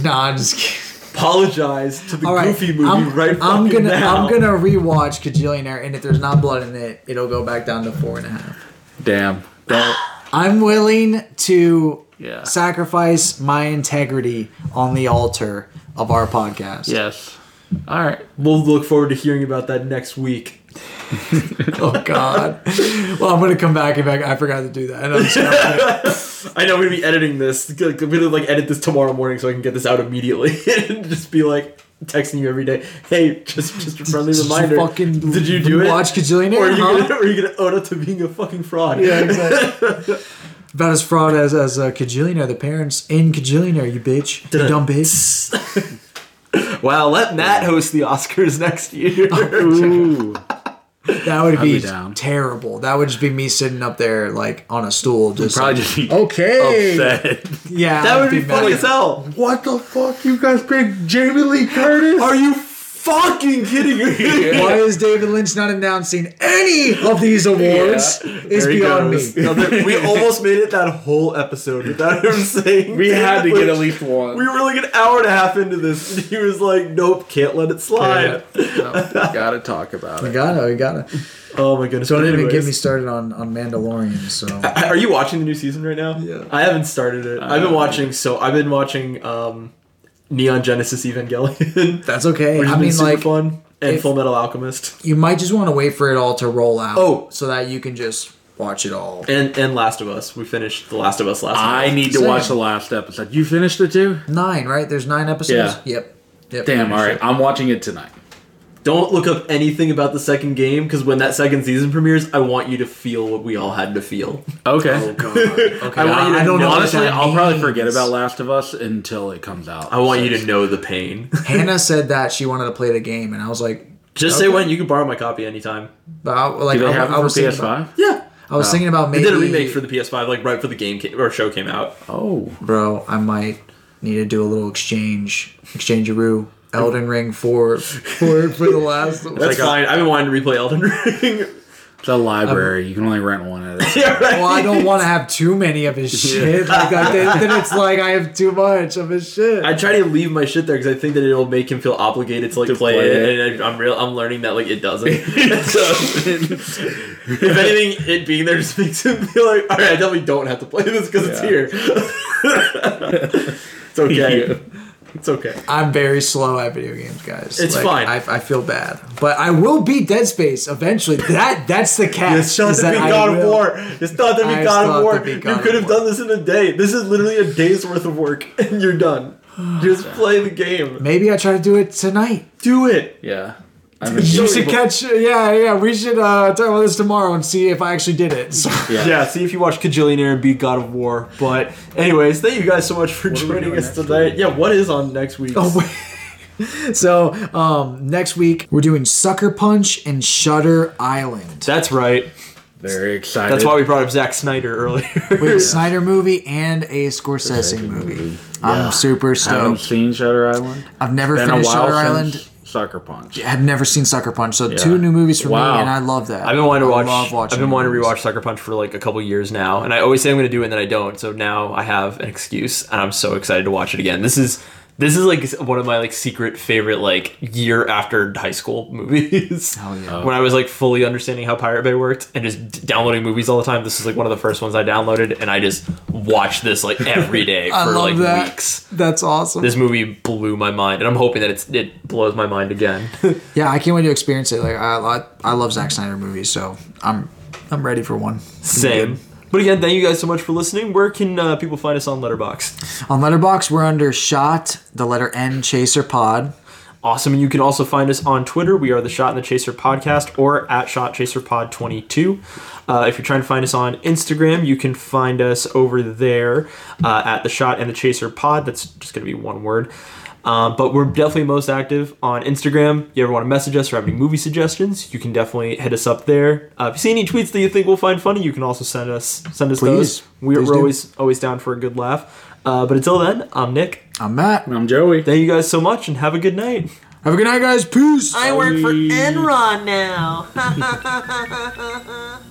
no, 0.02 0.12
I'm 0.12 0.36
just 0.36 0.56
kidding. 0.56 0.80
Apologize 1.14 2.00
to 2.10 2.16
the 2.16 2.26
All 2.26 2.34
right, 2.34 2.46
Goofy 2.46 2.72
movie 2.72 2.88
I'm, 2.88 3.14
right 3.14 3.30
I'm 3.40 3.64
fucking 3.66 3.84
gonna 3.84 3.88
now. 4.00 4.16
I'm 4.16 4.30
gonna 4.32 4.48
rewatch 4.48 5.20
Kajillionaire, 5.22 5.84
and 5.84 5.94
if 5.94 6.02
there's 6.02 6.18
not 6.18 6.40
blood 6.40 6.62
in 6.64 6.74
it, 6.74 7.02
it'll 7.06 7.28
go 7.28 7.44
back 7.44 7.66
down 7.66 7.84
to 7.84 7.92
four 7.92 8.18
and 8.18 8.26
a 8.26 8.30
half. 8.30 8.64
damn. 9.02 9.42
Don't. 9.68 9.96
I'm 10.32 10.60
willing 10.60 11.22
to 11.36 12.04
Yeah. 12.18 12.42
sacrifice 12.42 13.38
my 13.38 13.66
integrity 13.66 14.50
on 14.74 14.94
the 14.94 15.06
altar 15.06 15.68
of 15.96 16.10
our 16.10 16.26
podcast. 16.26 16.88
Yes. 16.88 17.36
All 17.86 18.04
right. 18.04 18.20
We'll 18.36 18.64
look 18.64 18.84
forward 18.84 19.10
to 19.10 19.14
hearing 19.14 19.44
about 19.44 19.68
that 19.68 19.86
next 19.86 20.16
week. 20.16 20.62
Oh 21.80 22.02
God. 22.04 22.60
well, 23.20 23.34
I'm 23.34 23.40
gonna 23.40 23.56
come 23.56 23.74
back 23.74 23.96
and 23.96 24.04
back. 24.06 24.22
I 24.22 24.36
forgot 24.36 24.60
to 24.60 24.68
do 24.68 24.88
that. 24.88 25.04
And 25.04 25.14
I'm 25.14 25.22
just 25.22 25.36
gonna- 25.36 26.52
I 26.56 26.66
know 26.66 26.74
I'm 26.74 26.80
gonna 26.82 26.90
be 26.96 27.04
editing 27.04 27.38
this. 27.38 27.70
I'm 27.80 27.96
gonna 27.96 28.28
like 28.28 28.48
edit 28.48 28.68
this 28.68 28.80
tomorrow 28.80 29.12
morning 29.12 29.38
so 29.38 29.48
I 29.48 29.52
can 29.52 29.62
get 29.62 29.74
this 29.74 29.86
out 29.86 30.00
immediately 30.00 30.50
and 30.88 31.08
just 31.08 31.30
be 31.30 31.42
like 31.42 31.80
texting 32.06 32.40
you 32.40 32.48
every 32.48 32.64
day. 32.64 32.84
Hey, 33.08 33.42
just 33.44 33.74
just 33.80 34.00
a 34.00 34.04
friendly 34.04 34.32
Did 34.32 34.44
you 34.44 34.50
reminder. 34.54 34.76
fucking 34.76 35.20
Did 35.20 35.48
you 35.48 35.60
do 35.60 35.80
it? 35.82 35.88
watch 35.88 36.12
Kajillionaire, 36.12 36.58
Or 36.58 36.64
are 36.66 36.70
you 36.70 36.82
huh? 36.82 36.98
gonna 37.08 37.14
or 37.14 37.18
are 37.22 37.26
you 37.26 37.42
gonna 37.42 37.54
own 37.58 37.74
up 37.78 37.84
to 37.84 37.96
being 37.96 38.20
a 38.22 38.28
fucking 38.28 38.62
fraud? 38.64 39.00
yeah, 39.00 39.20
exactly. 39.20 40.16
About 40.74 40.90
as 40.92 41.02
fraud 41.02 41.34
as 41.34 41.54
as 41.54 41.78
uh, 41.78 41.90
Kajillionaire. 41.92 42.48
The 42.48 42.54
parents 42.56 43.06
in 43.08 43.32
Kajillionaire. 43.32 43.92
You 43.92 44.00
bitch. 44.00 44.52
You 44.52 44.68
dumb 44.68 44.86
bitch. 44.86 45.52
Wow, 46.82 47.08
let 47.08 47.34
Matt 47.34 47.64
host 47.64 47.92
the 47.92 48.00
Oscars 48.02 48.60
next 48.60 48.92
year. 48.92 49.28
Ooh. 49.32 50.34
That 51.06 51.42
would 51.42 51.60
be, 51.60 51.74
be 51.74 51.80
down. 51.80 52.14
terrible. 52.14 52.78
That 52.78 52.94
would 52.94 53.08
just 53.08 53.20
be 53.20 53.28
me 53.28 53.48
sitting 53.48 53.82
up 53.82 53.98
there 53.98 54.30
like 54.30 54.64
on 54.70 54.84
a 54.86 54.90
stool, 54.90 55.34
just 55.34 55.56
Probably 55.56 55.74
like, 55.74 55.82
just 55.82 55.96
be 55.96 56.10
okay. 56.10 56.94
upset. 56.96 57.44
Yeah, 57.70 58.02
that 58.02 58.16
I'd 58.16 58.20
would 58.22 58.30
be 58.30 58.40
funny 58.42 58.68
mad. 58.68 58.76
as 58.76 58.82
hell. 58.82 59.22
What 59.34 59.64
the 59.64 59.78
fuck? 59.78 60.24
You 60.24 60.38
guys 60.38 60.62
picked 60.62 61.06
Jamie 61.06 61.42
Lee 61.42 61.66
Curtis? 61.66 62.22
Are 62.22 62.34
you 62.34 62.54
fucking 63.04 63.66
kidding 63.66 63.98
me? 63.98 64.58
Why 64.60 64.74
is 64.76 64.96
David 64.96 65.28
Lynch 65.28 65.54
not 65.54 65.70
announcing 65.70 66.32
any 66.40 66.94
of 67.06 67.20
these 67.20 67.46
awards? 67.46 68.20
Is 68.22 68.66
beyond 68.66 69.12
goes. 69.12 69.36
me. 69.36 69.42
No, 69.42 69.54
there- 69.54 69.84
we 69.84 69.96
almost 70.06 70.42
made 70.42 70.58
it 70.58 70.70
that 70.70 70.88
whole 70.90 71.36
episode 71.36 71.86
without 71.86 72.24
him 72.24 72.32
saying. 72.42 72.96
We 72.96 73.10
had 73.10 73.42
to 73.42 73.50
get 73.50 73.58
like, 73.60 73.68
at 73.68 73.78
least 73.78 74.02
one. 74.02 74.36
We 74.36 74.46
were 74.46 74.60
like 74.60 74.76
an 74.82 74.90
hour 74.94 75.18
and 75.18 75.26
a 75.26 75.30
half 75.30 75.56
into 75.56 75.76
this, 75.76 76.16
and 76.16 76.24
he 76.30 76.36
was 76.38 76.60
like, 76.60 76.90
"Nope, 76.90 77.28
can't 77.28 77.54
let 77.54 77.70
it 77.70 77.80
slide." 77.80 78.42
gotta 78.54 79.60
talk 79.60 79.92
about 79.92 80.22
We 80.22 80.30
it. 80.30 80.32
gotta, 80.32 80.66
we 80.66 80.74
gotta. 80.74 81.06
Oh 81.56 81.76
my 81.76 81.86
goodness! 81.86 82.08
Don't 82.08 82.22
But 82.22 82.32
even 82.32 82.48
get 82.48 82.64
me 82.64 82.72
started 82.72 83.06
on 83.08 83.32
on 83.32 83.54
Mandalorian. 83.54 84.28
So 84.30 84.48
Are 84.88 84.96
you 84.96 85.10
watching 85.10 85.38
the 85.38 85.44
new 85.44 85.54
season 85.54 85.84
right 85.84 85.96
now? 85.96 86.18
Yeah. 86.18 86.44
I 86.50 86.62
haven't 86.62 86.84
started 86.86 87.26
it. 87.26 87.42
I've 87.42 87.62
been 87.62 87.72
watching. 87.74 88.12
So 88.12 88.38
I've 88.38 88.54
been 88.54 88.70
watching 88.70 89.24
um, 89.24 89.72
Neon 90.34 90.62
Genesis 90.62 91.04
Evangelion, 91.06 92.04
that's 92.06 92.26
okay. 92.26 92.58
which 92.58 92.68
has 92.68 92.74
I 92.74 92.78
been 92.78 92.82
mean, 92.82 92.92
super 92.92 93.04
like 93.10 93.20
fun, 93.20 93.62
and 93.80 93.96
if- 93.96 94.02
Full 94.02 94.14
Metal 94.16 94.34
Alchemist, 94.34 95.04
you 95.04 95.16
might 95.16 95.38
just 95.38 95.52
want 95.52 95.68
to 95.68 95.72
wait 95.72 95.94
for 95.94 96.10
it 96.12 96.16
all 96.16 96.34
to 96.36 96.48
roll 96.48 96.78
out. 96.80 96.98
Oh. 96.98 97.28
so 97.30 97.46
that 97.48 97.68
you 97.68 97.80
can 97.80 97.96
just 97.96 98.32
watch 98.58 98.86
it 98.86 98.92
all. 98.92 99.24
and 99.28 99.56
and 99.58 99.74
Last 99.74 100.00
of 100.00 100.08
Us. 100.08 100.36
We 100.36 100.44
finished 100.44 100.88
The 100.90 100.96
Last 100.96 101.20
of 101.20 101.26
Us 101.28 101.42
last 101.42 101.58
I 101.58 101.86
night. 101.86 101.94
need 101.94 102.12
to 102.12 102.18
Same. 102.18 102.26
watch 102.28 102.48
the 102.48 102.54
last 102.54 102.92
episode. 102.92 103.32
You 103.32 103.44
finished 103.44 103.80
it 103.80 103.92
too? 103.92 104.20
Nine, 104.28 104.66
right? 104.66 104.88
There's 104.88 105.06
nine 105.06 105.28
episodes. 105.28 105.76
Yeah. 105.84 105.94
Yep. 105.96 106.14
Yep. 106.50 106.66
Damn, 106.66 106.92
all 106.92 106.98
right. 106.98 107.18
I'm 107.22 107.38
watching 107.38 107.68
it 107.68 107.82
tonight. 107.82 108.10
Don't 108.84 109.12
look 109.12 109.26
up 109.26 109.46
anything 109.50 109.90
about 109.90 110.12
the 110.12 110.20
second 110.20 110.54
game 110.54 110.84
because 110.84 111.02
when 111.02 111.18
that 111.18 111.34
second 111.34 111.64
season 111.64 111.90
premieres, 111.90 112.32
I 112.34 112.38
want 112.38 112.68
you 112.68 112.76
to 112.78 112.86
feel 112.86 113.26
what 113.26 113.42
we 113.42 113.56
all 113.56 113.72
had 113.72 113.94
to 113.94 114.02
feel. 114.02 114.44
Okay. 114.66 114.90
Oh, 114.94 115.08
okay. 115.88 116.00
I 116.00 116.04
want 116.04 116.28
you 116.28 116.34
to 116.34 116.40
I 116.40 116.44
don't 116.44 116.60
know. 116.60 116.68
what 116.68 116.78
Honestly, 116.78 117.00
that 117.00 117.14
I'll 117.14 117.32
probably 117.32 117.54
means. 117.54 117.64
forget 117.64 117.88
about 117.88 118.10
Last 118.10 118.40
of 118.40 118.50
Us 118.50 118.74
until 118.74 119.30
it 119.30 119.40
comes 119.42 119.68
out. 119.68 119.90
I 119.92 119.98
want 120.00 120.20
you 120.22 120.28
to 120.38 120.46
know 120.46 120.66
the 120.66 120.76
pain. 120.78 121.30
Hannah 121.46 121.78
said 121.78 122.08
that 122.08 122.30
she 122.30 122.44
wanted 122.46 122.66
to 122.66 122.72
play 122.72 122.92
the 122.92 123.00
game, 123.00 123.32
and 123.32 123.42
I 123.42 123.48
was 123.48 123.60
like, 123.62 123.86
Just 124.14 124.38
say 124.38 124.48
when 124.48 124.68
you 124.68 124.76
can 124.76 124.86
borrow 124.86 125.06
my 125.06 125.16
copy 125.16 125.46
anytime. 125.46 125.88
but 126.22 126.36
I, 126.36 126.46
like 126.48 126.78
Do 126.78 126.84
they 126.84 126.90
I, 126.90 126.92
have 126.92 127.10
I 127.10 127.14
it 127.14 127.16
for 127.16 127.22
was 127.24 127.34
thinking 127.34 127.58
about- 127.58 127.88
PS5? 127.88 127.98
Yeah. 127.98 128.24
I 128.50 128.56
was 128.58 128.68
oh. 128.68 128.70
thinking 128.72 128.88
about 128.88 129.10
They 129.10 129.18
maybe 129.18 129.30
did 129.30 129.34
a 129.34 129.40
remake 129.40 129.70
for 129.70 129.80
the 129.80 129.88
PS5, 129.88 130.28
like 130.28 130.44
right 130.44 130.60
for 130.60 130.68
the 130.68 130.74
game 130.76 130.98
came, 131.00 131.18
or 131.18 131.30
show 131.30 131.48
came 131.48 131.66
out. 131.68 131.96
Oh. 132.06 132.52
bro. 132.60 133.02
I 133.08 133.16
might 133.16 133.60
need 134.02 134.16
to 134.16 134.26
do 134.26 134.42
a 134.42 134.44
little 134.44 134.68
exchange, 134.68 135.56
exchangearoo, 135.72 136.48
Elden 136.74 137.06
Ring 137.08 137.32
for 137.32 137.78
for 137.78 138.48
for 138.50 138.66
the 138.70 138.78
last. 138.78 139.22
That's 139.24 139.38
like 139.38 139.56
fine. 139.56 139.86
I've 139.86 139.98
been 139.98 140.06
wanting 140.06 140.32
to 140.32 140.40
replay 140.40 140.56
Elden 140.56 140.80
Ring. 140.80 141.46
It's 142.00 142.08
a 142.10 142.16
library. 142.18 142.86
you 142.86 142.94
can 142.94 143.06
only 143.06 143.18
rent 143.18 143.44
one 143.44 143.66
of 143.66 143.78
a 143.78 143.82
time. 143.82 143.92
yeah, 143.96 144.12
right. 144.18 144.34
Well, 144.38 144.44
I 144.44 144.60
don't 144.60 144.84
want 144.84 145.00
to 145.00 145.06
have 145.08 145.26
too 145.26 145.54
many 145.56 145.86
of 145.86 145.96
his 145.96 146.12
shit. 146.20 146.68
Like 146.68 146.90
that, 146.90 147.12
then, 147.14 147.38
then 147.40 147.58
it's 147.58 147.72
like 147.72 147.98
I 147.98 148.10
have 148.10 148.34
too 148.34 148.52
much 148.52 148.98
of 148.98 149.08
his 149.08 149.32
shit. 149.32 149.64
I 149.64 149.72
try 149.72 149.98
to 149.98 150.04
leave 150.04 150.30
my 150.30 150.44
shit 150.44 150.66
there 150.66 150.76
because 150.76 150.94
I 150.94 150.98
think 150.98 151.14
that 151.14 151.24
it'll 151.24 151.46
make 151.48 151.72
him 151.72 151.80
feel 151.80 151.94
obligated 151.94 152.52
to 152.52 152.60
like 152.60 152.66
To 152.68 152.74
play, 152.74 152.92
play 152.96 153.06
it, 153.10 153.16
it. 153.38 153.52
and 153.54 153.62
I- 153.62 153.66
I'm 153.70 153.78
real. 153.78 153.94
I'm 153.94 154.10
learning 154.14 154.42
that 154.42 154.50
like 154.54 154.66
it 154.66 154.80
doesn't. 154.80 155.08
so, 155.64 155.80
if 157.26 157.42
anything, 157.42 158.06
it 158.06 158.26
being 158.26 158.44
there 158.44 158.58
just 158.58 158.76
makes 158.78 159.02
him 159.06 159.24
feel 159.28 159.46
like, 159.46 159.62
all 159.70 159.78
right, 159.78 159.86
I 159.86 159.92
definitely 159.92 160.26
don't 160.26 160.46
have 160.46 160.60
to 160.60 160.66
play 160.66 160.82
this 160.82 161.06
because 161.06 161.26
it's 161.26 161.40
here. 161.40 161.70
it's 162.44 163.98
okay. 163.98 164.48
Yeah. 164.48 164.54
It's 165.14 165.28
okay. 165.28 165.54
I'm 165.68 165.92
very 165.92 166.20
slow 166.20 166.58
at 166.58 166.74
video 166.74 166.94
games, 166.94 167.22
guys. 167.22 167.60
It's 167.60 167.76
fine. 167.76 168.08
I, 168.08 168.16
I 168.16 168.38
feel 168.40 168.62
bad, 168.62 169.00
but 169.20 169.38
I 169.38 169.50
will 169.50 169.82
beat 169.82 170.08
Dead 170.08 170.26
Space 170.26 170.66
eventually. 170.66 171.16
That 171.16 171.66
that's 171.68 171.96
the 171.96 172.08
catch. 172.20 172.40
It's 172.40 172.58
not 172.58 172.74
to 172.74 172.82
that 172.82 172.92
be 172.92 172.98
I 172.98 173.08
God 173.08 173.38
of 173.38 173.44
War. 173.44 173.74
It's 173.76 174.12
not 174.18 174.38
to 174.38 174.44
be 174.44 174.54
I 174.54 174.64
God 174.64 174.86
of 174.96 175.02
War. 175.04 175.18
to 175.20 175.30
You 175.30 175.40
could 175.40 175.74
have 175.74 175.86
done 175.86 176.04
this 176.04 176.18
in 176.18 176.30
a 176.30 176.36
day. 176.42 176.72
This 176.72 176.92
is 176.92 177.08
literally 177.08 177.36
a 177.36 177.52
day's 177.52 177.86
worth 177.86 178.04
of 178.04 178.16
work, 178.18 178.46
and 178.58 178.82
you're 178.82 178.98
done. 178.98 179.38
Just 179.82 180.04
play 180.08 180.40
the 180.40 180.50
game. 180.50 181.00
Maybe 181.00 181.30
I 181.30 181.36
try 181.36 181.52
to 181.52 181.62
do 181.62 181.76
it 181.76 181.92
tonight. 181.92 182.46
Do 182.58 182.86
it. 182.88 183.18
Yeah. 183.22 183.54
I'm 184.06 184.18
You 184.18 184.48
should 184.48 184.68
catch. 184.68 185.02
Yeah, 185.02 185.52
yeah. 185.52 185.74
We 185.74 185.94
should 185.94 186.18
uh, 186.18 186.54
talk 186.54 186.66
about 186.66 186.80
this 186.80 186.96
tomorrow 186.96 187.34
and 187.34 187.44
see 187.44 187.68
if 187.68 187.82
I 187.82 187.92
actually 187.94 188.16
did 188.16 188.32
it. 188.32 188.54
So, 188.54 188.70
Yeah. 188.92 189.06
Yeah, 189.06 189.26
see 189.26 189.44
if 189.44 189.52
you 189.52 189.58
watch 189.58 189.80
Kajillionaire 189.80 190.32
and 190.32 190.42
beat 190.42 190.58
God 190.58 190.78
of 190.78 190.94
War. 190.94 191.28
But, 191.38 191.72
anyways, 191.96 192.40
thank 192.40 192.62
you 192.62 192.68
guys 192.68 192.86
so 192.86 192.96
much 192.96 193.12
for 193.12 193.28
are 193.28 193.32
we 193.32 193.36
joining 193.36 193.76
us 193.76 193.96
next 193.96 194.08
tonight. 194.08 194.36
Yeah, 194.36 194.48
what 194.48 194.72
is 194.72 194.90
on 194.90 195.12
next 195.12 195.38
week? 195.38 195.52
Oh, 195.56 195.72
wait. 195.74 195.90
so 196.92 197.32
um, 197.52 198.06
next 198.06 198.36
week 198.36 198.68
we're 198.70 198.80
doing 198.80 199.04
Sucker 199.04 199.50
Punch 199.50 200.06
and 200.06 200.24
Shutter 200.24 200.94
Island. 201.00 201.62
That's 201.62 201.90
right. 201.90 202.28
Very 202.78 203.14
excited. 203.14 203.52
That's 203.52 203.64
why 203.64 203.76
we 203.76 203.82
brought 203.82 204.02
up 204.02 204.10
Zack 204.10 204.34
Snyder 204.34 204.76
earlier. 204.76 205.08
We 205.30 205.48
have 205.48 205.56
a 205.56 205.60
Snyder 205.60 206.02
movie 206.02 206.46
and 206.46 206.84
a 206.84 207.06
Scorsese 207.08 207.80
movie. 207.80 208.38
I'm 208.62 208.92
super 208.92 209.34
stoked. 209.34 209.56
I 209.56 209.62
haven't 209.62 209.78
seen 209.78 210.12
Shutter 210.12 210.48
Island. 210.48 210.84
I've 211.00 211.14
never 211.14 211.36
Been 211.36 211.48
a 211.48 211.52
finished 211.52 211.66
while 211.74 211.86
Shutter 211.88 211.92
since 211.94 212.36
Island. 212.36 212.48
Sucker 212.74 212.98
Punch. 212.98 213.40
I've 213.40 213.62
never 213.62 213.84
seen 213.84 214.04
Sucker 214.04 214.32
Punch, 214.32 214.56
so 214.56 214.66
Yeah. 214.68 214.76
two 214.76 214.98
new 214.98 215.12
movies 215.12 215.40
for 215.40 215.48
Wow. 215.48 215.74
me, 215.74 215.80
and 215.82 215.88
I 215.88 216.00
love 216.00 216.26
that. 216.26 216.44
I've 216.44 216.56
been 216.56 216.64
wanting 216.64 216.88
to 216.88 216.92
I 216.92 216.96
watch. 216.96 217.06
love 217.06 217.32
watching 217.32 217.54
I've 217.54 217.60
been 217.60 217.70
wanting 217.70 217.92
to 217.92 217.96
movies. 217.96 218.08
rewatch 218.10 218.18
Sucker 218.18 218.40
Punch 218.40 218.58
for 218.60 218.74
like 218.74 218.94
a 218.94 218.98
couple 218.98 219.22
years 219.22 219.52
now, 219.52 219.82
and 219.84 219.94
I 219.94 220.00
always 220.00 220.22
say 220.22 220.30
I'm 220.30 220.36
going 220.36 220.46
to 220.46 220.50
do 220.50 220.62
it, 220.62 220.64
and 220.64 220.72
then 220.72 220.80
I 220.80 220.84
don't. 220.86 221.18
So 221.20 221.30
now 221.30 221.72
I 221.72 221.84
have 221.84 222.18
an 222.18 222.26
excuse, 222.28 222.82
and 222.90 223.00
I'm 223.00 223.12
so 223.12 223.34
excited 223.34 223.64
to 223.66 223.70
watch 223.70 223.94
it 223.94 224.00
again. 224.00 224.22
This 224.22 224.36
is 224.36 224.58
this 224.96 225.16
is 225.16 225.24
like 225.24 225.50
one 225.66 225.78
of 225.78 225.86
my 225.86 225.98
like 225.98 226.12
secret 226.12 226.56
favorite 226.56 226.98
like 226.98 227.36
year 227.40 227.86
after 227.86 228.32
high 228.36 228.52
school 228.52 228.88
movies. 228.92 229.74
Hell 229.74 229.98
yeah. 229.98 230.18
Oh. 230.18 230.26
when 230.26 230.34
I 230.34 230.40
was 230.40 230.54
like 230.54 230.68
fully 230.68 231.04
understanding 231.04 231.46
how 231.46 231.56
Pirate 231.56 231.82
Bay 231.82 231.94
worked 231.94 232.30
and 232.34 232.44
just 232.44 232.86
downloading 232.86 233.22
movies 233.22 233.48
all 233.48 233.58
the 233.58 233.64
time. 233.64 233.82
This 233.82 233.98
is 233.98 234.06
like 234.06 234.14
one 234.16 234.26
of 234.26 234.30
the 234.30 234.36
first 234.36 234.62
ones 234.62 234.74
I 234.74 234.84
downloaded, 234.84 235.40
and 235.40 235.50
I 235.50 235.58
just 235.58 235.88
watched 236.10 236.62
this 236.62 236.84
like 236.84 237.00
every 237.00 237.44
day 237.44 237.70
for 237.84 237.92
like 237.92 238.16
that. 238.18 238.50
weeks. 238.50 238.86
That's 238.92 239.22
awesome. 239.22 239.62
This 239.62 239.74
movie 239.76 240.04
blew 240.04 240.56
my 240.56 240.70
mind, 240.70 241.02
and 241.02 241.08
I'm 241.08 241.16
hoping 241.16 241.40
that 241.42 241.50
it's 241.50 241.68
it 241.70 242.06
blows 242.06 242.34
my 242.36 242.46
mind 242.46 242.70
again. 242.70 243.08
yeah, 243.54 243.70
I 243.70 243.78
can't 243.78 243.96
wait 243.96 244.02
to 244.02 244.10
experience 244.10 244.52
it. 244.52 244.60
Like 244.62 244.76
I, 244.76 244.98
I, 244.98 245.24
I 245.42 245.52
love 245.54 245.72
Zack 245.72 245.90
Snyder 245.90 246.16
movies, 246.16 246.50
so 246.50 246.76
I'm 247.02 247.28
I'm 247.70 247.84
ready 247.84 248.02
for 248.02 248.16
one. 248.16 248.38
Same. 248.38 249.18
But 249.54 249.60
again, 249.60 249.80
thank 249.80 249.94
you 249.94 250.02
guys 250.02 250.18
so 250.18 250.26
much 250.26 250.40
for 250.40 250.50
listening. 250.50 250.92
Where 250.92 251.10
can 251.10 251.38
uh, 251.38 251.54
people 251.54 251.76
find 251.76 251.96
us 251.96 252.08
on 252.08 252.20
Letterboxd? 252.20 253.08
On 253.08 253.20
Letterboxd, 253.20 253.70
we're 253.70 253.84
under 253.84 254.12
Shot, 254.12 254.82
the 254.92 255.06
letter 255.06 255.32
N 255.32 255.62
Chaser 255.62 256.02
Pod. 256.02 256.54
Awesome. 257.04 257.34
And 257.34 257.40
you 257.40 257.48
can 257.48 257.60
also 257.60 257.84
find 257.84 258.10
us 258.10 258.26
on 258.26 258.44
Twitter. 258.44 258.76
We 258.76 258.90
are 258.90 259.00
the 259.00 259.08
Shot 259.08 259.28
and 259.28 259.38
the 259.38 259.46
Chaser 259.46 259.72
podcast 259.72 260.36
or 260.40 260.68
at 260.72 260.88
Shot 260.88 261.14
Chaser 261.14 261.40
Pod 261.40 261.70
22. 261.70 262.40
Uh, 262.88 263.04
if 263.06 263.16
you're 263.16 263.24
trying 263.24 263.42
to 263.42 263.46
find 263.46 263.62
us 263.62 263.74
on 263.74 263.94
Instagram, 263.98 264.66
you 264.66 264.74
can 264.74 264.92
find 264.92 265.40
us 265.40 265.72
over 265.72 266.02
there 266.02 266.68
uh, 267.04 267.22
at 267.24 267.44
the 267.44 267.48
Shot 267.48 267.78
and 267.78 267.88
the 267.88 267.94
Chaser 267.94 268.30
Pod. 268.30 268.66
That's 268.66 268.86
just 268.86 269.14
going 269.14 269.24
to 269.24 269.32
be 269.32 269.40
one 269.40 269.62
word. 269.62 269.92
Um, 270.44 270.76
but 270.76 270.92
we're 270.92 271.06
definitely 271.06 271.44
most 271.44 271.68
active 271.68 272.14
on 272.22 272.42
Instagram. 272.42 273.08
If 273.10 273.16
You 273.16 273.24
ever 273.24 273.32
want 273.32 273.44
to 273.44 273.48
message 273.48 273.76
us 273.76 273.92
or 273.92 273.96
have 273.96 274.06
any 274.06 274.12
movie 274.16 274.36
suggestions, 274.36 275.12
you 275.14 275.18
can 275.18 275.32
definitely 275.32 275.76
hit 275.76 275.92
us 275.92 276.06
up 276.06 276.26
there. 276.26 276.70
Uh, 276.78 276.88
if 276.88 276.96
you 276.96 276.98
see 276.98 277.10
any 277.10 277.24
tweets 277.24 277.50
that 277.52 277.60
you 277.60 277.68
think 277.68 277.86
we'll 277.86 277.96
find 277.96 278.20
funny, 278.20 278.42
you 278.42 278.52
can 278.52 278.62
also 278.62 278.84
send 278.84 279.10
us 279.10 279.42
send 279.52 279.72
us 279.72 279.80
Please. 279.80 280.20
those. 280.20 280.22
We're, 280.42 280.56
Please 280.56 280.68
we're 280.68 280.74
do. 280.74 280.78
always 280.78 281.16
always 281.16 281.40
down 281.40 281.58
for 281.60 281.72
a 281.72 281.80
good 281.80 281.96
laugh. 281.96 282.54
Uh, 282.66 282.84
but 282.86 282.96
until 282.96 283.18
then, 283.18 283.48
I'm 283.52 283.72
Nick. 283.74 284.04
I'm 284.20 284.34
Matt. 284.34 284.66
I'm 284.68 284.86
Joey. 284.86 285.22
Thank 285.22 285.40
you 285.40 285.46
guys 285.48 285.68
so 285.68 285.80
much 285.80 286.08
and 286.08 286.16
have 286.18 286.34
a 286.34 286.38
good 286.38 286.56
night. 286.56 286.90
Have 287.24 287.32
a 287.32 287.36
good 287.38 287.44
night, 287.44 287.60
guys. 287.60 287.86
Peace. 287.86 288.34
I 288.34 288.54
work 288.54 288.78
for 288.80 288.92
Enron 288.92 289.84
now. 289.86 290.46